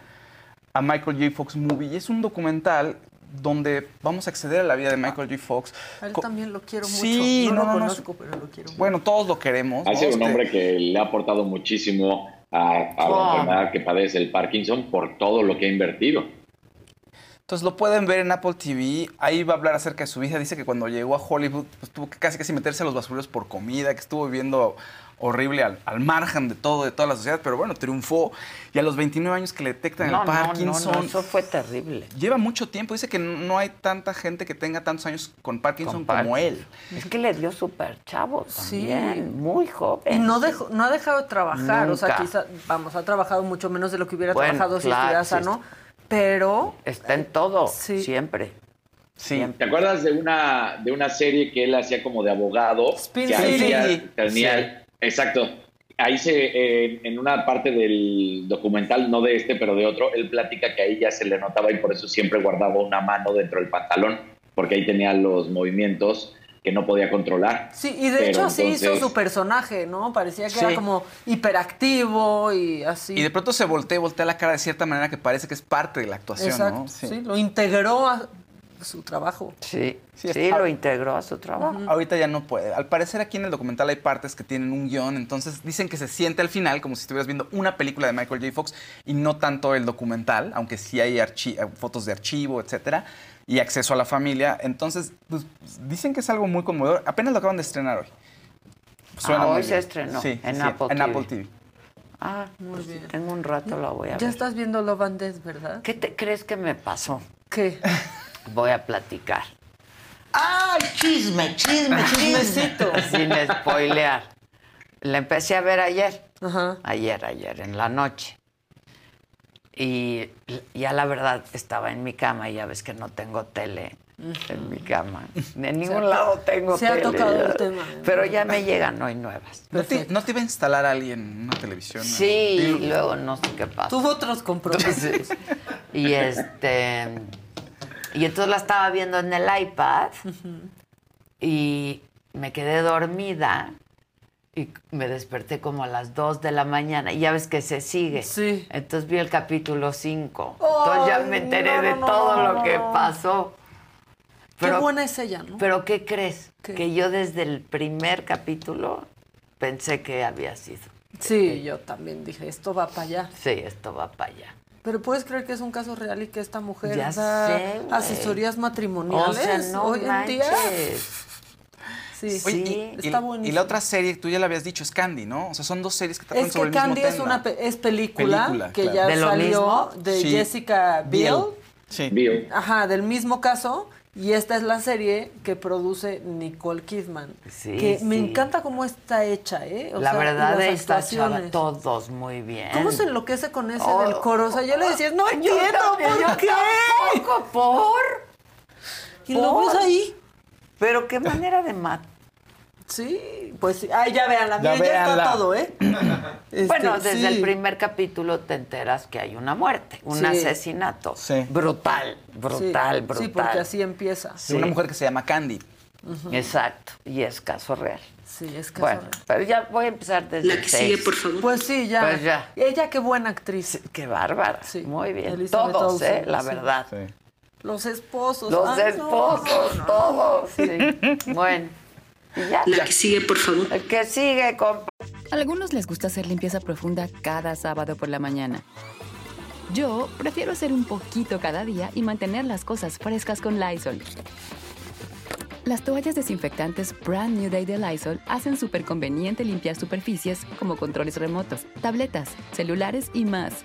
a 0.74 0.82
Michael 0.82 1.16
J. 1.18 1.30
Fox 1.34 1.56
Movie. 1.56 1.88
Y 1.88 1.96
es 1.96 2.08
un 2.10 2.20
documental 2.20 2.96
donde 3.40 3.88
vamos 4.02 4.26
a 4.26 4.30
acceder 4.30 4.60
a 4.60 4.64
la 4.64 4.76
vida 4.76 4.90
de 4.90 4.96
Michael 4.96 5.28
J. 5.28 5.38
Fox. 5.42 5.74
A 6.02 6.06
él 6.06 6.12
Co- 6.12 6.20
también 6.20 6.52
lo 6.52 6.60
quiero 6.60 6.84
Sí, 6.86 7.46
mucho. 7.48 7.54
No, 7.54 7.60
no, 7.62 7.66
lo 7.66 7.66
no, 7.66 7.72
no, 7.74 7.80
conozco, 7.80 8.14
pero 8.14 8.30
lo 8.32 8.50
quiero 8.50 8.68
mucho. 8.70 8.78
Bueno, 8.78 9.00
todos 9.00 9.26
lo 9.26 9.38
queremos. 9.38 9.86
Ha 9.86 9.90
¿no? 9.92 9.96
sido 9.96 10.08
un 10.10 10.14
Este, 10.14 10.24
hombre 10.26 10.50
que 10.50 10.72
le 10.78 10.98
ha 10.98 11.02
aportado 11.02 11.44
muchísimo 11.44 12.28
a, 12.52 12.58
a 12.96 13.08
Oh. 13.08 13.16
la 13.26 13.40
enfermedad 13.40 13.72
que 13.72 13.80
padece 13.80 14.18
el 14.18 14.30
Parkinson 14.30 14.84
por 14.90 15.16
todo 15.18 15.42
lo 15.42 15.58
que 15.58 15.66
ha 15.66 15.68
invertido. 15.72 16.24
Entonces 17.44 17.62
lo 17.62 17.76
pueden 17.76 18.06
ver 18.06 18.20
en 18.20 18.32
Apple 18.32 18.54
TV. 18.54 19.10
Ahí 19.18 19.42
va 19.42 19.52
a 19.52 19.56
hablar 19.58 19.74
acerca 19.74 20.04
de 20.04 20.06
su 20.06 20.18
vida. 20.20 20.38
Dice 20.38 20.56
que 20.56 20.64
cuando 20.64 20.88
llegó 20.88 21.14
a 21.14 21.18
Hollywood 21.18 21.66
pues, 21.78 21.92
tuvo 21.92 22.08
que 22.08 22.18
casi 22.18 22.38
casi 22.38 22.54
meterse 22.54 22.82
a 22.84 22.86
los 22.86 22.94
basureros 22.94 23.28
por 23.28 23.48
comida, 23.48 23.92
que 23.92 24.00
estuvo 24.00 24.24
viviendo 24.24 24.76
horrible 25.18 25.62
al, 25.62 25.78
al 25.84 26.00
margen 26.00 26.48
de 26.48 26.54
todo, 26.54 26.84
de 26.86 26.90
toda 26.90 27.06
la 27.06 27.16
sociedad, 27.16 27.40
pero 27.44 27.58
bueno, 27.58 27.74
triunfó. 27.74 28.32
Y 28.72 28.78
a 28.78 28.82
los 28.82 28.96
29 28.96 29.36
años 29.36 29.52
que 29.52 29.62
le 29.62 29.74
detectan 29.74 30.10
no, 30.10 30.22
el 30.22 30.26
no, 30.26 30.32
no, 30.34 30.40
Parkinson, 30.46 30.92
no, 30.94 31.02
eso 31.02 31.22
fue 31.22 31.42
terrible. 31.42 32.08
lleva 32.16 32.38
mucho 32.38 32.70
tiempo. 32.70 32.94
Dice 32.94 33.10
que 33.10 33.18
no 33.18 33.58
hay 33.58 33.68
tanta 33.68 34.14
gente 34.14 34.46
que 34.46 34.54
tenga 34.54 34.82
tantos 34.82 35.04
años 35.04 35.34
con 35.42 35.60
Parkinson 35.60 36.06
Con 36.06 36.16
como 36.16 36.38
él. 36.38 36.64
Es 36.96 37.04
que 37.04 37.18
le 37.18 37.34
dio 37.34 37.52
súper 37.52 37.98
chavo 38.06 38.46
Sí. 38.48 38.88
también, 38.88 39.38
muy 39.38 39.66
joven. 39.66 40.14
Y 40.14 40.18
no, 40.18 40.40
dejó, 40.40 40.68
no 40.70 40.84
ha 40.84 40.90
dejado 40.90 41.20
de 41.20 41.28
trabajar. 41.28 41.90
O 41.90 41.96
sea, 41.98 42.16
quizá, 42.16 42.46
vamos, 42.66 42.96
ha 42.96 43.02
trabajado 43.02 43.42
mucho 43.42 43.68
menos 43.68 43.92
de 43.92 43.98
lo 43.98 44.06
que 44.08 44.16
hubiera 44.16 44.32
Bueno, 44.32 44.54
trabajado 44.54 44.80
si 44.80 44.88
estuviera 44.88 45.22
sí 45.24 45.28
sano. 45.28 45.60
Pero 46.14 46.74
Está 46.84 47.14
en 47.14 47.24
todo, 47.26 47.66
siempre. 47.66 48.52
Sí. 49.16 49.42
¿Te 49.58 49.64
acuerdas 49.64 50.02
de 50.02 50.12
una, 50.12 50.80
de 50.84 50.90
una 50.92 51.08
serie 51.08 51.50
que 51.52 51.64
él 51.64 51.74
hacía 51.74 52.02
como 52.02 52.22
de 52.22 52.30
abogado? 52.30 52.94
Spin 52.96 53.28
que 53.28 53.34
ahí 53.34 53.58
City. 53.58 53.70
ya 53.70 54.00
tenía- 54.16 54.84
Exacto. 55.00 55.48
Ahí 55.96 56.18
se, 56.18 56.32
eh, 56.46 57.00
en 57.04 57.18
una 57.20 57.46
parte 57.46 57.70
del 57.70 58.44
documental, 58.48 59.08
no 59.10 59.20
de 59.20 59.36
este, 59.36 59.54
pero 59.54 59.76
de 59.76 59.86
otro, 59.86 60.12
él 60.14 60.28
platica 60.28 60.74
que 60.74 60.82
ahí 60.82 60.98
ya 60.98 61.10
se 61.12 61.24
le 61.24 61.38
notaba 61.38 61.70
y 61.70 61.76
por 61.76 61.92
eso 61.92 62.08
siempre 62.08 62.40
guardaba 62.40 62.80
una 62.80 63.00
mano 63.00 63.32
dentro 63.32 63.60
del 63.60 63.68
pantalón, 63.68 64.18
porque 64.56 64.74
ahí 64.74 64.86
tenía 64.86 65.12
los 65.14 65.48
movimientos 65.50 66.34
que 66.64 66.72
no 66.72 66.86
podía 66.86 67.10
controlar. 67.10 67.70
Sí, 67.74 67.94
y 68.00 68.08
de 68.08 68.16
Pero 68.16 68.30
hecho 68.30 68.44
así 68.46 68.62
hizo 68.64 68.96
su 68.96 69.12
personaje, 69.12 69.86
¿no? 69.86 70.14
Parecía 70.14 70.46
que 70.46 70.54
Sí. 70.54 70.64
era 70.64 70.74
como 70.74 71.04
hiperactivo 71.26 72.52
y 72.54 72.82
así. 72.84 73.12
Y 73.12 73.22
de 73.22 73.30
pronto 73.30 73.52
se 73.52 73.66
voltea, 73.66 73.98
voltea 73.98 74.24
la 74.24 74.38
cara 74.38 74.52
de 74.52 74.58
cierta 74.58 74.86
manera 74.86 75.10
que 75.10 75.18
parece 75.18 75.46
que 75.46 75.52
es 75.52 75.60
parte 75.60 76.00
de 76.00 76.06
la 76.06 76.16
actuación, 76.16 76.50
Exacto, 76.50 76.78
¿no? 76.80 76.88
sí. 76.88 77.20
lo 77.20 77.36
integró 77.36 78.08
a 78.08 78.28
su 78.80 79.02
trabajo. 79.02 79.52
Sí, 79.60 79.98
Sí, 80.14 80.32
sí, 80.32 80.50
lo 80.50 80.66
integró 80.66 81.16
a 81.16 81.22
su 81.22 81.38
trabajo. 81.38 81.80
Ahorita 81.88 82.16
ya 82.16 82.28
no 82.28 82.44
puede. 82.46 82.72
Al 82.72 82.86
parecer 82.86 83.20
aquí 83.20 83.36
en 83.36 83.44
el 83.46 83.50
documental 83.50 83.88
hay 83.88 83.96
partes 83.96 84.34
que 84.36 84.44
tienen 84.44 84.72
un 84.72 84.88
guion, 84.88 85.16
entonces 85.16 85.62
dicen 85.64 85.88
que 85.88 85.96
se 85.96 86.06
siente 86.06 86.40
al 86.40 86.48
final 86.48 86.80
como 86.80 86.94
si 86.96 87.00
estuvieras 87.02 87.26
viendo 87.26 87.48
una 87.50 87.76
película 87.76 88.06
de 88.06 88.12
Michael 88.12 88.40
J. 88.40 88.52
Fox 88.52 88.74
y 89.04 89.12
no 89.12 89.36
tanto 89.36 89.74
el 89.74 89.84
documental, 89.84 90.52
aunque 90.54 90.78
sí 90.78 91.00
hay 91.00 91.18
fotos 91.78 92.04
de 92.06 92.12
archivo, 92.12 92.60
etcétera, 92.60 93.04
y 93.46 93.58
acceso 93.58 93.94
a 93.94 93.96
la 93.96 94.04
familia. 94.04 94.56
Entonces, 94.60 95.12
pues, 95.28 95.44
dicen 95.88 96.14
que 96.14 96.20
es 96.20 96.30
algo 96.30 96.46
muy 96.46 96.62
conmovedor. 96.64 97.02
Apenas 97.06 97.32
lo 97.32 97.38
acaban 97.38 97.56
de 97.56 97.62
estrenar 97.62 97.98
hoy. 97.98 98.06
Ah, 99.24 99.38
muy 99.46 99.56
hoy 99.56 99.62
se 99.62 99.78
estrenó 99.78 100.20
Sí, 100.20 100.40
en 100.42 100.56
sí, 100.56 100.62
Apple 100.62 100.86
en 100.90 100.96
TV. 100.98 101.02
Apple 101.10 101.24
TV. 101.24 101.46
Ah, 102.20 102.46
muy 102.58 102.82
bien. 102.82 103.06
En 103.12 103.28
un 103.28 103.44
rato 103.44 103.78
la 103.78 103.90
voy 103.90 104.08
a 104.08 104.12
Ya 104.12 104.26
ver. 104.26 104.28
estás 104.30 104.54
viendo 104.54 104.82
Love 104.82 105.02
and 105.02 105.20
Death, 105.20 105.44
¿verdad? 105.44 105.82
¿Qué 105.82 105.94
te 105.94 106.16
crees 106.16 106.42
que 106.44 106.56
me 106.56 106.74
pasó? 106.74 107.20
¿Qué? 107.50 107.78
Voy 108.52 108.70
a 108.70 108.84
platicar. 108.86 109.42
¡Ay, 110.32 110.80
chisme, 110.96 111.54
chisme, 111.54 112.02
Chismecito. 112.14 112.90
Sin 113.10 113.30
spoilear. 113.52 114.24
La 115.02 115.18
empecé 115.18 115.54
a 115.54 115.60
ver 115.60 115.78
ayer. 115.80 116.24
Ajá. 116.40 116.78
Ayer, 116.82 117.24
ayer, 117.24 117.60
en 117.60 117.76
la 117.76 117.88
noche. 117.88 118.36
Y 119.76 120.30
ya 120.74 120.92
la 120.92 121.04
verdad 121.04 121.42
estaba 121.52 121.90
en 121.90 122.02
mi 122.04 122.12
cama 122.12 122.48
y 122.50 122.54
ya 122.54 122.66
ves 122.66 122.82
que 122.82 122.94
no 122.94 123.08
tengo 123.08 123.44
tele 123.44 123.96
en 124.48 124.70
mi 124.70 124.76
cama. 124.78 125.26
En 125.56 125.80
ningún 125.80 126.04
ha- 126.04 126.08
lado 126.08 126.38
tengo 126.46 126.78
se 126.78 126.86
ha 126.86 126.90
tele. 126.92 127.02
tocado 127.02 127.36
ya. 127.36 127.44
el 127.46 127.54
tema. 127.56 127.82
Pero 128.04 128.24
ya 128.24 128.44
me 128.44 128.62
llegan 128.62 129.02
hoy 129.02 129.16
nuevas. 129.16 129.64
¿No 129.72 129.82
te, 129.82 130.06
no 130.10 130.22
te 130.22 130.30
iba 130.30 130.38
a 130.40 130.44
instalar 130.44 130.86
alguien 130.86 131.48
una 131.50 131.58
televisión? 131.58 132.04
Sí, 132.04 132.76
y 132.80 132.86
luego 132.86 133.16
no 133.16 133.36
sé 133.36 133.50
qué 133.56 133.66
pasa. 133.66 133.88
Tuvo 133.88 134.10
otros 134.10 134.42
compromisos. 134.44 135.28
Y 135.92 136.12
este. 136.12 137.08
Y 138.14 138.24
entonces 138.26 138.48
la 138.48 138.56
estaba 138.58 138.90
viendo 138.90 139.18
en 139.18 139.32
el 139.32 139.42
iPad 139.62 140.10
y 141.40 142.00
me 142.32 142.52
quedé 142.52 142.80
dormida 142.82 143.72
y 144.56 144.70
me 144.90 145.08
desperté 145.08 145.60
como 145.60 145.84
a 145.84 145.86
las 145.86 146.14
2 146.14 146.40
de 146.40 146.52
la 146.52 146.64
mañana. 146.64 147.12
Y 147.12 147.18
ya 147.20 147.32
ves 147.32 147.46
que 147.46 147.60
se 147.62 147.80
sigue. 147.80 148.22
Sí. 148.22 148.66
Entonces 148.70 149.08
vi 149.08 149.18
el 149.18 149.30
capítulo 149.30 149.92
5. 149.92 150.56
Entonces 150.60 151.06
ya 151.06 151.18
me 151.20 151.38
enteré 151.38 151.76
no, 151.76 151.82
de 151.82 151.94
no, 151.96 152.06
todo 152.06 152.36
no, 152.36 152.52
lo 152.54 152.62
que 152.62 152.78
pasó. 152.78 153.54
Qué 154.58 154.66
Pero- 154.66 154.80
buena 154.80 155.04
es 155.04 155.18
ella, 155.18 155.42
¿no? 155.42 155.58
Pero 155.58 155.84
¿qué 155.84 156.04
crees? 156.04 156.52
¿Qué? 156.62 156.74
Que 156.74 156.94
yo 156.94 157.10
desde 157.10 157.42
el 157.42 157.60
primer 157.60 158.24
capítulo 158.24 159.04
pensé 159.58 160.02
que 160.02 160.24
había 160.24 160.54
sido. 160.56 160.82
Sí, 161.18 161.62
yo 161.62 161.78
también 161.80 162.24
dije, 162.24 162.48
esto 162.48 162.74
va 162.74 162.88
para 162.88 163.02
allá. 163.02 163.30
Sí, 163.36 163.50
esto 163.50 163.94
va 163.94 164.10
para 164.12 164.32
allá. 164.32 164.54
Pero 164.82 165.00
puedes 165.00 165.24
creer 165.24 165.46
que 165.46 165.54
es 165.54 165.60
un 165.60 165.72
caso 165.72 165.94
real 165.96 166.22
y 166.22 166.26
que 166.28 166.40
esta 166.40 166.60
mujer 166.60 166.96
Ya 166.96 167.10
da 167.10 167.46
sé, 167.46 167.80
asesorías 167.90 168.58
matrimoniales 168.58 169.28
O 169.28 169.32
sea, 169.32 169.58
no 169.72 169.84
hoy 169.84 170.00
en 170.04 170.26
día. 170.26 170.44
Sí, 172.18 172.40
Oye, 172.46 172.56
y- 172.56 172.66
sí, 172.66 172.92
y, 173.02 173.06
está 173.06 173.18
y 173.18 173.22
buenísimo. 173.22 173.54
la 173.56 173.62
otra 173.62 173.80
serie, 173.80 174.14
tú 174.16 174.28
ya 174.28 174.38
la 174.38 174.46
habías 174.46 174.64
dicho, 174.64 174.82
es 174.82 174.90
Candy, 174.90 175.26
¿no? 175.26 175.48
O 175.50 175.54
sea, 175.54 175.64
son 175.64 175.82
dos 175.82 175.94
series 175.94 176.18
que 176.18 176.26
tratan 176.26 176.46
Es 176.46 176.52
sobre 176.52 176.70
que 176.70 176.76
el 176.78 176.82
Candy 176.82 176.94
mismo 177.00 177.08
es 177.08 177.14
tema. 177.14 177.24
una 177.26 177.42
pe- 177.42 177.56
es 177.66 177.76
película, 177.76 178.46
Película, 178.46 178.72
que 178.72 178.82
claro. 178.82 178.96
ya 178.96 179.06
¿De 179.08 179.16
lo 179.16 179.28
salió 179.28 179.90
de 179.96 180.20
Sí. 180.20 180.30
Jessica 180.30 181.02
Biel. 181.06 181.34
Sí. 181.88 182.08
Bill. 182.10 182.48
Ajá, 182.52 182.86
del 182.86 183.02
mismo 183.02 183.40
caso. 183.40 183.88
Y 184.16 184.30
esta 184.32 184.54
es 184.56 184.62
la 184.62 184.80
serie 184.80 185.32
que 185.42 185.56
produce 185.56 186.20
Nicole 186.24 186.82
Kidman. 186.82 187.34
Sí, 187.50 187.76
que 187.76 187.98
me 188.02 188.16
encanta 188.16 188.62
cómo 188.62 188.84
está 188.84 189.24
hecha, 189.24 189.66
¿eh? 189.66 189.90
O 189.92 189.98
la 190.00 190.12
sea, 190.12 190.20
y 190.20 190.24
verdad 190.24 190.50
chava, 190.56 190.70
actuaciones. 190.72 191.50
todos 191.50 192.10
muy 192.10 192.40
bien. 192.40 192.68
¿Cómo 192.72 192.92
se 192.92 193.02
enloquece 193.02 193.50
con 193.50 193.72
ese 193.72 193.82
Oh. 193.84 194.02
del 194.04 194.14
coro? 194.20 194.46
O 194.46 194.52
sea, 194.52 194.62
yo 194.62 194.76
le 194.76 194.88
decía, 194.88 195.10
no 195.10 195.28
entiendo, 195.28 195.58
¿por 195.98 196.20
yo 196.20 196.36
qué? 196.36 196.46
tampoco, 197.12 197.44
¿por? 197.52 198.02
Y 199.26 199.34
lo 199.34 199.58
ves 199.58 199.74
ahí. 199.74 200.14
Pero 200.84 201.08
qué 201.08 201.18
manera 201.18 201.62
de 201.62 201.72
matar. 201.72 202.06
Sí, 202.86 203.54
pues 203.58 203.78
sí. 203.78 203.88
Ay, 203.90 204.12
ya 204.12 204.28
vean, 204.28 204.50
la 204.50 204.60
Ya 204.60 204.74
mía 204.74 204.84
ya 204.84 205.08
está 205.16 205.32
todo, 205.32 205.54
¿eh? 205.54 205.72
Este, 206.52 206.66
bueno, 206.66 206.94
desde 206.98 207.16
sí. 207.16 207.26
el 207.26 207.40
primer 207.40 207.78
capítulo 207.78 208.40
te 208.40 208.52
enteras 208.54 209.06
que 209.06 209.18
hay 209.18 209.34
una 209.34 209.54
muerte, 209.54 209.98
un 210.04 210.18
Sí. 210.18 210.26
asesinato. 210.26 211.16
Sí. 211.16 211.46
Brutal, 211.48 212.18
brutal, 212.34 212.96
Sí, 212.96 213.00
brutal. 213.00 213.16
Sí, 213.24 213.28
porque 213.28 213.58
así 213.58 213.80
empieza. 213.82 214.34
De 214.46 214.54
una 214.56 214.66
mujer 214.66 214.86
que 214.88 214.94
se 214.94 215.06
llama 215.06 215.24
Candy. 215.24 215.58
Exacto, 216.32 216.92
y 217.06 217.22
es 217.22 217.40
caso 217.40 217.74
real. 217.74 217.98
Sí, 218.26 218.54
es 218.54 218.70
que 218.70 218.82
Bueno, 218.82 219.00
pero 219.26 219.42
ya 219.42 219.66
voy 219.72 219.86
a 219.86 219.88
empezar 219.88 220.28
desde 220.28 220.46
La 220.48 220.60
que 220.60 220.68
sigue, 220.68 220.98
por 220.98 221.14
favor. 221.14 221.40
Pues 221.40 221.64
sí, 221.64 221.88
ya. 221.88 222.02
Pues 222.02 222.22
ya. 222.22 222.52
Ella 222.56 222.90
qué 222.90 222.98
buena 222.98 223.30
actriz. 223.30 223.80
Qué 223.90 224.06
bárbara. 224.06 224.60
Sí. 224.62 224.82
Muy 224.82 225.14
bien. 225.14 225.32
Elizabeth 225.32 225.72
Todos, 225.72 225.94
Olsen, 225.94 226.14
¿eh? 226.14 226.26
La 226.26 226.40
sí. 226.42 226.46
verdad. 226.48 226.86
Los 227.64 227.86
esposos. 227.86 228.50
Los 228.52 228.78
esposos, 228.78 229.78
no, 229.78 229.86
todos. 229.86 230.50
Sí. 230.50 230.68
Bueno. 231.32 231.70
Y 232.36 232.40
ya. 232.50 232.62
La 232.66 232.84
que 232.84 232.92
sigue, 232.92 233.22
por 233.22 233.38
favor. 233.38 233.66
El 233.72 233.86
que 233.86 234.04
sigue, 234.04 234.54
compa. 234.58 234.86
A 235.32 235.34
algunos 235.34 235.72
les 235.72 235.86
gusta 235.86 236.08
hacer 236.08 236.26
limpieza 236.26 236.60
profunda 236.60 237.08
cada 237.22 237.56
sábado 237.56 237.96
por 237.96 238.10
la 238.10 238.18
mañana. 238.18 238.62
Yo 239.72 240.10
prefiero 240.18 240.52
hacer 240.52 240.74
un 240.74 240.84
poquito 240.84 241.40
cada 241.40 241.64
día 241.64 241.90
y 241.94 242.02
mantener 242.02 242.44
las 242.44 242.66
cosas 242.66 242.98
frescas 242.98 243.40
con 243.40 243.58
Lysol. 243.58 243.98
Las 245.64 245.82
toallas 245.82 246.14
desinfectantes 246.14 246.94
Brand 247.00 247.38
New 247.38 247.50
Day 247.50 247.64
de 247.64 247.78
Lysol 247.78 248.20
hacen 248.26 248.58
súper 248.58 248.84
conveniente 248.84 249.42
limpiar 249.42 249.76
superficies 249.76 250.44
como 250.58 250.76
controles 250.76 251.16
remotos, 251.16 251.64
tabletas, 251.80 252.28
celulares 252.52 253.10
y 253.14 253.24
más, 253.24 253.64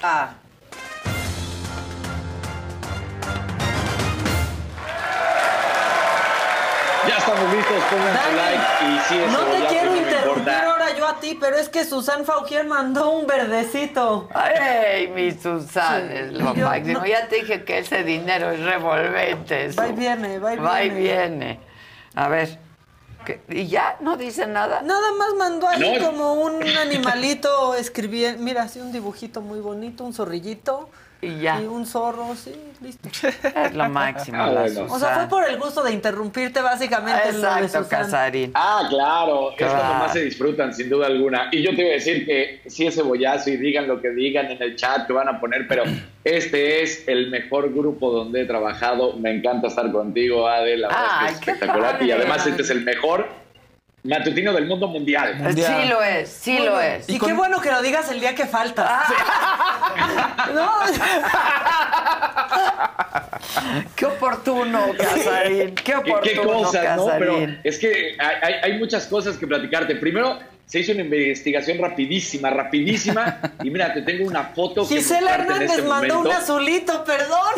Ah, 0.00 0.32
Ya 7.08 7.16
estamos 7.16 7.54
listos, 7.54 7.82
pongan 7.90 8.16
su 8.18 8.36
Dani, 8.36 8.36
like 8.36 8.64
y 8.84 8.98
sí, 9.08 9.18
ese 9.18 9.32
no 9.32 9.38
te 9.38 9.66
quiero 9.66 9.86
no 9.86 9.92
me 9.92 9.98
interrumpir 9.98 10.28
importa. 10.42 10.70
ahora 10.70 10.96
yo 10.96 11.06
a 11.08 11.20
ti, 11.20 11.38
pero 11.40 11.56
es 11.56 11.68
que 11.68 11.84
Susan 11.84 12.24
Fauquier 12.24 12.66
mandó 12.66 13.10
un 13.10 13.26
verdecito. 13.26 14.28
Ay, 14.34 15.08
mi 15.08 15.30
Susana, 15.32 16.06
Sí. 16.10 16.16
es 16.18 16.32
lo 16.32 16.54
Yo 16.54 16.66
máximo. 16.66 16.98
no- 17.00 17.06
Ya 17.06 17.26
te 17.28 17.36
dije 17.36 17.64
que 17.64 17.78
ese 17.78 18.02
dinero 18.04 18.50
es 18.50 18.60
revolvente. 18.60 19.66
eso. 19.66 19.80
Va 19.80 19.88
y 19.88 19.92
viene, 19.92 20.38
va 20.38 20.54
y 20.54 20.56
Va 20.58 20.82
y 20.82 20.90
viene. 20.90 21.00
viene. 21.28 21.60
A 22.14 22.28
ver. 22.28 22.58
¿Y 23.48 23.66
ya 23.68 23.96
no 24.00 24.16
dice 24.16 24.46
nada? 24.46 24.82
Nada 24.82 25.12
más 25.12 25.34
mandó 25.38 25.68
ahí 25.68 25.98
No. 25.98 26.06
como 26.06 26.34
un 26.34 26.62
animalito 26.62 27.74
escribiendo, 27.74 28.42
mira, 28.42 28.62
así 28.62 28.80
un 28.80 28.92
dibujito 28.92 29.40
muy 29.40 29.60
bonito, 29.60 30.04
un 30.04 30.12
zorrillito 30.14 30.88
Y 31.20 31.40
ya. 31.40 31.60
y 31.60 31.66
un 31.66 31.84
zorro, 31.84 32.34
sí, 32.36 32.54
listo. 32.80 33.08
Es 33.56 33.74
lo 33.74 33.88
máximo, 33.88 34.38
Ah, 34.40 34.50
bueno. 34.52 34.86
O 34.88 34.98
sea, 34.98 35.16
fue 35.16 35.28
por 35.28 35.48
el 35.48 35.58
gusto 35.58 35.82
de 35.82 35.92
interrumpirte 35.92 36.60
básicamente 36.60 37.32
lo 37.32 37.56
Exacto. 37.56 37.88
Casarín. 37.88 38.52
Ah, 38.54 38.86
claro, 38.88 39.50
es 39.50 39.56
cuando 39.56 39.94
más 39.94 40.12
se 40.12 40.20
disfrutan, 40.24 40.72
sin 40.72 40.88
duda 40.88 41.06
alguna. 41.06 41.48
Y 41.50 41.62
yo 41.62 41.74
te 41.74 41.82
iba 41.82 41.90
a 41.90 41.94
decir 41.94 42.24
que 42.24 42.62
sí 42.66 42.86
ese 42.86 43.02
bollazo 43.02 43.50
y 43.50 43.56
digan 43.56 43.88
lo 43.88 44.00
que 44.00 44.10
digan 44.10 44.46
en 44.50 44.62
el 44.62 44.76
chat 44.76 45.06
que 45.08 45.12
van 45.12 45.28
a 45.28 45.40
poner, 45.40 45.66
pero 45.66 45.82
este 46.22 46.82
es 46.82 47.08
el 47.08 47.30
mejor 47.30 47.72
grupo 47.74 48.12
donde 48.12 48.42
he 48.42 48.46
trabajado. 48.46 49.14
Me 49.14 49.32
encanta 49.32 49.66
estar 49.66 49.90
contigo, 49.90 50.46
Ade, 50.48 50.76
la 50.76 50.88
verdad 50.88 51.04
Ay, 51.10 51.32
es 51.32 51.38
que 51.40 51.50
es 51.50 51.56
espectacular. 51.56 52.02
Y 52.02 52.12
además 52.12 52.46
este 52.46 52.62
es 52.62 52.70
el 52.70 52.82
mejor 52.82 53.26
matutino 54.04 54.52
del 54.52 54.66
mundo 54.66 54.88
mundial. 54.88 55.36
Mundial. 55.36 55.82
Sí 55.82 55.88
lo 55.88 56.02
es, 56.02 56.28
sí 56.28 56.58
lo 56.58 56.80
es. 56.80 57.08
Y, 57.08 57.18
qué 57.18 57.32
bueno 57.32 57.60
que 57.60 57.70
lo 57.70 57.82
digas 57.82 58.10
el 58.10 58.20
día 58.20 58.34
que 58.34 58.46
falta. 58.46 59.02
no, 60.54 60.68
Qué 63.96 64.06
oportuno, 64.06 64.92
Casarín. 64.96 65.74
Qué 65.74 65.82
¿Qué, 65.82 65.94
oportuno, 65.94 66.20
qué 66.22 66.36
cosas, 66.36 66.96
¿no? 66.96 67.06
Pero 67.18 67.46
es 67.64 67.78
que 67.78 68.16
hay, 68.62 68.78
muchas 68.78 69.06
cosas 69.06 69.36
que 69.36 69.46
platicarte. 69.46 69.96
Primero, 69.96 70.38
se 70.66 70.80
hizo 70.80 70.92
una 70.92 71.02
investigación 71.02 71.78
rapidísima, 71.78 72.50
rapidísima. 72.50 73.40
y 73.62 73.70
mira, 73.70 73.92
te 73.92 74.02
tengo 74.02 74.26
una 74.26 74.44
foto 74.44 74.86
que 74.86 74.96
Gisela 74.96 75.34
en 75.34 75.40
Hernández 75.42 75.70
este 75.70 75.82
mandó 75.82 76.20
un 76.20 76.30
azulito, 76.30 77.04
perdón. 77.04 77.54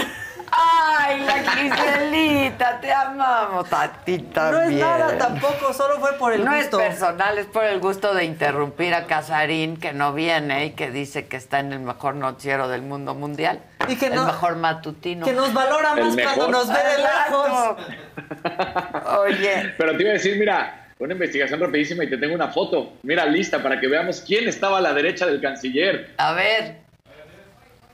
Ay, 0.53 1.21
la 1.25 1.35
Giselita, 1.53 2.81
te 2.81 2.93
amamos 2.93 3.73
a 3.73 3.89
ti 4.05 4.19
No 4.19 4.25
es 4.29 4.33
también. 4.35 4.81
nada 4.81 5.17
tampoco, 5.19 5.73
solo 5.73 5.99
fue 6.01 6.13
por 6.15 6.33
el 6.33 6.45
no 6.45 6.55
gusto. 6.57 6.81
es 6.81 6.89
personal, 6.89 7.39
es 7.39 7.47
por 7.47 7.65
el 7.65 7.79
gusto 7.81 8.15
de 8.15 8.25
interrumpir 8.25 8.95
a 8.95 9.07
Casarín, 9.07 9.77
que 9.77 9.93
no 9.93 10.13
viene 10.13 10.67
y 10.67 10.71
que 10.73 10.91
dice 10.91 11.27
que 11.27 11.37
está 11.37 11.61
en 11.61 11.73
el 11.73 11.81
mejor 11.81 12.17
noticiero 12.17 12.69
del 12.69 12.83
mundo 12.83 13.15
mundial. 13.15 13.61
Y 13.89 13.97
que 13.97 14.07
el 14.07 14.15
no- 14.15 14.27
mejor 14.27 14.57
matutino. 14.57 15.25
Que 15.25 15.33
nos 15.33 15.53
valora 15.53 15.95
más 15.95 16.17
cuando 16.17 16.49
nos 16.49 16.69
ve 16.69 16.79
de 16.79 16.99
lejos. 16.99 17.77
Oye, 19.21 19.75
Pero 19.79 19.97
te 19.97 20.03
iba 20.03 20.11
a 20.11 20.15
decir, 20.15 20.37
mira, 20.39 20.89
una 20.99 21.13
investigación 21.15 21.61
rapidísima 21.61 22.05
y 22.05 22.11
te 22.11 22.19
tengo 22.19 22.35
una 22.35 22.49
foto. 22.49 22.95
Mira, 23.03 23.25
lista 23.27 23.63
para 23.63 23.81
que 23.81 23.87
veamos 23.89 24.21
quién 24.27 24.49
estaba 24.49 24.79
a 24.79 24.81
la 24.81 24.93
derecha 24.93 25.27
del 25.27 25.41
canciller. 25.41 26.11
a 26.19 26.33
ver. 26.33 26.90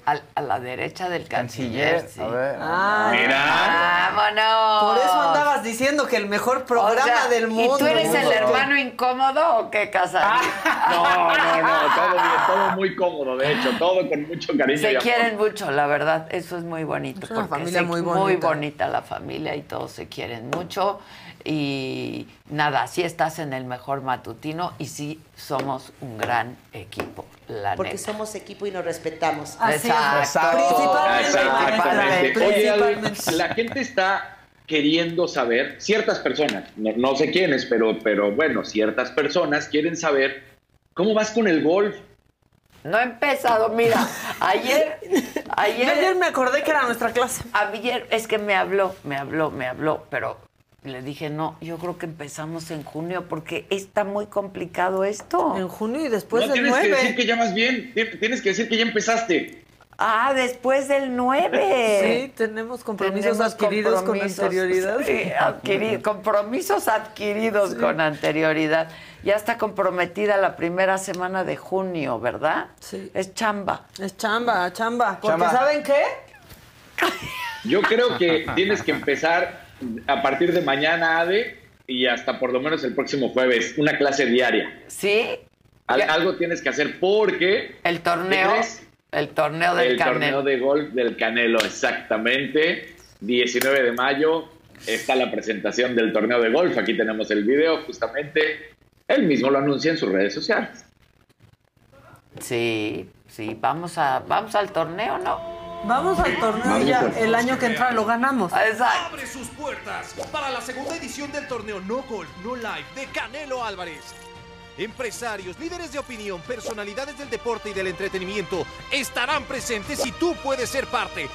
Al- 0.06 0.22
A, 0.36 0.40
la 0.40 0.60
derecha 0.60 1.08
del 1.08 1.26
canciller, 1.28 2.08
sí. 2.08 2.20
A 2.20 2.26
ver. 2.28 2.56
Ah, 2.60 3.08
Mira. 3.12 4.12
¡Vámonos! 4.14 4.84
por 4.84 4.98
eso 5.04 5.20
andabas 5.20 5.62
diciendo 5.64 6.06
que 6.06 6.16
el 6.16 6.26
mejor 6.26 6.58
O 6.58 6.64
programa 6.64 7.02
sea, 7.04 7.28
del 7.28 7.48
mundo. 7.48 7.74
¿Y 7.76 7.78
tú 7.78 7.86
eres 7.86 8.14
el 8.14 8.24
¿no? 8.24 8.30
hermano 8.32 8.76
incómodo 8.78 9.56
o 9.58 9.70
qué, 9.70 9.90
Casarín? 9.90 10.48
No, 10.90 11.02
no, 11.02 11.62
no, 11.62 11.94
todo 11.94 12.12
bien, 12.12 12.46
todo 12.46 12.70
muy 12.76 12.96
cómodo, 12.96 13.36
de 13.36 13.52
hecho, 13.52 13.70
todo 13.78 14.08
con 14.08 14.28
mucho 14.28 14.52
cariño. 14.56 14.78
y 14.78 14.82
Se 14.82 14.88
amor. 14.90 15.02
quieren 15.02 15.36
mucho, 15.36 15.70
la 15.72 15.86
verdad. 15.86 16.26
Eso 16.30 16.56
es 16.56 16.62
muy 16.64 16.84
bonito. 16.84 17.24
Es 17.26 17.30
una 17.32 17.46
familia 17.48 17.82
muy 17.82 18.00
Muy 18.02 18.14
bonita. 18.14 18.46
bonita 18.46 18.88
la 18.88 19.02
familia 19.02 19.56
y 19.56 19.62
todos 19.62 19.90
se 19.92 20.06
quieren 20.08 20.50
mucho. 20.50 21.00
Y 21.44 22.26
nada, 22.48 22.86
sí 22.86 23.02
estás 23.02 23.38
en 23.38 23.52
el 23.52 23.64
mejor 23.64 24.02
matutino 24.02 24.72
y 24.78 24.86
sí 24.86 25.20
somos 25.36 25.92
un 26.00 26.18
gran 26.18 26.56
equipo, 26.72 27.24
la 27.48 27.74
Porque 27.76 27.92
neta. 27.92 28.04
somos 28.04 28.34
equipo 28.34 28.66
y 28.66 28.70
nos 28.70 28.84
respetamos. 28.84 29.56
Así 29.60 29.88
Exacto. 29.88 30.66
Principalmente. 30.66 32.28
Exactamente. 32.28 32.46
Oye, 32.46 33.32
la 33.36 33.54
gente 33.54 33.80
está 33.80 34.38
queriendo 34.66 35.28
saber, 35.28 35.76
ciertas 35.80 36.18
personas, 36.18 36.64
no, 36.76 36.92
no 36.96 37.14
sé 37.14 37.30
quiénes, 37.30 37.66
pero, 37.66 37.98
pero 38.02 38.32
bueno, 38.32 38.64
ciertas 38.64 39.10
personas 39.12 39.68
quieren 39.68 39.96
saber 39.96 40.42
cómo 40.92 41.14
vas 41.14 41.30
con 41.30 41.46
el 41.46 41.62
golf. 41.62 41.94
No 42.82 42.98
he 42.98 43.02
empezado, 43.02 43.68
mira, 43.70 44.06
ayer, 44.40 44.98
Yo 45.34 45.40
ayer 45.56 45.88
ayer, 45.90 46.14
me 46.16 46.26
acordé 46.26 46.62
que 46.62 46.70
era 46.70 46.82
nuestra 46.82 47.10
clase. 47.12 47.44
ayer, 47.52 48.06
es 48.10 48.26
que 48.26 48.38
me 48.38 48.54
habló, 48.54 48.94
me 49.04 49.16
habló, 49.16 49.50
me 49.50 49.66
habló, 49.66 50.06
pero 50.10 50.36
Le 50.86 51.02
dije, 51.02 51.30
no, 51.30 51.56
yo 51.60 51.78
creo 51.78 51.98
que 51.98 52.06
empezamos 52.06 52.70
en 52.70 52.82
junio 52.84 53.26
porque 53.28 53.66
está 53.70 54.04
muy 54.04 54.26
complicado 54.26 55.04
esto. 55.04 55.54
En 55.56 55.68
junio 55.68 56.04
y 56.04 56.08
después 56.08 56.46
no, 56.46 56.52
del 56.54 56.62
tienes 56.62 56.70
9. 56.72 56.88
que 56.88 56.94
decir 57.02 57.16
que 57.16 57.26
ya 57.26 57.36
vas 57.36 57.54
bien. 57.54 57.92
Tienes 58.20 58.40
que 58.42 58.50
decir 58.50 58.68
que 58.68 58.76
ya 58.76 58.82
empezaste. 58.82 59.64
Ah, 59.98 60.32
después 60.34 60.88
del 60.88 61.16
9. 61.16 62.26
Sí, 62.26 62.32
tenemos 62.36 62.84
compromisos 62.84 63.32
Tenemos 63.38 63.54
adquiridos 63.54 63.94
compromisos, 64.02 64.36
con 64.38 64.44
anterioridad. 64.46 64.98
sí, 65.06 65.30
adquiri- 65.38 66.02
compromisos 66.02 66.86
adquiridos 66.88 67.74
con 67.74 68.00
anterioridad. 68.00 68.88
Ya 69.24 69.34
está 69.36 69.56
comprometida 69.58 70.36
la 70.36 70.54
primera 70.54 70.98
semana 70.98 71.44
de 71.44 71.56
junio, 71.56 72.20
¿verdad? 72.20 72.66
Sí. 72.78 73.10
Es 73.14 73.32
chamba. 73.34 73.86
Es 73.98 74.16
chamba, 74.18 74.70
chamba. 74.72 75.18
Porque 75.20 75.28
Chamba. 75.28 75.50
¿saben 75.50 75.82
qué? 75.82 76.02
Yo 77.64 77.82
creo 77.82 78.16
que 78.18 78.46
tienes 78.54 78.82
que 78.82 78.92
empezar 78.92 79.65
a 80.06 80.22
partir 80.22 80.52
de 80.52 80.60
mañana, 80.62 81.20
Ade, 81.20 81.58
y 81.86 82.06
hasta 82.06 82.38
por 82.38 82.52
lo 82.52 82.60
menos 82.60 82.82
el 82.84 82.94
próximo 82.94 83.28
jueves, 83.30 83.74
una 83.76 83.96
clase 83.98 84.26
diaria. 84.26 84.82
¿Sí? 84.88 85.26
Al- 85.86 86.02
algo 86.02 86.36
tienes 86.36 86.60
que 86.62 86.68
hacer 86.68 86.98
porque... 86.98 87.76
El 87.84 88.00
torneo. 88.00 88.54
El 89.12 89.28
torneo 89.28 89.74
del 89.74 89.92
el 89.92 89.96
Canelo. 89.98 90.12
torneo 90.14 90.42
de 90.42 90.58
golf 90.58 90.88
del 90.92 91.16
Canelo, 91.16 91.58
exactamente. 91.60 92.94
19 93.20 93.82
de 93.82 93.92
mayo 93.92 94.48
está 94.86 95.14
la 95.14 95.30
presentación 95.30 95.94
del 95.94 96.12
torneo 96.12 96.40
de 96.40 96.50
golf. 96.50 96.76
Aquí 96.76 96.96
tenemos 96.96 97.30
el 97.30 97.44
video, 97.44 97.82
justamente. 97.84 98.72
Él 99.08 99.22
mismo 99.22 99.48
lo 99.50 99.58
anuncia 99.58 99.92
en 99.92 99.96
sus 99.96 100.10
redes 100.10 100.34
sociales. 100.34 100.84
Sí, 102.40 103.08
sí, 103.28 103.56
vamos 103.58 103.96
a 103.96 104.18
vamos 104.26 104.54
al 104.54 104.70
torneo, 104.72 105.18
¿no? 105.18 105.55
Vamos 105.84 106.18
al 106.18 106.36
torneo 106.40 106.78
ya 106.80 107.12
el 107.16 107.34
año 107.34 107.58
que 107.58 107.66
entra 107.66 107.92
lo 107.92 108.04
ganamos. 108.04 108.52
Exacto. 108.52 109.06
Abre 109.10 109.26
sus 109.26 109.46
puertas 109.48 110.14
para 110.32 110.50
la 110.50 110.60
segunda 110.60 110.96
edición 110.96 111.30
del 111.30 111.46
torneo 111.46 111.80
No 111.80 112.02
Golf 112.02 112.28
No 112.44 112.56
Life 112.56 112.86
de 112.94 113.06
Canelo 113.06 113.62
Álvarez. 113.64 114.02
Empresarios, 114.78 115.58
líderes 115.58 115.92
de 115.92 115.98
opinión, 115.98 116.40
personalidades 116.42 117.16
del 117.18 117.30
deporte 117.30 117.70
y 117.70 117.72
del 117.72 117.86
entretenimiento 117.86 118.66
estarán 118.92 119.44
presentes 119.44 120.04
y 120.04 120.12
tú 120.12 120.34
puedes 120.42 120.68
ser 120.68 120.86
parte. 120.86 121.28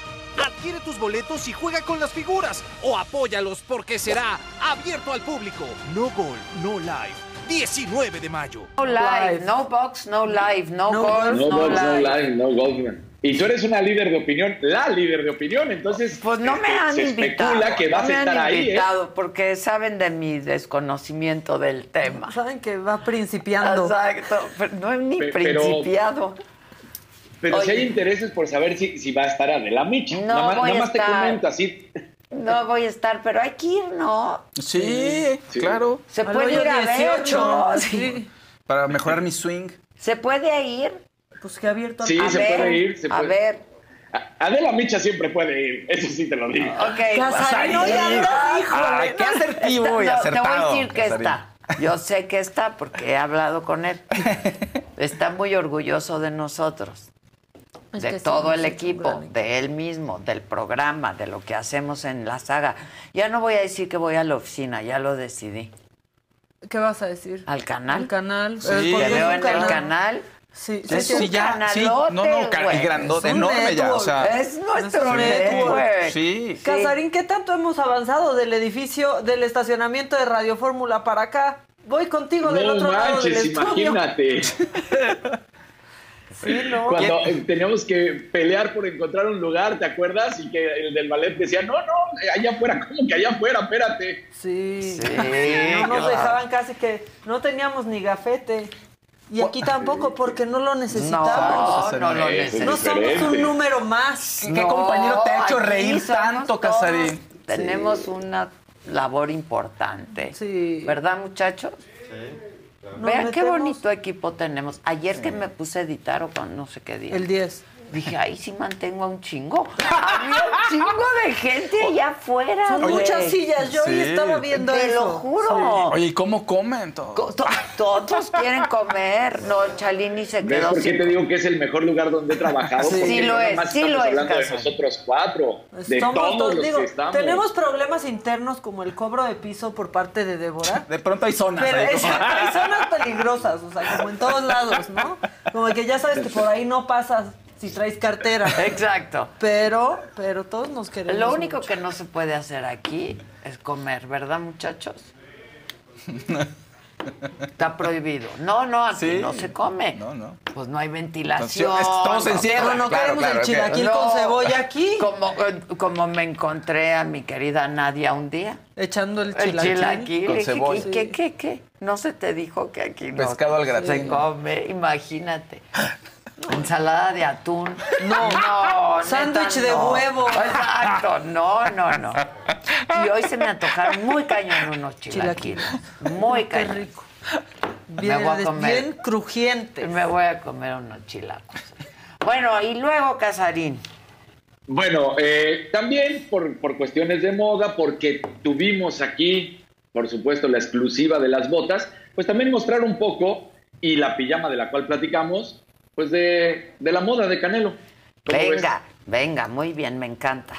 Adquiere 0.44 0.80
tus 0.80 0.98
boletos 0.98 1.48
y 1.48 1.52
juega 1.52 1.80
con 1.80 1.98
las 1.98 2.10
figuras 2.12 2.62
o 2.82 2.96
apóyalos 2.96 3.62
porque 3.66 3.98
será 3.98 4.38
abierto 4.62 5.12
al 5.12 5.22
público. 5.22 5.64
No 5.94 6.02
Golf 6.10 6.38
No 6.62 6.78
Life, 6.78 7.16
19 7.48 8.20
de 8.20 8.28
mayo. 8.28 8.62
No 8.76 8.86
live, 8.86 9.40
no 9.44 9.64
box, 9.64 10.06
no 10.06 10.26
live, 10.26 10.66
no, 10.70 10.90
golf, 10.92 11.24
No, 11.36 11.48
no, 11.48 11.56
golf, 11.56 11.74
no 11.80 11.96
live. 11.98 12.22
live, 12.22 12.36
no 12.36 12.48
golf. 12.50 12.94
Y 13.24 13.38
tú 13.38 13.44
eres 13.44 13.62
una 13.62 13.80
líder 13.80 14.10
de 14.10 14.16
opinión, 14.16 14.56
la 14.62 14.88
líder 14.88 15.22
de 15.22 15.30
opinión, 15.30 15.70
entonces 15.70 16.18
Pues 16.20 16.40
no 16.40 16.56
me 16.56 16.66
han 16.68 16.92
se 16.94 17.02
invitado. 17.10 17.52
especula 17.52 17.76
que 17.76 17.88
vas 17.88 18.02
no 18.02 18.08
me 18.08 18.14
a 18.14 18.20
han 18.22 18.28
estar 18.28 18.44
ahí. 18.46 18.70
¿eh? 18.70 18.80
porque 19.14 19.54
saben 19.54 19.98
de 19.98 20.10
mi 20.10 20.40
desconocimiento 20.40 21.58
del 21.58 21.86
tema. 21.86 22.32
Saben 22.32 22.58
que 22.58 22.76
va 22.78 23.04
principiando. 23.04 23.84
Exacto, 23.86 24.48
pero 24.58 24.74
no 24.80 24.92
es 24.92 24.98
ni 25.00 25.18
pero- 25.18 25.32
principiado. 25.32 26.34
Pero 27.40 27.60
si 27.62 27.70
hay 27.72 27.82
intereses 27.82 28.30
por 28.30 28.46
saber 28.46 28.76
si, 28.78 28.98
si 28.98 29.10
va 29.12 29.22
a 29.22 29.26
estar 29.26 29.50
Adela 29.50 29.84
Micha. 29.84 30.16
No 30.20 30.26
nada 30.26 30.42
más, 30.46 30.56
voy 30.56 30.70
nada 30.70 30.80
a 30.80 30.84
más 30.84 30.92
te 30.92 30.98
comento 31.00 31.46
así. 31.48 31.90
No 32.30 32.66
voy 32.66 32.84
a 32.84 32.88
estar, 32.88 33.20
pero 33.22 33.40
hay 33.42 33.50
que 33.50 33.66
ir, 33.66 33.84
¿no? 33.98 34.40
Sí, 34.58 35.38
Sí. 35.50 35.60
claro. 35.60 36.00
Se 36.08 36.24
puede 36.24 36.52
ir 36.54 36.68
a 36.68 36.76
ver, 36.78 36.96
18, 36.96 37.38
¿no? 37.38 37.78
sí. 37.78 38.28
Para 38.66 38.88
mejorar 38.88 39.20
mi 39.20 39.30
swing. 39.30 39.68
Se 39.98 40.16
puede 40.16 40.62
ir. 40.62 40.92
Pues 41.42 41.58
que 41.58 41.66
abierto. 41.68 42.06
Sí, 42.06 42.18
a 42.18 42.30
se 42.30 42.38
ver, 42.38 42.56
puede 42.56 42.76
ir. 42.76 42.98
Se 42.98 43.06
a 43.08 43.16
puede. 43.18 43.28
ver. 43.28 43.58
Adela 44.38 44.72
Micha 44.72 45.00
siempre 45.00 45.30
puede 45.30 45.60
ir, 45.60 45.86
eso 45.88 46.06
sí 46.08 46.28
te 46.28 46.36
lo 46.36 46.48
digo. 46.48 46.70
Ok, 46.72 47.00
híjole. 47.16 47.66
Ay, 48.70 49.14
qué 49.16 49.24
asertivo 49.24 49.60
Está- 49.60 49.68
y 49.70 49.76
no, 49.78 49.84
Te 49.84 49.90
voy 49.90 50.06
a 50.06 50.14
acertado, 50.16 50.72
decir 50.74 50.88
que 50.88 51.02
Casarín. 51.02 51.26
está. 51.26 51.46
Yo 51.80 51.98
sé 51.98 52.26
que 52.26 52.38
está 52.38 52.76
porque 52.76 53.10
he 53.12 53.16
hablado 53.16 53.62
con 53.62 53.84
él. 53.84 54.00
Está 54.98 55.30
muy 55.30 55.54
orgulloso 55.54 56.20
de 56.20 56.30
nosotros. 56.30 57.10
Es 57.92 58.02
de 58.02 58.18
sí, 58.18 58.24
todo 58.24 58.52
el 58.52 58.60
sí, 58.60 58.66
equipo, 58.66 59.22
de 59.32 59.58
él 59.58 59.68
mismo, 59.70 60.18
del 60.20 60.42
programa, 60.42 61.14
de 61.14 61.26
lo 61.26 61.40
que 61.40 61.54
hacemos 61.54 62.04
en 62.04 62.24
la 62.24 62.38
saga. 62.38 62.76
Ya 63.14 63.28
no 63.28 63.40
voy 63.40 63.54
a 63.54 63.60
decir 63.60 63.88
que 63.88 63.96
voy 63.96 64.14
a 64.16 64.24
la 64.24 64.36
oficina, 64.36 64.82
ya 64.82 64.98
lo 64.98 65.16
decidí. 65.16 65.70
¿Qué 66.68 66.78
vas 66.78 67.02
a 67.02 67.06
decir? 67.06 67.42
¿Al 67.46 67.64
canal? 67.64 68.02
Al 68.02 68.06
canal. 68.08 68.62
Sí. 68.62 68.94
Eh, 68.94 68.96
Te 68.98 69.08
veo 69.14 69.30
en 69.32 69.44
el 69.46 69.66
canal. 69.66 70.22
Sí, 70.52 70.82
Sí, 70.86 71.00
sí, 71.00 71.14
sí, 71.16 71.28
ya, 71.28 71.68
sí. 71.72 71.80
No, 71.80 72.10
no, 72.10 72.24
y 72.24 72.78
grandote, 72.78 73.30
enorme 73.30 73.74
ya, 73.74 73.94
o 73.94 73.98
network. 73.98 74.04
sea. 74.04 74.40
Es 74.40 74.58
nuestro 74.58 75.14
network. 75.14 76.10
Sí. 76.10 76.60
Casarín, 76.62 77.10
¿qué 77.10 77.22
tanto 77.22 77.52
hemos 77.54 77.78
avanzado 77.78 78.34
del 78.34 78.52
edificio, 78.52 79.22
del 79.22 79.42
estacionamiento 79.42 80.16
de 80.16 80.24
Radio 80.26 80.56
Fórmula 80.56 81.04
para 81.04 81.22
acá? 81.22 81.60
Voy 81.86 82.06
contigo 82.06 82.52
del 82.52 82.70
otro 82.70 82.92
lado 82.92 83.22
del 83.22 83.32
manches, 83.32 83.44
estudio. 83.46 83.90
imagínate. 83.90 84.40
Sí, 86.42 86.60
¿no? 86.70 86.88
Cuando 86.88 87.20
eh, 87.26 87.44
teníamos 87.46 87.84
que 87.84 88.28
pelear 88.32 88.74
por 88.74 88.86
encontrar 88.86 89.26
un 89.26 89.40
lugar, 89.40 89.78
¿te 89.78 89.84
acuerdas? 89.84 90.40
Y 90.40 90.50
que 90.50 90.88
el 90.88 90.94
del 90.94 91.08
ballet 91.08 91.36
decía, 91.36 91.62
no, 91.62 91.74
no, 91.74 91.92
allá 92.34 92.52
afuera, 92.52 92.80
¿cómo 92.88 93.06
que 93.06 93.14
allá 93.14 93.30
afuera? 93.30 93.60
Espérate. 93.60 94.26
Sí. 94.32 94.98
Sí, 95.00 95.06
No 95.86 95.86
nos 95.86 96.08
dejaban 96.08 96.48
casi 96.48 96.74
que 96.74 97.04
no 97.26 97.40
teníamos 97.40 97.86
ni 97.86 98.02
gafete. 98.02 98.68
Y 99.32 99.40
aquí 99.40 99.62
tampoco 99.62 100.14
porque 100.14 100.44
no 100.44 100.58
lo 100.60 100.74
necesitamos. 100.74 101.92
No, 101.92 101.98
no 101.98 102.14
lo 102.14 102.28
necesito. 102.28 102.64
No 102.66 102.76
somos 102.76 103.22
un 103.22 103.40
número 103.40 103.80
más. 103.80 104.42
¿Qué 104.42 104.62
compañero 104.62 105.22
te 105.24 105.30
ha 105.30 105.44
hecho 105.44 105.58
reír 105.58 106.06
tanto, 106.06 106.60
Casarín? 106.60 107.18
Tenemos 107.46 108.08
una 108.08 108.50
labor 108.90 109.30
importante. 109.30 110.34
Sí. 110.34 110.84
¿Verdad, 110.86 111.18
muchachos? 111.18 111.72
Nos 112.82 113.00
Vean 113.00 113.30
qué 113.30 113.42
bonito 113.42 113.90
equipo 113.90 114.32
tenemos. 114.32 114.80
Ayer 114.84 115.22
que 115.22 115.32
me 115.32 115.48
puse 115.48 115.78
a 115.78 115.82
editar 115.82 116.22
o 116.22 116.28
con 116.28 116.54
no 116.56 116.66
sé 116.66 116.80
qué 116.80 116.98
día. 116.98 117.16
El 117.16 117.26
10. 117.26 117.64
Dije, 117.92 118.16
ahí 118.16 118.36
sí 118.36 118.52
mantengo 118.58 119.04
a 119.04 119.06
un 119.08 119.20
chingo. 119.20 119.68
Había 119.78 120.30
un 120.30 120.68
chingo 120.70 121.04
de 121.26 121.32
gente 121.34 121.82
allá 121.84 122.08
afuera. 122.08 122.68
Son 122.68 122.82
güey. 122.82 122.94
muchas 122.94 123.24
sillas. 123.24 123.70
Yo 123.70 123.82
hoy 123.86 123.92
Sí. 123.94 124.00
estaba 124.00 124.38
viendo 124.38 124.72
Te 124.72 124.86
eso. 124.86 125.04
lo 125.04 125.10
juro. 125.18 125.54
Oye, 125.90 126.06
¿y 126.06 126.12
cómo 126.14 126.46
comen 126.46 126.94
todos? 126.94 127.14
Co- 127.14 127.32
to- 127.34 127.44
Todos 127.76 128.30
quieren 128.30 128.64
comer. 128.64 129.42
No, 129.42 129.56
Chalini 129.76 130.24
se 130.24 130.42
¿Ves 130.42 130.58
quedó 130.60 130.70
por 130.70 130.82
qué 130.82 130.92
te 130.94 131.04
digo 131.06 131.26
que 131.28 131.34
es 131.34 131.44
el 131.44 131.58
mejor 131.58 131.82
lugar 131.84 132.10
donde 132.10 132.34
he 132.34 132.36
trabajado? 132.36 132.88
Sí. 132.88 133.20
Lo 133.22 133.34
no 133.34 133.40
es, 133.40 133.70
sí 133.70 133.82
lo 133.88 133.98
es, 134.04 134.08
hablando 134.18 134.36
de 134.36 134.50
nosotros 134.50 135.02
cuatro, 135.04 135.60
de 135.72 135.96
Estamos 135.96 136.14
todos 136.14 136.38
todos- 136.38 136.54
los 136.54 136.64
digo, 136.64 136.78
que 136.78 136.84
estamos. 136.84 137.12
tenemos 137.16 137.52
problemas 137.52 138.04
internos 138.04 138.60
como 138.60 138.82
el 138.82 138.94
cobro 138.94 139.24
de 139.24 139.34
piso 139.34 139.74
por 139.74 139.90
parte 139.90 140.24
de 140.24 140.36
Débora. 140.38 140.84
De 140.88 140.98
pronto 140.98 141.26
hay 141.26 141.32
zonas. 141.32 141.64
Pero 141.64 141.78
como- 142.00 142.14
hay 142.14 142.52
zonas 142.52 142.86
peligrosas, 142.86 143.62
o 143.62 143.70
sea, 143.72 143.96
como 143.98 144.08
en 144.10 144.18
todos 144.18 144.42
lados, 144.44 144.88
¿no? 144.90 145.18
Como 145.52 145.66
que 145.74 145.84
ya 145.84 145.98
sabes 145.98 146.20
que 146.20 146.30
por 146.30 146.46
ahí 146.48 146.64
no 146.64 146.86
pasas 146.86 147.26
si 147.68 147.70
traes 147.74 147.96
cartera. 147.98 148.46
Exacto. 148.66 149.28
Pero, 149.38 150.00
pero 150.16 150.44
todos 150.44 150.68
nos 150.68 150.90
queremos. 150.90 151.20
Lo 151.20 151.32
único 151.32 151.58
mucho. 151.58 151.68
que 151.68 151.76
no 151.76 151.92
se 151.92 152.04
puede 152.04 152.34
hacer 152.34 152.64
aquí 152.64 153.16
es 153.44 153.56
comer, 153.58 154.06
¿verdad, 154.08 154.40
muchachos? 154.40 154.96
Está 157.40 157.76
prohibido. 157.76 158.28
No, 158.40 158.64
no, 158.66 158.84
aquí 158.84 158.96
Sí. 159.10 159.18
no 159.20 159.32
se 159.32 159.52
come. 159.52 159.94
No, 159.94 160.14
no. 160.14 160.36
Pues 160.54 160.68
no 160.68 160.78
hay 160.78 160.86
ventilación. 160.88 161.72
Estamos 161.80 162.26
en 162.28 162.38
cierre. 162.38 162.64
No, 162.66 162.74
no 162.74 162.88
Claro, 162.88 163.02
queremos 163.04 163.24
claro, 163.24 163.40
el 163.40 163.46
chilaquil 163.46 163.90
con 163.90 164.10
cebolla 164.12 164.58
aquí. 164.60 164.98
Como, 165.00 165.34
como 165.76 166.06
me 166.06 166.22
encontré 166.22 166.94
a 166.94 167.02
mi 167.04 167.22
querida 167.22 167.66
Nadia 167.68 168.12
un 168.12 168.30
día. 168.30 168.58
Echando 168.76 169.22
el 169.22 169.30
El 169.30 169.34
chilaquil. 169.36 169.74
chilaquil. 169.74 170.26
Con 170.26 170.40
cebolla. 170.42 170.82
¿qué, 170.84 170.90
qué, 170.90 171.10
qué, 171.10 171.34
qué? 171.34 171.62
No 171.80 171.96
se 171.96 172.12
te 172.12 172.34
dijo 172.34 172.70
que 172.70 172.82
aquí 172.82 173.10
no 173.10 173.16
Pescado 173.16 173.56
al 173.56 173.66
gratín. 173.66 173.86
se 174.02 174.06
come, 174.08 174.66
imagínate. 174.68 175.60
Ensalada 176.50 177.12
de 177.12 177.24
atún. 177.24 177.74
No. 178.06 178.28
no. 178.98 179.02
Sándwich 179.04 179.54
de 179.54 179.70
no. 179.70 179.90
huevo. 179.92 180.28
Exacto, 180.28 181.18
no, 181.20 181.70
no, 181.70 181.98
no. 181.98 182.12
Y 183.04 183.08
hoy 183.08 183.22
se 183.22 183.36
me 183.36 183.46
antojaron 183.46 184.04
muy 184.04 184.24
cañón 184.24 184.78
unos 184.78 184.98
chilaquiles. 185.00 185.64
Muy 186.10 186.44
Qué 186.44 186.48
cañón. 186.48 186.76
rico. 186.76 187.04
Me 187.88 188.02
Bien, 188.02 188.22
voy 188.24 188.42
a 188.42 188.44
comer. 188.44 188.82
bien 188.82 188.96
crujiente. 189.02 189.86
Me 189.86 190.04
voy 190.06 190.24
a 190.24 190.40
comer 190.40 190.74
unos 190.74 191.06
chilacos. 191.06 191.60
Bueno, 192.24 192.60
y 192.60 192.74
luego, 192.74 193.16
Casarín. 193.18 193.78
Bueno, 194.66 195.14
eh, 195.18 195.68
también 195.72 196.26
por, 196.30 196.58
por 196.58 196.76
cuestiones 196.78 197.22
de 197.22 197.32
moda, 197.32 197.74
porque 197.76 198.22
tuvimos 198.42 199.00
aquí, 199.00 199.64
por 199.92 200.08
supuesto, 200.08 200.48
la 200.48 200.58
exclusiva 200.58 201.18
de 201.18 201.28
las 201.28 201.50
botas, 201.50 201.88
pues 202.14 202.26
también 202.26 202.50
mostrar 202.50 202.82
un 202.82 202.98
poco, 202.98 203.50
y 203.80 203.96
la 203.96 204.16
pijama 204.16 204.48
de 204.48 204.56
la 204.56 204.70
cual 204.70 204.86
platicamos, 204.86 205.62
pues 205.94 206.10
de, 206.10 206.72
de 206.78 206.92
la 206.92 207.00
moda 207.00 207.28
de 207.28 207.38
Canelo. 207.40 207.74
Venga, 208.24 208.82
venga, 209.06 209.48
muy 209.48 209.72
bien, 209.72 209.98
me 209.98 210.06
encanta. 210.06 210.54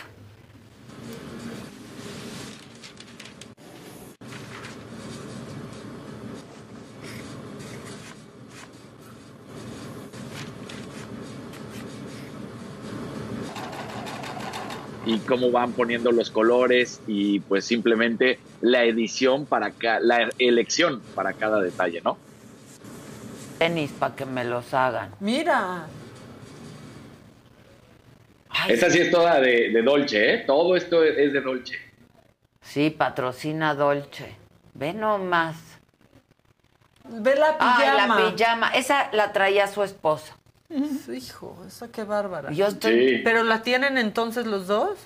y 15.05 15.17
cómo 15.19 15.51
van 15.51 15.73
poniendo 15.73 16.11
los 16.11 16.29
colores 16.31 17.01
y 17.07 17.41
pues 17.41 17.65
simplemente 17.65 18.39
la 18.61 18.85
edición 18.85 19.45
para 19.45 19.71
ca- 19.71 19.99
la 19.99 20.29
elección 20.39 21.01
para 21.13 21.33
cada 21.33 21.61
detalle, 21.61 22.01
¿no? 22.03 22.17
Tenis 23.59 23.91
para 23.91 24.15
que 24.15 24.25
me 24.25 24.43
los 24.43 24.73
hagan. 24.73 25.11
Mira. 25.19 25.85
Esta 28.67 28.89
sí 28.89 28.99
es 28.99 29.11
toda 29.11 29.39
de, 29.39 29.69
de 29.71 29.81
Dolce, 29.81 30.33
¿eh? 30.33 30.37
Todo 30.45 30.75
esto 30.75 31.03
es 31.03 31.33
de 31.33 31.41
Dolce. 31.41 31.75
Sí, 32.61 32.89
patrocina 32.91 33.73
Dolce. 33.73 34.35
Ve 34.73 34.93
nomás. 34.93 35.55
Ve 37.05 37.35
la 37.35 37.57
Ay, 37.59 37.83
pijama. 37.89 38.19
la 38.21 38.35
pijama. 38.35 38.69
Esa 38.71 39.09
la 39.11 39.33
traía 39.33 39.67
su 39.67 39.83
esposa. 39.83 40.37
Hijo, 41.13 41.63
esa 41.67 41.91
qué 41.91 42.03
bárbara. 42.03 42.51
Yo 42.51 42.67
estoy- 42.67 43.17
Sí. 43.17 43.21
¿Pero 43.23 43.43
la 43.43 43.61
tienen 43.63 43.97
entonces 43.97 44.45
los 44.47 44.67
dos? 44.67 44.97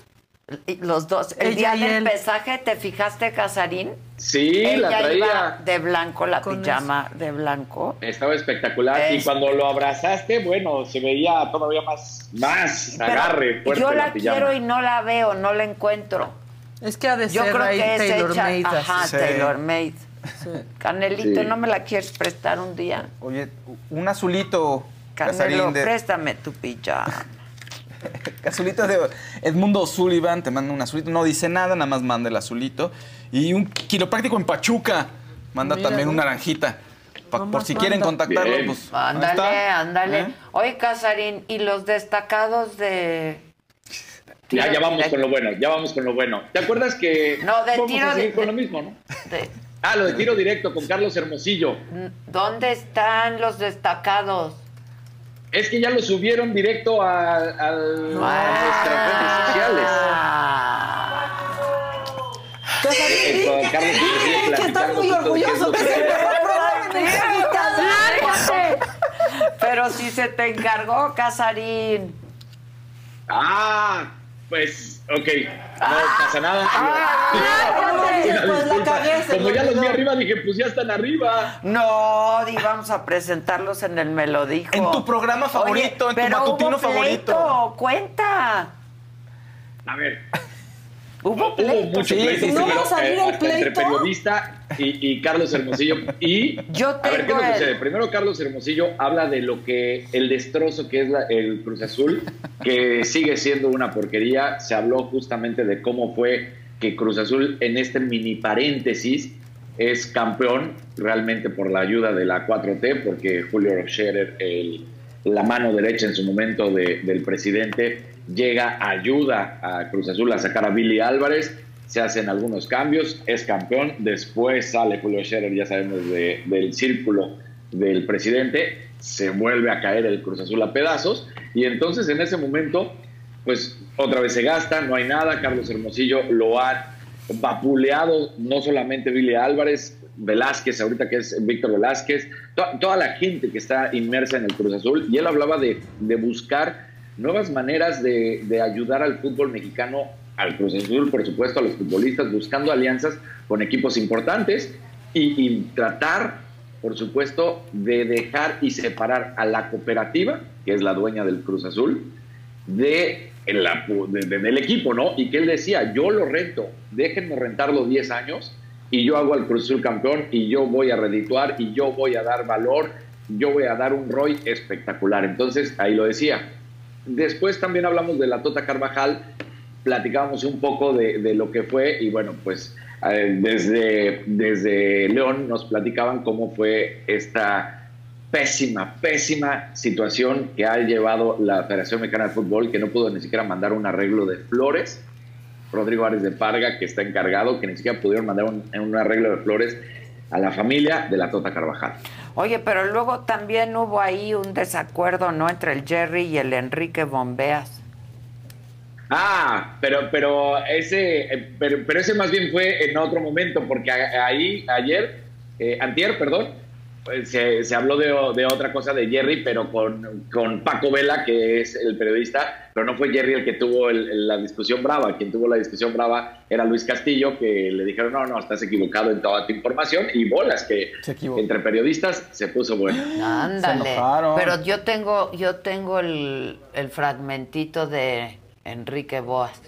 Los 0.80 1.08
dos. 1.08 1.34
El 1.38 1.58
Ella 1.58 1.74
día 1.74 1.88
del 1.92 2.04
pesaje, 2.04 2.56
¿te 2.58 2.74
fijaste, 2.76 3.32
Casarín? 3.32 3.90
Sí, 4.16 4.64
Ella 4.64 4.88
la 4.90 5.12
iba 5.12 5.28
traía. 5.28 5.58
de 5.62 5.78
blanco, 5.78 6.26
la 6.26 6.40
pijama 6.40 7.10
de 7.16 7.32
blanco. 7.32 7.96
Estaba 8.00 8.34
espectacular. 8.34 9.12
Y 9.12 9.16
Es- 9.18 9.24
cuando 9.24 9.52
lo 9.52 9.66
abrazaste, 9.66 10.38
bueno, 10.38 10.86
se 10.86 11.00
veía 11.00 11.50
todavía 11.52 11.82
más, 11.82 12.30
más 12.32 12.94
Pero 12.98 13.10
agarre 13.12 13.62
fuerte 13.62 13.80
yo 13.82 13.92
la, 13.92 14.10
quiero 14.12 14.52
y 14.54 14.60
no 14.60 14.80
la 14.80 15.02
veo, 15.02 15.34
no 15.34 15.52
la 15.52 15.64
encuentro. 15.64 16.30
Es 16.80 16.96
que 16.96 17.08
ha 17.08 17.16
de 17.18 17.28
Yo 17.28 17.42
ser 17.44 17.52
creo 17.52 17.64
ahí 17.64 17.78
que 17.78 17.94
es 17.96 18.08
tailor 18.10 18.30
hecha, 18.30 18.42
made. 18.44 18.64
ajá, 18.64 19.06
Sí. 19.06 19.16
tailor 19.18 19.58
made. 19.58 19.94
Canelito, 20.78 21.40
Sí. 21.42 21.46
¿no 21.46 21.56
me 21.58 21.68
la 21.68 21.84
quieres 21.84 22.10
prestar 22.16 22.58
un 22.58 22.74
día? 22.74 23.06
Oye, 23.20 23.48
un 23.90 24.08
azulito, 24.08 24.86
Canelo, 25.14 25.36
Casarín, 25.38 25.72
de, 25.74 25.82
préstame 25.82 26.34
tu 26.36 26.52
pijama. 26.52 27.24
azulito 28.44 28.86
de 28.86 28.98
Edmundo 29.42 29.86
Sullivan, 29.86 30.42
te 30.42 30.50
manda 30.50 30.72
un 30.72 30.80
azulito, 30.82 31.10
no 31.10 31.24
dice 31.24 31.48
nada, 31.48 31.74
nada 31.74 31.86
más 31.86 32.02
manda 32.02 32.28
el 32.28 32.36
azulito. 32.36 32.92
Y 33.32 33.52
un 33.52 33.66
quiropráctico 33.66 34.36
en 34.36 34.44
Pachuca, 34.44 35.06
manda 35.54 35.76
Mira, 35.76 35.88
también 35.88 36.08
una 36.08 36.24
naranjita. 36.24 36.78
Pa- 37.30 37.44
por 37.50 37.62
si 37.62 37.74
quieren 37.74 38.00
contactarlo, 38.00 38.54
Bien. 38.54 38.66
pues. 38.66 38.88
Ándale, 38.92 39.68
ándale. 39.68 40.20
¿Eh? 40.20 40.26
Oye, 40.52 40.76
Casarín, 40.78 41.44
¿y 41.48 41.58
los 41.58 41.84
destacados 41.84 42.78
de 42.78 43.38
Ya, 44.50 44.72
ya 44.72 44.80
vamos 44.80 45.04
con 45.08 45.20
lo 45.20 45.28
bueno, 45.28 45.50
ya 45.60 45.68
vamos 45.68 45.92
con 45.92 46.04
lo 46.06 46.14
bueno. 46.14 46.40
¿Te 46.52 46.60
acuerdas 46.60 46.94
que 46.94 47.38
No, 47.44 47.64
de 47.66 47.72
vamos 47.72 47.86
tiro 47.86 48.06
a 48.08 48.14
seguir 48.14 48.30
de- 48.30 48.34
con 48.34 48.46
de- 48.46 48.46
lo 48.46 48.52
mismo, 48.54 48.80
no? 48.82 48.94
de- 49.30 49.50
Ah, 49.82 49.94
lo 49.94 50.06
de 50.06 50.14
tiro 50.14 50.34
directo 50.34 50.72
con 50.74 50.86
Carlos 50.86 51.14
Hermosillo. 51.16 51.76
¿Dónde 52.26 52.72
están 52.72 53.40
los 53.42 53.58
destacados? 53.58 54.54
Es 55.50 55.70
que 55.70 55.80
ya 55.80 55.90
lo 55.90 56.00
subieron 56.00 56.52
directo 56.52 57.00
a, 57.00 57.36
a 57.36 57.72
nuestras 57.72 59.12
redes 59.12 59.46
sociales. 59.46 59.88
Eh, 62.90 63.68
Carlos 63.72 63.96
que 64.56 64.94
muy 64.94 65.10
orgulloso 65.10 65.70
de 65.70 65.78
ser 65.78 66.08
¡Lárgate! 67.78 68.78
Pero 69.60 69.90
si 69.90 70.10
se 70.10 70.28
te 70.28 70.48
encargó, 70.48 71.14
Casarín. 71.14 72.14
Ah, 73.28 74.10
pues, 74.48 75.02
ok, 75.10 75.28
no 75.80 75.96
pasa 76.18 76.40
nada. 76.40 76.68
Pues 77.32 78.34
la 78.34 78.54
disculpa. 78.54 78.84
cagué, 78.84 79.22
se 79.22 79.36
Como 79.36 79.50
ya 79.50 79.62
los 79.64 79.80
vi 79.80 79.86
arriba, 79.86 80.16
dije, 80.16 80.36
pues 80.36 80.56
ya 80.56 80.66
están 80.66 80.90
arriba. 80.90 81.58
No, 81.62 82.44
di, 82.46 82.54
vamos 82.56 82.90
a 82.90 83.04
presentarlos 83.04 83.82
en 83.82 83.98
el 83.98 84.10
Melodijo. 84.10 84.74
En 84.74 84.90
tu 84.90 85.04
programa 85.04 85.48
favorito, 85.48 86.10
en 86.10 86.16
tu 86.16 86.22
matutino 86.22 86.70
hubo 86.70 86.78
favorito. 86.78 87.32
pleito, 87.32 87.74
cuenta. 87.76 88.68
A 89.86 89.96
ver. 89.96 90.20
Hubo 91.22 91.56
pleito. 91.56 91.98
mucho 91.98 92.04
Sí, 92.04 92.14
pleito, 92.14 92.40
sí, 92.40 92.46
sí. 92.46 92.52
pero, 92.54 92.66
¿No 92.68 92.74
va 92.76 92.82
a 92.82 92.86
salir 92.86 93.18
eh, 93.18 93.22
el 93.40 93.50
entre 93.50 93.70
periodista 93.72 94.62
y, 94.78 95.10
y 95.12 95.20
Carlos 95.20 95.52
Hermosillo. 95.52 95.96
Y 96.20 96.60
Yo 96.72 96.90
a 97.02 97.10
ver 97.10 97.26
qué 97.26 97.34
nos 97.34 97.42
sucede. 97.54 97.74
Primero 97.74 98.10
Carlos 98.10 98.40
Hermosillo 98.40 98.88
habla 98.98 99.26
de 99.28 99.40
lo 99.42 99.64
que 99.64 100.06
el 100.12 100.28
destrozo 100.28 100.88
que 100.88 101.02
es 101.02 101.08
la- 101.08 101.24
el 101.28 101.62
Cruz 101.62 101.82
Azul, 101.82 102.22
que 102.62 103.04
sigue 103.04 103.36
siendo 103.36 103.68
una 103.68 103.90
porquería. 103.90 104.60
Se 104.60 104.74
habló 104.74 105.04
justamente 105.04 105.64
de 105.64 105.82
cómo 105.82 106.14
fue 106.14 106.52
que 106.78 106.94
Cruz 106.94 107.18
Azul 107.18 107.56
en 107.60 107.76
este 107.78 107.98
mini 107.98 108.36
paréntesis 108.36 109.32
es 109.76 110.06
campeón 110.06 110.72
realmente 110.96 111.50
por 111.50 111.70
la 111.70 111.80
ayuda 111.80 112.12
de 112.12 112.24
la 112.24 112.46
4T, 112.46 113.02
porque 113.04 113.42
Julio 113.42 113.72
Scherer, 113.86 114.36
el- 114.38 114.84
la 115.24 115.42
mano 115.42 115.72
derecha 115.72 116.06
en 116.06 116.14
su 116.14 116.24
momento 116.24 116.70
de- 116.70 117.00
del 117.02 117.22
presidente, 117.22 118.02
llega, 118.32 118.78
ayuda 118.80 119.58
a 119.62 119.90
Cruz 119.90 120.08
Azul 120.08 120.32
a 120.32 120.38
sacar 120.38 120.64
a 120.64 120.70
Billy 120.70 121.00
Álvarez, 121.00 121.58
se 121.86 122.00
hacen 122.00 122.28
algunos 122.28 122.66
cambios, 122.66 123.22
es 123.26 123.44
campeón, 123.44 123.94
después 123.98 124.70
sale 124.72 124.98
Julio 124.98 125.24
Scherer, 125.24 125.54
ya 125.54 125.64
sabemos, 125.66 126.08
de- 126.10 126.42
del 126.46 126.74
círculo 126.74 127.36
del 127.72 128.04
presidente, 128.04 128.78
se 128.98 129.30
vuelve 129.30 129.70
a 129.70 129.80
caer 129.80 130.04
el 130.06 130.22
Cruz 130.22 130.40
Azul 130.40 130.62
a 130.62 130.72
pedazos, 130.72 131.26
y 131.54 131.64
entonces 131.64 132.08
en 132.08 132.20
ese 132.20 132.36
momento, 132.36 132.92
pues 133.44 133.78
otra 133.96 134.20
vez 134.20 134.34
se 134.34 134.42
gasta, 134.42 134.80
no 134.82 134.94
hay 134.94 135.04
nada, 135.04 135.40
Carlos 135.40 135.70
Hermosillo 135.70 136.22
lo 136.30 136.60
ha 136.60 136.94
vapuleado, 137.40 138.32
no 138.38 138.60
solamente 138.62 139.10
Billy 139.10 139.34
Álvarez, 139.34 139.97
Velázquez, 140.20 140.80
ahorita 140.80 141.08
que 141.08 141.16
es 141.16 141.36
Víctor 141.46 141.72
Velázquez, 141.72 142.28
to- 142.54 142.64
toda 142.80 142.96
la 142.96 143.08
gente 143.14 143.50
que 143.50 143.58
está 143.58 143.90
inmersa 143.94 144.36
en 144.36 144.44
el 144.44 144.54
Cruz 144.54 144.74
Azul, 144.74 145.06
y 145.10 145.16
él 145.18 145.26
hablaba 145.26 145.58
de, 145.58 145.80
de 146.00 146.16
buscar 146.16 146.88
nuevas 147.16 147.50
maneras 147.50 148.02
de, 148.02 148.42
de 148.44 148.60
ayudar 148.60 149.02
al 149.02 149.18
fútbol 149.18 149.50
mexicano, 149.50 150.04
al 150.36 150.56
Cruz 150.56 150.74
Azul, 150.74 151.10
por 151.10 151.24
supuesto, 151.24 151.60
a 151.60 151.62
los 151.62 151.72
futbolistas, 151.74 152.30
buscando 152.30 152.70
alianzas 152.72 153.18
con 153.48 153.60
equipos 153.62 153.96
importantes 153.96 154.74
y, 155.14 155.60
tratar, 155.74 156.38
por 156.82 156.96
supuesto, 156.96 157.64
de 157.72 158.04
dejar 158.04 158.58
y 158.60 158.70
separar 158.70 159.34
a 159.36 159.44
la 159.46 159.70
cooperativa, 159.70 160.40
que 160.64 160.74
es 160.74 160.82
la 160.82 160.94
dueña 160.94 161.24
del 161.24 161.40
Cruz 161.40 161.64
Azul, 161.64 162.02
de 162.66 163.30
la- 163.46 163.84
de- 163.88 164.26
de- 164.26 164.38
del 164.38 164.58
equipo, 164.58 164.94
¿no? 164.94 165.12
Y 165.16 165.30
que 165.30 165.38
él 165.38 165.46
decía, 165.46 165.92
yo 165.94 166.10
lo 166.10 166.24
rento, 166.26 166.68
déjenme 166.90 167.34
rentarlo 167.36 167.86
10 167.86 168.10
años 168.10 168.52
y 168.90 169.04
yo 169.04 169.16
hago 169.16 169.34
al 169.34 169.46
Cruz 169.46 169.64
Azul 169.64 169.82
campeón 169.82 170.24
y 170.30 170.48
yo 170.48 170.66
voy 170.66 170.90
a 170.90 170.96
redituar 170.96 171.56
y 171.58 171.72
yo 171.74 171.92
voy 171.92 172.16
a 172.16 172.22
dar 172.22 172.46
valor, 172.46 172.90
yo 173.28 173.52
voy 173.52 173.64
a 173.64 173.74
dar 173.74 173.92
un 173.92 174.10
ROI 174.10 174.40
espectacular. 174.44 175.24
Entonces, 175.24 175.74
ahí 175.78 175.94
lo 175.94 176.04
decía. 176.04 176.50
Después 177.06 177.60
también 177.60 177.84
hablamos 177.84 178.18
de 178.18 178.26
la 178.26 178.42
Tota 178.42 178.64
Carvajal, 178.64 179.20
platicábamos 179.84 180.44
un 180.44 180.60
poco 180.60 180.92
de, 180.92 181.18
de 181.18 181.34
lo 181.34 181.50
que 181.50 181.62
fue 181.62 182.02
y 182.02 182.10
bueno, 182.10 182.34
pues 182.44 182.76
eh, 183.10 183.38
desde, 183.40 184.22
desde 184.26 185.08
León 185.08 185.48
nos 185.48 185.64
platicaban 185.66 186.22
cómo 186.22 186.54
fue 186.54 187.02
esta 187.06 187.90
pésima, 188.30 188.96
pésima 189.00 189.74
situación 189.74 190.50
que 190.56 190.66
ha 190.66 190.78
llevado 190.78 191.36
la 191.40 191.64
Federación 191.64 192.00
Mexicana 192.00 192.24
de 192.24 192.30
Fútbol, 192.30 192.70
que 192.70 192.78
no 192.78 192.88
pudo 192.88 193.08
ni 193.10 193.20
siquiera 193.20 193.44
mandar 193.44 193.72
un 193.72 193.86
arreglo 193.86 194.26
de 194.26 194.36
flores. 194.36 195.02
Rodrigo 195.72 196.04
Ares 196.04 196.22
de 196.22 196.30
Parga, 196.30 196.78
que 196.78 196.84
está 196.84 197.02
encargado, 197.02 197.60
que 197.60 197.66
ni 197.66 197.76
siquiera 197.76 198.00
pudieron 198.00 198.26
mandar 198.26 198.46
un, 198.46 198.64
un 198.78 198.96
arreglo 198.96 199.36
de 199.36 199.42
flores 199.42 199.76
a 200.30 200.38
la 200.38 200.52
familia 200.52 201.06
de 201.10 201.16
la 201.16 201.30
Tota 201.30 201.52
Carvajal. 201.52 201.94
Oye, 202.34 202.58
pero 202.58 202.84
luego 202.86 203.20
también 203.20 203.74
hubo 203.76 204.00
ahí 204.00 204.34
un 204.34 204.54
desacuerdo, 204.54 205.32
¿no? 205.32 205.48
Entre 205.48 205.72
el 205.72 205.84
Jerry 205.86 206.22
y 206.22 206.38
el 206.38 206.52
Enrique 206.52 207.04
Bombeas. 207.04 207.82
Ah, 209.10 209.78
pero, 209.80 210.10
pero 210.10 210.58
ese, 210.66 211.32
eh, 211.32 211.50
pero, 211.58 211.78
pero 211.86 212.00
ese 212.00 212.14
más 212.14 212.30
bien 212.30 212.50
fue 212.52 212.90
en 212.90 212.96
otro 212.98 213.20
momento, 213.20 213.66
porque 213.66 213.90
ahí, 213.90 214.66
ayer, 214.68 215.20
eh, 215.58 215.78
antier, 215.80 216.18
perdón, 216.18 216.50
se, 217.24 217.64
se 217.64 217.74
habló 217.74 217.96
de, 217.96 218.12
otra 218.12 218.72
cosa 218.72 218.92
de 218.92 219.08
Jerry, 219.08 219.42
pero 219.42 219.70
con, 219.70 220.24
con 220.32 220.60
Paco 220.64 220.90
Vela, 220.90 221.24
que 221.24 221.60
es 221.60 221.74
el 221.76 221.96
periodista, 221.96 222.70
pero 222.74 222.86
no 222.86 222.96
fue 222.96 223.10
Jerry 223.10 223.34
el 223.34 223.44
que 223.44 223.54
tuvo 223.54 223.90
el- 223.90 224.08
el- 224.10 224.28
la 224.28 224.36
discusión 224.36 224.82
brava, 224.82 225.16
quien 225.16 225.30
tuvo 225.32 225.48
la 225.48 225.56
discusión 225.56 225.92
brava 225.92 226.44
era 226.48 226.64
Luis 226.64 226.84
Castillo, 226.84 227.38
que 227.38 227.70
le 227.72 227.84
dijeron, 227.84 228.12
no, 228.12 228.26
no, 228.26 228.38
estás 228.38 228.62
equivocado 228.62 229.10
en 229.10 229.20
toda 229.22 229.46
tu 229.46 229.52
información, 229.52 230.06
y 230.14 230.28
bolas, 230.28 230.64
que 230.64 230.92
entre 231.38 231.58
periodistas 231.60 232.26
se 232.32 232.48
puso 232.48 232.76
bueno. 232.76 233.02
Ándale. 233.22 233.96
Pero 234.36 234.62
yo 234.62 234.80
tengo, 234.80 235.32
yo 235.32 235.56
tengo 235.56 235.98
el, 236.00 236.58
el 236.74 236.88
fragmentito 236.90 237.86
de 237.86 238.38
Enrique 238.64 239.20
Boas. 239.20 239.60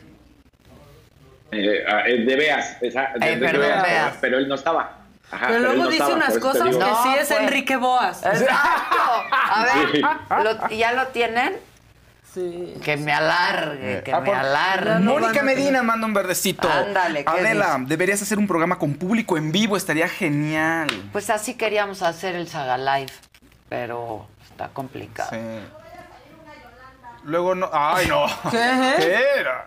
Eh, 1.53 1.83
ah, 1.89 2.05
eh, 2.07 2.19
de 2.25 2.37
Beas, 2.37 2.81
esa- 2.81 3.13
de- 3.19 3.27
Eh, 3.33 3.37
de 3.37 3.45
perdón, 3.45 3.63
Beas, 3.63 3.83
Beas. 3.83 4.19
pero 4.21 4.39
él 4.39 4.47
no 4.47 4.55
estaba. 4.55 5.00
Ajá, 5.33 5.47
Pero 5.49 5.61
luego 5.61 5.85
dice 5.85 5.95
estaba, 6.03 6.15
unas 6.15 6.39
cosas 6.39 6.69
que 6.69 6.73
sí 6.83 7.15
es 7.21 7.29
pues. 7.29 7.41
Enrique 7.41 7.77
Boas. 7.77 8.25
Exacto. 8.25 8.97
A 9.31 9.65
ver, 9.75 9.91
Sí. 9.93 10.03
¿lo- 10.43 10.69
¿ya 10.77 10.93
lo 10.93 11.07
tienen? 11.09 11.57
Sí. 12.35 12.75
Que 12.85 12.97
me 12.97 13.13
alargue, 13.13 14.03
que 14.05 14.13
Ah, 14.13 14.21
me 14.21 14.33
alargue. 14.33 14.99
Mónica 15.01 15.43
Medina 15.43 15.83
manda 15.83 16.07
un 16.07 16.15
verdecito. 16.15 16.69
Ándale, 16.71 17.25
¿qué 17.25 17.31
Adela, 17.31 17.75
dice? 17.79 17.89
deberías 17.89 18.23
hacer 18.23 18.39
un 18.39 18.47
programa 18.47 18.79
con 18.79 18.95
público 18.95 19.37
en 19.37 19.51
vivo, 19.51 19.77
estaría 19.77 20.09
genial. 20.09 20.89
Pues 21.13 21.29
así 21.31 21.55
queríamos 21.55 22.03
hacer 22.03 22.37
el 22.37 22.47
Saga 22.49 22.79
Live, 22.79 23.13
pero 23.69 24.27
está 24.49 24.69
complicado. 24.69 25.31
Luego 27.25 27.55
no. 27.55 27.69
¡Ay, 27.73 28.07
no! 28.07 28.25
¿Qué? 28.51 28.95
¿Qué 28.99 29.21
era? 29.41 29.67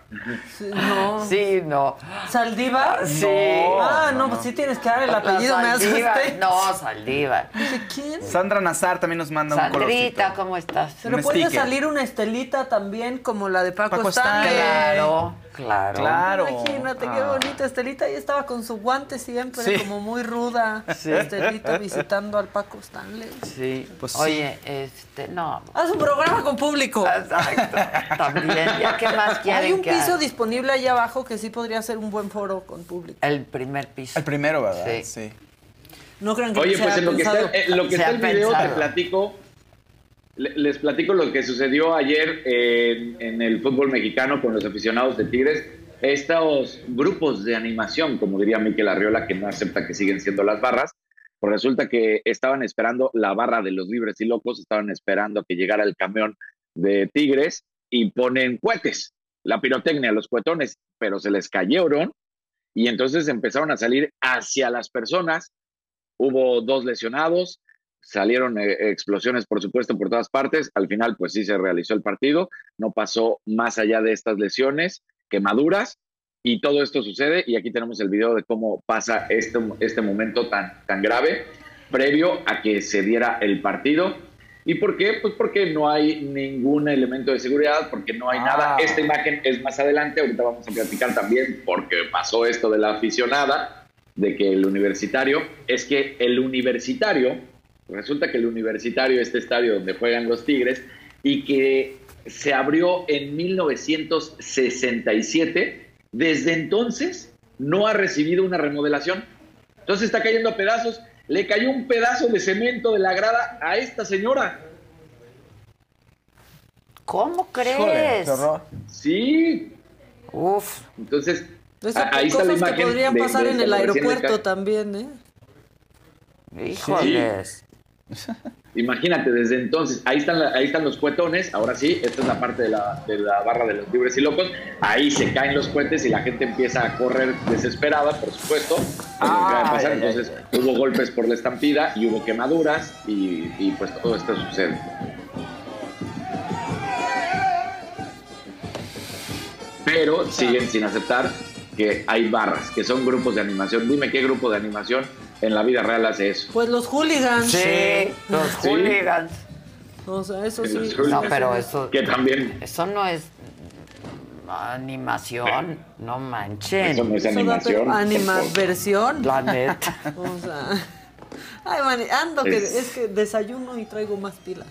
Sí, 0.58 0.70
No. 0.74 1.24
Sí, 1.24 1.62
no. 1.64 1.96
¿Saldívar? 2.28 3.06
Sí. 3.06 3.26
Ah, 3.80 4.10
no, 4.12 4.18
no, 4.24 4.28
pues 4.30 4.42
sí 4.42 4.52
tienes 4.52 4.78
que 4.78 4.88
dar 4.88 5.02
el 5.04 5.14
apellido, 5.14 5.56
me 5.58 5.68
asusté. 5.68 6.36
No, 6.40 6.74
Saldívar. 6.74 7.50
Dije, 7.54 7.80
¿quién? 7.94 8.22
Sandra 8.24 8.60
Nazar 8.60 8.98
también 8.98 9.18
nos 9.18 9.30
manda 9.30 9.54
un 9.54 9.60
Sandrita, 9.60 9.84
colorcito. 9.84 10.34
¿cómo 10.34 10.56
estás? 10.56 10.94
Pero 11.02 11.16
Un 11.16 11.22
puede 11.22 11.40
sticker. 11.42 11.60
salir 11.60 11.86
una 11.86 12.02
estelita 12.02 12.68
también 12.68 13.18
como 13.18 13.48
la 13.48 13.62
de 13.62 13.72
Paco, 13.72 13.96
Paco 13.98 14.08
Stanley. 14.08 14.48
Stanley. 14.48 14.94
Claro, 14.96 15.34
claro. 15.54 15.98
Claro. 16.00 16.48
Imagínate 16.48 17.00
qué 17.06 17.10
Ah. 17.20 17.32
bonita 17.38 17.64
Estelita. 17.64 18.04
Ahí 18.04 18.14
estaba 18.14 18.44
con 18.46 18.62
su 18.64 18.76
guante 18.78 19.18
siempre, 19.18 19.62
Sí. 19.62 19.78
como 19.78 20.00
muy 20.00 20.22
ruda. 20.22 20.84
Sí. 20.96 21.10
Estelita 21.12 21.78
visitando 21.78 22.38
al 22.38 22.48
Paco 22.48 22.78
Stanley. 22.80 23.30
Sí. 23.54 23.88
Pues 23.98 24.12
sí. 24.12 24.18
Oye, 24.20 24.58
este, 24.64 25.28
no. 25.28 25.62
Haz 25.72 25.90
un 25.90 25.98
programa 25.98 26.42
con 26.42 26.56
público. 26.56 27.06
Exacto. 27.06 27.76
También. 28.16 28.68
¿Ya 28.80 28.96
qué 28.96 29.08
más 29.08 29.38
quieren 29.38 29.62
Hay 29.64 29.72
un 29.72 29.82
que 29.82 29.92
piso 29.92 30.18
disponible 30.18 30.72
allá 30.72 30.92
abajo 30.92 31.24
que 31.24 31.38
sí 31.38 31.50
podría 31.50 31.80
ser 31.82 31.98
un 31.98 32.10
buen 32.10 32.30
foro 32.30 32.60
con 32.66 32.84
público. 32.84 33.18
El 33.22 33.44
primer 33.44 33.88
piso. 33.88 34.18
El 34.18 34.24
primero, 34.24 34.62
¿verdad? 34.62 34.84
Sí. 34.86 35.04
Sí. 35.04 35.32
No 36.20 36.34
crean 36.34 36.54
que 36.54 36.60
Oye, 36.60 36.78
pues 36.78 36.96
en 36.96 37.04
lo 37.04 37.16
que 37.16 37.22
está, 37.22 37.40
en 37.52 37.76
lo 37.76 37.82
que 37.84 37.90
Se 37.90 37.96
está 37.96 38.06
ha 38.08 38.10
el 38.10 38.18
video 38.18 38.50
te 38.52 38.68
platico, 38.70 39.34
les 40.36 40.78
platico 40.78 41.14
lo 41.14 41.32
que 41.32 41.42
sucedió 41.42 41.94
ayer 41.94 42.42
en, 42.44 43.16
en 43.20 43.42
el 43.42 43.62
fútbol 43.62 43.90
mexicano 43.90 44.40
con 44.40 44.54
los 44.54 44.64
aficionados 44.64 45.16
de 45.16 45.26
Tigres. 45.26 45.68
Estos 46.02 46.80
grupos 46.88 47.44
de 47.44 47.56
animación, 47.56 48.18
como 48.18 48.38
diría 48.38 48.58
Miquel 48.58 48.88
Arriola, 48.88 49.26
que 49.26 49.34
no 49.34 49.46
acepta 49.46 49.86
que 49.86 49.94
siguen 49.94 50.20
siendo 50.20 50.42
las 50.42 50.60
barras, 50.60 50.92
pues 51.38 51.52
resulta 51.52 51.88
que 51.88 52.20
estaban 52.24 52.62
esperando 52.62 53.10
la 53.14 53.32
barra 53.34 53.62
de 53.62 53.70
los 53.70 53.88
libres 53.88 54.20
y 54.20 54.24
locos, 54.24 54.58
estaban 54.58 54.90
esperando 54.90 55.44
que 55.44 55.56
llegara 55.56 55.84
el 55.84 55.96
camión 55.96 56.36
de 56.74 57.08
Tigres 57.12 57.64
y 57.90 58.10
ponen 58.10 58.58
cohetes, 58.58 59.14
la 59.44 59.60
pirotecnia, 59.60 60.10
los 60.12 60.28
cuetones, 60.28 60.78
pero 60.98 61.18
se 61.18 61.30
les 61.30 61.48
cayeron 61.48 62.12
y 62.74 62.88
entonces 62.88 63.28
empezaron 63.28 63.70
a 63.70 63.76
salir 63.76 64.10
hacia 64.20 64.70
las 64.70 64.90
personas. 64.90 65.52
Hubo 66.18 66.60
dos 66.60 66.84
lesionados, 66.84 67.60
salieron 68.04 68.58
eh, 68.58 68.90
explosiones, 68.90 69.46
por 69.46 69.60
supuesto, 69.60 69.96
por 69.98 70.10
todas 70.10 70.28
partes. 70.28 70.70
Al 70.74 70.86
final, 70.86 71.16
pues 71.16 71.32
sí 71.32 71.44
se 71.44 71.58
realizó 71.58 71.94
el 71.94 72.02
partido, 72.02 72.50
no 72.78 72.92
pasó 72.92 73.40
más 73.46 73.78
allá 73.78 74.02
de 74.02 74.12
estas 74.12 74.38
lesiones, 74.38 75.02
quemaduras, 75.28 75.98
y 76.42 76.60
todo 76.60 76.82
esto 76.82 77.02
sucede. 77.02 77.42
Y 77.46 77.56
aquí 77.56 77.72
tenemos 77.72 77.98
el 78.00 78.10
video 78.10 78.34
de 78.34 78.44
cómo 78.44 78.82
pasa 78.86 79.26
este, 79.28 79.58
este 79.80 80.02
momento 80.02 80.48
tan, 80.48 80.84
tan 80.86 81.02
grave, 81.02 81.46
previo 81.90 82.40
a 82.46 82.62
que 82.62 82.82
se 82.82 83.02
diera 83.02 83.38
el 83.40 83.60
partido. 83.60 84.14
¿Y 84.66 84.76
por 84.76 84.96
qué? 84.96 85.18
Pues 85.20 85.34
porque 85.34 85.72
no 85.72 85.90
hay 85.90 86.22
ningún 86.22 86.88
elemento 86.88 87.32
de 87.32 87.38
seguridad, 87.38 87.90
porque 87.90 88.14
no 88.14 88.30
hay 88.30 88.40
nada. 88.40 88.76
Esta 88.78 89.00
imagen 89.00 89.40
es 89.44 89.62
más 89.62 89.78
adelante, 89.78 90.20
ahorita 90.20 90.42
vamos 90.42 90.66
a 90.66 90.70
platicar 90.70 91.14
también, 91.14 91.62
porque 91.66 91.96
pasó 92.10 92.46
esto 92.46 92.70
de 92.70 92.78
la 92.78 92.92
aficionada, 92.96 93.86
de 94.14 94.36
que 94.36 94.52
el 94.52 94.64
universitario, 94.64 95.42
es 95.66 95.84
que 95.84 96.16
el 96.18 96.38
universitario, 96.38 97.38
resulta 97.88 98.30
que 98.30 98.38
el 98.38 98.46
universitario, 98.46 99.20
este 99.20 99.38
estadio 99.38 99.74
donde 99.74 99.94
juegan 99.94 100.28
los 100.28 100.44
Tigres, 100.44 100.82
y 101.22 101.44
que 101.44 101.96
se 102.26 102.52
abrió 102.54 103.04
en 103.08 103.36
1967, 103.36 105.86
desde 106.12 106.52
entonces 106.52 107.32
no 107.58 107.86
ha 107.86 107.92
recibido 107.92 108.44
una 108.44 108.58
remodelación. 108.58 109.24
Entonces 109.80 110.06
está 110.06 110.22
cayendo 110.22 110.48
a 110.50 110.56
pedazos. 110.56 111.00
Le 111.28 111.46
cayó 111.46 111.70
un 111.70 111.86
pedazo 111.86 112.26
de 112.28 112.40
cemento 112.40 112.92
de 112.92 112.98
la 112.98 113.12
grada 113.14 113.58
a 113.62 113.76
esta 113.76 114.04
señora. 114.04 114.60
¿Cómo 117.04 117.46
crees? 117.52 118.28
Sí. 118.88 119.72
Uf. 120.32 120.80
Entonces, 120.98 121.44
Esas 121.82 122.08
ahí 122.12 122.26
está 122.28 122.44
la 122.44 122.52
cosas 122.54 122.72
que 122.72 122.82
podrían 122.82 123.14
de- 123.14 123.20
pasar 123.20 123.44
de 123.44 123.50
en 123.52 123.60
el 123.60 123.72
aeropuerto 123.72 124.40
también, 124.40 124.94
¿eh? 124.96 125.06
Híjoles. 126.70 127.63
Imagínate, 128.76 129.30
desde 129.30 129.56
entonces, 129.60 130.02
ahí 130.04 130.18
están, 130.18 130.40
la- 130.40 130.50
ahí 130.50 130.64
están 130.66 130.82
los 130.84 130.96
cuetones, 130.98 131.54
ahora 131.54 131.76
sí, 131.76 132.00
esta 132.02 132.22
es 132.22 132.26
la 132.26 132.40
parte 132.40 132.64
de 132.64 132.68
la, 132.70 133.04
de 133.06 133.18
la 133.20 133.40
barra 133.42 133.66
de 133.66 133.74
los 133.74 133.92
libres 133.92 134.16
y 134.18 134.20
locos, 134.20 134.50
ahí 134.80 135.10
se 135.12 135.32
caen 135.32 135.54
los 135.54 135.68
cohetes 135.68 136.04
y 136.04 136.08
la 136.08 136.18
gente 136.20 136.44
empieza 136.44 136.84
a 136.84 136.98
correr 136.98 137.34
desesperada, 137.50 138.20
por 138.20 138.32
supuesto, 138.32 138.76
pasar. 139.20 139.76
Ay, 139.76 139.86
ay, 139.86 139.92
entonces 139.92 140.32
hubo 140.52 140.76
golpes 140.76 141.10
por 141.12 141.28
la 141.28 141.34
estampida 141.34 141.92
y 141.94 142.06
hubo 142.06 142.24
quemaduras 142.24 142.92
y, 143.06 143.52
y, 143.60 143.74
pues 143.78 143.94
todo 144.02 144.16
esto 144.16 144.34
sucede. 144.48 144.76
Pero 149.84 150.30
siguen 150.30 150.68
sin 150.68 150.84
aceptar 150.84 151.30
que 151.76 152.04
hay 152.06 152.28
barras, 152.30 152.70
que 152.70 152.84
son 152.84 153.04
grupos 153.04 153.34
de 153.34 153.40
animación. 153.42 153.88
Dime 153.88 154.10
qué 154.10 154.22
grupo 154.22 154.50
de 154.50 154.56
animación 154.56 155.04
en 155.46 155.54
la 155.54 155.62
vida 155.62 155.82
real 155.82 156.04
hace 156.06 156.30
eso. 156.30 156.48
Pues 156.52 156.68
los 156.68 156.86
hooligans. 156.86 157.50
Sí, 157.50 158.12
los 158.28 158.46
Sí. 158.62 158.68
hooligans. 158.68 159.32
O 160.06 160.22
sea, 160.22 160.44
eso 160.44 160.64
sí. 160.66 160.94
No, 161.08 161.22
pero 161.28 161.54
eso. 161.56 161.90
Que 161.90 162.02
también 162.02 162.58
Eso 162.60 162.84
no 162.86 163.06
es 163.06 163.22
animación. 164.48 165.78
No 165.98 166.18
manchen. 166.18 166.86
Eso 166.86 167.04
no 167.04 167.16
es 167.16 167.26
animación. 167.26 167.90
animadversión. 167.90 169.22
La 169.24 169.42
neta. 169.42 169.96
O 170.16 170.38
sea. 170.38 170.68
Ay, 171.64 171.80
man, 171.82 172.00
ando, 172.12 172.44
que 172.44 172.58
Es- 172.58 172.74
es 172.74 172.90
que 172.90 173.08
desayuno 173.08 173.78
y 173.78 173.86
traigo 173.86 174.16
más 174.18 174.34
pila. 174.44 174.66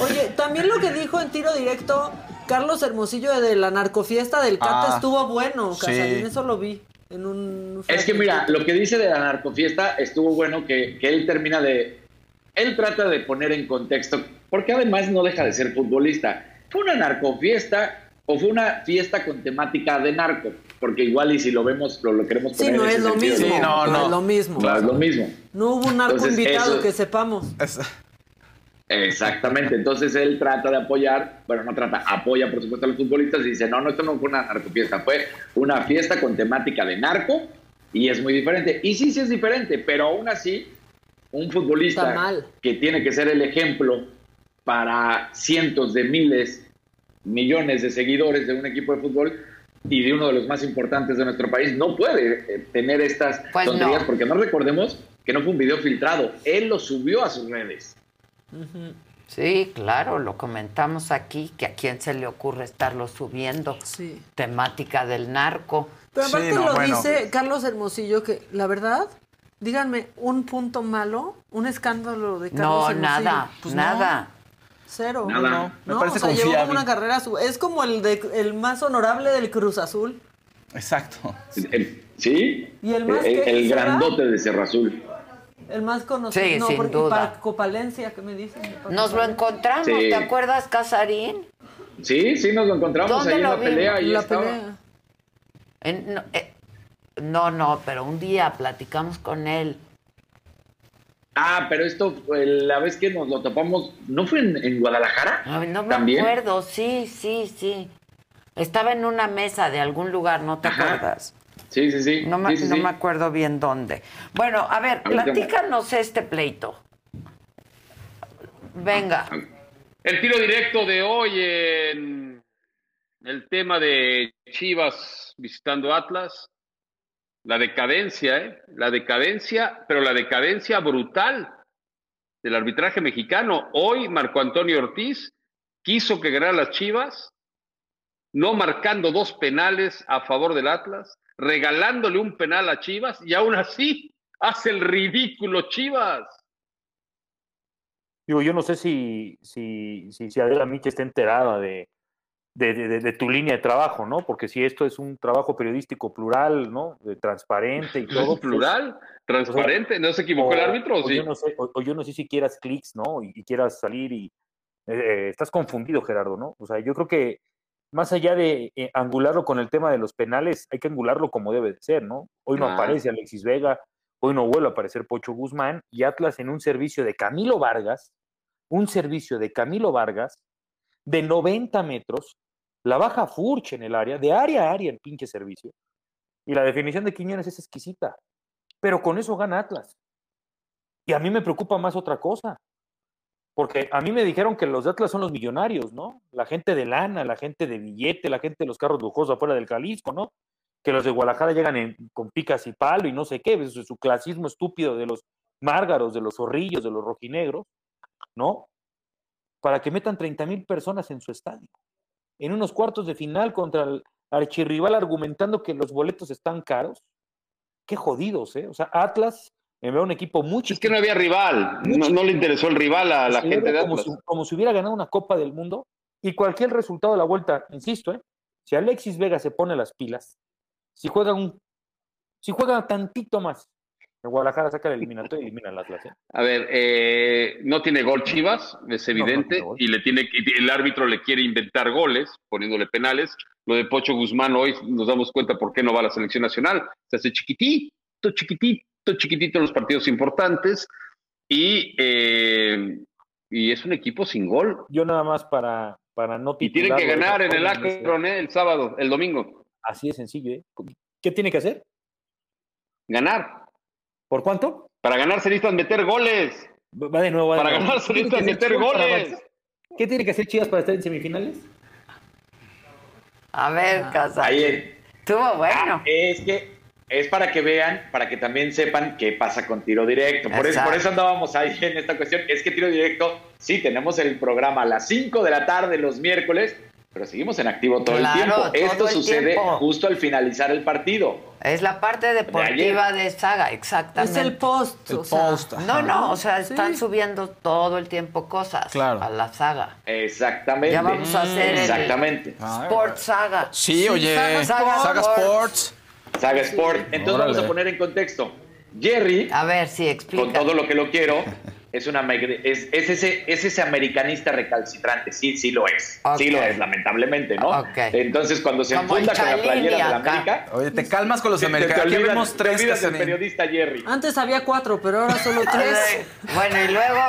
Oye, 0.00 0.32
también 0.34 0.68
lo 0.68 0.78
que 0.80 0.90
dijo 0.92 1.20
en 1.20 1.28
tiro 1.30 1.52
directo 1.52 2.10
Carlos 2.46 2.82
Hermosillo 2.82 3.38
de 3.40 3.54
la 3.56 3.70
narcofiesta 3.70 4.42
del 4.42 4.58
Cata 4.58 4.92
Ah, 4.92 4.94
estuvo 4.94 5.26
bueno, 5.28 5.74
sí. 5.74 5.80
Casarín, 5.80 6.26
eso 6.26 6.42
lo 6.44 6.56
vi 6.58 6.82
en 7.10 7.26
un... 7.26 7.84
Es 7.88 8.04
que 8.04 8.14
mira, 8.14 8.46
lo 8.48 8.64
que 8.64 8.72
dice 8.72 8.96
de 8.96 9.08
la 9.08 9.18
narcofiesta 9.18 9.96
estuvo 9.96 10.34
bueno 10.34 10.64
que, 10.66 10.96
que 10.98 11.08
él 11.08 11.26
termina 11.26 11.60
de... 11.60 11.98
Él 12.54 12.76
trata 12.76 13.08
de 13.08 13.20
poner 13.20 13.52
en 13.52 13.66
contexto, 13.66 14.22
porque 14.48 14.72
además 14.72 15.08
no 15.10 15.22
deja 15.22 15.44
de 15.44 15.52
ser 15.52 15.72
futbolista. 15.74 16.44
¿Fue 16.70 16.82
una 16.82 16.94
narcofiesta 16.94 18.08
o 18.26 18.38
fue 18.38 18.48
una 18.50 18.82
fiesta 18.84 19.24
con 19.24 19.42
temática 19.42 19.98
de 19.98 20.12
narco? 20.12 20.50
Porque 20.78 21.04
igual 21.04 21.32
y 21.34 21.38
si 21.38 21.50
lo 21.50 21.64
vemos, 21.64 22.00
lo, 22.02 22.12
lo 22.12 22.26
queremos 22.26 22.56
Sí, 22.56 22.64
poner 22.64 22.76
no 22.76 22.84
en 22.84 22.90
es 22.90 23.00
lo 23.00 23.10
sentido, 23.10 23.32
mismo. 23.38 23.54
Sí, 23.56 23.60
no, 23.62 23.86
no, 23.86 23.92
no. 23.92 24.04
es 24.04 24.10
lo 24.10 24.20
mismo. 24.22 24.60
No 24.60 24.76
es 24.76 24.82
lo 24.82 24.92
mismo. 24.94 25.30
No 25.52 25.66
hubo 25.74 25.86
un 25.88 25.96
narco 25.96 26.14
Entonces, 26.16 26.38
invitado 26.38 26.74
eso- 26.74 26.82
que 26.82 26.92
sepamos. 26.92 27.46
Es- 27.60 27.78
Exactamente, 28.92 29.76
entonces 29.76 30.16
él 30.16 30.36
trata 30.36 30.68
de 30.68 30.78
apoyar, 30.78 31.42
bueno, 31.46 31.62
no 31.62 31.72
trata, 31.72 32.02
apoya 32.08 32.50
por 32.50 32.60
supuesto 32.60 32.86
a 32.86 32.88
los 32.88 32.96
futbolistas 32.96 33.42
y 33.42 33.50
dice, 33.50 33.68
no, 33.68 33.80
no, 33.80 33.90
esto 33.90 34.02
no 34.02 34.18
fue 34.18 34.28
una 34.28 34.42
narcofiesta, 34.42 34.98
fue 35.00 35.28
una 35.54 35.82
fiesta 35.82 36.20
con 36.20 36.36
temática 36.36 36.84
de 36.84 36.96
narco 36.96 37.42
y 37.92 38.08
es 38.08 38.20
muy 38.20 38.32
diferente. 38.32 38.80
Y 38.82 38.96
sí, 38.96 39.12
sí 39.12 39.20
es 39.20 39.28
diferente, 39.28 39.78
pero 39.78 40.06
aún 40.06 40.28
así, 40.28 40.66
un 41.30 41.52
futbolista 41.52 42.12
mal. 42.12 42.44
que 42.60 42.74
tiene 42.74 43.04
que 43.04 43.12
ser 43.12 43.28
el 43.28 43.42
ejemplo 43.42 44.08
para 44.64 45.30
cientos 45.34 45.94
de 45.94 46.02
miles, 46.02 46.66
millones 47.22 47.82
de 47.82 47.90
seguidores 47.90 48.48
de 48.48 48.54
un 48.54 48.66
equipo 48.66 48.96
de 48.96 49.02
fútbol 49.02 49.40
y 49.88 50.02
de 50.02 50.14
uno 50.14 50.26
de 50.26 50.32
los 50.32 50.48
más 50.48 50.64
importantes 50.64 51.16
de 51.16 51.24
nuestro 51.26 51.48
país, 51.48 51.76
no 51.76 51.94
puede 51.94 52.44
eh, 52.48 52.66
tener 52.72 53.00
estas 53.00 53.40
Pues 53.52 53.66
tonterías, 53.66 54.00
no. 54.00 54.06
porque 54.08 54.26
no 54.26 54.34
recordemos 54.34 54.98
que 55.24 55.32
no 55.32 55.42
fue 55.42 55.50
un 55.50 55.58
video 55.58 55.78
filtrado, 55.78 56.32
él 56.44 56.68
lo 56.68 56.80
subió 56.80 57.24
a 57.24 57.30
sus 57.30 57.48
redes. 57.48 57.96
Sí, 59.28 59.70
claro, 59.74 60.18
lo 60.18 60.36
comentamos 60.36 61.12
aquí, 61.12 61.52
que 61.56 61.66
a 61.66 61.74
quién 61.74 62.00
se 62.00 62.14
le 62.14 62.26
ocurre 62.26 62.64
estarlo 62.64 63.06
subiendo. 63.06 63.78
Sí. 63.84 64.20
Temática 64.34 65.06
del 65.06 65.32
narco. 65.32 65.88
Pero 66.12 66.26
Sí, 66.26 66.32
aparte 66.32 66.52
no, 66.52 66.66
lo 66.66 66.74
bueno. 66.74 66.96
dice 66.96 67.30
Carlos 67.30 67.62
Hermosillo, 67.62 68.24
que 68.24 68.42
la 68.50 68.66
verdad, 68.66 69.06
díganme, 69.60 70.08
un 70.16 70.42
punto 70.44 70.82
malo, 70.82 71.36
un 71.52 71.66
escándalo 71.68 72.40
de 72.40 72.50
Carlos 72.50 72.66
No, 72.66 72.90
Hermosillo. 72.90 73.00
nada, 73.24 73.50
Pues 73.62 73.74
no, 73.74 73.80
nada. 73.82 74.28
cero. 74.86 75.26
Nada. 75.30 75.48
No, 75.50 75.72
Me 75.86 75.94
no, 75.94 75.98
parece 76.00 76.16
o 76.16 76.20
sea, 76.20 76.30
llevó 76.32 76.52
como 76.58 76.72
una 76.72 76.84
carrera, 76.84 77.20
su- 77.20 77.38
es 77.38 77.56
como 77.56 77.84
el, 77.84 78.02
de, 78.02 78.20
el 78.34 78.54
más 78.54 78.82
honorable 78.82 79.30
del 79.30 79.48
Cruz 79.52 79.78
Azul. 79.78 80.20
Exacto. 80.74 81.34
El- 81.70 82.04
¿Sí? 82.16 82.68
¿Y 82.82 82.92
el 82.94 83.06
más 83.06 83.24
El, 83.24 83.38
el 83.48 83.68
grandote 83.68 84.26
de 84.26 84.38
Cerro 84.38 84.64
Azul. 84.64 85.02
El 85.70 85.82
más 85.82 86.02
conocido. 86.04 86.44
Sí, 86.44 86.58
no, 86.58 86.66
sin 86.66 86.76
porque 86.76 86.92
duda. 86.92 87.32
Paco 87.34 87.54
Palencia, 87.56 88.10
¿qué 88.12 88.22
me 88.22 88.34
dicen? 88.34 88.62
Nos 88.90 89.12
lo 89.12 89.22
encontramos, 89.24 89.86
Sí. 89.86 90.08
¿te 90.08 90.14
acuerdas, 90.14 90.66
Casarín? 90.68 91.46
Sí, 92.02 92.36
sí, 92.36 92.52
nos 92.52 92.66
lo 92.66 92.74
encontramos 92.76 93.10
¿Dónde 93.10 93.32
ahí 93.34 93.36
en 93.36 93.42
lo 93.42 93.48
la 93.50 93.54
vimos? 93.56 93.70
pelea. 93.70 93.94
Ahí 93.94 94.06
La 94.06 94.20
estaba. 94.20 94.42
pelea. 94.42 94.76
En- 95.82 96.14
no, 96.14 96.22
eh, 96.32 96.52
no, 97.22 97.50
no, 97.50 97.80
pero 97.86 98.04
un 98.04 98.18
día 98.18 98.52
platicamos 98.56 99.18
con 99.18 99.46
él. 99.46 99.76
Ah, 101.36 101.66
pero 101.68 101.84
esto, 101.84 102.14
eh, 102.34 102.44
la 102.46 102.80
vez 102.80 102.96
que 102.96 103.10
nos 103.10 103.28
lo 103.28 103.40
topamos, 103.40 103.92
¿no 104.08 104.26
fue 104.26 104.40
en, 104.40 104.56
en 104.62 104.80
Guadalajara? 104.80 105.42
Ay, 105.46 105.68
no 105.68 105.82
me 105.84 105.90
¿También? 105.90 106.20
acuerdo, 106.20 106.62
sí, 106.62 107.06
sí, 107.06 107.50
sí. 107.56 107.88
Estaba 108.56 108.92
en 108.92 109.04
una 109.04 109.28
mesa 109.28 109.70
de 109.70 109.80
algún 109.80 110.10
lugar, 110.10 110.42
¿no 110.42 110.58
te 110.58 110.68
Ajá. 110.68 110.82
acuerdas? 110.94 111.34
Sí, 111.70 111.90
sí, 111.90 112.02
sí. 112.02 112.26
No 112.26 112.36
me, 112.36 112.56
Sí, 112.56 112.68
no 112.68 112.76
sí. 112.76 112.82
me 112.82 112.88
acuerdo 112.88 113.30
bien 113.30 113.58
dónde. 113.60 114.02
Bueno, 114.34 114.66
a 114.68 114.80
ver, 114.80 115.00
A 115.04 115.08
ver, 115.08 115.24
platícanos 115.24 115.92
este 115.92 116.22
pleito. 116.22 116.78
Venga. 118.74 119.28
El 120.02 120.20
tiro 120.20 120.38
directo 120.38 120.84
de 120.84 121.02
hoy 121.02 121.30
en 121.40 122.42
el 123.24 123.48
tema 123.48 123.78
de 123.78 124.34
Chivas 124.50 125.34
visitando 125.36 125.94
Atlas, 125.94 126.48
la 127.44 127.58
decadencia, 127.58 128.38
¿eh? 128.38 128.62
La 128.74 128.90
decadencia, 128.90 129.84
pero 129.86 130.00
la 130.00 130.12
decadencia 130.12 130.80
brutal 130.80 131.52
del 132.42 132.54
arbitraje 132.54 133.00
mexicano. 133.00 133.68
Hoy 133.74 134.08
Marco 134.08 134.40
Antonio 134.40 134.78
Ortiz 134.78 135.32
quiso 135.82 136.20
que 136.20 136.30
ganara 136.30 136.52
las 136.52 136.70
Chivas, 136.70 137.30
no 138.32 138.54
marcando 138.54 139.12
dos 139.12 139.32
penales 139.34 140.04
a 140.08 140.22
favor 140.22 140.54
del 140.54 140.68
Atlas, 140.68 141.18
regalándole 141.40 142.18
un 142.18 142.36
penal 142.36 142.68
a 142.68 142.78
Chivas 142.80 143.20
y 143.24 143.34
aún 143.34 143.54
así 143.54 144.14
hace 144.40 144.70
el 144.70 144.80
ridículo 144.80 145.68
Chivas. 145.68 146.22
Digo, 148.26 148.42
yo 148.42 148.52
no 148.52 148.62
sé 148.62 148.76
si, 148.76 149.38
si, 149.42 150.10
si, 150.12 150.30
si 150.30 150.40
Adela 150.40 150.66
Miche 150.66 150.90
está 150.90 151.02
enterada 151.02 151.58
de, 151.58 151.88
de, 152.54 152.74
de- 152.74 153.00
de 153.00 153.12
tu 153.14 153.28
línea 153.28 153.56
de 153.56 153.62
trabajo, 153.62 154.06
¿no? 154.06 154.18
Porque 154.24 154.46
si 154.46 154.62
esto 154.64 154.86
es 154.86 154.98
un 154.98 155.16
trabajo 155.18 155.56
periodístico 155.56 156.12
plural, 156.14 156.70
¿no? 156.72 156.96
De 157.00 157.16
transparente 157.16 157.98
y 157.98 158.06
todo. 158.06 158.28
pues, 158.28 158.40
plural, 158.40 158.98
transparente, 159.26 159.98
¿no 159.98 160.12
se 160.12 160.22
equivocó 160.22 160.52
el 160.54 160.60
árbitro 160.60 160.98
o 160.98 161.08
sí? 161.08 161.16
Yo 161.16 161.24
no 161.24 161.34
sé, 161.34 161.54
o, 161.58 161.70
o 161.74 161.82
yo 161.82 161.94
no 161.94 162.04
sé 162.04 162.12
si 162.12 162.28
quieras 162.28 162.58
clics, 162.60 162.94
¿no? 162.94 163.22
Y, 163.22 163.32
y 163.34 163.42
quieras 163.44 163.80
salir 163.80 164.12
y... 164.12 164.26
eh, 164.86 164.92
eh, 164.94 165.28
estás 165.30 165.50
confundido, 165.50 166.02
Gerardo, 166.02 166.36
¿no? 166.36 166.54
O 166.58 166.66
sea, 166.66 166.78
yo 166.78 166.94
creo 166.94 167.08
que 167.08 167.40
más 167.92 168.12
allá 168.12 168.34
de 168.34 168.72
eh, 168.76 168.90
angularlo 168.94 169.44
con 169.44 169.58
el 169.58 169.68
tema 169.70 169.90
de 169.90 169.98
los 169.98 170.12
penales, 170.12 170.66
hay 170.70 170.78
que 170.78 170.88
angularlo 170.88 171.30
como 171.30 171.52
debe 171.52 171.72
de 171.72 171.80
ser, 171.80 172.02
¿no? 172.02 172.28
Hoy 172.46 172.58
no 172.58 172.66
Ah. 172.68 172.74
aparece 172.74 173.08
Alexis 173.08 173.42
Vega, 173.42 173.80
hoy 174.22 174.34
no 174.34 174.46
vuelve 174.46 174.68
a 174.68 174.70
aparecer 174.70 175.06
Pocho 175.06 175.32
Guzmán 175.32 175.80
y 175.92 176.04
Atlas 176.04 176.38
en 176.38 176.48
un 176.48 176.60
servicio 176.60 177.04
de 177.04 177.14
Camilo 177.14 177.58
Vargas, 177.58 178.12
un 178.70 178.86
servicio 178.86 179.38
de 179.38 179.52
Camilo 179.52 179.90
Vargas 179.92 180.36
de 181.04 181.22
90 181.22 181.82
metros, 181.82 182.36
la 182.84 182.96
baja 182.98 183.26
Furch 183.26 183.72
en 183.72 183.82
el 183.82 183.94
área, 183.94 184.18
de 184.18 184.32
área 184.32 184.68
a 184.68 184.72
área 184.72 184.90
el 184.90 185.00
pinche 185.00 185.26
servicio. 185.26 185.70
Y 186.46 186.54
la 186.54 186.62
definición 186.62 187.04
de 187.04 187.12
Quiñones 187.12 187.46
es 187.46 187.58
exquisita. 187.58 188.16
Pero 188.80 189.02
con 189.02 189.18
eso 189.18 189.36
gana 189.36 189.58
Atlas. 189.58 189.92
Y 191.06 191.12
a 191.12 191.18
mí 191.18 191.30
me 191.30 191.42
preocupa 191.42 191.76
más 191.78 191.96
otra 191.96 192.18
cosa. 192.20 192.56
Porque 193.60 193.90
a 193.92 194.00
mí 194.00 194.10
me 194.10 194.24
dijeron 194.24 194.56
que 194.56 194.64
los 194.64 194.84
de 194.84 194.90
Atlas 194.92 195.10
son 195.10 195.20
los 195.20 195.32
millonarios, 195.32 195.92
¿no? 195.92 196.22
La 196.32 196.46
gente 196.46 196.74
de 196.74 196.86
lana, 196.86 197.24
la 197.24 197.36
gente 197.36 197.66
de 197.66 197.76
billete, 197.76 198.30
la 198.30 198.38
gente 198.38 198.56
de 198.60 198.66
los 198.66 198.78
carros 198.78 199.02
lujosos 199.02 199.36
afuera 199.36 199.52
del 199.52 199.66
Jalisco, 199.66 200.14
¿no? 200.14 200.32
Que 200.82 200.92
los 200.92 201.04
de 201.04 201.10
Guadalajara 201.10 201.52
llegan 201.52 201.94
con 202.14 202.30
picas 202.30 202.66
y 202.66 202.72
palo 202.72 203.06
y 203.06 203.12
no 203.12 203.26
sé 203.26 203.40
qué, 203.40 203.52
eso 203.52 203.82
es 203.82 203.86
su 203.86 203.98
clasismo 203.98 204.46
estúpido 204.46 204.96
de 204.96 205.04
los 205.04 205.26
márgaros, 205.60 206.14
de 206.14 206.22
los 206.22 206.36
zorrillos, 206.36 206.82
de 206.82 206.90
los 206.90 207.04
rojinegros, 207.04 207.66
¿no? 208.34 208.64
Para 209.60 209.82
que 209.82 209.90
metan 209.90 210.16
30 210.16 210.46
mil 210.46 210.64
personas 210.64 211.10
en 211.10 211.20
su 211.20 211.30
estadio. 211.30 211.68
En 212.38 212.54
unos 212.54 212.72
cuartos 212.72 213.06
de 213.06 213.14
final 213.14 213.52
contra 213.52 213.82
el 213.82 214.02
archirrival 214.30 214.94
argumentando 214.94 215.62
que 215.62 215.74
los 215.74 215.92
boletos 215.92 216.30
están 216.30 216.62
caros. 216.62 217.02
Qué 217.86 217.94
jodidos, 217.94 218.56
¿eh? 218.56 218.68
O 218.68 218.72
sea, 218.72 218.88
Atlas 218.90 219.52
me 219.82 219.90
veo 219.90 220.02
un 220.02 220.10
equipo 220.10 220.42
muy 220.42 220.62
Es 220.68 220.78
que 220.78 220.90
no 220.90 220.96
había 220.96 221.14
rival, 221.14 221.80
no, 221.84 222.08
no 222.08 222.22
le 222.22 222.32
interesó 222.32 222.68
el 222.68 222.76
rival 222.76 223.12
a 223.12 223.28
la 223.28 223.40
gente 223.40 223.72
de 223.72 223.80
como 223.80 223.94
Atlas. 223.94 224.04
si, 224.04 224.22
como 224.24 224.44
si 224.44 224.54
hubiera 224.54 224.72
ganado 224.72 224.94
una 224.94 225.06
Copa 225.06 225.36
del 225.36 225.52
Mundo 225.52 225.86
y 226.22 226.34
cualquier 226.34 226.70
resultado 226.70 227.14
de 227.14 227.18
la 227.18 227.24
vuelta, 227.24 227.64
insisto, 227.70 228.12
¿eh? 228.12 228.20
si 228.64 228.76
Alexis 228.76 229.16
Vega 229.16 229.38
se 229.38 229.50
pone 229.50 229.74
las 229.74 229.94
pilas, 229.94 230.38
si 230.94 231.08
juega 231.08 231.32
un, 231.32 231.58
si 232.40 232.52
juega 232.52 232.86
tantito 232.86 233.40
más, 233.40 233.66
el 234.22 234.28
Guadalajara 234.28 234.70
saca 234.70 234.88
el 234.88 234.96
eliminatorio 234.96 235.42
y 235.42 235.46
elimina 235.46 235.70
al 235.70 235.78
Atlas. 235.78 236.04
¿eh? 236.04 236.12
A 236.34 236.42
ver, 236.42 236.68
eh, 236.70 237.58
no 237.62 237.80
tiene 237.80 238.02
gol 238.02 238.22
Chivas, 238.22 238.76
es 238.88 239.08
evidente, 239.08 239.64
y 239.78 239.86
le 239.86 240.00
tiene 240.00 240.28
el 240.58 240.68
árbitro 240.68 241.06
le 241.06 241.22
quiere 241.22 241.40
inventar 241.40 241.90
goles, 241.90 242.30
poniéndole 242.50 242.86
penales. 242.86 243.34
Lo 243.66 243.76
de 243.76 243.86
Pocho 243.86 244.14
Guzmán 244.14 244.54
hoy 244.56 244.74
nos 244.86 245.06
damos 245.06 245.32
cuenta 245.32 245.56
por 245.56 245.72
qué 245.72 245.82
no 245.82 245.94
va 245.94 246.00
a 246.00 246.04
la 246.04 246.10
selección 246.10 246.42
nacional. 246.42 246.86
Se 247.06 247.16
hace 247.16 247.32
chiquitito, 247.32 248.30
chiquitito, 248.34 248.84
chiquitito 249.16 249.58
en 249.58 249.62
los 249.62 249.72
partidos 249.72 250.08
importantes 250.08 250.86
y, 251.48 251.94
eh, 251.98 252.98
y 253.50 253.72
es 253.72 253.84
un 253.84 253.92
equipo 253.92 254.24
sin 254.24 254.46
gol. 254.46 254.84
Yo 254.88 255.04
nada 255.04 255.24
más 255.24 255.44
para, 255.44 255.96
para 256.14 256.38
no 256.38 256.56
Y 256.60 256.70
tienen 256.72 256.96
que 256.96 257.06
ganar 257.06 257.42
en 257.42 257.52
el 257.52 257.66
Akron 257.66 258.26
eh, 258.26 258.38
el 258.38 258.50
sábado, 258.50 258.96
el 258.98 259.08
domingo. 259.10 259.64
Así 259.82 260.08
de 260.08 260.14
sencillo, 260.14 260.52
¿eh? 260.52 260.62
¿Qué 261.22 261.30
tiene 261.30 261.50
que 261.50 261.58
hacer? 261.58 261.82
Ganar. 263.08 263.64
¿Por 264.28 264.42
cuánto? 264.42 264.86
Para 265.00 265.16
ganar 265.16 265.40
se 265.40 265.48
necesitan 265.48 265.74
meter 265.76 266.04
goles. 266.04 266.68
Va 266.94 267.22
de 267.22 267.30
nuevo. 267.30 267.48
va 267.48 267.56
de 267.56 267.62
Para 267.62 267.78
nuevo. 267.78 267.86
ganar 267.86 268.00
se 268.02 268.12
¿Qué 268.12 268.20
tiene 268.24 268.30
que 268.30 268.42
necesitan 268.42 268.66
hacer 268.66 268.78
meter 268.78 269.00
goles. 269.00 269.42
¿Qué 269.98 270.06
tiene 270.06 270.24
que 270.24 270.30
hacer 270.30 270.46
Chivas 270.46 270.68
para 270.68 270.80
estar 270.80 270.94
en 270.94 271.02
semifinales? 271.02 271.66
A 273.52 273.70
ver, 273.70 274.10
Casa. 274.12 274.44
Ayer. 274.44 274.98
Estuvo 275.18 275.56
bueno. 275.56 276.02
Es 276.04 276.40
que 276.42 276.79
es 277.10 277.26
para 277.28 277.50
que 277.52 277.60
vean, 277.60 278.02
para 278.12 278.28
que 278.28 278.36
también 278.36 278.72
sepan 278.72 279.16
qué 279.18 279.32
pasa 279.32 279.66
con 279.66 279.82
tiro 279.82 280.06
directo. 280.06 280.48
Por 280.48 280.60
eso, 280.60 280.68
Exacto. 280.68 280.90
por 280.90 280.98
eso 280.98 281.08
andábamos 281.10 281.56
ahí 281.56 281.76
en 281.80 281.98
esta 281.98 282.16
cuestión. 282.16 282.42
Es 282.48 282.62
que 282.62 282.70
tiro 282.70 282.86
directo, 282.88 283.38
sí, 283.58 283.78
tenemos 283.82 284.18
el 284.20 284.38
programa 284.38 284.82
a 284.82 284.86
las 284.86 285.08
5 285.08 285.42
de 285.42 285.50
la 285.50 285.66
tarde 285.66 285.98
los 285.98 286.18
miércoles, 286.20 286.76
pero 287.12 287.26
seguimos 287.26 287.58
en 287.58 287.66
activo 287.66 288.04
todo 288.04 288.16
Claro, 288.16 288.36
el 288.38 288.38
tiempo. 288.44 288.56
todo 288.62 288.72
Esto 288.92 289.08
el 289.08 289.14
sucede 289.14 289.52
tiempo. 289.54 289.78
justo 289.78 290.06
al 290.06 290.16
finalizar 290.16 290.70
el 290.70 290.84
partido. 290.84 291.50
Es 291.60 291.82
la 291.82 292.00
parte 292.00 292.32
deportiva 292.32 293.12
de, 293.12 293.28
Saga, 293.30 293.70
exactamente. 293.72 294.38
Es 294.40 294.46
el 294.46 294.56
post, 294.56 295.10
El 295.10 295.16
o 295.18 295.24
sea. 295.24 295.38
post. 295.40 295.72
No, 295.80 296.00
no, 296.02 296.30
o 296.30 296.36
sea, 296.36 296.62
Sí. 296.62 296.72
están 296.72 296.96
subiendo 296.96 297.48
todo 297.48 297.98
el 297.98 298.08
tiempo 298.08 298.48
cosas 298.48 298.92
Claro. 298.92 299.20
a 299.20 299.28
la 299.28 299.52
saga. 299.52 299.96
Exactamente. 300.06 300.92
Ya 300.92 301.02
vamos 301.02 301.34
a 301.34 301.42
hacer 301.42 301.70
el- 301.74 301.78
Exactamente. 301.78 302.50
Sport 302.84 303.16
Saga. 303.18 303.68
Sí, 303.72 304.08
oye, 304.08 304.34
Saga 304.36 304.64
Saga, 304.64 305.20
Sports. 305.20 305.38
Sports. 305.38 305.94
Saga 306.40 306.60
Sport. 306.62 306.98
Entonces 307.12 307.34
Órale. 307.34 307.52
vamos 307.52 307.64
a 307.64 307.66
poner 307.66 307.86
en 307.88 307.98
contexto. 307.98 308.52
Jerry, 309.00 309.48
A 309.52 309.64
ver, 309.64 309.86
sí, 309.88 310.08
explica. 310.08 310.42
con 310.44 310.52
todo 310.52 310.74
lo 310.74 310.88
que 310.88 310.94
lo 310.94 311.10
quiero, 311.10 311.44
es, 311.92 312.06
una, 312.08 312.26
es, 312.34 312.88
es 312.90 313.08
ese, 313.10 313.44
es 313.46 313.64
ese 313.64 313.82
americanista 313.82 314.50
recalcitrante. 314.50 315.30
Sí, 315.30 315.56
sí 315.56 315.70
lo 315.70 315.86
es. 315.86 316.20
Sí 316.38 316.50
lo 316.50 316.60
es, 316.60 316.76
lamentablemente, 316.76 317.54
¿no? 317.56 317.84
Entonces, 317.96 318.60
cuando 318.60 318.82
se 318.82 318.96
Como 318.96 319.16
el 319.16 319.22
enfunda 319.28 319.40
con 319.42 319.50
la 319.56 319.62
playera 319.62 319.96
de 319.96 320.02
la. 320.02 320.16
América, 320.16 320.66
Oye, 320.72 320.90
te 320.90 321.06
calmas 321.06 321.40
con 321.40 321.52
los 321.52 321.60
te, 321.60 321.66
te, 321.66 321.72
te 321.72 321.76
americanos. 321.76 322.12
Aquí 322.14 322.22
vemos 322.22 322.52
te 322.56 322.64
tres, 322.64 322.78
del 322.80 322.88
Casarín. 322.90 323.18
periodista 323.18 323.68
Jerry. 323.68 324.02
Antes 324.06 324.36
había 324.36 324.64
cuatro, 324.64 325.00
pero 325.00 325.20
ahora 325.20 325.38
solo 325.38 325.62
tres. 325.70 326.26
Bueno, 326.54 326.76
y 326.84 326.88
luego. 326.92 327.20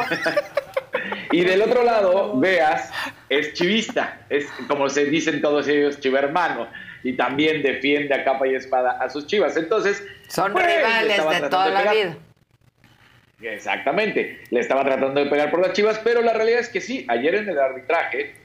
Y 1.32 1.42
del 1.46 1.62
otro 1.62 1.84
lado, 1.84 2.38
Veas 2.40 2.92
es 3.30 3.54
chivista, 3.54 4.20
es 4.30 4.46
como 4.68 4.90
se 4.90 5.06
dicen 5.06 5.42
todos 5.42 5.68
ellos, 5.68 6.00
chivermano, 6.00 6.68
y 7.04 7.14
también 7.14 7.62
defiende 7.64 8.14
a 8.14 8.24
capa 8.24 8.48
y 8.48 8.56
espada 8.56 8.98
a 9.00 9.10
sus 9.10 9.26
chivas. 9.28 9.56
Entonces, 9.58 10.04
Son 10.28 10.52
pues, 10.52 10.66
le 10.66 10.78
rivales 10.78 11.42
de 11.42 11.50
toda 11.50 11.70
la 11.70 11.92
vida. 11.94 12.18
Exactamente, 13.42 14.42
le 14.52 14.60
estaba 14.60 14.84
tratando 14.84 15.24
de 15.24 15.30
pegar 15.30 15.50
por 15.50 15.62
las 15.62 15.74
chivas, 15.74 16.00
pero 16.04 16.22
la 16.22 16.34
realidad 16.34 16.60
es 16.60 16.70
que 16.70 16.80
sí, 16.80 17.06
ayer 17.10 17.34
en 17.36 17.50
el 17.50 17.58
arbitraje, 17.58 18.36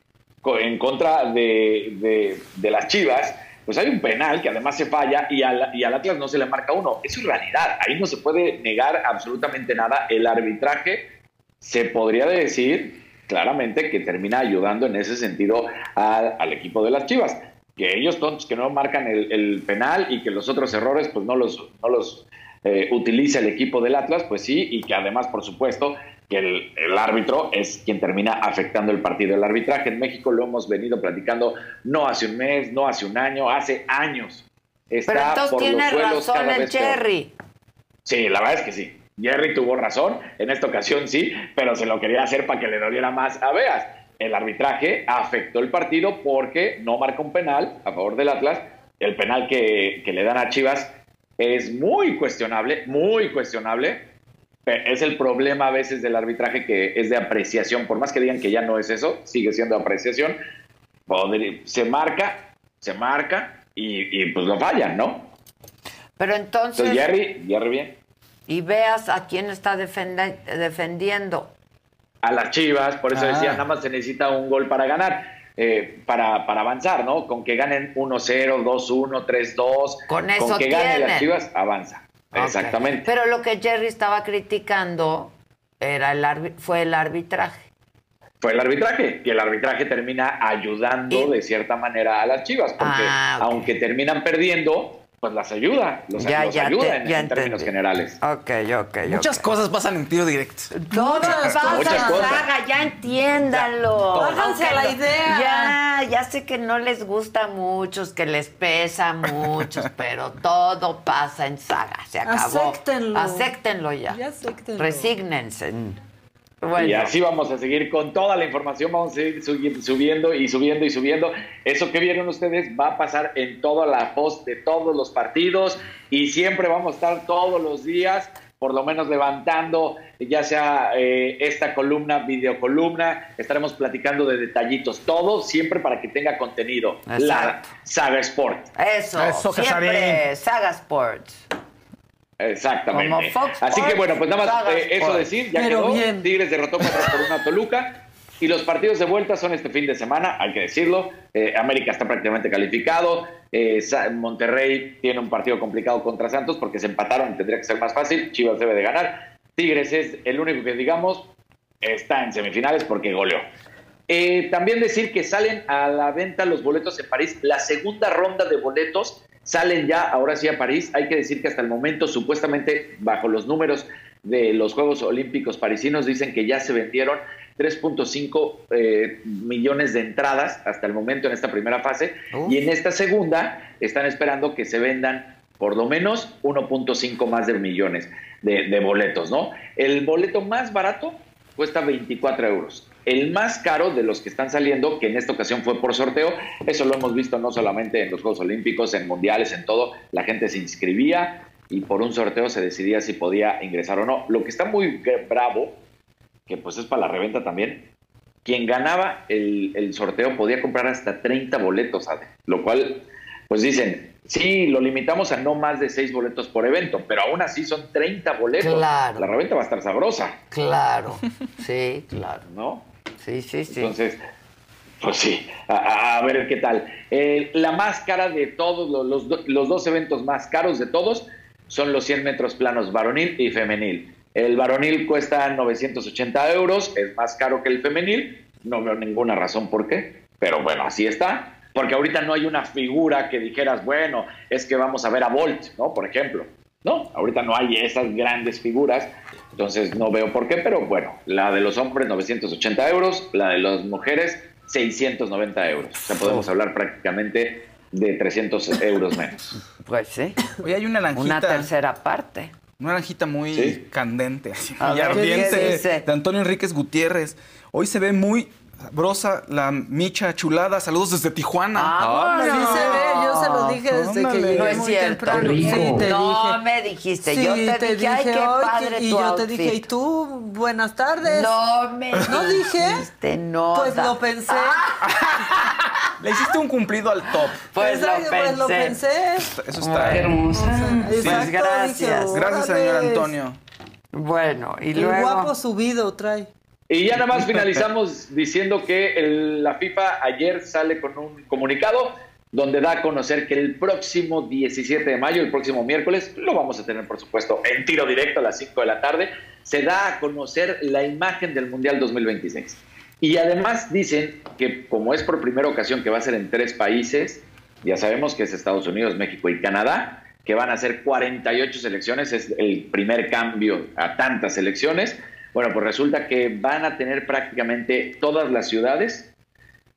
en 0.61 0.79
contra 0.79 1.25
de, 1.33 1.93
de- 2.01 2.39
de 2.57 2.71
las 2.71 2.87
chivas, 2.89 3.35
pues 3.67 3.77
hay 3.79 3.89
un 3.89 4.01
penal 4.01 4.41
que 4.41 4.49
además 4.49 4.77
se 4.77 4.87
falla 4.87 5.27
y 5.29 5.43
al, 5.43 5.71
y 5.75 5.83
al 5.83 5.93
Atlas 5.93 6.17
no 6.17 6.29
se 6.29 6.39
le 6.39 6.47
marca 6.47 6.73
uno. 6.73 7.01
Es 7.03 7.15
su 7.15 7.27
realidad, 7.27 7.79
ahí 7.87 7.99
no 7.99 8.07
se 8.07 8.19
puede 8.19 8.59
negar 8.61 9.03
absolutamente 9.05 9.75
nada. 9.75 10.07
El 10.09 10.25
arbitraje 10.25 11.16
se 11.59 11.87
podría 11.87 12.27
decir 12.27 13.05
claramente 13.27 13.91
que 13.91 14.01
termina 14.01 14.41
ayudando 14.41 14.87
en 14.87 14.97
ese 14.97 15.17
sentido 15.17 15.67
al, 15.95 16.37
al 16.39 16.53
equipo 16.53 16.85
de 16.85 16.91
las 16.91 17.07
chivas. 17.07 17.37
Que 17.77 17.99
ellos 17.99 18.19
tontos 18.19 18.47
que 18.47 18.57
no 18.57 18.71
marcan 18.71 19.07
el, 19.07 19.31
el 19.33 19.63
penal 19.63 20.07
y 20.11 20.23
que 20.23 20.31
los 20.31 20.49
otros 20.49 20.73
errores 20.73 21.09
pues 21.09 21.27
no 21.27 21.37
los, 21.37 21.63
no 21.83 21.89
los 21.89 22.27
eh, 22.65 22.89
utiliza 22.91 23.41
el 23.41 23.47
equipo 23.47 23.81
del 23.81 23.95
Atlas, 23.95 24.25
pues 24.25 24.43
sí, 24.43 24.69
y 24.71 24.83
que 24.83 24.95
además, 24.95 25.29
por 25.29 25.45
supuesto, 25.45 25.95
que 26.29 26.39
el, 26.39 26.73
el 26.77 26.99
árbitro 26.99 27.51
es 27.53 27.83
quien 27.85 28.01
termina 28.01 28.33
afectando 28.33 28.93
el 28.93 29.01
partido. 29.01 29.37
El 29.37 29.45
arbitraje 29.45 29.91
en 29.91 29.99
México 29.99 30.33
lo 30.33 30.45
hemos 30.45 30.69
venido 30.69 31.01
platicando 31.01 31.55
no 31.85 32.07
hace 32.09 32.27
un 32.27 32.37
mes, 32.39 32.73
no 32.73 32.89
hace 32.89 33.07
un 33.07 33.17
año, 33.19 33.49
hace 33.51 33.85
años. 33.87 34.45
Está 34.89 35.13
Pero 35.13 35.25
entonces 35.29 35.51
por 35.51 35.63
los 35.63 35.71
tiene 35.71 35.91
suelos 35.91 36.13
razón 36.13 36.35
cada 36.35 36.55
el 36.55 36.61
vez 36.61 36.73
peor. 36.73 36.85
Jerry. 36.85 37.33
Sí, 38.03 38.29
la 38.29 38.41
verdad 38.41 38.55
es 38.55 38.63
que 38.63 38.73
sí. 38.73 38.97
Jerry 39.21 39.55
tuvo 39.55 39.77
razón, 39.77 40.19
en 40.39 40.51
esta 40.51 40.67
ocasión 40.67 41.09
sí, 41.09 41.33
pero 41.55 41.75
se 41.75 41.87
lo 41.87 42.01
quería 42.01 42.23
hacer 42.23 42.47
para 42.47 42.61
que 42.61 42.69
le 42.69 42.79
doliera 42.79 43.11
más 43.11 43.43
a 43.43 43.53
Veas. 43.53 43.87
El 44.19 44.35
arbitraje 44.35 45.05
afectó 45.07 45.61
el 45.61 45.71
partido 45.71 46.23
porque 46.23 46.79
no 46.83 46.99
marca 46.99 47.23
un 47.23 47.33
penal 47.33 47.81
a 47.85 47.93
favor 47.93 48.17
del 48.17 48.29
Atlas. 48.29 48.61
El 48.99 49.17
penal 49.17 49.47
que, 49.49 50.03
que 50.05 50.13
le 50.13 50.25
dan 50.25 50.39
a 50.39 50.49
Chivas 50.49 50.93
es 51.39 51.73
muy 51.73 52.17
cuestionable, 52.17 52.85
muy 52.87 53.31
cuestionable. 53.31 54.01
Es 54.65 55.03
el 55.03 55.17
problema 55.17 55.69
a 55.69 55.71
veces 55.71 56.03
del 56.03 56.17
arbitraje 56.17 56.65
que 56.65 56.99
es 56.99 57.11
de 57.11 57.17
apreciación. 57.17 57.87
Por 57.87 57.99
más 57.99 58.13
que 58.13 58.21
digan 58.21 58.41
que 58.41 58.51
ya 58.51 58.63
no 58.63 58.79
es 58.79 58.91
eso, 58.91 59.21
sigue 59.25 59.53
siendo 59.53 59.77
apreciación. 59.77 60.37
Se 61.65 61.85
marca, 61.85 62.55
se 62.81 62.95
marca 62.95 63.65
y, 63.75 64.23
y, 64.23 64.33
pues 64.33 64.47
lo 64.47 64.59
fallan, 64.59 64.97
¿no? 64.97 65.31
Pero 66.17 66.35
entonces. 66.35 66.87
Entonces 66.87 67.07
Jerry, 67.07 67.45
Jerry 67.47 67.69
bien. 67.69 68.06
Y 68.47 68.61
veas 68.61 69.09
a 69.09 69.27
quién 69.27 69.47
está 69.51 69.77
defende- 69.77 70.37
defendiendo. 70.45 71.51
a 72.23 72.33
las 72.33 72.51
Chivas, 72.51 72.97
por 72.97 73.13
eso 73.13 73.25
Ah. 73.25 73.29
decía, 73.29 73.53
nada 73.53 73.65
más 73.67 73.83
se 73.83 73.89
necesita 73.91 74.31
un 74.31 74.51
gol 74.51 74.69
para 74.69 74.87
ganar. 74.87 75.35
eh, 75.59 76.03
para, 76.05 76.45
para 76.45 76.61
avanzar, 76.61 77.03
¿no? 77.07 77.27
Con 77.27 77.43
que 77.43 77.57
ganen 77.57 77.93
1-0, 77.95 78.59
2-1, 78.63 79.25
3-2. 79.25 79.97
Con 80.07 80.29
eso 80.29 80.59
que 80.59 80.69
ganen 80.69 80.87
tienen. 80.97 81.09
las 81.09 81.19
Chivas, 81.19 81.51
avanza. 81.55 82.03
Exactamente. 82.35 83.05
Pero 83.07 83.25
lo 83.25 83.41
que 83.41 83.59
Jerry 83.59 83.87
estaba 83.87 84.23
criticando 84.23 85.33
era 85.81 86.13
el 86.13 86.53
fue 86.59 86.83
el 86.83 86.93
arbitraje. 86.93 87.59
Fue 88.39 88.53
el 88.53 88.61
arbitraje, 88.61 89.23
y 89.25 89.31
el 89.31 89.41
arbitraje 89.41 89.87
termina 89.87 90.39
ayudando 90.47 91.31
de 91.31 91.41
cierta 91.41 91.77
manera 91.77 92.21
a 92.21 92.27
las 92.27 92.43
Chivas, 92.43 92.75
porque 92.75 93.03
Ah, 93.09 93.39
aunque 93.41 93.77
terminan 93.77 94.23
perdiendo, 94.23 95.06
pues 95.27 95.35
las 95.35 95.53
ayuda, 95.53 96.05
los, 96.09 96.25
Ya, 96.25 96.45
los 96.45 96.55
ya 96.55 96.67
ayuda 96.67 96.83
te- 96.83 96.97
en, 96.97 97.07
ya 97.09 97.21
en 97.21 97.29
términos 97.29 97.63
generales. 97.63 98.19
Ok, 98.23 98.51
ok, 98.81 98.99
Muchas 99.09 99.39
cosas 99.39 99.69
pasan 99.69 99.97
en 99.97 100.09
tiro 100.09 100.25
directo. 100.25 100.63
Todo 100.95 101.21
pasa 101.21 101.75
Muchas 101.77 101.95
en 102.03 102.09
cosas. 102.13 102.31
saga, 102.31 102.67
ya 102.67 102.83
entiéndanlo. 102.83 104.23
Aunque 104.25 104.71
la 104.75 104.91
idea. 104.91 105.39
Ya, 105.41 106.09
ya 106.09 106.25
sé 106.25 106.45
que 106.45 106.59
no 106.59 106.79
les 106.79 107.05
gusta 107.07 107.45
a 107.45 107.49
muchos, 107.49 108.13
que 108.13 108.27
les 108.27 108.49
pesa 108.49 109.11
a 109.11 109.13
muchos, 109.13 109.87
pero 109.97 110.33
todo 110.33 111.01
pasa 111.05 111.47
en 111.47 111.59
saga. 111.59 111.97
Se 112.09 112.19
acabó. 112.21 112.71
Acéptenlo. 112.71 113.19
Acéptenlo 113.19 113.93
ya. 113.93 114.15
Ya 114.17 114.29
acéptenlo. 114.29 114.83
Resígnense. 114.83 115.73
Bueno. 116.61 116.89
Y 116.89 116.95
así 116.95 117.21
vamos 117.21 117.51
a 117.51 117.59
seguir 117.59 117.91
con 117.91 118.15
toda 118.15 118.35
la 118.35 118.47
información, 118.47 118.91
vamos 118.91 119.13
a 119.13 119.15
seguir 119.17 119.43
subi- 119.43 119.83
subiendo 119.83 120.33
y 120.33 120.49
subiendo 120.49 120.87
y 120.87 120.91
subiendo. 120.91 121.31
Eso 121.67 121.93
que 121.93 122.01
vieron 122.01 122.27
ustedes 122.29 122.71
va 122.81 122.89
a 122.93 122.97
pasar 122.99 123.33
en 123.35 123.61
toda 123.61 123.85
la 123.87 124.15
post 124.15 124.47
de 124.47 124.57
todos 124.57 124.97
los 124.97 125.11
partidos 125.11 125.79
y 126.09 126.29
siempre 126.29 126.67
vamos 126.69 126.95
a 126.95 126.97
estar 126.97 127.27
todos 127.27 127.61
los 127.61 127.85
días, 127.85 128.31
por 128.59 128.73
lo 128.73 128.85
menos 128.85 129.07
levantando 129.09 129.97
ya 130.19 130.43
sea 130.43 130.93
eh, 130.97 131.37
esta 131.41 131.75
columna, 131.75 132.21
videocolumna, 132.21 133.35
estaremos 133.37 133.75
platicando 133.75 134.25
de 134.25 134.39
detallitos, 134.39 135.01
todo 135.01 135.43
siempre 135.43 135.81
para 135.81 136.01
que 136.01 136.09
tenga 136.09 136.39
contenido. 136.39 137.01
La. 137.19 137.61
Saga 137.83 138.19
Sport. 138.21 138.67
Eso, 138.97 139.23
Eso, 139.23 139.53
siempre. 139.53 140.35
Saga 140.37 140.71
Sports. 140.71 141.47
Exactamente. 142.39 143.11
Como 143.11 143.31
Fox 143.31 143.63
Así 143.63 143.83
que 143.83 143.95
bueno, 143.95 144.15
pues 144.17 144.29
nada 144.29 144.45
más 144.45 144.75
eh, 144.75 144.89
eso 144.91 145.07
Sports. 145.07 145.19
decir, 145.19 145.51
ya 145.51 145.61
Pero 145.63 145.83
quedó. 145.83 145.95
bien. 145.95 146.23
Tigres 146.23 146.51
derrotó 146.51 146.79
4 146.79 146.99
por 147.11 147.21
1 147.27 147.35
a 147.35 147.45
Toluca. 147.45 148.03
Y 148.39 148.49
los 148.49 148.63
partidos 148.65 148.99
de 148.99 149.07
vuelta 149.07 149.35
son 149.35 149.55
este 149.55 149.71
fin 149.71 149.87
de 149.87 149.95
semana, 149.95 150.37
hay 150.39 150.53
que 150.53 150.61
decirlo. 150.61 151.11
Eh, 151.33 151.55
América 151.57 151.93
está 151.93 152.07
prácticamente 152.07 152.51
calificado. 152.51 153.27
Eh, 153.51 153.79
Monterrey 154.13 154.99
tiene 155.01 155.21
un 155.21 155.31
partido 155.31 155.59
complicado 155.59 156.03
contra 156.03 156.29
Santos 156.29 156.59
porque 156.59 156.79
se 156.79 156.85
empataron, 156.87 157.37
tendría 157.39 157.57
que 157.57 157.65
ser 157.65 157.79
más 157.79 157.95
fácil. 157.95 158.33
Chivas 158.33 158.59
debe 158.59 158.75
de 158.75 158.83
ganar. 158.83 159.39
Tigres 159.55 159.91
es 159.95 160.19
el 160.27 160.39
único 160.39 160.63
que, 160.65 160.75
digamos, 160.75 161.31
está 161.81 162.25
en 162.25 162.33
semifinales 162.35 162.85
porque 162.85 163.15
goleó. 163.15 163.39
Eh, 164.09 164.49
también 164.51 164.81
decir 164.81 165.13
que 165.13 165.25
salen 165.25 165.65
a 165.67 165.89
la 165.89 166.11
venta 166.13 166.45
los 166.45 166.63
boletos 166.63 167.01
en 167.01 167.09
París. 167.09 167.39
La 167.41 167.59
segunda 167.59 168.11
ronda 168.11 168.45
de 168.45 168.57
boletos 168.59 169.25
salen 169.47 169.87
ya, 169.87 170.03
ahora 170.03 170.37
sí 170.37 170.49
a 170.49 170.59
París. 170.59 170.91
Hay 170.93 171.09
que 171.09 171.17
decir 171.17 171.41
que 171.41 171.49
hasta 171.49 171.63
el 171.63 171.69
momento, 171.69 172.07
supuestamente, 172.07 172.97
bajo 172.99 173.29
los 173.29 173.47
números 173.47 173.87
de 174.23 174.53
los 174.53 174.75
Juegos 174.75 175.03
Olímpicos 175.03 175.57
parisinos, 175.57 176.05
dicen 176.05 176.35
que 176.35 176.47
ya 176.47 176.61
se 176.61 176.73
vendieron 176.73 177.19
3.5 177.59 178.57
eh, 178.71 179.21
millones 179.25 179.95
de 179.95 180.01
entradas 180.01 180.61
hasta 180.67 180.87
el 180.87 180.93
momento 180.93 181.29
en 181.29 181.33
esta 181.33 181.51
primera 181.51 181.81
fase. 181.81 182.15
Y 182.51 182.59
en 182.59 182.69
esta 182.69 182.91
segunda 182.91 183.73
están 183.81 184.05
esperando 184.05 184.55
que 184.55 184.65
se 184.65 184.79
vendan 184.79 185.37
por 185.59 185.77
lo 185.77 185.89
menos 185.89 186.35
1.5 186.43 187.27
más 187.29 187.47
de 187.47 187.55
millones 187.55 188.11
de, 188.43 188.65
de 188.69 188.81
boletos, 188.81 189.31
¿no? 189.31 189.53
El 189.77 190.05
boleto 190.05 190.43
más 190.43 190.73
barato 190.73 191.15
cuesta 191.55 191.81
24 191.81 192.49
euros. 192.49 192.86
El 193.07 193.31
más 193.31 193.59
caro 193.61 193.95
de 193.95 194.03
los 194.03 194.21
que 194.21 194.29
están 194.29 194.51
saliendo, 194.51 194.99
que 194.99 195.07
en 195.07 195.17
esta 195.17 195.33
ocasión 195.33 195.63
fue 195.63 195.81
por 195.81 195.95
sorteo, 195.95 196.33
eso 196.67 196.85
lo 196.85 196.95
hemos 196.95 197.15
visto 197.15 197.39
no 197.39 197.53
solamente 197.53 198.03
en 198.03 198.11
los 198.11 198.21
Juegos 198.21 198.41
Olímpicos, 198.41 198.95
en 198.95 199.07
mundiales, 199.07 199.53
en 199.53 199.65
todo, 199.65 199.93
la 200.11 200.25
gente 200.25 200.49
se 200.49 200.59
inscribía 200.59 201.45
y 201.69 201.83
por 201.83 202.03
un 202.03 202.13
sorteo 202.13 202.49
se 202.49 202.61
decidía 202.61 203.01
si 203.01 203.13
podía 203.13 203.63
ingresar 203.63 204.01
o 204.01 204.07
no. 204.07 204.25
Lo 204.29 204.43
que 204.43 204.51
está 204.51 204.65
muy 204.65 205.03
bravo, 205.29 205.73
que 206.47 206.57
pues 206.57 206.79
es 206.79 206.87
para 206.87 207.03
la 207.03 207.09
reventa 207.09 207.45
también, 207.45 207.93
quien 208.43 208.67
ganaba 208.67 209.25
el, 209.29 209.73
el 209.77 209.95
sorteo 209.95 210.37
podía 210.37 210.61
comprar 210.61 210.89
hasta 210.89 211.23
30 211.23 211.59
boletos, 211.59 212.09
Ade, 212.09 212.27
lo 212.47 212.65
cual, 212.65 213.03
pues 213.47 213.63
dicen, 213.63 214.15
sí, 214.25 214.67
lo 214.67 214.81
limitamos 214.81 215.31
a 215.31 215.37
no 215.37 215.55
más 215.55 215.79
de 215.79 215.91
6 215.91 216.13
boletos 216.13 216.49
por 216.49 216.67
evento, 216.67 217.05
pero 217.07 217.23
aún 217.23 217.41
así 217.41 217.65
son 217.65 217.93
30 217.93 218.33
boletos. 218.33 218.75
Claro. 218.75 219.21
La 219.21 219.29
reventa 219.29 219.55
va 219.55 219.61
a 219.61 219.65
estar 219.65 219.81
sabrosa, 219.81 220.41
Claro. 220.49 221.19
Sí, 221.65 222.05
claro. 222.09 222.43
¿no? 222.53 222.96
Sí, 223.19 223.43
sí, 223.43 223.65
sí. 223.65 223.81
Entonces, 223.81 224.19
pues 225.01 225.17
sí, 225.17 225.47
a, 225.69 226.19
a- 226.19 226.23
ver 226.25 226.47
qué 226.49 226.57
tal. 226.57 226.87
Eh, 227.11 227.51
la 227.55 227.73
más 227.73 228.01
cara 228.01 228.29
de 228.29 228.47
todos, 228.49 228.91
lo- 228.91 229.05
los, 229.05 229.29
do- 229.29 229.43
los 229.47 229.69
dos 229.69 229.87
eventos 229.87 230.25
más 230.25 230.47
caros 230.47 230.79
de 230.79 230.87
todos 230.87 231.27
son 231.69 231.93
los 231.93 232.05
100 232.05 232.25
metros 232.25 232.55
planos 232.55 232.93
varonil 232.93 233.41
y 233.41 233.51
femenil. 233.51 234.15
El 234.35 234.57
varonil 234.57 235.07
cuesta 235.07 235.49
980 235.51 236.53
euros, 236.53 236.95
es 236.97 237.15
más 237.17 237.35
caro 237.37 237.63
que 237.63 237.69
el 237.71 237.83
femenil, 237.83 238.45
no 238.65 238.83
veo 238.83 238.95
ninguna 238.95 239.35
razón 239.35 239.69
por 239.71 239.89
qué, 239.89 240.23
pero 240.39 240.63
bueno, 240.63 240.85
así 240.85 241.07
está. 241.07 241.53
Porque 241.73 241.95
ahorita 241.95 242.23
no 242.23 242.33
hay 242.33 242.47
una 242.47 242.65
figura 242.65 243.29
que 243.29 243.39
dijeras, 243.39 243.85
bueno, 243.85 244.25
es 244.49 244.65
que 244.65 244.77
vamos 244.77 245.05
a 245.05 245.11
ver 245.11 245.23
a 245.25 245.29
Bolt, 245.29 245.77
¿no? 245.77 245.93
Por 245.93 246.07
ejemplo. 246.09 246.47
No, 246.85 247.11
ahorita 247.15 247.43
no 247.43 247.55
hay 247.57 247.77
esas 247.77 248.15
grandes 248.15 248.61
figuras, 248.61 249.07
entonces 249.57 249.95
no 249.97 250.11
veo 250.11 250.35
por 250.35 250.49
qué, 250.49 250.59
pero 250.59 250.83
bueno, 250.85 251.15
la 251.25 251.51
de 251.51 251.63
los 251.63 251.79
hombres 251.79 252.07
980 252.09 252.91
euros, 252.91 253.27
la 253.33 253.49
de 253.51 253.59
las 253.59 253.85
mujeres 253.87 254.39
690 254.67 255.71
euros. 255.71 255.91
O 255.95 255.99
sea, 255.99 256.17
podemos 256.17 256.47
hablar 256.51 256.75
prácticamente 256.75 257.67
de 257.91 258.13
300 258.15 258.83
euros 258.83 259.17
menos. 259.17 259.57
Pues 259.87 260.09
sí. 260.09 260.35
Oye, 260.63 260.75
hay 260.75 260.85
una 260.85 261.01
naranjita. 261.01 261.25
Una 261.25 261.41
tercera 261.41 261.95
parte. 261.95 262.51
Una 262.79 262.89
naranjita 262.91 263.25
muy 263.25 263.55
Sí. 263.55 263.87
candente, 263.91 264.53
así, 264.53 264.75
muy 264.79 264.89
ver, 264.89 264.97
¿qué 264.97 265.03
ardiente, 265.21 265.57
de 266.05 266.13
Antonio 266.13 266.41
Enríquez 266.43 266.75
Gutiérrez. 266.75 267.39
Hoy 267.73 267.87
se 267.87 267.99
ve 267.99 268.13
muy 268.13 268.49
sabrosa 268.79 269.43
la 269.49 269.71
micha 269.71 270.35
chulada. 270.35 270.81
Saludos 270.81 271.13
desde 271.13 271.31
Tijuana. 271.31 271.81
Ah, 271.83 272.41
Sí 272.45 272.51
bueno. 272.51 272.67
se 272.75 272.81
ve, 272.81 273.06
se 273.47 273.53
lo 273.53 273.69
dije 273.69 273.93
desde 273.95 274.13
que 274.13 274.19
Ándale. 274.21 274.41
llegué 274.43 274.59
No 274.59 274.67
es 274.67 274.77
muy 274.79 274.87
cierto. 274.87 275.07
temprano. 275.09 275.41
Qué 275.41 275.49
rico. 275.49 275.71
Sí, 275.77 275.95
te 275.99 276.09
no 276.11 276.29
dije. 276.53 276.59
me 276.65 276.83
dijiste. 276.83 277.35
Sí, 277.35 277.45
yo 277.45 277.55
te, 277.79 277.95
dije, 277.95 278.09
ay, 278.09 278.25
qué 278.25 278.31
"Ay, 278.33 278.39
padre 278.63 278.97
y 279.01 279.11
tu 279.11 279.17
yo 279.19 279.35
te 279.35 279.43
outfit". 279.43 279.49
dije, 279.59 279.75
¿y 279.75 279.81
tú? 279.81 280.41
Buenas 280.55 280.95
tardes. 280.97 281.43
No 281.43 281.91
me 281.93 282.11
¿No 282.13 282.45
dije? 282.45 282.89
dijiste 282.95 283.37
no. 283.37 283.75
Pues 283.77 283.97
lo 283.97 284.19
pensé. 284.19 284.53
Le 286.23 286.31
hiciste 286.31 286.59
un 286.59 286.69
cumplido 286.69 287.11
al 287.11 287.21
top. 287.31 287.49
Pues 287.75 288.01
lo 288.01 288.09
pues 288.31 288.57
lo 288.57 288.67
pensé. 288.67 289.37
Eso 289.37 289.63
está. 289.67 290.17
Exacto, 290.17 291.07
Pues 291.09 291.53
gracias. 291.53 291.99
dije, 291.99 292.41
Gracias, 292.41 292.67
señor. 292.67 292.97
Antonio. 292.97 293.53
Bueno, 294.13 294.77
y 294.81 294.91
El 294.93 295.03
luego. 295.03 295.21
guapo 295.21 295.55
subido 295.55 296.15
trae. 296.15 296.49
Y 296.89 297.05
ya 297.07 297.17
nada 297.17 297.27
más 297.27 297.45
finalizamos 297.45 298.35
diciendo 298.35 298.83
que 298.85 299.15
el- 299.19 299.63
la 299.63 299.75
FIFA 299.75 300.23
ayer 300.23 300.65
sale 300.67 301.01
con 301.01 301.19
un 301.19 301.45
comunicado 301.45 302.15
donde 302.57 302.81
da 302.81 302.93
a 302.93 303.03
conocer 303.03 303.47
que 303.47 303.53
el 303.53 303.75
próximo 303.75 304.49
17 304.49 305.05
de 305.05 305.19
mayo, 305.19 305.43
el 305.43 305.51
próximo 305.51 305.85
miércoles, 305.85 306.33
lo 306.39 306.55
vamos 306.55 306.81
a 306.81 306.87
tener 306.87 307.07
por 307.07 307.21
supuesto 307.21 307.61
en 307.71 307.85
tiro 307.85 308.07
directo 308.07 308.41
a 308.41 308.45
las 308.45 308.57
5 308.57 308.81
de 308.81 308.87
la 308.87 309.03
tarde, 309.03 309.29
se 309.63 309.83
da 309.83 310.09
a 310.09 310.21
conocer 310.21 310.79
la 310.81 311.05
imagen 311.05 311.53
del 311.53 311.69
Mundial 311.69 312.01
2026. 312.01 312.79
Y 313.21 313.37
además 313.37 313.93
dicen 313.93 314.41
que 314.57 314.87
como 314.87 315.13
es 315.13 315.23
por 315.23 315.39
primera 315.43 315.69
ocasión 315.69 316.03
que 316.03 316.09
va 316.09 316.17
a 316.17 316.23
ser 316.23 316.33
en 316.33 316.49
tres 316.49 316.73
países, 316.73 317.43
ya 317.85 317.99
sabemos 317.99 318.35
que 318.35 318.45
es 318.45 318.55
Estados 318.55 318.87
Unidos, 318.87 319.17
México 319.17 319.51
y 319.51 319.61
Canadá, 319.61 320.25
que 320.47 320.55
van 320.55 320.71
a 320.71 320.79
ser 320.79 321.03
48 321.03 321.79
selecciones, 321.79 322.33
es 322.33 322.55
el 322.57 322.85
primer 322.85 323.29
cambio 323.29 323.89
a 323.97 324.17
tantas 324.17 324.55
selecciones. 324.55 325.19
Bueno, 325.53 325.75
pues 325.75 325.85
resulta 325.85 326.27
que 326.27 326.49
van 326.49 326.87
a 326.87 326.97
tener 326.97 327.27
prácticamente 327.27 328.17
todas 328.19 328.51
las 328.51 328.71
ciudades, 328.71 329.36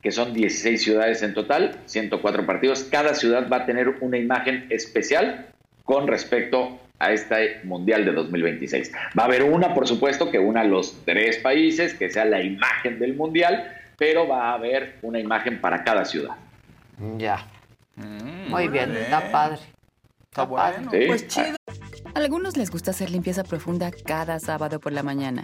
que 0.02 0.12
son 0.12 0.34
16 0.34 0.82
ciudades 0.82 1.22
en 1.24 1.34
total, 1.34 1.82
104 1.86 2.46
partidos. 2.46 2.84
Cada 2.84 3.14
ciudad 3.14 3.50
va 3.52 3.58
a 3.58 3.66
tener 3.66 3.90
una 4.02 4.18
imagen 4.18 4.66
especial 4.70 5.48
con 5.84 6.08
respecto 6.08 6.80
a 7.00 7.12
este 7.12 7.62
Mundial 7.64 8.06
de 8.06 8.12
2026. 8.12 8.92
Va 9.18 9.24
a 9.24 9.26
haber 9.26 9.44
una, 9.44 9.74
por 9.74 9.88
supuesto, 9.88 10.30
que 10.30 10.40
una 10.40 10.62
a 10.62 10.66
los 10.66 11.04
tres 11.06 11.38
países, 11.38 11.94
que 11.94 12.10
sea 12.10 12.26
la 12.26 12.42
imagen 12.42 13.00
del 13.00 13.16
Mundial, 13.16 13.74
pero 13.98 14.28
va 14.28 14.52
a 14.52 14.54
haber 14.54 14.98
una 15.02 15.20
imagen 15.20 15.60
para 15.60 15.84
cada 15.84 16.06
ciudad. 16.06 16.36
Ya. 17.18 17.46
Muy 17.96 18.68
bien, 18.68 18.96
está 18.96 19.32
padre. 19.32 19.60
Está, 20.30 20.44
bueno. 20.44 20.90
padre. 20.90 21.02
¿Sí? 21.02 21.08
Pues 21.08 21.28
chido. 21.28 21.58
A 22.14 22.20
algunos 22.20 22.58
les 22.58 22.72
gusta 22.72 22.92
hacer 22.92 23.10
limpieza 23.10 23.44
profunda 23.44 23.92
cada 24.06 24.40
sábado 24.40 24.80
por 24.80 24.94
la 24.94 25.04
mañana. 25.04 25.44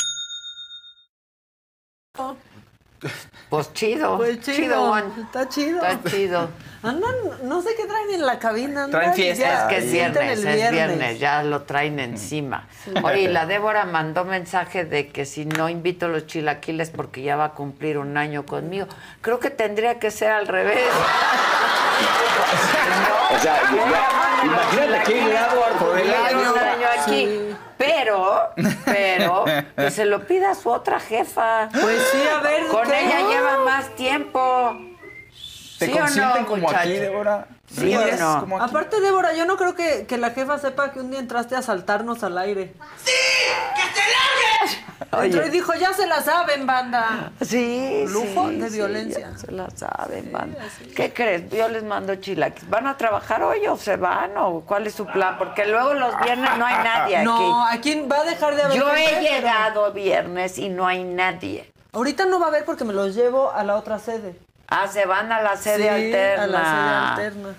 Pues 3.49 3.73
chido. 3.73 4.17
Pues 4.17 4.39
chido. 4.41 4.87
Juan. 4.89 5.11
Está 5.19 5.49
chido. 5.49 5.83
Está 5.83 6.09
chido. 6.09 6.49
Andan, 6.83 7.13
no 7.43 7.61
sé 7.61 7.69
qué 7.75 7.85
traen 7.85 8.11
en 8.11 8.25
la 8.25 8.37
cabina. 8.39 8.83
andan 8.85 8.91
Traen 9.01 9.13
fiesta. 9.15 9.63
Es 9.63 9.67
que 9.69 9.77
es 9.85 9.91
viernes, 9.91 10.39
es 10.45 10.71
viernes, 10.71 11.19
ya 11.19 11.43
lo 11.43 11.63
traen 11.63 11.99
encima. 11.99 12.67
Oye, 13.03 13.27
la 13.29 13.45
Débora 13.45 13.85
mandó 13.85 14.23
mensaje 14.23 14.85
de 14.85 15.09
que 15.09 15.25
si 15.25 15.45
no 15.45 15.67
invito 15.69 16.07
los 16.07 16.27
chilaquiles 16.27 16.91
porque 16.91 17.21
ya 17.23 17.35
va 17.35 17.45
a 17.45 17.51
cumplir 17.53 17.97
un 17.97 18.17
año 18.17 18.45
conmigo. 18.45 18.87
Creo 19.21 19.39
que 19.39 19.49
tendría 19.49 19.99
que 19.99 20.11
ser 20.11 20.31
al 20.31 20.47
revés. 20.47 20.79
O 23.35 23.39
sea, 23.39 23.61
ya- 23.63 24.43
imagínate 24.45 25.29
grado 25.29 25.61
por 25.79 25.97
el 25.99 26.13
año. 26.13 26.53
un 26.53 26.59
año 26.59 26.87
aquí. 26.99 27.25
Sí. 27.25 27.55
Pero, 27.81 28.49
pero, 28.85 29.45
que 29.75 29.89
se 29.91 30.05
lo 30.05 30.25
pida 30.27 30.51
a 30.51 30.55
su 30.55 30.69
otra 30.69 30.99
jefa. 30.99 31.67
Pues 31.71 32.01
sí, 32.11 32.19
a 32.27 32.39
ver, 32.41 32.67
Con 32.67 32.87
¿qué? 32.87 32.99
ella 33.05 33.27
lleva 33.27 33.57
más 33.65 33.89
tiempo. 33.95 34.77
¿Te 35.81 35.87
¿Sí 35.87 35.93
o 35.93 35.97
consienten 35.97 36.43
no, 36.43 36.47
como 36.47 36.69
aquí? 36.69 36.91
Débora? 36.91 37.47
¿Sí 37.65 37.95
o 37.95 38.03
¿Ríes 38.03 38.19
no? 38.19 38.39
como 38.41 38.57
aquí? 38.57 38.69
Aparte, 38.69 39.01
Débora, 39.01 39.33
yo 39.33 39.47
no 39.47 39.57
creo 39.57 39.73
que, 39.73 40.05
que 40.05 40.19
la 40.19 40.29
jefa 40.29 40.59
sepa 40.59 40.91
que 40.91 40.99
un 40.99 41.09
día 41.09 41.19
entraste 41.19 41.55
a 41.55 41.63
saltarnos 41.63 42.23
al 42.23 42.37
aire. 42.37 42.75
Entró 45.11 45.43
y 45.43 45.49
dijo, 45.49 45.73
ya 45.73 45.91
se 45.91 46.05
la 46.05 46.21
saben, 46.21 46.67
banda. 46.67 47.31
Sí, 47.41 48.05
Lujo 48.07 48.49
sí, 48.49 48.57
de 48.57 48.69
sí, 48.69 48.75
violencia. 48.75 49.31
ya 49.31 49.37
se 49.39 49.51
la 49.51 49.71
saben, 49.71 50.31
banda. 50.31 50.59
¿Qué 50.95 51.11
crees? 51.11 51.49
Yo 51.49 51.67
les 51.67 51.83
mando 51.83 52.13
chilaquis. 52.13 52.69
¿Van 52.69 52.85
a 52.85 52.95
trabajar 52.95 53.41
hoy 53.41 53.65
o 53.65 53.75
se 53.75 53.95
van 53.97 54.37
o 54.37 54.61
cuál 54.61 54.85
es 54.85 54.93
su 54.93 55.07
plan? 55.07 55.39
Porque 55.39 55.65
luego 55.65 55.95
los 55.95 56.13
viernes 56.21 56.51
no 56.59 56.65
hay 56.67 56.75
nadie 56.83 57.17
aquí. 57.17 57.25
No, 57.31 57.65
aquí 57.65 58.01
va 58.01 58.17
a 58.19 58.23
dejar 58.25 58.55
de 58.55 58.61
haber 58.61 58.77
Yo 58.77 58.93
he 58.95 59.19
llegado 59.21 59.91
viernes 59.93 60.59
y 60.59 60.69
no 60.69 60.85
hay 60.85 61.03
nadie. 61.03 61.71
Ahorita 61.91 62.25
no 62.25 62.39
va 62.39 62.45
a 62.45 62.49
haber 62.49 62.65
porque 62.65 62.83
me 62.83 62.93
los 62.93 63.15
llevo 63.15 63.51
a 63.51 63.63
la 63.63 63.75
otra 63.77 63.97
sede. 63.97 64.35
Ah, 64.73 64.87
se 64.87 65.05
van 65.05 65.29
a 65.31 65.41
la 65.41 65.57
sede 65.57 65.83
Sí, 65.83 65.87
alterna. 65.89 66.43
a 66.43 66.47
la 66.47 66.65
sede 66.65 67.23
alterna. 67.29 67.55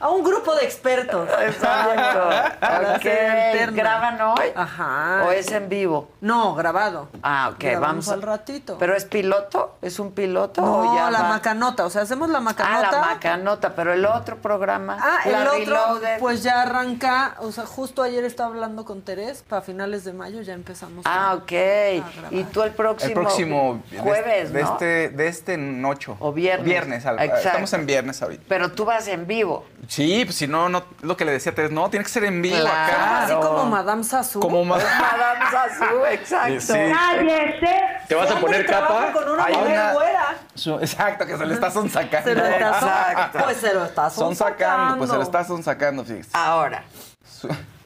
A 0.00 0.08
un 0.10 0.22
grupo 0.22 0.54
de 0.54 0.64
expertos. 0.64 1.28
Exacto. 1.40 2.20
A 2.60 2.80
la 2.82 2.92
Ok, 2.96 3.02
sede 3.02 3.28
alterna. 3.48 3.76
¿Graban 3.82 4.20
hoy? 4.20 4.46
Ajá. 4.54 5.24
¿O 5.26 5.32
es 5.32 5.50
en 5.50 5.68
vivo? 5.68 6.08
No, 6.20 6.54
grabado. 6.54 7.08
Ah, 7.22 7.50
ok, 7.52 7.58
Grabamos 7.60 8.06
vamos. 8.06 8.08
al 8.08 8.22
ratito. 8.22 8.76
¿Pero 8.78 8.94
es 8.96 9.04
piloto? 9.04 9.76
¿Es 9.82 9.98
un 9.98 10.12
piloto 10.12 10.60
no, 10.62 10.78
o 10.92 10.94
ya 10.96 11.10
la 11.10 11.22
va? 11.22 11.28
macanota. 11.30 11.84
O 11.84 11.90
sea, 11.90 12.02
hacemos 12.02 12.28
la 12.30 12.38
Ah, 12.38 12.42
macanota. 12.42 12.90
la 12.92 13.00
macanota, 13.00 13.74
pero 13.74 13.92
el 13.92 14.04
otro 14.06 14.36
programa. 14.36 14.98
Ah, 15.00 15.18
el 15.24 15.32
la 15.32 15.40
otro, 15.42 15.52
Reloaded. 15.58 16.18
pues 16.20 16.42
ya 16.42 16.62
arranca, 16.62 17.34
o 17.40 17.50
sea, 17.52 17.66
justo 17.66 18.02
ayer 18.02 18.24
estaba 18.24 18.50
hablando 18.50 18.84
con 18.84 19.02
Terés, 19.02 19.42
para 19.42 19.62
finales 19.62 20.04
de 20.04 20.12
mayo 20.12 20.40
ya 20.42 20.54
empezamos. 20.54 21.04
Ah, 21.06 21.30
a- 21.30 21.34
ok. 21.34 21.52
Y 22.30 22.44
tú 22.44 22.62
el 22.62 22.70
próximo, 22.72 23.08
El 23.08 23.14
próximo 23.14 23.82
de- 23.90 23.98
jueves, 23.98 24.52
de, 24.52 24.62
¿no? 24.62 24.72
este 24.72 25.08
de 25.10 25.26
este 25.28 25.54
en 25.54 25.84
ocho 25.84 26.16
O 26.20 26.32
viernes. 26.32 26.64
viernes 26.66 27.06
al- 27.06 27.18
Exacto. 27.20 27.48
estamos 27.48 27.72
en 27.72 27.86
viernes 27.86 28.22
ahorita 28.22 28.44
Pero 28.48 28.70
tú 28.72 28.84
vas 28.84 29.08
en 29.08 29.26
vivo. 29.26 29.66
Sí 29.88 30.24
pues 30.24 30.36
si 30.36 30.46
no 30.46 30.68
no 30.68 30.84
lo 31.00 31.16
que 31.16 31.24
le 31.24 31.32
decía 31.32 31.52
a 31.56 31.68
no 31.70 31.90
tiene 31.90 32.04
que 32.04 32.10
ser 32.10 32.24
en 32.24 32.40
vivo 32.42 32.56
Claro. 32.60 32.70
acá 32.92 33.24
Así 33.24 33.34
como 33.34 33.64
Madame 33.66 34.04
Sassou. 34.04 34.40
como 34.40 34.64
ma- 34.64 34.76
Madame 35.00 35.44
Sassou, 35.50 36.04
exacto. 36.06 36.60
Sí. 36.60 37.66
¿Te 38.06 38.14
vas 38.14 38.30
a 38.30 38.38
poner 38.38 38.64
capa? 38.66 39.12
Con 39.12 39.28
una 39.30 39.44
Hay 39.44 39.54
mujer 39.56 39.72
una- 39.72 39.92
güera. 39.94 40.36
Su- 40.54 40.78
exacto 40.78 41.26
que 41.26 41.36
se 41.36 41.46
le 41.46 41.54
está 41.54 41.70
sonsacando 41.70 42.28
Se 42.30 42.34
lo 42.36 42.44
está 42.44 42.68
Exacto. 42.68 43.38
Pues 43.44 43.56
se 43.56 43.74
lo 43.74 43.84
está 43.84 44.10
sonsacando 44.10 44.98
pues 44.98 45.10
se 45.10 45.16
le 45.16 45.24
sonsacando. 45.24 45.38
está 45.40 45.44
sonsacando 45.44 46.04
fíjese 46.04 46.30
Ahora, 46.34 46.84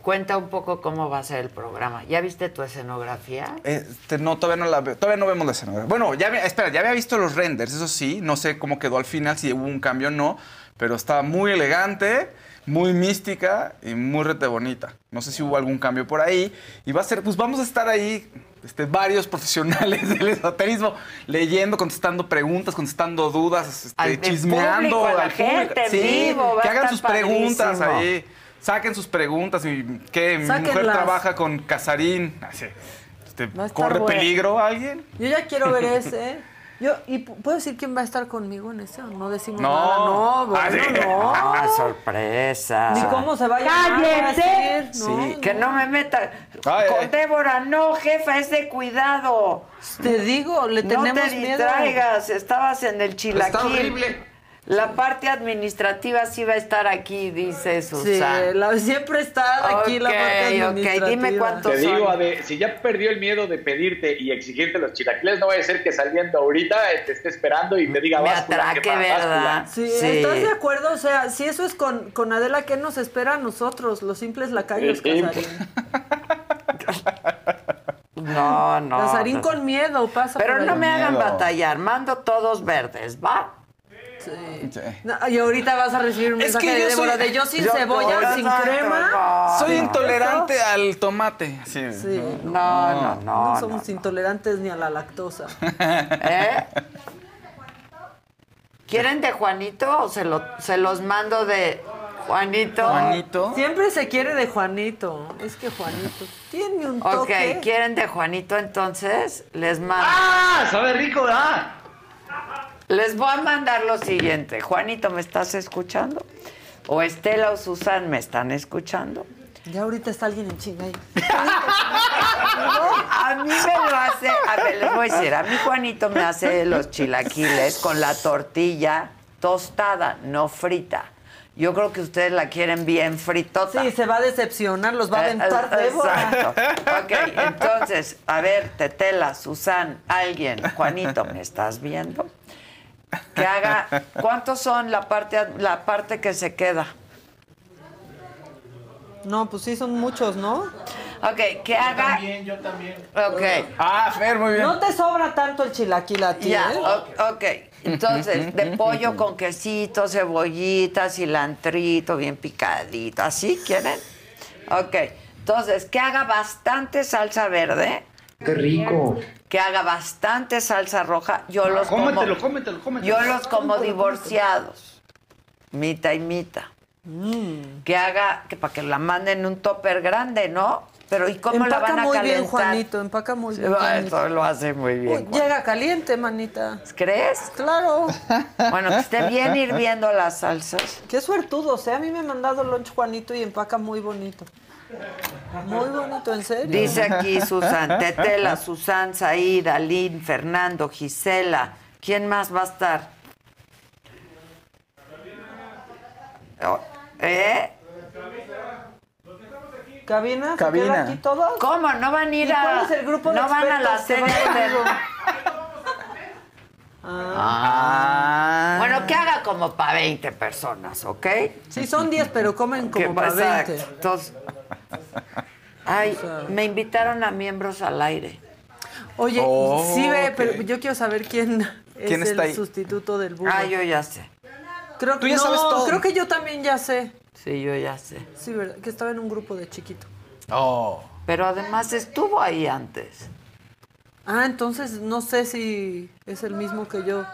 cuenta 0.03 0.37
un 0.37 0.49
poco 0.49 0.81
cómo 0.81 1.09
va 1.09 1.19
a 1.19 1.23
ser 1.23 1.39
el 1.39 1.51
programa. 1.51 2.03
¿Ya 2.09 2.21
viste 2.21 2.49
tu 2.49 2.63
escenografía? 2.63 3.55
Este, 3.63 4.19
no, 4.19 4.37
todavía 4.39 4.65
no 4.65 4.71
la 4.71 4.81
veo. 4.81 4.97
Todavía 4.97 5.17
no 5.19 5.27
vemos 5.27 5.47
la 5.47 5.53
escenografía. 5.53 5.89
Bueno, 5.89 6.15
ya 6.15 6.27
espera, 6.45 6.71
ya 6.71 6.81
había 6.81 6.93
visto 6.93 7.17
los 7.19 7.37
renders, 7.37 7.73
eso 7.73 7.87
sí. 7.87 8.19
No 8.21 8.37
sé 8.37 8.59
cómo 8.59 8.79
quedó 8.81 8.97
al 8.99 9.05
final, 9.05 9.39
si 9.39 9.53
hubo 9.53 9.65
un 9.65 9.79
cambio 9.79 10.09
o 10.09 10.11
no. 10.11 10.39
Pero 10.83 10.97
está 10.97 11.23
muy 11.23 11.53
elegante, 11.53 12.29
muy 12.67 12.93
mística 12.93 13.75
y 13.83 13.95
muy 13.95 14.25
rete 14.25 14.49
bonita. 14.49 14.95
No 15.13 15.23
sé 15.23 15.31
si 15.31 15.41
hubo 15.41 15.57
algún 15.57 15.79
cambio 15.79 16.09
por 16.09 16.21
ahí. 16.21 16.53
Y 16.85 16.91
va 16.91 17.03
a 17.03 17.05
ser, 17.05 17.23
pues 17.23 17.37
vamos 17.37 17.61
a 17.61 17.63
estar 17.63 17.89
ahí, 17.89 18.29
este, 18.65 18.85
varios 18.87 19.29
profesionales 19.29 20.09
del 20.09 20.27
esoterismo, 20.31 20.97
leyendo, 21.29 21.77
contestando 21.77 22.29
preguntas, 22.29 22.75
contestando 22.75 23.31
dudas, 23.31 23.87
este, 23.87 23.95
Al- 24.03 24.21
chismeando 24.21 24.89
público, 24.99 25.07
a 25.07 25.15
la 25.15 25.23
al 25.23 25.31
público. 25.31 25.57
gente 25.57 25.85
en 25.85 25.91
Sí, 25.93 26.01
vivo, 26.31 26.59
que 26.61 26.69
hagan 26.69 26.89
sus 26.89 27.01
preguntas 27.01 27.81
ahí. 27.81 28.25
Saquen 28.61 28.97
sus 28.97 29.07
preguntas. 29.07 29.65
Y, 29.65 30.01
¿Qué? 30.11 30.37
Mi 30.39 30.47
mujer 30.51 30.83
trabaja 30.83 31.37
con 31.37 31.61
Casarín. 31.61 32.35
Así. 32.41 32.65
Este, 33.25 33.49
¿Corre 33.73 34.01
bueno. 34.01 34.07
peligro 34.07 34.59
alguien? 34.59 35.07
Yo 35.21 35.29
ya 35.29 35.47
quiero 35.47 35.71
ver 35.71 35.85
ese. 35.85 36.39
Yo, 36.83 36.97
¿Y 37.07 37.25
pu- 37.25 37.37
puedo 37.37 37.57
decir 37.59 37.77
quién 37.77 37.97
va 37.97 38.01
a 38.01 38.05
estar 38.05 38.27
conmigo 38.27 38.73
en 38.73 38.81
ese 38.81 39.01
o 39.03 39.07
no 39.07 39.31
decimos 39.31 39.61
No. 39.61 39.69
nada? 39.69 39.97
No, 39.99 40.47
bueno, 40.49 40.65
Ah, 40.65 40.71
sí. 40.71 41.01
no. 41.01 41.33
Ah, 41.35 41.69
sorpresa. 41.77 42.91
Ni 42.95 43.03
cómo 43.05 43.37
se 43.37 43.47
va 43.47 43.57
a 43.57 43.61
llamar, 43.61 44.03
va 44.03 44.29
a 44.29 44.33
decir, 44.33 44.91
no, 45.09 45.23
Sí, 45.25 45.37
que 45.41 45.55
no 45.55 45.71
me 45.73 45.87
meta. 45.87 46.31
Ay, 46.67 46.89
Con 46.89 46.99
ay. 47.01 47.07
Débora, 47.09 47.61
no, 47.61 47.95
jefa, 47.95 48.39
es 48.39 48.51
de 48.51 48.69
cuidado. 48.69 49.65
Te 50.03 50.19
digo, 50.19 50.67
le 50.67 50.83
No 50.83 50.89
tenemos 50.89 51.31
te 51.31 51.37
miedo. 51.37 51.59
distraigas, 51.59 52.31
estabas 52.31 52.83
en 52.83 53.01
el 53.01 53.15
chilaquil. 53.17 53.55
Está 53.55 53.67
horrible. 53.67 54.32
La 54.67 54.93
parte 54.93 55.29
administrativa 55.29 56.25
sí 56.27 56.45
va 56.45 56.53
a 56.53 56.57
estar 56.57 56.87
aquí, 56.87 57.33
dice 57.33 57.83
Sí, 57.83 57.89
Susana. 57.97 58.53
la- 58.55 58.79
siempre 58.79 59.21
está 59.21 59.81
aquí 59.81 59.99
la 59.99 60.11
Ok, 60.11 60.15
parte 60.15 60.63
ok, 60.63 60.69
administrativa. 60.69 61.09
dime 61.09 61.37
cuánto- 61.39 61.71
Te 61.71 61.83
son? 61.83 61.95
digo, 61.97 62.09
Ade, 62.09 62.43
si 62.45 62.59
ya 62.59 62.81
perdió 62.81 63.11
el 63.11 63.19
miedo 63.19 63.49
de 63.49 63.59
pedirte 63.59 64.17
y 64.17 64.31
exigirte 64.31 64.79
los 64.79 64.93
chilaquiles, 64.93 65.41
no 65.41 65.49
vaya 65.49 65.63
a 65.63 65.65
ser 65.65 65.83
que 65.83 65.91
saliendo 65.91 66.39
ahorita 66.39 66.77
eh, 66.93 67.03
te 67.05 67.11
esté 67.13 67.29
esperando 67.31 67.77
y 67.77 67.93
te 67.93 68.01
diga 68.01 68.21
Me 68.23 68.29
báscula, 68.31 68.71
atraque, 68.71 68.89
jefa, 68.89 68.99
¿verdad? 69.01 69.45
báscula". 69.65 69.67
Sí, 69.89 69.89
Sí. 69.99 70.07
¿estás 70.19 70.35
de 70.41 70.49
acuerdo? 70.49 70.93
O 70.93 70.97
sea, 70.97 71.29
si 71.31 71.45
eso 71.45 71.67
es 71.67 71.75
con, 71.75 72.13
con 72.13 72.33
Adela, 72.33 72.63
¿qué 72.63 72.77
nos 72.77 72.99
espera 72.99 73.35
a 73.35 73.39
nosotros, 73.39 74.01
los 74.03 74.19
simples 74.19 74.53
lacayos, 74.53 74.99
Sí. 74.99 75.23
Casarín? 75.23 75.47
No, 78.15 78.81
no. 78.81 78.99
Casarín 78.99 79.37
no. 79.37 79.43
con 79.43 79.65
miedo, 79.65 80.07
pasa 80.09 80.39
Pero 80.39 80.59
por 80.59 80.67
no 80.67 80.77
me 80.77 80.87
hagan 80.87 81.17
batallar, 81.17 81.79
mando 81.79 82.19
todos 82.19 82.65
verdes, 82.65 83.19
¿va? 83.23 83.55
Sí. 84.25 84.81
No, 85.05 85.15
y 85.29 85.39
ahorita 85.39 85.75
vas 85.77 85.93
a 85.95 85.99
recibir 86.01 86.35
un 86.35 86.41
Es 86.41 86.55
mensaje 86.55 86.67
que 86.67 86.75
de 86.75 86.87
Débora 86.91 87.13
soy- 87.17 87.21
de 87.27 87.33
yo 87.33 87.47
sin 87.47 87.65
Yo- 87.65 87.73
cebolla, 87.73 88.35
sin 88.35 88.47
exacto, 88.47 88.71
crema. 88.71 89.11
no, 89.11 89.59
Soy 89.59 89.77
no. 89.79 89.83
intolerante 89.85 90.61
al 90.63 90.97
tomate. 90.97 91.59
Sí. 91.67 91.93
Sí, 91.93 92.23
No, 92.45 92.93
no, 92.93 93.15
no. 93.17 93.55
no, 93.55 93.61
somos 93.61 93.89
no. 93.89 93.95
intolerantes 93.95 94.59
ni 94.59 94.69
a 94.71 94.77
la 94.77 94.91
lactosa. 94.91 95.47
¿Eh? 95.81 96.67
¿Quieren 98.87 99.21
de 99.21 99.33
Juanito 99.33 100.01
o 100.03 100.09
se, 100.09 100.25
lo, 100.25 100.43
se 100.59 100.77
los 100.77 101.01
mando 101.01 101.47
de 101.47 101.83
Juanito? 102.27 102.87
Juanito. 102.89 103.53
Siempre 103.55 103.91
se 103.91 104.09
quiere 104.09 104.35
de 104.35 104.47
Juanito. 104.49 105.35
Es 105.41 105.57
que 105.57 105.71
Juanito 105.71 106.27
tiene 106.51 106.87
un 106.91 107.01
Ok, 107.03 107.11
toque. 107.11 107.59
¿quieren 107.63 107.95
de 107.95 108.07
Juanito 108.07 108.59
entonces? 108.59 109.45
Les 109.55 109.81
mando. 109.81 110.07
¡Ah! 110.07 110.67
¡Sabe 110.71 110.93
rico, 110.93 111.25
ah! 111.29 111.77
Les 112.89 113.17
voy 113.17 113.29
a 113.31 113.37
mandar 113.43 113.85
lo 113.85 113.99
siguiente. 113.99 114.61
Juanito, 114.61 115.11
¿me 115.11 115.21
estás 115.21 115.55
escuchando? 115.55 116.25
O 116.89 117.01
Estela 117.03 117.51
o 117.53 117.57
Susan, 117.57 118.11
¿me 118.11 118.19
están 118.19 118.51
escuchando? 118.51 119.27
Ya 119.67 119.83
ahorita 119.83 120.11
está 120.11 120.27
alguien 120.27 120.51
en 120.51 120.59
chinga 120.59 120.85
ahí. 120.87 120.93
A 123.25 123.35
mí 123.37 123.49
me 123.49 123.91
lo 123.91 123.97
hace, 123.97 124.29
a 124.29 124.57
ver, 124.57 124.77
les 124.79 124.95
voy 124.95 125.09
a 125.09 125.15
decir, 125.15 125.35
a 125.35 125.43
mí 125.45 125.57
Juanito 125.65 126.11
me 126.11 126.21
hace 126.21 126.67
los 126.67 126.91
chilaquiles 126.91 127.79
con 127.79 128.01
la 128.01 128.15
tortilla 128.15 129.11
tostada, 129.41 130.19
no 130.25 130.49
frita. 130.49 131.05
Yo 131.57 131.73
creo 131.75 131.93
que 131.93 132.01
ustedes 132.01 132.33
la 132.33 132.49
quieren 132.49 132.85
bien 132.85 133.19
fritota. 133.19 133.83
Sí, 133.83 133.91
se 133.93 134.07
va 134.07 134.17
a 134.17 134.21
decepcionar, 134.21 134.95
los 134.95 135.13
va 135.13 135.21
a 135.21 135.29
Eh, 135.29 135.31
aventar 135.33 135.71
eh. 135.81 135.91
Exacto. 135.95 136.55
Ok, 137.03 137.13
entonces, 137.47 138.17
a 138.27 138.41
ver, 138.41 138.71
Tetela, 138.77 139.35
Susan, 139.35 140.01
alguien, 140.09 140.61
Juanito, 140.75 141.25
¿me 141.25 141.41
estás 141.41 141.81
viendo? 141.81 142.27
Que 143.35 143.47
haga, 143.47 143.89
¿cuántos 144.21 144.61
son 144.61 144.91
la 144.91 145.03
parte, 145.09 145.39
la 145.59 145.85
parte 145.85 146.21
que 146.21 146.33
se 146.35 146.55
queda? 146.55 146.87
No, 149.25 149.49
pues 149.49 149.63
sí, 149.63 149.77
son 149.77 149.93
muchos, 149.93 150.37
¿no? 150.37 150.65
Ok, 151.23 151.63
que 151.65 151.77
haga... 151.77 152.19
yo 152.45 152.59
también. 152.59 152.97
Ok. 153.15 153.41
Ah, 153.79 154.13
Fer, 154.19 154.39
muy 154.39 154.55
bien. 154.55 154.65
No 154.65 154.79
te 154.81 154.93
sobra 154.93 155.33
tanto 155.35 155.63
el 155.63 155.71
chilaquil 155.73 156.25
a 156.25 156.35
ti, 156.35 156.49
Ya, 156.49 156.73
¿eh? 156.73 156.79
o- 156.79 157.33
ok. 157.33 157.45
Entonces, 157.85 158.55
de 158.55 158.77
pollo 158.77 159.17
con 159.17 159.37
quesito, 159.37 160.09
cebollita, 160.09 161.09
cilantrito, 161.09 162.17
bien 162.17 162.37
picadito. 162.37 163.23
¿Así 163.23 163.61
quieren? 163.65 163.99
Ok. 164.71 164.95
Entonces, 165.39 165.85
que 165.85 166.01
haga 166.01 166.25
bastante 166.25 167.05
salsa 167.05 167.49
verde. 167.49 168.05
Qué 168.45 168.55
rico. 168.55 169.19
Que 169.53 169.61
haga 169.61 169.83
bastante 169.83 170.63
salsa 170.63 171.03
roja. 171.03 171.43
Yo 171.51 171.69
los 171.69 171.87
Cómetelo, 171.87 172.37
como, 172.37 172.41
cómetelo, 172.41 172.81
cómetelo. 172.81 173.15
Yo 173.15 173.21
los 173.21 173.47
como 173.49 173.77
divorciados. 173.77 175.03
Mita 175.73 176.15
y 176.15 176.21
mita. 176.21 176.71
Mm. 177.05 177.83
Que 177.85 177.95
haga, 177.95 178.45
que 178.49 178.57
para 178.57 178.73
que 178.73 178.83
la 178.83 178.99
manden 178.99 179.41
en 179.41 179.47
un 179.47 179.57
topper 179.57 180.01
grande, 180.01 180.49
¿no? 180.49 180.85
Pero 181.11 181.29
¿y 181.29 181.37
cómo 181.37 181.67
la 181.67 181.81
van 181.81 181.99
a 181.99 182.03
muy 182.05 182.17
calentar? 182.17 182.41
bien, 182.41 182.51
Juanito, 182.51 182.99
empaca 183.03 183.35
muy 183.35 183.55
bien. 183.55 183.77
Ah. 183.79 183.99
Eso 183.99 184.27
lo 184.31 184.43
hace 184.43 184.73
muy 184.73 184.99
bien. 184.99 185.29
Uy, 185.31 185.39
llega 185.39 185.63
caliente, 185.63 186.17
manita. 186.17 186.81
¿Crees? 186.97 187.53
Claro. 187.55 188.07
Bueno, 188.71 188.89
que 188.89 189.01
esté 189.01 189.29
bien 189.29 189.55
hirviendo 189.55 190.11
las 190.15 190.39
salsas. 190.39 191.03
Qué 191.11 191.21
suertudo, 191.21 191.75
o 191.75 191.79
sea, 191.79 191.97
a 191.97 191.99
mí 191.99 192.11
me 192.11 192.21
ha 192.21 192.23
mandado 192.23 192.65
lunch 192.65 192.95
Juanito 192.95 193.35
y 193.35 193.43
empaca 193.43 193.77
muy 193.77 194.01
bonito. 194.01 194.47
Muy 195.67 195.89
bonito, 195.91 196.33
en 196.35 196.45
serio. 196.45 196.81
Dice 196.81 197.03
aquí 197.03 197.41
Susan, 197.41 197.99
Tetela, 197.99 198.57
Susan, 198.57 199.15
Said, 199.15 199.67
Aline, 199.67 200.21
Fernando, 200.21 200.89
Gisela. 200.89 201.73
¿Quién 202.01 202.27
más 202.29 202.55
va 202.55 202.63
a 202.63 202.65
estar? 202.65 203.09
Oh, 206.65 206.79
¿Eh? 207.19 207.71
¿Cabina? 210.05 210.53
¿Se 210.53 210.57
Cabina. 210.57 210.85
queda 210.85 211.03
aquí 211.05 211.17
todos? 211.17 211.49
¿Cómo? 211.61 211.93
¿No 211.95 212.11
van 212.13 212.29
a 212.29 212.35
ir 212.35 212.49
¿Y 212.49 212.53
a...? 212.53 212.63
cuál 212.63 212.85
es 212.85 212.91
el 212.91 213.07
grupo 213.07 213.31
de 213.31 213.41
¿No 213.41 213.49
van 213.49 213.73
a 213.73 213.81
la 213.81 213.95
expertos 213.95 214.07
que 214.07 214.15
serie 214.15 214.25
va 214.25 214.55
de... 214.55 214.73
conmigo? 214.73 214.85
Ah. 217.05 218.77
Bueno, 218.79 219.07
que 219.07 219.15
haga 219.15 219.43
como 219.43 219.73
para 219.75 219.95
20 219.95 220.33
personas, 220.33 221.05
¿ok? 221.05 221.27
Sí, 221.69 221.87
son 221.87 222.11
10, 222.11 222.29
pero 222.29 222.55
comen 222.55 222.91
como 222.91 223.15
para 223.15 223.29
exacto. 223.29 223.73
20. 223.73 223.89
Entonces, 223.95 224.35
ay, 225.85 226.19
me 226.49 226.65
invitaron 226.65 227.25
a 227.25 227.31
miembros 227.31 227.83
al 227.83 228.01
aire. 228.03 228.39
Oye, 229.17 229.41
Oh, 229.45 229.85
sí 229.95 230.09
ve, 230.09 230.33
pero 230.37 230.63
yo 230.63 230.81
quiero 230.81 230.95
saber 230.95 231.27
quién, 231.27 231.69
¿Quién 232.07 232.23
es 232.23 232.31
está 232.31 232.45
el 232.45 232.51
ahí? 232.51 232.55
sustituto 232.55 233.19
del 233.19 233.35
burro. 233.35 233.53
Ah, 233.55 233.65
yo 233.65 233.83
ya 233.83 234.03
sé. 234.03 234.29
creo, 234.99 235.19
Tú 235.19 235.27
ya 235.27 235.37
no, 235.37 235.43
sabes 235.43 235.61
todo. 235.61 235.87
creo 235.87 236.01
que 236.01 236.13
yo 236.13 236.27
también 236.27 236.63
ya 236.63 236.79
sé. 236.79 237.13
Sí, 237.35 237.61
yo 237.63 237.75
ya 237.75 237.99
sé. 237.99 238.19
Sí, 238.37 238.53
¿verdad? 238.53 238.77
Que 238.77 238.89
estaba 238.91 239.11
en 239.11 239.19
un 239.19 239.29
grupo 239.29 239.55
de 239.57 239.69
chiquito. 239.69 240.07
Oh. 240.51 241.03
Pero 241.27 241.47
además 241.47 241.93
estuvo 241.93 242.41
ahí 242.41 242.67
antes. 242.67 243.29
Ah, 244.25 244.45
entonces 244.47 244.93
no 245.01 245.21
sé 245.21 245.45
si 245.45 246.11
es 246.27 246.43
el 246.45 246.55
mismo 246.55 246.87
que 246.89 247.05
yo. 247.05 247.25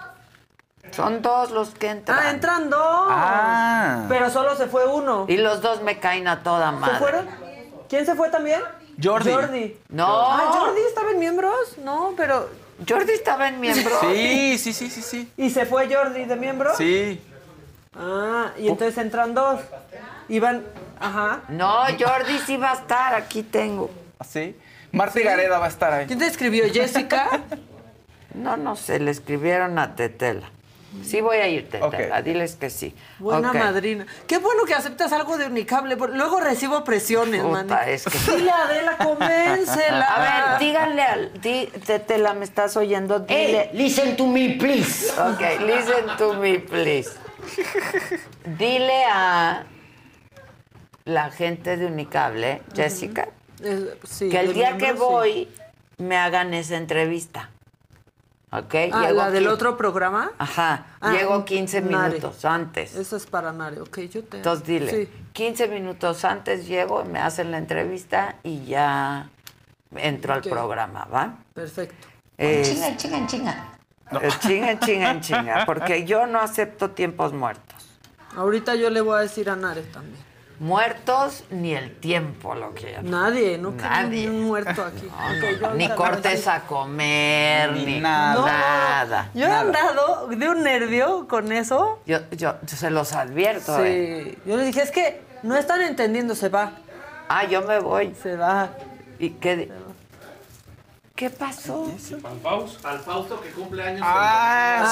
Son 0.93 1.21
dos 1.21 1.51
los 1.51 1.71
que 1.71 1.91
entran. 1.91 2.19
Ah, 2.19 2.31
entran 2.31 2.71
dos. 2.71 2.81
Ah. 3.11 4.07
Pero 4.09 4.31
solo 4.31 4.57
se 4.57 4.67
fue 4.67 4.87
uno. 4.87 5.27
Y 5.29 5.37
los 5.37 5.61
dos 5.61 5.83
me 5.83 5.99
caen 6.01 6.27
a 6.29 6.43
toda 6.43 6.73
madre. 6.73 6.95
¿Se 6.95 6.99
fueron? 7.01 7.29
¿Quién 7.89 8.05
se 8.05 8.15
fue 8.15 8.29
también? 8.31 8.61
Jordi. 9.03 9.31
Jordi. 9.31 9.77
No. 9.89 10.07
Ah, 10.07 10.51
Jordi 10.53 10.81
estaba 10.83 11.11
en 11.11 11.19
miembros. 11.19 11.79
No, 11.85 12.15
pero. 12.17 12.49
Jordi 12.89 13.13
estaba 13.13 13.49
en 13.49 13.61
miembro. 13.61 13.99
Sí, 14.01 14.59
sí, 14.59 14.73
sí, 14.73 14.91
sí, 14.91 15.03
sí. 15.03 15.33
¿Y 15.37 15.51
se 15.51 15.67
fue 15.67 15.93
Jordi 15.93 16.25
de 16.25 16.37
miembro? 16.37 16.77
Sí. 16.77 17.21
Ah, 17.95 18.53
y 18.59 18.69
entonces 18.69 18.99
entran 18.99 19.35
dos. 19.35 19.61
Iban. 20.29 20.65
Ajá. 21.01 21.43
No, 21.49 21.85
Jordi 21.99 22.39
sí 22.47 22.57
va 22.57 22.73
a 22.73 22.75
estar. 22.75 23.15
Aquí 23.15 23.43
tengo. 23.43 23.91
¿Sí? 24.29 24.57
Marta 24.93 25.21
y 25.21 25.23
Gareda 25.25 25.59
va 25.59 25.67
a 25.67 25.69
estar 25.69 25.93
ahí. 25.93 26.07
¿Quién 26.07 26.19
te 26.19 26.27
escribió? 26.27 26.65
¿Jessica? 26.73 27.29
No, 28.35 28.57
no 28.57 28.77
sé. 28.77 29.01
Le 29.01 29.11
escribieron 29.11 29.79
a 29.79 29.97
Tetela. 29.97 30.51
Sí 31.05 31.21
voy 31.21 31.37
a 31.37 31.47
ir, 31.49 31.69
Tetela. 31.69 32.19
Ok. 32.19 32.25
Diles 32.25 32.57
que 32.57 32.71
sí. 32.71 32.95
Buena 33.19 33.53
madrina. 33.53 34.07
Qué 34.27 34.39
bueno 34.39 34.65
que 34.65 34.75
aceptas 34.75 35.13
algo 35.13 35.37
de 35.37 35.47
Unicable. 35.47 35.97
porque 35.97 36.17
Luego 36.17 36.41
recibo 36.41 36.83
presiones, 36.85 37.43
Puta, 37.43 37.53
manita. 37.53 37.89
es 37.91 38.05
que- 38.05 38.37
Dile 38.37 38.51
a 38.51 38.63
Adela, 38.65 38.97
convéncela. 38.97 40.05
A 40.05 40.21
ver, 40.57 40.61
díganle 40.61 41.03
al... 41.03 41.33
Di, 41.41 41.67
Tetela, 41.87 42.33
¿me 42.35 42.45
estás 42.45 42.77
oyendo? 42.77 43.21
Dile... 43.21 43.71
listen 43.75 44.17
to 44.17 44.27
me, 44.27 44.57
please. 44.59 45.11
Ok, 45.13 45.41
listen 45.67 46.17
to 46.17 46.35
me, 46.35 46.59
please. 46.59 47.11
Dile 48.59 49.05
a 49.13 49.65
la 51.05 51.31
gente 51.31 51.77
de 51.77 51.87
Unicable, 51.87 52.63
Jessica, 52.75 53.29
Eh, 53.63 53.99
sí, 54.05 54.29
que 54.29 54.41
el 54.41 54.53
día 54.55 54.77
que 54.77 54.89
sí. 54.93 54.99
voy 54.99 55.49
me 55.99 56.17
hagan 56.17 56.55
esa 56.55 56.77
entrevista. 56.77 57.51
¿Ok? 58.51 58.75
Ah, 58.93 59.07
Llego 59.09 59.19
¿la 59.19 59.31
del 59.31 59.47
otro 59.49 59.77
programa? 59.77 60.31
Ajá, 60.39 60.87
Ah, 61.01 61.13
llego 61.13 61.37
un- 61.39 61.45
15 61.45 61.83
Nare. 61.83 62.09
minutos 62.15 62.45
antes. 62.47 62.95
Eso 62.97 63.17
es 63.17 63.27
para 63.27 63.53
Nare, 63.53 63.81
ok, 63.81 63.99
yo 64.11 64.25
te... 64.25 64.39
Entonces 64.39 64.67
dile, 64.67 64.91
Sí. 64.91 65.11
15 65.35 65.69
minutos 65.69 66.25
antes 66.25 66.67
llego, 66.67 67.05
me 67.05 67.19
hacen 67.19 67.51
la 67.51 67.59
entrevista 67.59 68.37
y 68.43 68.65
ya 68.65 69.29
entro 69.95 70.33
Ok. 70.35 70.45
al 70.47 70.51
programa, 70.51 71.05
¿va? 71.13 71.35
Perfecto. 71.53 72.07
Es- 72.39 72.71
Chinga, 72.73 72.97
chinga, 72.97 73.27
chinga. 73.27 73.69
eh, 74.23 74.29
chinga, 74.41 74.79
chinga, 74.81 75.21
chinga, 75.21 75.67
porque 75.67 76.05
yo 76.07 76.27
no 76.27 76.41
acepto 76.41 76.91
tiempos 76.93 77.35
muertos. 77.35 77.85
Ahorita 78.35 78.75
yo 78.77 78.89
le 78.89 79.01
voy 79.03 79.17
a 79.19 79.21
decir 79.21 79.51
a 79.51 79.57
Nare 79.57 79.83
también. 79.83 80.28
Muertos 80.61 81.45
ni 81.51 81.73
el 81.75 81.95
tiempo 82.01 82.55
lo 82.55 82.73
quiero. 82.75 83.03
Nadie, 83.03 83.59
no 83.59 83.71
Nadie. 83.71 84.09
ni 84.09 84.27
un 84.27 84.45
muerto 84.49 84.85
aquí. 84.85 85.09
Ni 85.77 85.89
cortes 85.91 86.49
a 86.49 86.63
comer, 86.63 87.73
Ni 87.73 87.85
ni, 87.87 88.01
nada. 88.01 88.45
Nada. 88.45 89.31
Yo 89.35 89.47
he 89.47 89.53
andado 89.53 90.27
de 90.27 90.49
un 90.49 90.63
nervio 90.65 91.29
con 91.29 91.53
eso. 91.53 92.01
Yo, 92.07 92.19
yo, 92.33 92.57
yo 92.61 92.77
se 92.77 92.91
los 92.91 93.13
advierto, 93.13 93.85
¿eh? 93.85 94.33
Sí. 94.35 94.39
Yo 94.51 94.57
le 94.57 94.65
dije, 94.65 94.83
es 94.83 94.91
que 94.91 95.23
no 95.45 95.57
están 95.57 95.81
entendiendo, 95.83 96.35
se 96.35 96.49
va. 96.49 96.73
Ah, 97.29 97.45
yo 97.45 97.63
me 97.63 97.79
voy. 97.79 98.13
Se 98.21 98.35
va. 98.37 98.71
¿Y 99.21 99.31
qué? 99.31 99.71
¿Qué 101.15 101.31
pasó? 101.31 101.93
Al 102.85 102.99
Fausto 103.01 103.41
que 103.41 103.51
cumple 103.51 103.83
años. 103.83 104.03
Ah, 104.05 104.83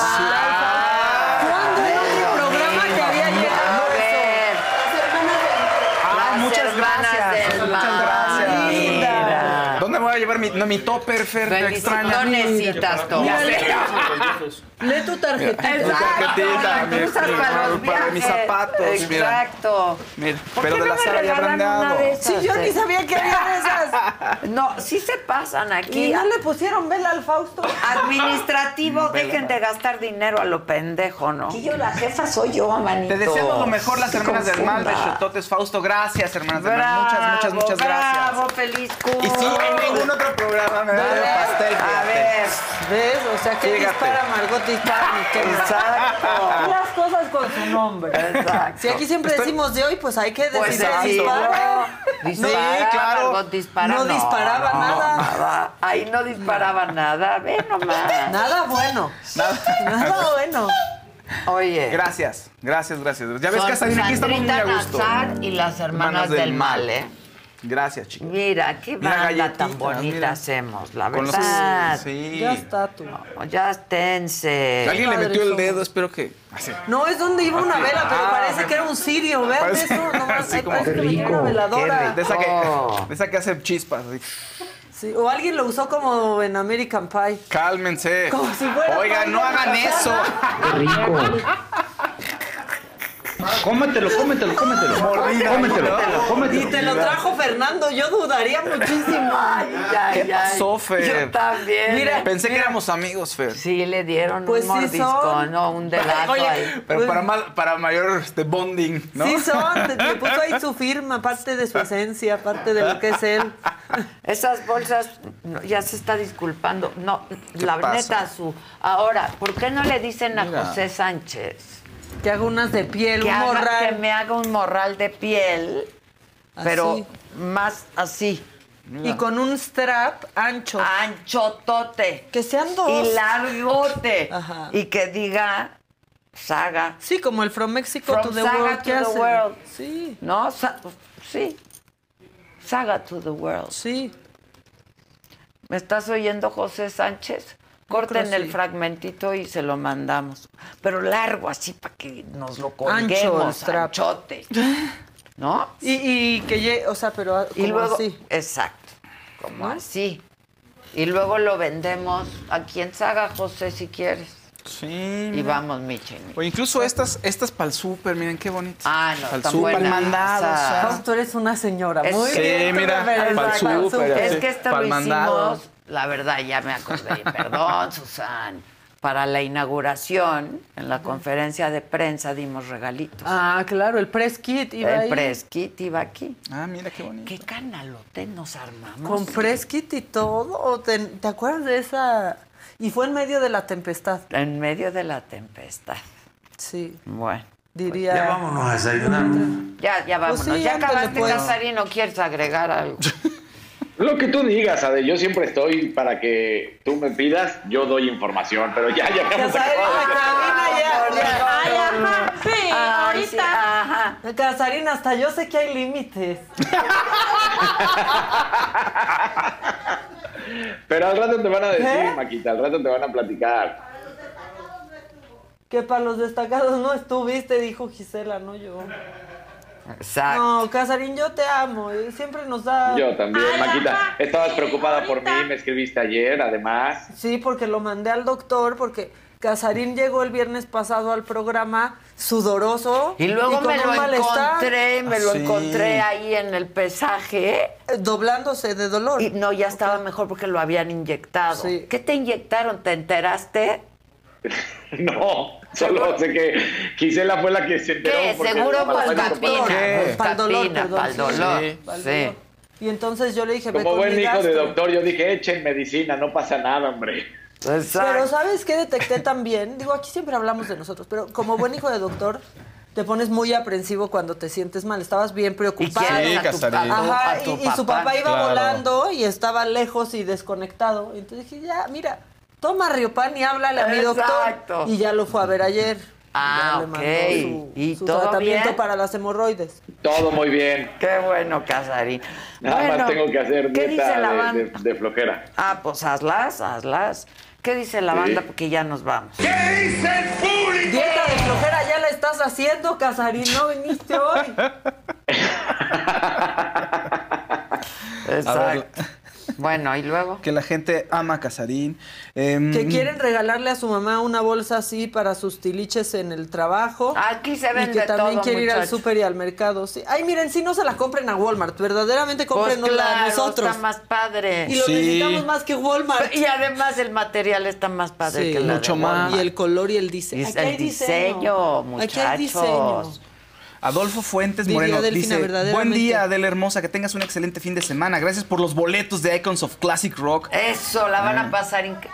¿Cuándo 1.41 1.83
era 1.89 2.03
mi 2.03 2.39
programa 2.39 2.83
que 2.95 3.03
había 3.03 3.31
llegado 3.31 3.83
A 3.83 3.89
ver, 3.91 4.57
Ah, 6.05 6.31
Las 6.33 6.39
muchas 6.41 6.65
hermanas 6.65 7.13
gracias. 7.17 7.49
del 7.49 7.69
Muchas 7.69 7.85
mar. 7.85 8.03
gracias. 8.03 8.73
Mira. 8.73 9.77
¿Dónde 9.81 9.99
me 10.01 10.05
voy 10.05 10.15
a 10.15 10.16
llevar 10.27 10.39
mi, 10.39 10.51
no, 10.51 10.67
mi 10.67 10.79
topper, 10.79 11.25
Fer? 11.25 11.49
Te 11.49 11.67
extraño. 11.69 12.11
No 12.11 12.25
necesitas 12.27 13.09
todo. 13.09 13.25
Lee 14.81 15.01
tu 15.07 15.17
tarjetita. 15.17 15.75
Exacto, 15.75 16.43
mi- 16.91 17.05
usas 17.05 17.29
mi- 17.29 17.35
para 17.35 17.69
los 17.69 17.81
para 17.81 18.07
mis 18.11 18.25
zapatos. 18.25 18.81
Exacto. 18.87 19.99
Mira, 20.19 20.39
¿Por 20.55 20.63
pero 20.65 20.77
qué 20.77 20.83
de 20.83 20.89
no 20.89 20.95
la 20.95 21.01
me 21.01 21.05
sala 21.07 21.23
ya 21.23 21.95
de 21.97 22.11
esas, 22.13 22.27
Sí, 22.27 22.47
yo 22.47 22.57
ni 22.57 22.73
sabía 22.73 23.07
que 23.07 23.17
había 23.17 23.59
esas. 23.59 24.43
No, 24.51 24.75
sí 24.79 25.01
se 25.01 25.15
pasan 25.19 25.69
Y 25.71 25.73
aquí. 25.73 26.13
no 26.13 26.27
le 26.27 26.39
pusieron 26.41 26.91
vela 26.91 27.09
al 27.11 27.25
Fausto. 27.25 27.63
Administrativo, 27.89 29.09
dejen 29.11 29.49
de 29.49 29.59
gastar 29.61 29.99
dinero 29.99 30.39
a 30.41 30.45
lo 30.45 30.67
pendejo, 30.67 31.33
¿no? 31.33 31.49
Aquí 31.49 31.63
yo 31.63 31.77
la 31.79 31.93
jefa 31.93 32.27
soy 32.27 32.53
yo, 32.53 32.69
manito. 32.79 33.15
Te 33.15 33.19
deseamos 33.19 33.59
lo 33.61 33.67
mejor, 33.67 33.99
las 33.99 34.15
hermanas 34.15 34.45
del 34.47 34.63
mal, 34.63 34.85
confunda. 34.85 35.07
Bechototes 35.07 35.49
Fausto. 35.49 35.81
Gracias, 35.81 36.37
hermanas 36.37 36.63
del 36.65 36.77
mal. 36.77 37.01
Muchas, 37.03 37.33
muchas, 37.33 37.55
muchas 37.55 37.79
gracias. 37.79 38.33
Bravo, 38.33 38.49
feliz 38.51 38.91
Y 39.23 39.27
sí, 39.27 39.47
en 39.47 39.95
ningún 39.95 40.11
otro 40.17 40.37
programa 40.37 40.85
me 40.85 40.93
da 40.93 41.15
de 41.15 41.21
pastel. 41.21 41.75
A 41.75 42.05
ver, 42.05 42.47
¿Ves? 42.91 43.19
O 43.35 43.43
sea, 43.43 43.59
que 43.59 43.69
Fíjate. 43.69 43.93
dispara 43.93 44.25
Margot 44.31 44.67
dispara 44.67 45.13
mi 45.13 45.25
que 45.33 45.41
Exacto. 45.51 46.69
Las 46.69 46.89
cosas 46.91 47.29
con 47.31 47.53
su 47.53 47.67
nombre. 47.67 48.13
Exacto. 48.13 48.79
Si 48.81 48.89
aquí 48.89 49.07
siempre 49.07 49.37
decimos 49.37 49.75
de 49.75 49.85
hoy, 49.85 49.97
pues 49.97 50.17
hay 50.19 50.33
que 50.33 50.45
decir 50.45 50.61
Pues 50.61 50.77
sí, 51.03 51.13
dispara. 52.25 52.91
Claro. 52.91 53.33
Margot 53.33 53.51
dispara. 53.51 53.95
No 53.95 54.05
disparaba 54.05 54.73
nada. 54.73 55.17
nada. 55.17 55.71
Ahí 55.81 56.09
no 56.11 56.23
disparaba 56.25 56.87
nada. 56.87 57.39
Ve 57.39 57.65
nomás. 57.69 58.31
Nada 58.31 58.63
bueno. 58.65 59.11
Nada. 59.35 59.59
Nada 59.85 60.31
bueno. 60.33 60.69
Oye. 61.47 61.91
Gracias, 61.91 62.51
gracias, 62.63 63.01
gracias. 63.01 63.41
Ya 63.41 63.51
ves 63.51 63.59
son 63.59 63.67
que 63.67 63.73
hasta 63.73 63.87
aquí 63.87 64.13
estamos 64.13 64.41
muy 64.41 64.51
a 64.51 64.65
gusto. 64.65 64.99
Nazar 64.99 65.29
y 65.41 65.51
las 65.51 65.81
hermanas, 65.81 66.25
Hermanas 66.25 66.31
del 66.31 66.53
mal, 66.53 66.89
¿eh? 66.89 67.07
Gracias, 67.67 68.09
chicos. 68.09 68.29
Mira, 68.29 68.81
qué 68.81 68.97
Mira, 68.97 69.25
banda 69.25 69.53
tan 69.53 69.77
bonita 69.79 70.03
mira. 70.15 70.31
hacemos, 70.31 70.95
la 70.95 71.11
Con 71.11 71.25
los- 71.25 71.33
verdad. 71.33 72.01
sí. 72.03 72.39
Ya 72.41 72.53
está 72.53 72.89
tú. 72.89 73.05
Ya 73.51 73.71
esténse. 73.71 74.87
Alguien 74.89 75.11
le 75.11 75.17
metió 75.19 75.43
el 75.43 75.57
dedo, 75.57 75.83
espero 75.83 76.11
que. 76.11 76.33
así. 76.53 76.73
No, 76.87 77.07
es 77.07 77.19
donde 77.19 77.43
iba 77.45 77.61
una 77.61 77.77
vela, 77.79 78.07
pero 78.09 78.23
Ah, 78.27 78.31
parece 78.31 78.65
que 78.67 78.75
era 78.75 78.83
un 78.85 78.97
sirio. 78.97 79.47
Vean 79.47 79.61
Parece- 79.61 79.85
eso, 79.85 79.95
nomás. 80.13 80.41
así 80.53 80.63
como- 80.63 80.71
parece 80.79 80.95
que 80.95 81.01
venía 81.01 81.27
una 81.29 81.41
veladora. 81.43 82.01
rico. 82.03 82.15
De 82.17 82.23
esa 82.23 82.39
que, 82.39 83.05
de 83.09 83.15
esa 83.15 83.31
que 83.31 83.37
hace 83.37 83.63
chispas. 83.63 84.05
así. 84.07 84.21
Sí, 84.93 85.13
o 85.13 85.29
alguien 85.29 85.57
lo 85.57 85.67
usó 85.67 85.91
como 85.91 86.43
en 86.43 86.57
American 86.57 87.07
Pie. 87.09 87.39
Cálmense. 87.49 88.31
Como 88.31 88.47
si 88.55 88.65
fuera 88.65 88.99
Oigan, 88.99 89.31
no 89.31 89.43
hagan 89.45 89.75
eso. 89.77 90.11
Qué 90.63 90.79
rico. 90.79 91.19
Cómetelo, 93.63 94.09
cómetelo, 94.17 94.55
cómetelo. 94.57 94.99
Mordida, 95.01 95.51
Cómetelo, 95.51 95.99
¿no? 96.01 96.29
cómetelo. 96.29 96.61
Y 96.63 96.67
te 96.71 96.83
lo 96.83 96.95
trajo 96.95 97.35
Fernando, 97.37 97.91
yo 97.91 98.09
dudaría 98.11 98.63
muchísimo. 98.63 99.31
Ay, 99.37 99.67
¿Qué 100.15 100.23
ay. 100.23 100.31
pasó, 100.31 100.79
Fer? 100.79 101.05
Yo 101.25 101.31
también. 101.31 101.95
Mira, 101.95 102.25
Pensé 102.25 102.49
que 102.49 102.57
éramos 102.57 102.89
amigos, 102.89 103.35
Fer. 103.37 103.53
Sí, 103.55 103.85
le 103.85 104.05
dieron 104.05 104.45
Pues 104.45 104.65
un 104.65 104.71
sí 104.91 104.99
mordisco, 104.99 105.21
son. 105.23 105.51
¿no? 105.53 105.71
Un 105.73 105.91
delazo 105.91 106.33
Oye, 106.33 106.49
ahí. 106.49 106.83
Pero 106.87 107.01
Pues- 107.01 107.09
para, 107.09 107.23
mal, 107.23 107.45
para 107.55 107.77
mayor 107.77 108.21
este, 108.21 108.45
bonding, 108.45 109.01
¿no? 109.15 109.27
Sí 109.27 109.39
son, 109.41 109.87
le 109.99 110.15
puso 110.17 110.41
ahí 110.41 110.59
su 110.61 110.73
firma, 110.75 111.21
parte 111.21 111.57
de 111.57 111.67
su 111.67 111.79
esencia, 111.79 112.39
parte 112.43 112.73
de 112.75 112.83
lo 112.83 112.99
que 113.01 113.11
es 113.11 113.23
él. 113.23 113.53
Esas 114.23 114.67
bolsas 114.67 115.09
no, 115.45 115.63
ya 115.63 115.83
se 115.83 115.97
está 115.97 116.17
disculpando. 116.17 116.93
No, 116.97 117.23
¿Qué 117.59 117.67
la 117.67 117.79
pasa? 117.81 117.95
neta, 118.21 118.29
su. 118.35 118.55
Ahora, 118.81 119.29
¿por 119.39 119.55
qué 119.55 119.71
no 119.71 119.83
le 119.85 120.01
dicen 120.01 120.39
a 120.39 120.45
Mira. 120.45 120.65
José 120.65 120.89
Sánchez 120.89 121.83
Que 122.23 122.31
haga 122.31 122.43
unas 122.43 122.73
de 122.73 122.85
piel, 122.85 123.21
que, 123.23 123.29
un 123.29 123.35
haga- 123.35 123.47
morral. 123.47 123.89
que 123.89 123.95
me 123.97 124.11
haga 124.11 124.35
un 124.35 124.51
morral 124.51 124.97
de 124.99 125.11
piel, 125.11 125.85
pero 126.65 127.07
más 127.37 127.87
así? 127.95 128.43
Y 129.05 129.15
con 129.15 129.39
un 129.39 129.57
strap 129.59 130.25
ancho. 130.35 130.81
Anchotote. 130.81 132.29
Que 132.33 132.43
sean 132.43 132.75
dos. 132.77 132.89
Y 133.09 133.13
largote. 133.15 134.29
Ajá. 134.33 134.71
Y 134.73 134.85
que 134.87 135.07
diga 135.09 135.77
saga. 136.33 136.95
Sí, 137.01 137.19
como 137.21 137.43
el 137.43 137.51
From 137.51 137.73
Mexico 137.73 138.13
From 138.13 138.23
to 138.23 138.31
the 138.31 138.43
Saga 138.43 138.59
World. 138.63 138.79
to 138.79 138.85
the 138.85 138.95
hacen. 138.97 139.19
World. 139.19 139.57
Sí, 139.77 140.19
¿No? 140.21 140.51
Sa- 140.53 140.77
sí. 141.31 141.57
Saga 142.65 143.05
to 143.05 143.21
the 143.21 143.31
world. 143.31 143.71
sí. 143.71 144.13
¿Me 145.69 145.77
estás 145.79 146.09
oyendo, 146.09 146.49
José 146.51 146.91
Sánchez? 146.91 147.57
Corten 147.89 148.33
el 148.35 148.45
sí. 148.45 148.49
fragmentito 148.51 149.33
y 149.35 149.47
se 149.47 149.63
lo 149.63 149.77
mandamos. 149.77 150.49
Pero 150.81 151.01
largo, 151.03 151.49
así 151.49 151.73
para 151.73 151.95
que 151.95 152.25
nos 152.35 152.59
lo 152.59 152.69
Ancho 152.69 152.77
colguemos, 152.77 153.69
el 153.69 153.77
anchote. 153.77 154.47
¿No? 155.37 155.69
Y, 155.83 155.93
y 156.37 156.41
que 156.43 156.61
llegue, 156.61 156.87
o 156.89 156.95
sea, 156.95 157.11
pero 157.11 157.37
a- 157.37 157.47
Y 157.55 157.63
como 157.63 157.79
luego, 157.79 157.95
así. 157.95 158.19
exacto, 158.31 158.93
como 159.43 159.69
¿No? 159.69 159.73
así. 159.75 160.21
Y 160.95 161.05
luego 161.07 161.37
lo 161.39 161.59
vendemos 161.59 162.27
a 162.49 162.65
quien 162.65 162.95
Saga, 162.95 163.29
José, 163.37 163.71
si 163.71 163.87
quieres. 163.89 164.29
Sí. 164.65 164.87
Y 164.87 165.31
mira. 165.31 165.47
vamos, 165.61 165.81
Michi. 165.83 166.17
O 166.35 166.43
incluso 166.43 166.83
estas, 166.83 167.21
estas 167.23 167.51
para 167.53 167.69
el 167.69 167.73
súper, 167.75 168.17
miren 168.17 168.37
qué 168.39 168.49
bonitas. 168.51 168.83
Ah, 168.87 169.15
no, 169.15 169.21
Para 169.23 169.31
el 169.35 169.37
están 169.41 169.53
súper, 169.53 169.73
buenas. 169.75 169.91
mandado. 170.03 170.45
o 170.45 170.57
sea. 170.97 171.03
Tú 171.05 171.13
eres 171.13 171.35
una 171.35 171.55
señora. 171.57 172.01
Es- 172.01 172.17
Muy 172.17 172.31
Sí, 172.31 172.41
bien. 172.41 172.75
mira, 172.75 173.05
pa'l 173.05 173.35
Fausto. 173.61 173.91
súper, 173.91 174.11
Es 174.19 174.37
que 174.37 174.49
esto 174.49 174.71
lo 174.71 174.75
Pa'l 174.75 174.87
hicimos, 174.87 175.61
la 175.89 176.07
verdad, 176.07 176.39
ya 176.41 176.61
me 176.63 176.73
acordé. 176.73 177.17
Perdón, 177.37 177.93
Susan. 177.93 178.63
Para 179.01 179.27
la 179.27 179.43
inauguración, 179.43 180.61
en 180.75 180.89
la 180.89 181.01
conferencia 181.03 181.71
de 181.71 181.81
prensa 181.81 182.35
dimos 182.35 182.69
regalitos. 182.69 183.23
Ah, 183.25 183.63
claro, 183.67 183.99
el 183.99 184.09
press 184.09 184.39
kit 184.39 184.73
iba 184.75 184.91
El 184.95 185.01
ahí. 185.03 185.11
press 185.11 185.45
kit 185.45 185.81
iba 185.83 186.01
aquí. 186.01 186.37
Ah, 186.51 186.67
mira 186.67 186.91
qué 186.91 187.03
bonito. 187.05 187.25
¿Qué 187.27 187.39
canalote 187.39 188.27
nos 188.27 188.57
armamos? 188.57 189.09
Con 189.09 189.27
press 189.27 189.65
kit 189.67 189.93
y 189.93 190.01
todo. 190.01 190.59
¿O 190.61 190.81
¿Te, 190.81 190.99
te 190.99 191.29
acuerdas 191.29 191.65
de 191.67 191.79
esa? 191.79 192.39
Y 192.79 192.91
fue 192.91 193.07
en 193.07 193.13
medio 193.13 193.39
de 193.39 193.49
la 193.51 193.67
tempestad. 193.67 194.21
En 194.31 194.59
medio 194.59 194.91
de 194.91 195.05
la 195.05 195.21
tempestad. 195.21 195.97
Sí, 196.57 196.97
Bueno. 197.05 197.45
diría. 197.75 198.15
Ya 198.15 198.29
vámonos 198.29 198.65
a 198.69 198.73
desayunar. 198.73 199.27
Ya, 199.79 200.05
ya 200.07 200.19
vámonos. 200.19 200.45
Pues 200.47 200.57
sí, 200.59 200.63
ya 200.65 200.77
acabaste, 200.77 201.21
pues. 201.21 201.33
Casarino. 201.33 201.85
¿Quieres 201.85 202.19
agregar 202.19 202.71
algo? 202.71 202.99
Lo 203.99 204.19
que 204.19 204.29
tú 204.29 204.43
digas, 204.43 204.85
Ade, 204.85 205.05
yo 205.07 205.17
siempre 205.17 205.47
estoy 205.47 205.89
para 205.89 206.21
que 206.21 206.81
tú 206.85 206.97
me 206.97 207.11
pidas, 207.13 207.59
yo 207.69 207.87
doy 207.87 208.09
información, 208.11 208.73
pero 208.75 208.91
ya, 208.91 209.09
ya 209.09 209.23
la 209.23 209.31
cabina 209.31 209.55
ya. 210.71 211.17
ya. 211.17 211.61
Ay, 211.63 211.73
ajá, 211.77 212.33
sí, 212.43 212.51
Ay, 212.51 212.71
ahorita. 213.17 214.19
sí. 214.23 214.35
Casarín, 214.35 214.87
hasta 214.89 215.15
yo 215.15 215.31
sé 215.31 215.49
que 215.49 215.57
hay 215.57 215.75
límites. 215.75 216.39
Pero 220.89 221.09
al 221.09 221.17
rato 221.17 221.43
te 221.43 221.49
van 221.49 221.65
a 221.65 221.69
decir, 221.71 221.87
¿Eh? 221.87 222.13
Maquita, 222.15 222.51
al 222.53 222.59
rato 222.59 222.81
te 222.83 222.89
van 222.89 223.03
a 223.03 223.09
platicar. 223.09 223.87
Que 225.69 225.83
para 225.83 226.05
los 226.05 226.19
destacados 226.19 226.79
no 226.79 226.93
estuviste, 226.95 227.59
dijo 227.61 227.89
Gisela, 227.89 228.39
no 228.39 228.55
yo. 228.55 228.85
Exacto. 229.95 230.43
No, 230.43 230.71
Casarín, 230.71 231.17
yo 231.17 231.33
te 231.33 231.43
amo. 231.45 231.91
Siempre 232.15 232.47
nos 232.47 232.65
da. 232.65 232.97
Yo 232.97 233.17
también, 233.17 233.45
Maquita. 233.59 234.17
Estabas 234.19 234.53
preocupada 234.53 235.05
por 235.05 235.23
mí, 235.23 235.31
me 235.49 235.55
escribiste 235.55 236.01
ayer, 236.01 236.41
además. 236.43 237.09
Sí, 237.17 237.39
porque 237.39 237.67
lo 237.67 237.81
mandé 237.81 238.11
al 238.11 238.25
doctor, 238.25 238.77
porque 238.77 239.11
Casarín 239.39 239.95
llegó 239.97 240.23
el 240.23 240.31
viernes 240.31 240.67
pasado 240.67 241.13
al 241.13 241.23
programa 241.23 241.99
sudoroso. 242.17 243.15
Y 243.19 243.29
luego 243.29 243.59
con 243.61 243.67
me 243.69 243.75
un 243.81 243.87
lo 243.87 243.95
malestar, 243.95 244.49
encontré, 244.65 245.03
me 245.03 245.21
lo 245.21 245.33
Sí. 245.33 245.39
encontré 245.39 246.01
ahí 246.01 246.35
en 246.35 246.55
el 246.55 246.67
pesaje. 246.67 247.65
eh, 247.65 247.71
Doblándose 247.99 248.75
de 248.75 248.89
dolor. 248.89 249.21
Y 249.23 249.31
no, 249.31 249.53
ya 249.53 249.69
estaba 249.69 249.99
mejor 249.99 250.27
porque 250.29 250.47
lo 250.47 250.59
habían 250.59 250.91
inyectado. 250.91 251.57
Sí. 251.63 251.87
¿Qué 251.89 251.99
te 251.99 252.15
inyectaron? 252.15 252.83
¿Te 252.83 252.93
enteraste? 252.93 253.83
No, 254.99 255.61
solo 255.75 256.19
sé 256.19 256.33
que 256.33 256.61
Gisela 256.97 257.39
fue 257.43 257.51
la 257.51 257.67
que 257.67 257.79
se 257.79 257.93
enteró. 257.93 258.17
¿Qué? 258.17 258.35
porque 258.37 258.53
Seguro. 258.53 258.79
¿Qué? 259.69 260.15
Pa'l 260.17 260.37
dolor, 260.37 260.57
Buscapina, 260.69 260.83
perdón, 260.83 260.99
pa'l 261.01 261.13
sí. 261.13 261.19
dolor. 261.19 261.61
Sí. 261.61 261.79
Pa'l 261.85 262.03
Sí. 262.03 262.11
dolor. 262.21 262.35
Y 262.79 262.89
entonces 262.91 263.35
yo 263.35 263.47
le 263.47 263.55
dije, 263.55 263.73
Como 263.73 263.97
buen 263.97 264.15
mi 264.15 264.23
hijo 264.23 264.43
de 264.43 264.53
doctor, 264.53 264.91
yo 264.91 265.01
dije, 265.03 265.33
echen 265.33 265.65
medicina, 265.65 266.17
no 266.17 266.33
pasa 266.33 266.59
nada, 266.59 266.91
hombre. 266.91 267.25
Exacto. 267.67 268.11
Pero 268.13 268.27
¿sabes 268.29 268.65
qué 268.67 268.77
detecté 268.77 269.19
también? 269.21 269.79
Digo, 269.79 269.95
aquí 269.95 270.11
siempre 270.11 270.37
hablamos 270.37 270.69
de 270.69 270.77
nosotros, 270.77 271.07
pero 271.09 271.27
como 271.33 271.57
buen 271.57 271.75
hijo 271.75 271.89
de 271.91 271.99
doctor, 271.99 272.39
te 272.95 273.03
pones 273.03 273.31
muy 273.31 273.55
aprensivo 273.55 274.09
cuando 274.11 274.37
te 274.37 274.51
sientes 274.51 274.85
mal. 274.85 275.01
Estabas 275.01 275.33
bien 275.35 275.55
¿Y 275.55 275.57
preocupado. 275.57 276.07
Sí, 276.07 276.35
a 276.37 276.51
tu, 276.53 276.67
Ajá, 276.67 277.31
a 277.33 277.39
tu 277.41 277.51
y, 277.57 277.67
y 277.67 277.71
su 277.73 277.87
papá 277.87 278.15
iba 278.15 278.25
Claro. 278.31 278.49
volando 278.49 279.11
y 279.11 279.25
estaba 279.25 279.65
lejos 279.65 280.13
y 280.15 280.23
desconectado. 280.25 281.13
Entonces 281.15 281.51
dije, 281.51 281.67
ya, 281.67 281.87
mira, 281.89 282.21
toma 282.61 282.89
Riopan 282.91 283.37
y 283.37 283.43
háblale 283.45 283.81
a 283.81 283.87
mi 283.89 283.99
doctor. 283.99 284.25
Exacto. 284.25 284.85
Y 284.89 284.99
ya 284.99 285.13
lo 285.13 285.27
fue 285.27 285.43
a 285.43 285.47
ver 285.47 285.63
ayer. 285.63 285.97
Ah, 286.39 286.73
Ya 286.75 286.79
le 286.81 286.85
ok. 286.85 286.91
mandó 286.91 287.07
su, 287.41 287.73
¿Y 287.81 287.97
su 287.97 288.05
todo 288.05 288.21
tratamiento 288.21 288.65
bien? 288.65 288.77
para 288.77 288.95
las 288.95 289.15
hemorroides. 289.15 289.83
Todo 290.03 290.31
muy 290.33 290.51
bien. 290.51 290.91
Qué 291.01 291.19
bueno, 291.25 291.65
Casarín. 291.67 292.21
Nada 292.61 292.77
bueno, 292.77 292.99
más 292.99 293.07
tengo 293.09 293.31
que 293.31 293.39
hacer 293.39 293.73
¿Qué 293.73 293.89
dieta 293.89 294.09
dice 294.09 294.21
la 294.21 294.31
de, 294.33 294.37
banda? 294.37 294.79
de- 294.79 294.91
de 294.91 294.95
flojera. 294.99 295.45
Ah, 295.57 295.81
pues 295.83 296.03
hazlas, 296.03 296.61
hazlas. 296.61 297.27
¿Qué 297.63 297.75
dice 297.75 298.03
la 298.03 298.13
Sí. 298.13 298.19
banda? 298.19 298.43
Porque 298.43 298.69
ya 298.69 298.85
nos 298.85 299.03
vamos. 299.03 299.35
Dieta 299.39 300.21
de 300.21 301.43
flojera 301.45 301.89
ya 301.89 301.99
la 302.01 302.09
estás 302.09 302.39
haciendo, 302.43 302.99
Casarín. 302.99 303.45
No 303.55 303.69
viniste 303.69 304.19
hoy. 304.19 304.55
Exacto. 308.29 309.03
Bueno, 309.59 309.97
y 309.97 310.03
luego. 310.03 310.41
Que 310.43 310.53
la 310.53 310.63
gente 310.63 311.07
ama 311.11 311.35
a 311.35 311.41
Casarín. 311.41 311.99
Em, 312.35 312.73
Que 312.73 312.87
quieren 312.87 313.19
regalarle 313.19 313.71
a 313.71 313.77
su 313.77 313.89
mamá 313.89 314.21
una 314.21 314.41
bolsa 314.41 314.79
así 314.79 315.07
para 315.07 315.35
sus 315.35 315.61
tiliches 315.61 316.15
en 316.15 316.33
el 316.33 316.51
trabajo. 316.51 317.15
Aquí 317.17 317.57
se 317.57 317.71
Y 317.71 317.75
vende 317.75 318.01
que 318.01 318.07
también 318.07 318.35
todo, 318.35 318.43
quiere 318.43 318.63
ir 318.63 318.71
al 318.71 318.79
muchacho. 318.81 318.97
súper 318.97 319.17
y 319.17 319.23
al 319.23 319.35
mercado. 319.35 319.87
Sí. 319.87 320.03
Ay, 320.07 320.25
miren, 320.25 320.51
si 320.51 320.63
no 320.63 320.75
se 320.75 320.85
la 320.85 320.97
compren 320.97 321.29
a 321.29 321.37
Walmart, 321.37 321.79
verdaderamente 321.81 322.47
Pues 322.47 322.59
cómprenosla 322.59 323.03
claro, 323.03 323.25
a 323.25 323.29
nosotros. 323.29 323.69
está 323.69 323.81
más 323.81 324.01
padre. 324.01 324.67
Y 324.69 324.77
lo 324.77 324.85
Sí. 324.87 324.93
necesitamos 324.93 325.47
más 325.47 325.63
que 325.65 325.75
Walmart. 325.77 326.35
Y 326.35 326.45
además 326.45 326.99
el 326.99 327.11
material 327.11 327.67
está 327.67 327.89
más 327.89 328.13
padre 328.13 328.45
Sí, 328.45 328.53
que 328.53 328.61
la 328.61 328.75
mucho 328.75 328.93
de 328.95 328.99
más. 329.01 329.35
Y 329.35 329.39
el 329.39 329.55
color 329.55 329.91
y 329.91 329.97
el 329.97 330.11
diseño. 330.11 330.43
Y 330.43 330.45
Aquí 330.47 330.59
el 330.59 330.67
hay 330.67 330.77
diseño, 330.77 332.01
Aquí 332.01 332.21
hay 332.21 332.39
diseño. 332.39 333.03
Adolfo 333.87 334.21
Fuentes 334.21 334.67
Moreno 334.69 335.01
Delfina, 335.01 335.37
dice, 335.37 335.73
buen 335.73 335.93
día 335.93 336.23
Adela 336.23 336.49
Hermosa, 336.49 336.83
que 336.83 336.89
tengas 336.89 337.15
un 337.15 337.23
excelente 337.23 337.61
fin 337.61 337.75
de 337.75 337.83
semana. 337.83 338.19
Gracias 338.19 338.45
por 338.45 338.59
los 338.61 338.75
boletos 338.75 339.23
de 339.23 339.37
Icons 339.37 339.63
of 339.63 339.77
Classic 339.77 340.17
Rock. 340.19 340.49
Eso, 340.53 341.07
la 341.09 341.21
van 341.21 341.39
a 341.39 341.51
pasar 341.51 341.87
increíble. 341.87 342.11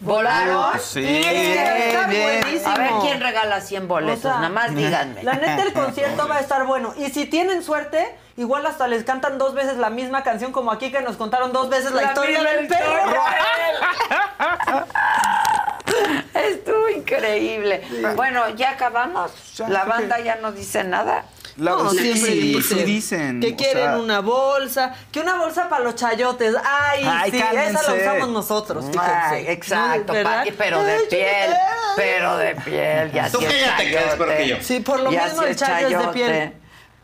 ¿Volaron? 0.00 0.78
Sí, 0.80 1.02
está 1.02 2.06
bien. 2.08 2.42
buenísimo. 2.42 2.74
A 2.74 2.78
ver 2.78 2.90
quién 3.00 3.20
regala 3.20 3.60
100 3.62 3.88
boletos, 3.88 4.18
O 4.18 4.22
sea, 4.22 4.34
nada 4.34 4.48
más 4.50 4.74
díganme. 4.74 5.22
La 5.22 5.34
neta, 5.34 5.62
el 5.62 5.72
concierto 5.72 6.28
va 6.28 6.36
a 6.36 6.40
estar 6.40 6.66
bueno. 6.66 6.92
Y 6.98 7.08
si 7.08 7.24
tienen 7.24 7.62
suerte, 7.62 8.14
igual 8.36 8.66
hasta 8.66 8.86
les 8.86 9.04
cantan 9.04 9.38
dos 9.38 9.54
veces 9.54 9.78
la 9.78 9.88
misma 9.88 10.22
canción, 10.22 10.52
como 10.52 10.72
aquí 10.72 10.92
que 10.92 11.00
nos 11.00 11.16
contaron 11.16 11.54
dos 11.54 11.70
veces 11.70 11.92
la, 11.92 12.02
La 12.02 12.08
historia 12.08 12.42
del 12.42 12.66
perro. 12.66 13.14
Estuvo 16.34 16.88
increíble. 16.88 17.82
Bueno, 18.16 18.48
ya 18.56 18.70
acabamos. 18.72 19.30
Ya, 19.56 19.68
la 19.68 19.84
banda 19.84 20.18
ya 20.20 20.36
no 20.36 20.52
dice 20.52 20.84
nada. 20.84 21.24
La- 21.56 21.70
No, 21.70 21.90
sí, 21.90 21.98
siempre 21.98 22.30
sí, 22.32 22.40
dicen, 22.40 22.78
sí 22.78 22.84
dicen, 22.84 23.40
que 23.40 23.52
o 23.52 23.56
quieren 23.56 23.84
sea- 23.84 23.98
una 23.98 24.20
bolsa, 24.20 24.92
que 25.12 25.20
una 25.20 25.36
bolsa 25.36 25.68
para 25.68 25.84
los 25.84 25.94
chayotes. 25.94 26.54
Ay, 26.64 27.04
Ay, 27.08 27.30
sí, 27.30 27.36
esa 27.38 27.82
la 27.82 27.94
usamos 27.94 28.28
nosotros, 28.30 28.84
fíjense. 28.86 29.04
Ay, 29.12 29.44
exacto, 29.48 30.06
¿No? 30.08 30.12
¿Verdad? 30.14 30.44
pa- 30.46 30.52
pero 30.58 30.82
de 30.82 30.92
Ay, 30.94 31.02
piel, 31.08 31.50
pero 31.94 32.36
de 32.38 32.54
piel. 32.56 33.12
Ya 33.12 33.30
Tú 33.30 33.38
cállate, 33.38 33.84
que 33.88 33.94
eres 33.96 34.14
peor 34.16 34.36
que 34.36 34.48
yo. 34.48 34.56
Sí, 34.62 34.80
por 34.80 34.98
lo 35.00 35.12
Ya 35.12 35.26
mismo 35.26 35.42
el 35.42 35.48
es 35.50 35.56
chayo 35.56 36.00
es 36.00 36.06
de 36.06 36.12
piel. 36.12 36.52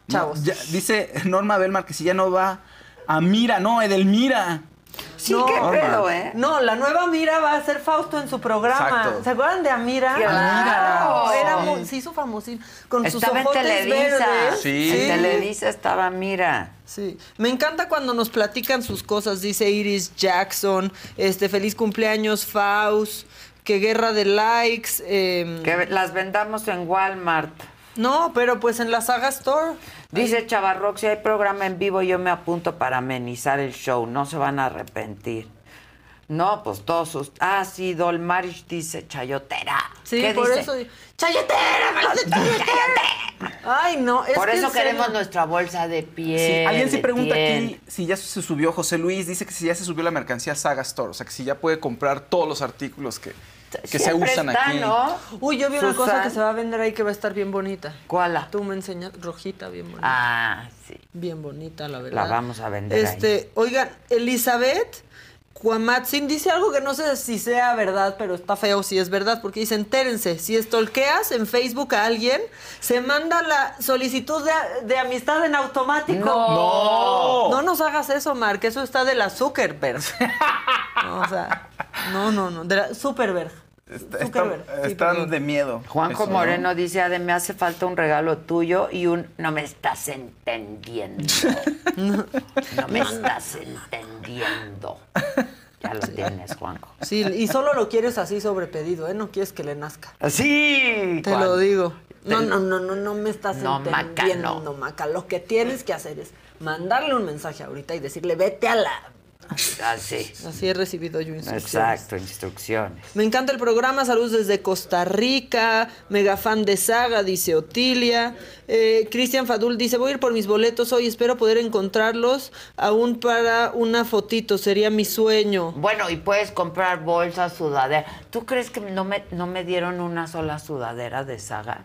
No, 0.08 0.34
ya- 0.42 0.54
dice 0.70 1.12
Norma 1.26 1.56
Belmar 1.56 1.84
que 1.84 1.94
si 1.94 2.02
ya 2.02 2.14
no 2.14 2.32
va 2.32 2.58
a 3.06 3.20
Mira, 3.20 3.60
no, 3.60 3.80
Edelmira. 3.82 4.62
Sí, 5.20 5.32
no, 5.32 5.44
qué 5.46 5.52
pedo, 5.78 6.10
¿eh? 6.10 6.32
No, 6.34 6.60
la 6.60 6.76
nueva 6.76 7.06
Mira 7.06 7.38
va 7.40 7.54
a 7.54 7.62
ser 7.64 7.78
Fausto 7.80 8.20
en 8.20 8.28
su 8.28 8.40
programa. 8.40 8.86
Exacto. 8.88 9.24
¿Se 9.24 9.30
acuerdan 9.30 9.62
de 9.62 9.70
Amira? 9.70 10.14
Claro. 10.14 11.32
Era 11.32 11.58
Sí. 11.60 11.66
muy, 11.68 11.84
se 11.86 11.96
hizo 11.96 12.12
famosísimo. 12.12 12.64
Con 12.88 13.04
sus 13.10 13.22
Estaba 13.22 13.40
en 13.42 13.46
Televisa. 13.52 13.96
verdes. 14.26 14.60
Sí. 14.62 14.90
En 14.92 15.08
Televisa 15.22 15.68
estaba, 15.68 16.10
mira. 16.10 16.72
Sí, 16.86 17.18
me 17.36 17.48
encanta 17.48 17.88
cuando 17.88 18.14
nos 18.14 18.30
platican 18.30 18.82
sus 18.82 19.02
cosas, 19.02 19.40
dice 19.40 19.70
Iris 19.70 20.14
Jackson, 20.16 20.92
este 21.16 21.48
feliz 21.48 21.74
cumpleaños 21.74 22.46
Faust, 22.46 23.26
que 23.64 23.78
guerra 23.78 24.12
de 24.12 24.24
likes. 24.24 24.90
eh, 25.02 25.60
Que 25.62 25.86
las 25.86 26.12
vendamos 26.12 26.66
en 26.68 26.88
Walmart. 26.88 27.50
No, 27.96 28.32
pero 28.34 28.60
pues 28.60 28.80
en 28.80 28.90
la 28.90 29.00
Saga 29.02 29.28
Store. 29.28 29.72
Dice 30.12 30.46
Chavarrox, 30.46 31.00
si 31.00 31.06
hay 31.06 31.16
programa 31.18 31.66
en 31.66 31.78
vivo, 31.78 32.02
yo 32.02 32.18
me 32.18 32.30
apunto 32.30 32.76
para 32.78 32.98
amenizar 32.98 33.60
el 33.60 33.72
show. 33.72 34.06
No 34.06 34.26
se 34.26 34.36
van 34.36 34.58
a 34.58 34.66
arrepentir. 34.66 35.48
No, 36.26 36.62
pues 36.62 36.84
todos 36.84 37.08
sus... 37.08 37.32
Ah, 37.40 37.64
sí, 37.64 37.94
Dolmarich 37.94 38.66
dice 38.66 39.06
chayotera. 39.08 39.78
Sí, 40.04 40.20
¿Qué 40.20 40.32
por 40.34 40.48
dice? 40.48 40.60
eso. 40.60 40.74
¡Chayotera! 41.16 42.14
chayotera! 42.28 43.60
Ay, 43.64 43.96
no, 43.98 44.24
es 44.24 44.34
Por 44.34 44.48
que 44.50 44.56
eso 44.56 44.70
serio- 44.70 44.82
queremos 44.90 45.10
nuestra 45.12 45.44
bolsa 45.44 45.88
de 45.88 46.02
piel. 46.02 46.38
Sí, 46.38 46.64
alguien 46.66 46.88
sí 46.90 46.96
de 46.96 47.02
pregunta 47.02 47.34
piel. 47.34 47.64
aquí 47.64 47.80
si 47.88 48.06
ya 48.06 48.16
se 48.16 48.42
subió, 48.42 48.72
José 48.72 48.96
Luis 48.98 49.26
dice 49.26 49.44
que 49.46 49.52
si 49.52 49.66
ya 49.66 49.74
se 49.74 49.84
subió 49.84 50.04
la 50.04 50.10
mercancía 50.10 50.54
Saga 50.54 50.82
Store, 50.82 51.10
o 51.10 51.14
sea 51.14 51.26
que 51.26 51.32
si 51.32 51.44
ya 51.44 51.56
puede 51.56 51.80
comprar 51.80 52.20
todos 52.20 52.48
los 52.48 52.62
artículos 52.62 53.18
que, 53.18 53.32
que 53.90 53.98
se 53.98 54.14
usan 54.14 54.48
está, 54.48 54.68
aquí. 54.68 54.78
¿no? 54.80 55.16
Uy, 55.40 55.58
yo 55.58 55.70
vi 55.70 55.78
una 55.78 55.94
cosa 55.94 56.22
que 56.22 56.30
se 56.30 56.40
va 56.40 56.50
a 56.50 56.52
vender 56.52 56.80
ahí 56.80 56.92
que 56.92 57.02
va 57.02 57.10
a 57.10 57.12
estar 57.12 57.34
bien 57.34 57.50
bonita. 57.50 57.94
¿Cuál? 58.06 58.46
Tú 58.50 58.64
me 58.64 58.74
enseñas, 58.74 59.12
rojita, 59.20 59.68
bien 59.68 59.86
bonita. 59.90 60.02
Ah, 60.04 60.68
sí. 60.86 60.96
Bien 61.12 61.40
bonita, 61.42 61.88
la 61.88 62.00
verdad. 62.00 62.24
La 62.24 62.30
vamos 62.30 62.60
a 62.60 62.68
vender 62.68 62.98
ahí. 62.98 63.04
Este, 63.04 63.50
oigan, 63.54 63.90
Elizabeth 64.08 65.04
Cuamatzin 65.60 66.26
dice 66.26 66.50
algo 66.50 66.72
que 66.72 66.80
no 66.80 66.94
sé 66.94 67.16
si 67.16 67.38
sea 67.38 67.74
verdad, 67.74 68.16
pero 68.18 68.34
está 68.34 68.56
feo 68.56 68.82
si 68.82 68.98
es 68.98 69.10
verdad, 69.10 69.42
porque 69.42 69.60
dice, 69.60 69.74
entérense, 69.74 70.38
si 70.38 70.56
estolqueas 70.56 71.32
en 71.32 71.46
Facebook 71.46 71.94
a 71.94 72.06
alguien, 72.06 72.40
se 72.80 73.02
manda 73.02 73.42
la 73.42 73.76
solicitud 73.78 74.42
de, 74.42 74.86
de 74.86 74.98
amistad 74.98 75.44
en 75.44 75.54
automático. 75.54 76.24
No. 76.24 77.50
No 77.50 77.60
nos 77.60 77.82
hagas 77.82 78.08
eso, 78.08 78.34
Mar, 78.34 78.58
que 78.58 78.68
eso 78.68 78.82
está 78.82 79.04
de 79.04 79.14
la 79.14 79.28
Zuckerberg. 79.28 80.00
No, 81.04 81.20
o 81.20 81.28
sea, 81.28 81.68
no, 82.12 82.32
no, 82.32 82.50
no, 82.50 82.64
de 82.64 82.76
la 82.76 82.94
Superberg. 82.94 83.52
Está- 83.92 84.18
Zuckerberg, 84.18 84.60
está- 84.60 84.84
sí, 84.84 84.92
están 84.92 85.10
perdón. 85.14 85.30
de 85.30 85.40
miedo. 85.40 85.82
Juanjo 85.88 86.22
Eso, 86.24 86.32
¿no? 86.32 86.38
Moreno 86.38 86.74
dice, 86.74 87.00
Ade, 87.00 87.18
me 87.18 87.32
hace 87.32 87.54
falta 87.54 87.86
un 87.86 87.96
regalo 87.96 88.38
tuyo 88.38 88.88
y 88.90 89.06
un 89.06 89.26
no 89.38 89.50
me 89.52 89.64
estás 89.64 90.08
entendiendo. 90.08 91.24
no 91.96 92.88
me 92.88 93.00
estás 93.00 93.56
entendiendo. 93.56 94.98
Ya 95.82 95.94
lo 95.94 96.00
tienes, 96.00 96.54
Juanjo. 96.56 96.94
Sí, 97.00 97.22
y 97.24 97.48
solo 97.48 97.72
lo 97.74 97.88
quieres 97.88 98.18
así 98.18 98.40
sobre 98.40 98.66
pedido, 98.66 99.08
¿eh? 99.08 99.14
No 99.14 99.30
quieres 99.30 99.52
que 99.52 99.64
le 99.64 99.74
nazca. 99.74 100.14
Sí. 100.28 101.20
Te 101.24 101.30
Juan. 101.30 101.42
lo 101.44 101.56
digo. 101.56 101.92
No, 102.26 102.42
no, 102.42 102.58
no, 102.60 102.80
no, 102.80 102.94
no 102.96 103.14
me 103.14 103.30
estás 103.30 103.56
No, 103.56 103.80
Maca, 103.80 104.00
entendiendo, 104.02 104.60
no. 104.62 104.74
Maca. 104.74 105.06
Lo 105.06 105.26
que 105.26 105.40
tienes 105.40 105.82
que 105.84 105.94
hacer 105.94 106.18
es 106.18 106.32
mandarle 106.60 107.14
un 107.14 107.24
mensaje 107.24 107.64
ahorita 107.64 107.94
y 107.94 108.00
decirle, 108.00 108.36
vete 108.36 108.68
a 108.68 108.74
la... 108.76 108.90
Así. 109.84 110.32
Así 110.46 110.68
he 110.68 110.74
recibido 110.74 111.20
yo 111.20 111.34
instrucciones. 111.34 111.64
Exacto, 111.64 112.16
instrucciones. 112.16 113.04
Me 113.14 113.24
encanta 113.24 113.52
el 113.52 113.58
programa, 113.58 114.04
saludos 114.04 114.32
desde 114.32 114.62
Costa 114.62 115.04
Rica, 115.04 115.88
mega 116.08 116.36
fan 116.36 116.64
de 116.64 116.76
Saga, 116.76 117.22
dice 117.22 117.54
Otilia. 117.54 118.36
Eh, 118.68 119.08
Cristian 119.10 119.46
Fadul 119.46 119.76
dice, 119.76 119.96
voy 119.96 120.10
a 120.10 120.14
ir 120.14 120.20
por 120.20 120.32
mis 120.32 120.46
boletos 120.46 120.92
hoy, 120.92 121.06
espero 121.06 121.36
poder 121.36 121.58
encontrarlos 121.58 122.52
aún 122.76 123.18
para 123.18 123.72
una 123.74 124.04
fotito, 124.04 124.58
sería 124.58 124.90
mi 124.90 125.04
sueño. 125.04 125.72
Bueno, 125.72 126.08
y 126.10 126.16
puedes 126.16 126.50
comprar 126.52 127.02
bolsas, 127.02 127.54
sudadera. 127.54 128.06
¿Tú 128.30 128.46
crees 128.46 128.70
que 128.70 128.80
no 128.80 129.04
me, 129.04 129.24
no 129.32 129.46
me 129.46 129.64
dieron 129.64 130.00
una 130.00 130.26
sola 130.26 130.58
sudadera 130.58 131.24
de 131.24 131.38
saga? 131.38 131.84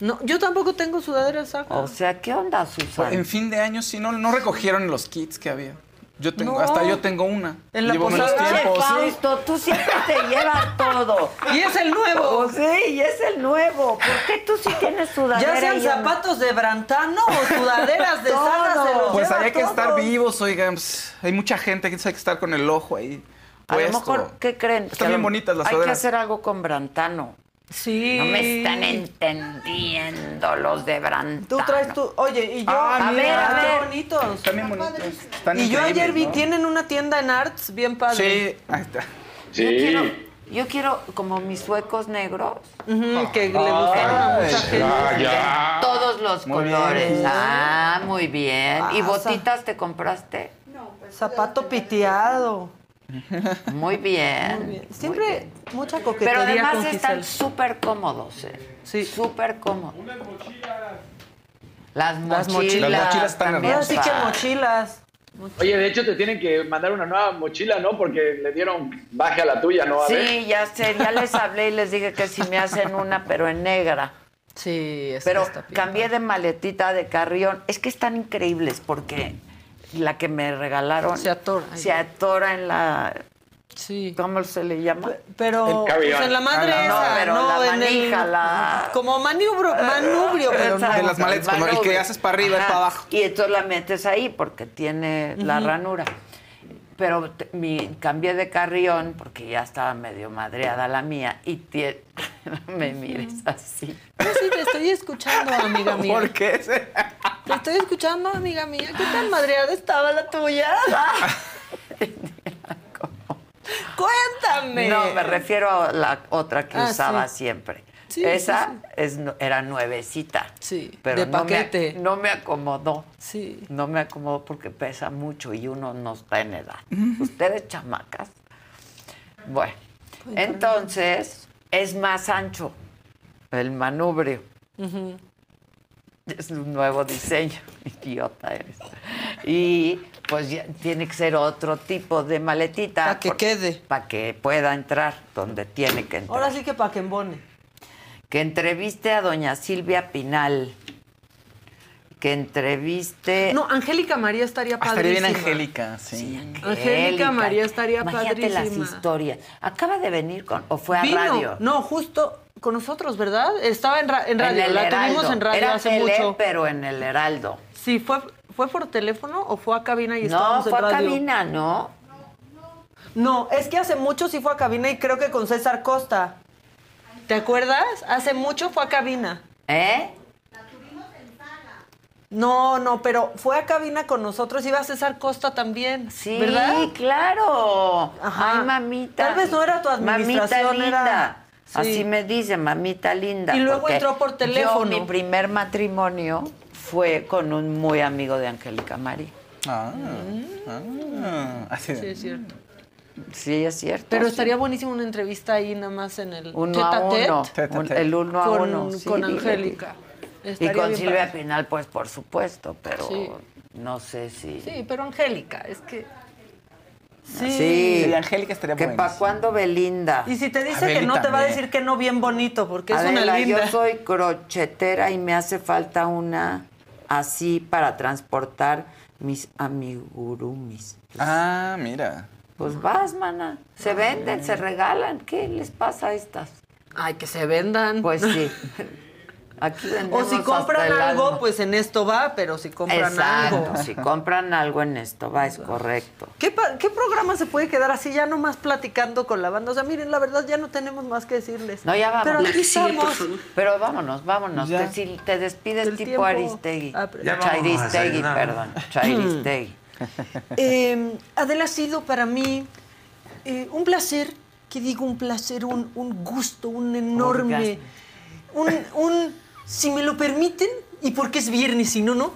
No, 0.00 0.18
yo 0.22 0.38
tampoco 0.38 0.74
tengo 0.74 1.00
sudadera 1.00 1.40
de 1.40 1.46
Saga. 1.46 1.76
O 1.76 1.88
sea, 1.88 2.20
¿qué 2.20 2.32
onda, 2.32 2.66
Susana? 2.66 3.12
En 3.12 3.24
fin 3.24 3.50
de 3.50 3.60
año 3.60 3.82
sí 3.82 3.98
no, 3.98 4.12
no 4.12 4.30
recogieron 4.30 4.86
los 4.86 5.08
kits 5.08 5.38
que 5.38 5.50
había. 5.50 5.74
Yo 6.18 6.34
tengo, 6.34 6.52
No. 6.52 6.60
hasta 6.60 6.82
yo 6.84 6.98
tengo 7.00 7.24
una. 7.24 7.56
En 7.74 7.88
la 7.88 7.92
Llevo 7.92 8.08
posada. 8.08 8.34
Tiempo, 8.36 8.76
sí. 8.76 8.82
Fausto, 8.82 9.38
tú 9.40 9.58
siempre 9.58 9.92
te 10.06 10.14
llevas 10.28 10.76
todo. 10.78 11.30
Y 11.52 11.58
es 11.58 11.76
el 11.76 11.90
nuevo. 11.90 12.22
Oh, 12.22 12.48
sí, 12.48 12.66
y 12.88 13.00
es 13.02 13.20
el 13.20 13.42
nuevo. 13.42 13.98
¿Por 13.98 14.26
qué 14.26 14.38
tú 14.46 14.54
sí 14.56 14.70
tienes 14.80 15.10
sudadera? 15.10 15.54
Ya 15.54 15.60
sean 15.60 15.82
zapatos 15.82 16.38
de 16.38 16.52
Brantano 16.52 17.20
o 17.26 17.54
sudaderas 17.58 18.24
de 18.24 18.30
se 18.30 18.34
los 18.34 19.12
Pues 19.12 19.28
lleva 19.28 19.40
hay 19.42 19.52
que 19.52 19.60
todo. 19.60 19.70
estar 19.70 19.94
vivos, 19.96 20.40
oigan. 20.40 20.74
pues, 20.74 21.14
hay 21.22 21.32
mucha 21.32 21.58
gente 21.58 21.90
que 21.90 21.96
hay 21.96 22.00
que 22.12 22.18
estar 22.18 22.38
con 22.38 22.54
el 22.54 22.68
ojo 22.70 22.96
ahí. 22.96 23.22
A 23.68 23.74
lo 23.74 23.80
puesto. 23.80 23.98
mejor, 23.98 24.30
¿qué 24.38 24.56
creen? 24.56 24.84
Están 24.90 25.08
bien 25.08 25.20
lo- 25.20 25.24
bonitas 25.26 25.54
las 25.56 25.66
Hay 25.66 25.70
que 25.70 25.74
sudaderas. 25.76 25.98
hacer 25.98 26.14
algo 26.14 26.40
con 26.40 26.62
Brantano. 26.62 27.34
Sí. 27.68 28.16
No 28.18 28.24
me 28.26 28.58
están 28.58 28.82
entendiendo 28.84 30.56
los 30.56 30.84
de 30.86 31.00
Brantano. 31.00 31.46
Tú 31.48 31.58
traes 31.66 31.92
tu... 31.92 32.12
Oye, 32.16 32.44
y 32.44 32.64
yo... 32.64 32.70
Ah, 32.70 33.08
a 33.08 33.10
mira, 33.10 33.22
ver, 33.22 33.32
a 33.32 33.54
ver, 33.54 33.64
qué 33.80 33.86
bonitos. 33.86 34.34
Están 34.36 34.54
bien 34.56 34.68
bonitos. 34.68 35.00
Están 35.34 35.58
Y 35.58 35.68
yo 35.68 35.80
ayer 35.82 36.12
vi, 36.12 36.26
¿no? 36.26 36.32
tienen 36.32 36.64
una 36.66 36.86
tienda 36.86 37.18
en 37.18 37.30
Arts 37.30 37.74
bien 37.74 37.96
padre. 37.96 38.16
Sí, 38.16 38.56
ahí 38.68 38.82
está. 38.82 39.00
Yo 39.52 39.64
quiero, 39.68 40.04
yo 40.50 40.66
quiero 40.68 41.00
como 41.14 41.40
mis 41.40 41.60
suecos 41.60 42.06
negros. 42.08 42.58
Ujú, 42.86 43.32
que 43.32 43.48
le 43.48 43.58
gustaron 43.58 44.16
a 44.16 44.38
mucha 44.40 44.56
Ay, 44.56 44.62
gente. 44.62 44.78
ya, 44.78 45.18
ya. 45.18 45.78
Todos 45.80 46.20
los 46.20 46.46
Muy 46.46 46.56
colores. 46.64 47.10
bien. 47.14 47.24
Ah, 47.26 48.00
muy 48.04 48.26
bien. 48.28 48.84
¿Y 48.92 49.00
Ah, 49.00 49.04
botitas 49.06 49.64
te 49.64 49.76
compraste? 49.76 50.50
Zapato 51.10 51.68
piteado. 51.68 52.68
Muy 53.72 53.96
bien. 53.96 54.56
Muy 54.58 54.70
bien. 54.70 54.86
Siempre 54.90 55.46
mucha 55.72 55.98
Pero 55.98 56.12
coquetería 56.12 56.42
además 56.42 56.76
con 56.76 56.86
están 56.86 57.24
súper 57.24 57.78
cómodos, 57.78 58.44
¿eh? 58.44 58.58
Sí. 58.84 59.04
Súper 59.04 59.56
cómodos. 59.60 59.94
Las 61.94 62.18
Las 62.20 62.48
mochilas. 62.48 62.48
mochilas. 62.48 62.90
Las 62.90 63.04
mochilas 63.06 63.32
están 63.32 63.52
también 63.54 63.74
Ahora 63.74 63.86
sí 63.86 63.98
que 63.98 64.10
van. 64.10 64.24
mochilas. 64.24 65.02
Oye, 65.60 65.76
de 65.76 65.86
hecho 65.86 66.04
te 66.04 66.14
tienen 66.14 66.40
que 66.40 66.64
mandar 66.64 66.92
una 66.92 67.04
nueva 67.04 67.32
mochila, 67.32 67.78
¿no? 67.78 67.96
Porque 67.98 68.38
le 68.42 68.52
dieron 68.52 68.90
baje 69.12 69.42
a 69.42 69.44
la 69.44 69.60
tuya, 69.60 69.84
¿no? 69.84 70.02
A 70.02 70.08
ver. 70.08 70.26
Sí, 70.26 70.46
ya 70.46 70.64
sé, 70.66 70.96
ya 70.98 71.12
les 71.12 71.34
hablé 71.34 71.68
y 71.68 71.72
les 71.72 71.90
dije 71.90 72.12
que 72.14 72.26
si 72.26 72.42
me 72.44 72.58
hacen 72.58 72.94
una, 72.94 73.24
pero 73.24 73.46
en 73.48 73.62
negra. 73.62 74.12
Sí, 74.54 75.10
es 75.12 75.24
Pero 75.24 75.42
que 75.42 75.46
está 75.48 75.60
bien 75.62 75.74
cambié 75.74 76.08
de 76.08 76.18
maletita 76.20 76.94
de 76.94 77.06
carrión. 77.08 77.62
Es 77.66 77.78
que 77.78 77.90
están 77.90 78.16
increíbles 78.16 78.80
porque 78.84 79.34
la 79.94 80.18
que 80.18 80.28
me 80.28 80.54
regalaron 80.54 81.16
Se 81.18 81.30
atora. 81.30 81.64
se 81.74 81.92
atora 81.92 82.54
en 82.54 82.68
la... 82.68 83.14
Sí. 83.74 84.14
¿Cómo 84.16 84.42
se 84.42 84.64
le 84.64 84.80
llama? 84.80 85.10
Pero 85.36 85.84
pues 85.86 86.20
en 86.22 86.32
la 86.32 86.40
madre 86.40 86.72
Ah, 86.72 86.88
no, 86.88 87.02
esa, 87.02 87.14
pero 87.18 87.34
no, 87.34 87.48
la 87.60 87.74
en 87.74 87.78
manija, 87.80 88.24
el, 88.24 88.32
la- 88.32 88.90
como 88.94 89.18
maniobro, 89.18 89.74
manubrio, 89.74 90.50
pero 90.56 90.78
no. 90.78 90.92
De 90.94 91.02
las 91.02 91.18
maletas, 91.18 91.48
como 91.54 91.66
el 91.66 91.80
que 91.80 91.98
haces 91.98 92.16
para 92.16 92.38
arriba 92.38 92.56
y 92.56 92.60
para 92.62 92.76
abajo. 92.78 93.06
Y 93.10 93.20
entonces 93.22 93.52
la 93.52 93.62
metes 93.64 94.06
ahí 94.06 94.30
porque 94.30 94.64
tiene 94.64 95.36
la 95.36 95.60
ranura. 95.60 96.06
Pero 96.96 97.30
te- 97.30 97.48
mi, 97.52 97.96
cambié 98.00 98.32
de 98.34 98.48
carrión 98.48 99.14
porque 99.18 99.46
ya 99.48 99.62
estaba 99.62 99.92
medio 99.94 100.30
madreada 100.30 100.88
la 100.88 101.02
mía 101.02 101.40
y 101.44 101.56
me 102.68 102.92
mires 102.92 103.34
así. 103.44 103.86
Yo 104.18 104.32
sí 104.40 104.48
te 104.50 104.60
estoy 104.62 104.88
escuchando, 104.90 105.52
amiga 105.54 105.96
mía. 105.98 106.14
¿Por 106.14 106.30
qué? 106.30 106.62
se- 106.62 106.88
Te 107.44 107.52
estoy 107.54 107.76
escuchando, 107.76 108.30
amiga 108.30 108.64
mía. 108.66 108.88
¿Qué 108.96 109.04
tan 109.04 109.28
madreada 109.30 109.72
estaba 109.72 110.12
la 110.12 110.28
tuya? 110.30 110.74
Cuéntame. 113.96 114.88
No, 114.88 115.12
me 115.12 115.22
refiero 115.22 115.68
a 115.70 115.92
la 115.92 116.20
otra 116.30 116.68
que 116.68 116.76
Ah, 116.78 116.88
usaba 116.90 117.26
sí. 117.28 117.38
siempre. 117.38 117.84
Sí, 118.16 118.24
Esa 118.24 118.68
sí, 118.72 118.88
Es, 118.96 119.18
nu- 119.18 119.34
era 119.38 119.60
nuevecita. 119.60 120.46
Sí, 120.58 120.90
pero 121.02 121.20
de 121.20 121.26
no 121.26 121.44
me- 121.44 121.50
paquete. 121.50 121.92
no 122.00 122.16
me 122.16 122.30
acomodó. 122.30 123.04
Sí. 123.18 123.62
No 123.68 123.86
me 123.88 124.00
acomodó 124.00 124.42
porque 124.42 124.70
pesa 124.70 125.10
mucho 125.10 125.52
y 125.52 125.68
uno 125.68 125.92
no 125.92 126.14
está 126.14 126.40
en 126.40 126.54
edad. 126.54 126.78
Ustedes 127.20 127.68
chamacas. 127.68 128.30
Bueno, 129.48 129.74
entonces 130.34 131.46
es 131.70 131.94
más 131.94 132.30
ancho 132.30 132.72
el 133.50 133.70
manubrio. 133.70 134.42
Es 136.26 136.50
un 136.50 136.72
nuevo 136.72 137.04
diseño, 137.04 137.60
idiota 138.02 138.54
eres. 138.54 138.76
Y 139.44 140.00
pues 140.26 140.50
ya 140.50 140.64
tiene 140.82 141.06
que 141.06 141.12
ser 141.14 141.36
otro 141.36 141.76
tipo 141.76 142.24
de 142.24 142.40
maletita. 142.40 143.04
Pa' 143.04 143.20
que 143.20 143.30
quede. 143.32 143.74
Para 143.86 144.08
que 144.08 144.34
pueda 144.40 144.72
entrar 144.74 145.14
donde 145.34 145.66
tiene 145.66 146.06
que 146.06 146.16
entrar. 146.16 146.36
Ahora 146.38 146.50
sí 146.50 146.64
que 146.64 146.72
pa' 146.74 146.90
que 146.90 146.98
embone. 147.00 147.55
Que 148.28 148.40
entreviste 148.40 149.12
a 149.12 149.22
doña 149.22 149.54
Silvia 149.56 150.10
Pinal. 150.12 150.74
que 152.18 152.32
entreviste. 152.32 153.52
No, 153.54 153.66
Angélica 153.68 154.16
María 154.16 154.44
estaría 154.44 154.78
Ah, 154.80 154.88
Estaría 154.88 155.10
bien 155.12 155.22
padrísima. 155.24 155.48
Angélica, 155.50 155.98
sí. 155.98 156.54
Angélica 156.64 157.30
María 157.30 157.64
estaría 157.64 158.00
Imagínate 158.00 158.48
padrísima. 158.48 158.60
las 158.64 158.72
historias. 158.94 159.38
Acaba 159.60 159.98
de 159.98 160.08
venir 160.10 160.44
con. 160.46 160.64
¿O 160.68 160.78
fue 160.78 160.98
a 160.98 161.02
Vino, 161.02 161.16
radio? 161.16 161.56
No, 161.60 161.82
justo 161.82 162.40
con 162.60 162.72
nosotros, 162.72 163.18
¿verdad? 163.18 163.52
Estaba 163.62 164.00
en, 164.00 164.08
ra- 164.08 164.24
en 164.26 164.38
radio, 164.38 164.64
el 164.64 164.74
la 164.74 164.86
Heraldo. 164.86 165.14
tuvimos 165.14 165.32
en 165.32 165.40
radio 165.42 165.58
Era 165.58 165.74
hace 165.74 165.90
tele, 165.90 166.00
mucho. 166.18 166.36
pero 166.38 166.66
en 166.66 166.84
el 166.84 167.02
Heraldo. 167.02 167.58
Sí, 167.74 167.98
¿fue, 168.00 168.18
¿fue 168.56 168.66
por 168.68 168.86
teléfono 168.86 169.42
o 169.46 169.58
fue 169.58 169.76
a 169.76 169.82
cabina 169.84 170.18
y 170.18 170.22
No, 170.22 170.26
estábamos 170.38 170.68
fue 170.70 170.78
en 170.78 170.84
a 170.84 170.88
radio? 170.90 171.10
cabina, 171.10 171.44
¿no? 171.44 171.90
No, 173.14 173.48
es 173.52 173.68
que 173.68 173.76
hace 173.76 173.94
mucho 173.94 174.28
sí 174.28 174.40
fue 174.40 174.52
a 174.52 174.56
cabina 174.56 174.90
y 174.90 174.98
creo 174.98 175.18
que 175.18 175.30
con 175.30 175.46
César 175.46 175.82
Costa. 175.82 176.36
¿Te 177.26 177.34
acuerdas? 177.34 177.84
Hace 178.08 178.34
mucho 178.34 178.70
fue 178.70 178.84
a 178.84 178.88
cabina. 178.88 179.40
¿Eh? 179.68 180.10
No, 182.28 182.78
no, 182.80 183.02
pero 183.02 183.32
fue 183.36 183.56
a 183.56 183.66
cabina 183.66 184.06
con 184.06 184.20
nosotros, 184.22 184.66
iba 184.66 184.82
César 184.82 185.18
Costa 185.18 185.54
también, 185.54 186.10
Sí, 186.10 186.38
¿verdad? 186.38 186.74
claro. 186.92 188.12
Ajá. 188.20 188.60
Ay, 188.60 188.66
mamita. 188.66 189.26
Tal 189.28 189.36
vez 189.36 189.50
no 189.50 189.62
era 189.62 189.80
tu 189.80 189.88
administración, 189.88 190.66
Mamita 190.66 190.84
linda. 190.84 191.00
era- 191.02 191.36
sí. 191.66 191.78
Así 191.78 192.04
me 192.04 192.24
dice, 192.24 192.56
mamita 192.56 193.14
linda. 193.14 193.54
Y 193.54 193.60
luego 193.60 193.88
entró 193.88 194.18
por 194.18 194.32
teléfono. 194.36 194.90
Yo, 194.90 195.00
mi 195.00 195.06
primer 195.06 195.46
matrimonio 195.48 196.42
fue 196.72 197.26
con 197.28 197.52
un 197.52 197.78
muy 197.80 198.00
amigo 198.00 198.38
de 198.38 198.48
Angélica 198.48 198.96
María. 198.96 199.28
Ah, 199.68 199.92
ah, 200.68 201.66
así 201.70 201.94
Sí, 201.94 202.06
es 202.06 202.20
cierto. 202.20 202.54
Sí, 203.32 203.64
es 203.64 203.74
cierto. 203.76 204.06
Pero 204.10 204.24
sí. 204.26 204.30
estaría 204.30 204.56
buenísimo 204.56 204.92
una 204.92 205.02
entrevista 205.02 205.54
ahí 205.54 205.74
nada 205.74 205.90
más 205.90 206.18
en 206.18 206.32
el 206.32 206.52
Uno 206.54 206.84
a 206.84 207.00
uno. 207.00 207.42
Tete 207.54 207.74
a 207.76 207.78
un- 207.80 207.92
el 207.92 208.14
uno 208.14 208.42
a 208.42 208.46
con, 208.46 208.74
uno. 208.74 208.90
sí, 208.92 209.04
con. 209.08 209.24
Angélica. 209.24 209.94
Y 210.44 210.68
con 210.70 210.94
Silvia 210.94 211.26
padre. 211.26 211.40
Pinal, 211.40 211.66
pues 211.66 211.86
por 211.86 212.08
supuesto, 212.08 212.76
pero 212.82 213.08
Sí. 213.08 213.28
no 213.74 213.98
sé 214.00 214.30
si. 214.30 214.60
Sí, 214.60 214.84
pero 214.86 215.02
Angélica, 215.04 215.58
es 215.58 215.78
que... 215.78 216.06
Sí. 217.24 217.50
Sí. 218.04 218.14
Angélica 218.14 218.52
estaría 218.52 218.76
¿Que 218.76 218.86
para 218.88 219.12
cuándo 219.14 219.50
Belinda? 219.50 220.22
Y 220.28 220.36
si 220.36 220.48
te 220.50 220.62
dice 220.62 220.86
que 220.86 221.02
no, 221.04 221.14
te 221.14 221.20
va 221.22 221.26
a 221.26 221.30
también. 221.32 221.48
decir 221.48 221.70
que 221.70 221.80
no 221.80 221.96
bien 221.96 222.20
bonito, 222.20 222.68
porque 222.68 222.92
es 222.92 223.00
Adela, 223.00 223.22
una 223.24 223.38
linda. 223.38 223.64
yo 223.64 223.70
soy 223.72 223.94
crochetera 224.04 225.10
y 225.10 225.18
me 225.18 225.34
hace 225.34 225.58
falta 225.58 226.06
una 226.06 226.66
así 227.08 227.58
para 227.58 227.96
transportar 227.96 228.84
mis 229.18 229.48
amigurumis. 229.58 230.96
Ah, 231.18 231.76
mira. 231.80 232.28
Pues 232.58 232.80
vas, 232.80 233.14
mana. 233.14 233.58
Se 233.76 233.92
venden, 233.94 234.42
se 234.44 234.56
regalan. 234.56 235.18
¿Qué 235.20 235.46
les 235.48 235.70
pasa 235.70 236.08
a 236.08 236.14
estas? 236.14 236.50
Ay, 236.94 237.14
que 237.14 237.26
se 237.26 237.44
vendan. 237.46 238.00
Pues 238.02 238.22
sí. 238.22 238.50
Aquí 239.58 239.88
O 240.10 240.22
si 240.24 240.38
compran 240.40 240.92
algo, 240.92 241.28
alma. 241.28 241.38
pues 241.38 241.60
en 241.60 241.72
esto 241.72 242.04
va, 242.04 242.34
pero 242.36 242.58
si 242.58 242.68
compran 242.68 243.10
Exacto, 243.10 243.56
algo. 243.56 243.76
si 243.82 243.94
compran 243.94 244.52
algo 244.52 244.82
en 244.82 244.98
esto 244.98 245.30
va, 245.32 245.46
es 245.46 245.56
correcto. 245.56 246.28
¿Qué, 246.38 246.50
pa- 246.50 246.76
¿Qué 246.78 246.90
programa 246.90 247.36
se 247.36 247.46
puede 247.46 247.66
quedar 247.68 247.90
así 247.90 248.12
ya 248.12 248.26
nomás 248.26 248.58
platicando 248.58 249.26
con 249.26 249.40
la 249.40 249.48
banda? 249.48 249.72
O 249.72 249.74
sea, 249.74 249.82
miren, 249.82 250.10
la 250.10 250.18
verdad 250.18 250.44
ya 250.46 250.58
no 250.58 250.68
tenemos 250.68 251.06
más 251.06 251.24
que 251.24 251.36
decirles. 251.36 251.86
No, 251.86 251.96
ya 251.96 252.10
vamos. 252.10 252.24
Pero 252.26 252.38
aquí 252.40 252.60
estamos. 252.60 253.16
Pero 253.54 253.78
vámonos, 253.78 254.26
vámonos. 254.26 254.68
Te, 254.68 254.88
si 254.92 255.18
te 255.24 255.38
despides 255.38 255.86
El 255.88 255.96
tipo 255.96 256.04
tiempo. 256.06 256.24
Aristegui. 256.26 256.92
Ah, 256.94 257.08
pero- 257.10 257.24
Ya 257.24 257.36
vamos 257.36 257.46
a 257.46 257.50
Chairistegui, 257.90 258.22
perdón. 258.22 258.74
Chairistegui. 258.90 259.74
Eh, 260.56 261.16
Adela 261.34 261.64
ha 261.64 261.68
sido 261.68 262.04
para 262.04 262.26
mí 262.26 262.66
eh, 263.44 263.68
un 263.72 263.84
placer, 263.84 264.32
que 264.68 264.80
digo 264.80 265.04
un 265.04 265.18
placer, 265.18 265.64
un, 265.64 265.90
un 265.94 266.24
gusto, 266.24 266.68
un 266.68 266.96
enorme, 266.96 267.78
un, 268.54 268.68
un, 268.94 269.34
si 269.64 269.90
me 269.90 270.02
lo 270.02 270.16
permiten, 270.16 270.68
y 271.02 271.12
porque 271.12 271.38
es 271.38 271.50
viernes, 271.50 271.90
si 271.90 272.02
no, 272.02 272.14
no, 272.14 272.32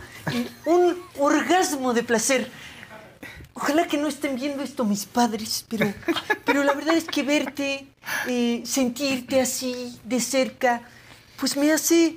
un 0.67 0.97
orgasmo 1.19 1.93
de 1.95 2.03
placer. 2.03 2.51
Ojalá 3.55 3.87
que 3.87 3.99
no 3.99 4.09
estén 4.09 4.37
viendo 4.37 4.63
esto 4.63 4.85
mis 4.85 5.05
padres, 5.05 5.67
pero, 5.69 5.93
pero 6.45 6.65
la 6.65 6.73
verdad 6.73 6.97
es 6.97 7.05
que 7.05 7.23
verte, 7.23 7.87
eh, 8.27 8.63
sentirte 8.65 9.41
así 9.41 9.99
de 10.05 10.21
cerca, 10.21 10.83
pues 11.37 11.57
me 11.57 11.71
hace 11.73 12.17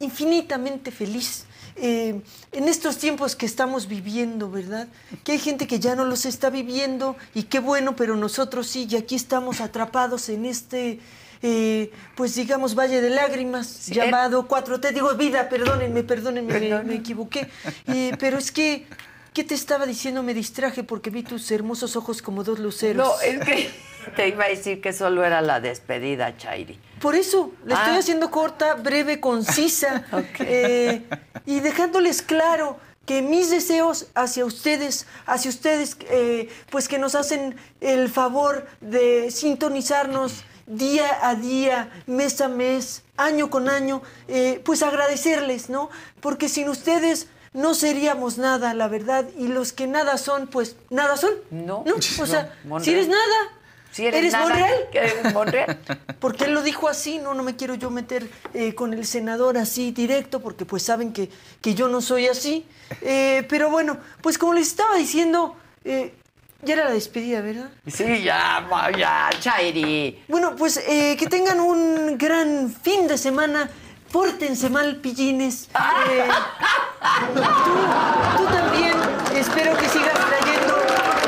infinitamente 0.00 0.90
feliz. 0.90 1.45
Eh, 1.78 2.22
en 2.52 2.68
estos 2.68 2.96
tiempos 2.96 3.36
que 3.36 3.44
estamos 3.44 3.86
viviendo, 3.86 4.50
¿verdad? 4.50 4.88
Que 5.24 5.32
hay 5.32 5.38
gente 5.38 5.66
que 5.66 5.78
ya 5.78 5.94
no 5.94 6.04
los 6.06 6.24
está 6.24 6.48
viviendo 6.48 7.16
y 7.34 7.44
qué 7.44 7.58
bueno, 7.58 7.96
pero 7.96 8.16
nosotros 8.16 8.66
sí, 8.66 8.86
y 8.90 8.96
aquí 8.96 9.14
estamos 9.14 9.60
atrapados 9.60 10.30
en 10.30 10.46
este, 10.46 11.00
eh, 11.42 11.92
pues 12.14 12.34
digamos, 12.34 12.74
valle 12.74 13.02
de 13.02 13.10
lágrimas, 13.10 13.86
llamado 13.88 14.48
4T. 14.48 14.92
Digo, 14.94 15.14
vida, 15.16 15.50
perdónenme, 15.50 16.02
perdónenme, 16.02 16.58
me, 16.58 16.82
me 16.82 16.94
equivoqué. 16.94 17.48
Eh, 17.88 18.12
pero 18.18 18.38
es 18.38 18.50
que, 18.50 18.86
¿qué 19.36 19.44
te 19.44 19.54
estaba 19.54 19.84
diciendo? 19.84 20.22
Me 20.22 20.32
distraje 20.32 20.82
porque 20.82 21.10
vi 21.10 21.22
tus 21.22 21.50
hermosos 21.50 21.94
ojos 21.94 22.22
como 22.22 22.42
dos 22.42 22.58
luceros. 22.58 23.06
No, 23.06 23.20
es 23.20 23.38
que 23.44 23.70
te 24.16 24.28
iba 24.28 24.44
a 24.44 24.48
decir 24.48 24.80
que 24.80 24.94
solo 24.94 25.26
era 25.26 25.42
la 25.42 25.60
despedida, 25.60 26.34
Chairi. 26.38 26.80
Por 27.02 27.14
eso, 27.14 27.52
le 27.66 27.74
Ah. 27.74 27.82
estoy 27.82 27.98
haciendo 27.98 28.30
corta, 28.30 28.76
breve, 28.76 29.20
concisa, 29.20 30.06
eh, 30.40 31.02
y 31.44 31.60
dejándoles 31.60 32.22
claro 32.22 32.78
que 33.04 33.20
mis 33.20 33.50
deseos 33.50 34.06
hacia 34.14 34.46
ustedes, 34.46 35.06
hacia 35.26 35.50
ustedes, 35.50 35.98
eh, 36.08 36.48
pues 36.70 36.88
que 36.88 36.98
nos 36.98 37.14
hacen 37.14 37.56
el 37.82 38.08
favor 38.08 38.66
de 38.80 39.30
sintonizarnos 39.30 40.44
día 40.66 41.28
a 41.28 41.34
día, 41.34 41.90
mes 42.06 42.40
a 42.40 42.48
mes, 42.48 43.02
año 43.18 43.50
con 43.50 43.68
año, 43.68 44.00
eh, 44.28 44.62
pues 44.64 44.82
agradecerles, 44.82 45.68
¿no? 45.68 45.90
Porque 46.22 46.48
sin 46.48 46.70
ustedes 46.70 47.28
no 47.56 47.74
seríamos 47.74 48.36
nada, 48.36 48.74
la 48.74 48.86
verdad, 48.86 49.24
y 49.38 49.48
los 49.48 49.72
que 49.72 49.86
nada 49.86 50.18
son, 50.18 50.46
pues 50.46 50.76
nada 50.90 51.16
son. 51.16 51.32
No. 51.50 51.82
¿No? 51.86 51.94
O 51.94 52.00
sea, 52.26 52.54
si 52.80 52.90
eres 52.92 53.08
nada, 53.08 53.36
Si 53.90 54.06
eres, 54.06 54.30
nada, 54.30 54.46
Monreal. 54.46 54.74
¿Eres 54.92 55.32
Monreal? 55.32 55.78
Porque 56.20 56.44
él 56.44 56.52
lo 56.52 56.62
dijo 56.62 56.86
así, 56.86 57.18
no, 57.18 57.32
no 57.32 57.42
me 57.42 57.56
quiero 57.56 57.74
yo 57.74 57.88
meter 57.88 58.28
eh, 58.52 58.74
con 58.74 58.92
el 58.92 59.06
senador 59.06 59.56
así 59.56 59.90
directo, 59.90 60.40
porque 60.40 60.66
pues 60.66 60.82
saben 60.82 61.14
que, 61.14 61.30
que 61.62 61.74
yo 61.74 61.88
no 61.88 62.02
soy 62.02 62.26
así. 62.26 62.66
Eh, 63.00 63.46
pero 63.48 63.70
bueno, 63.70 63.96
pues 64.20 64.36
como 64.36 64.52
les 64.52 64.68
estaba 64.68 64.94
diciendo, 64.96 65.56
eh, 65.84 66.12
ya 66.62 66.74
era 66.74 66.84
la 66.84 66.92
despedida, 66.92 67.40
¿verdad? 67.40 67.70
Sí, 67.86 68.22
ya, 68.22 68.66
ya, 68.98 69.30
Chairi. 69.40 70.24
Bueno, 70.28 70.56
pues 70.56 70.76
eh, 70.86 71.16
que 71.18 71.26
tengan 71.26 71.60
un 71.60 72.18
gran 72.18 72.70
fin 72.70 73.06
de 73.06 73.16
semana. 73.16 73.70
Pórtense 74.20 74.70
mal, 74.70 74.96
pillines. 74.96 75.68
Eh, 76.08 76.26
tú, 77.34 77.40
tú 78.38 78.44
también. 78.50 78.94
Espero 79.36 79.76
que 79.76 79.86
sigas 79.90 80.14
trayendo 80.14 80.74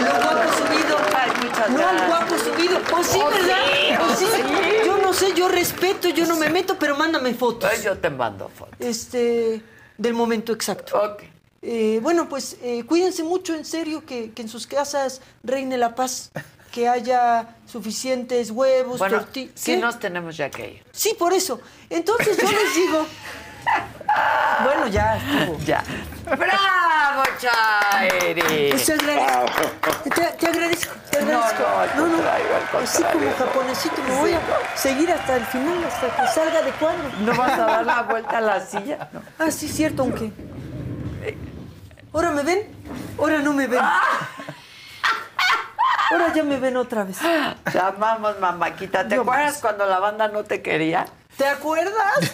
lo 0.00 0.22
guapo 0.22 0.50
subido. 0.56 0.96
Ay, 1.14 1.30
muchas 1.42 1.68
no 1.70 1.86
al 1.86 2.06
guapo 2.06 2.34
subido. 2.38 2.78
O 2.98 3.04
sí, 3.04 3.18
Oh, 3.22 3.28
¿verdad? 3.28 3.56
sí, 3.66 3.94
O 3.94 4.04
oh, 4.06 4.16
sí. 4.16 4.24
sí. 4.24 4.86
Yo 4.86 4.96
no 4.96 5.12
sé, 5.12 5.34
yo 5.34 5.48
respeto, 5.48 6.08
yo 6.08 6.24
no 6.24 6.36
me 6.36 6.48
meto, 6.48 6.78
pero 6.78 6.96
mándame 6.96 7.34
fotos. 7.34 7.68
Pues 7.68 7.84
yo 7.84 7.98
te 7.98 8.08
mando 8.08 8.48
fotos. 8.48 8.76
Este, 8.78 9.62
del 9.98 10.14
momento 10.14 10.54
exacto. 10.54 10.96
Ok. 10.98 11.24
Eh, 11.60 12.00
bueno, 12.02 12.26
pues 12.26 12.56
eh, 12.62 12.84
cuídense 12.86 13.22
mucho, 13.22 13.54
en 13.54 13.66
serio, 13.66 14.06
que, 14.06 14.30
que 14.30 14.40
en 14.40 14.48
sus 14.48 14.66
casas 14.66 15.20
reine 15.44 15.76
la 15.76 15.94
paz, 15.94 16.30
que 16.78 16.88
haya 16.88 17.46
suficientes 17.66 18.50
huevos, 18.52 18.98
Bueno, 19.00 19.18
tortillas. 19.18 19.52
sí 19.56 19.76
nos 19.76 19.98
tenemos 19.98 20.36
ya 20.36 20.48
que 20.48 20.70
ir. 20.74 20.84
Sí, 20.92 21.14
por 21.18 21.32
eso. 21.32 21.60
Entonces 21.90 22.36
yo 22.36 22.48
les 22.50 22.74
digo. 22.74 23.04
Bueno, 24.64 24.86
ya 24.88 25.16
estuvo. 25.18 25.58
Ya. 25.60 25.84
¡Bravo, 26.24 27.22
Chairi! 27.38 28.70
Pues 28.70 28.84
te 28.86 28.92
agradezco. 28.94 30.00
Te, 30.04 30.10
te 30.10 30.46
agradezco, 30.46 30.94
te 31.10 31.22
No, 31.22 31.42
agradezco. 31.42 31.96
no, 31.96 32.10
contrario, 32.10 32.46
al 32.72 32.82
Así 32.82 33.02
como 33.02 33.32
japonesito 33.36 34.02
me 34.08 34.14
voy 34.16 34.32
a 34.32 34.40
seguir 34.74 35.12
hasta 35.12 35.36
el 35.36 35.44
final, 35.46 35.84
hasta 35.84 36.16
que 36.16 36.26
salga 36.32 36.62
de 36.62 36.70
cuadro. 36.72 37.10
¿No 37.20 37.34
vas 37.36 37.52
a 37.52 37.56
dar 37.66 37.86
la 37.86 38.02
vuelta 38.02 38.38
a 38.38 38.40
la 38.40 38.66
silla? 38.66 39.08
No. 39.12 39.20
Ah, 39.38 39.50
sí, 39.50 39.68
cierto, 39.68 40.02
aunque. 40.02 40.32
¿Ahora 42.14 42.30
me 42.30 42.42
ven? 42.42 42.60
Ahora 43.18 43.38
no 43.40 43.52
me 43.52 43.66
ven. 43.66 43.80
Ahora 46.10 46.32
ya 46.34 46.42
me 46.42 46.58
ven 46.58 46.76
otra 46.76 47.04
vez. 47.04 47.18
Te 47.70 47.78
amamos, 47.78 48.38
mamáquita. 48.40 49.06
¿Te 49.06 49.16
Yo 49.16 49.22
acuerdas 49.22 49.52
más. 49.54 49.60
cuando 49.60 49.86
la 49.86 49.98
banda 49.98 50.28
no 50.28 50.44
te 50.44 50.62
quería? 50.62 51.06
¿Te 51.36 51.46
acuerdas? 51.46 52.32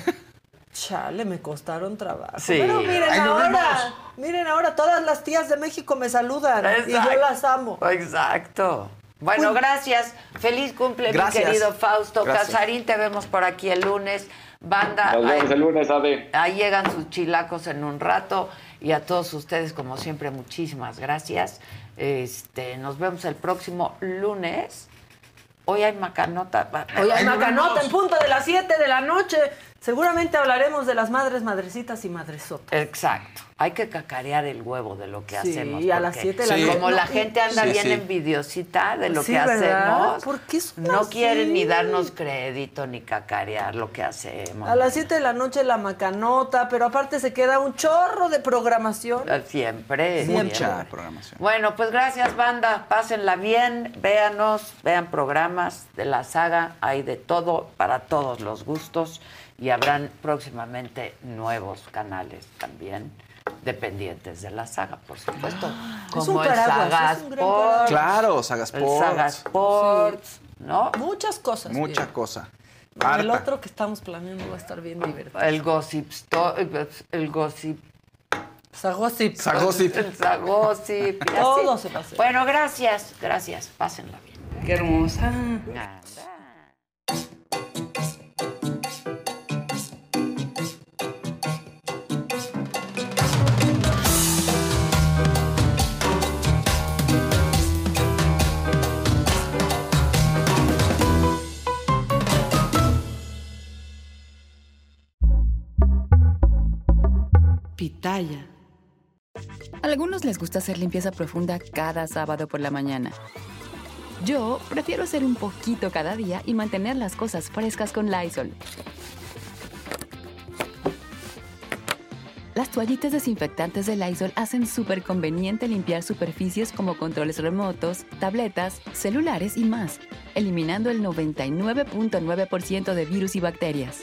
Chale, 0.73 1.25
me 1.25 1.41
costaron 1.41 1.97
trabajo. 1.97 2.39
Sí. 2.39 2.59
Pero 2.61 2.81
miren 2.81 3.13
ahora, 3.21 3.45
vemos. 3.49 3.95
miren 4.17 4.47
ahora, 4.47 4.75
todas 4.75 5.03
las 5.05 5.23
tías 5.23 5.49
de 5.49 5.57
México 5.57 5.95
me 5.97 6.09
saludan 6.09 6.65
y 6.89 6.93
yo 6.93 7.15
las 7.21 7.45
amo. 7.45 7.79
Exacto. 7.91 8.91
Bueno, 9.21 9.51
Uy. 9.51 9.55
gracias. 9.55 10.13
Feliz 10.41 10.73
cumple, 10.73 11.13
Gracias. 11.13 11.45
mi 11.45 11.51
querido 11.53 11.73
Fausto 11.73 12.25
Gracias. 12.25 12.49
Casarín. 12.51 12.85
Te 12.85 12.97
vemos 12.97 13.27
por 13.27 13.45
aquí 13.45 13.71
el 13.71 13.81
lunes. 13.81 14.27
Banda, 14.61 15.13
Nos 15.13 15.27
vemos 15.27 15.45
ahí, 15.45 15.53
el 15.53 15.61
lunes, 15.61 15.91
Ade. 15.91 16.31
ahí 16.33 16.55
llegan 16.57 16.91
sus 16.91 17.09
chilacos 17.11 17.67
en 17.69 17.85
un 17.85 18.01
rato. 18.01 18.49
Y 18.81 18.93
a 18.93 19.07
todos 19.07 19.33
ustedes, 19.33 19.73
como 19.73 19.97
siempre, 19.97 20.31
muchísimas 20.31 20.99
gracias. 20.99 21.61
Este, 21.97 22.77
nos 22.77 22.99
vemos 22.99 23.25
el 23.25 23.35
próximo 23.35 23.97
lunes. 24.01 24.89
Hoy 25.67 25.83
hay 25.83 25.95
macanota. 25.95 26.69
Hoy 27.01 27.11
hay 27.11 27.25
macanota 27.25 27.83
en 27.83 27.91
punto 27.91 28.17
de 28.21 28.29
las 28.29 28.45
7 28.45 28.79
de 28.79 28.89
la 28.89 29.01
noche. 29.01 29.39
Seguramente 29.81 30.37
hablaremos 30.37 30.87
de 30.87 30.95
las 30.95 31.11
madres, 31.11 31.43
madrecitas 31.43 32.05
y 32.05 32.09
madresotas. 32.09 32.79
Exacto. 32.79 33.43
Hay 33.57 33.71
que 33.71 33.89
cacarear 33.89 34.45
el 34.47 34.63
huevo 34.63 34.97
de 34.97 35.07
lo 35.07 35.25
que 35.27 35.37
Sí, 35.41 35.51
hacemos. 35.53 35.85
a 35.89 36.01
las 36.01 36.15
porque 36.17 36.21
siete 36.23 36.43
de 36.43 36.49
la 36.49 36.57
noche. 36.57 36.73
Como 36.75 36.91
la 36.91 37.07
gente 37.07 37.41
anda 37.41 37.63
sí, 37.63 37.71
bien 37.71 37.85
sí. 37.85 37.93
envidiosita 37.93 38.97
de 38.97 39.11
lo 39.11 39.23
Sí, 39.23 39.33
que 39.33 39.39
¿verdad? 39.39 39.93
hacemos. 40.17 40.25
¿Por 40.25 40.41
qué 40.41 40.59
No 40.79 41.01
así? 41.03 41.11
quieren 41.13 41.53
ni 41.53 41.65
darnos 41.65 42.11
crédito 42.11 42.89
ni 42.89 43.01
cacarear 43.03 43.77
lo 43.77 43.93
que 43.93 44.03
hacemos. 44.03 44.69
A 44.69 44.75
las 44.75 44.93
7 44.95 45.15
de 45.15 45.21
la 45.21 45.33
noche 45.35 45.63
la 45.63 45.77
macanota, 45.77 46.69
pero 46.69 46.87
aparte 46.87 47.21
se 47.21 47.33
queda 47.33 47.61
un 47.61 47.77
chorro 47.77 48.29
de 48.29 48.41
programación. 48.41 49.23
Siempre. 49.47 50.25
Mucha 50.27 50.55
siempre. 50.57 50.85
programación. 50.91 51.37
Bueno, 51.39 51.77
pues 51.77 51.93
gracias, 51.93 52.35
banda. 52.35 52.87
Pásenla 52.89 53.37
bien, 53.37 53.93
véanos, 54.03 54.73
vean 54.83 55.07
programas 55.07 55.87
de 55.95 56.07
la 56.07 56.25
saga. 56.25 56.73
Hay 56.81 57.03
de 57.03 57.15
todo, 57.15 57.71
para 57.77 58.01
todos 58.01 58.41
los 58.41 58.65
gustos. 58.65 59.21
Y 59.61 59.71
habrán 59.71 60.11
próximamente 60.21 61.15
nuevos 61.23 61.85
canales 61.93 62.45
también, 62.59 63.13
dependientes 63.63 64.43
de 64.43 64.51
la 64.51 64.67
saga, 64.67 64.97
por 65.07 65.19
supuesto. 65.19 65.67
Es 65.67 66.13
Como 66.13 66.39
un 66.39 66.45
el 66.47 66.53
es 66.53 66.59
un 66.59 66.89
gran 66.89 67.17
Sports, 67.17 67.37
paraguas. 67.37 67.89
Claro, 67.91 68.43
Saga 68.43 68.63
El 68.63 68.69
Sports. 68.69 68.99
Saga 69.07 69.27
Sports, 69.27 70.41
¿no? 70.61 70.93
Muchas 70.99 71.39
cosas. 71.39 71.73
Mucha 71.73 72.03
bien. 72.03 72.15
cosa. 72.15 72.49
El 73.19 73.29
otro 73.31 73.61
que 73.61 73.69
estamos 73.69 74.01
planeando 74.01 74.49
va 74.49 74.55
a 74.55 74.59
estar 74.59 74.81
bien 74.81 75.01
divertido. 75.01 75.41
El 75.41 75.63
Gossip 75.63 76.11
el 77.11 77.31
Gossip 77.31 77.79
Sagosip. 78.73 79.37
Sagosip. 79.37 79.97
El 79.97 80.17
Sagosip. 80.17 81.25
Todo 81.25 81.79
se 81.79 81.89
va 81.91 81.99
a 81.99 82.03
hacer. 82.03 82.17
Bueno, 82.17 82.45
gracias, 82.45 83.15
gracias. 83.21 83.69
Pásenla 83.77 84.19
bien. 84.25 84.65
Qué 84.65 84.73
hermosa. 84.75 85.31
Nada. 85.31 86.01
A 108.05 109.87
algunos 109.87 110.27
les 110.27 110.39
gusta 110.39 110.59
hacer 110.59 110.77
limpieza 110.77 111.11
profunda 111.11 111.59
cada 111.59 112.07
sábado 112.07 112.47
por 112.47 112.61
la 112.61 112.71
mañana. 112.71 113.13
Yo 114.27 114.61
prefiero 114.69 115.05
hacer 115.05 115.25
un 115.25 115.35
poquito 115.35 115.91
cada 115.91 116.15
día 116.15 116.43
y 116.45 116.53
mantener 116.53 116.97
las 116.97 117.17
cosas 117.17 117.49
frescas 117.49 117.93
con 117.93 118.11
Lysol. 118.11 118.51
Las 122.55 122.71
toallitas 122.71 123.11
desinfectantes 123.13 123.87
de 123.87 123.97
Lysol 123.97 124.33
hacen 124.37 124.67
súper 124.67 125.03
conveniente 125.03 125.67
limpiar 125.67 126.03
superficies 126.03 126.73
como 126.73 126.99
controles 126.99 127.39
remotos, 127.39 128.05
tabletas, 128.21 128.83
celulares 128.93 129.57
y 129.57 129.65
más, 129.65 129.99
eliminando 130.35 130.91
el 130.91 131.03
99.9% 131.03 132.93
de 132.93 133.05
virus 133.07 133.35
y 133.35 133.41
bacterias. 133.41 134.03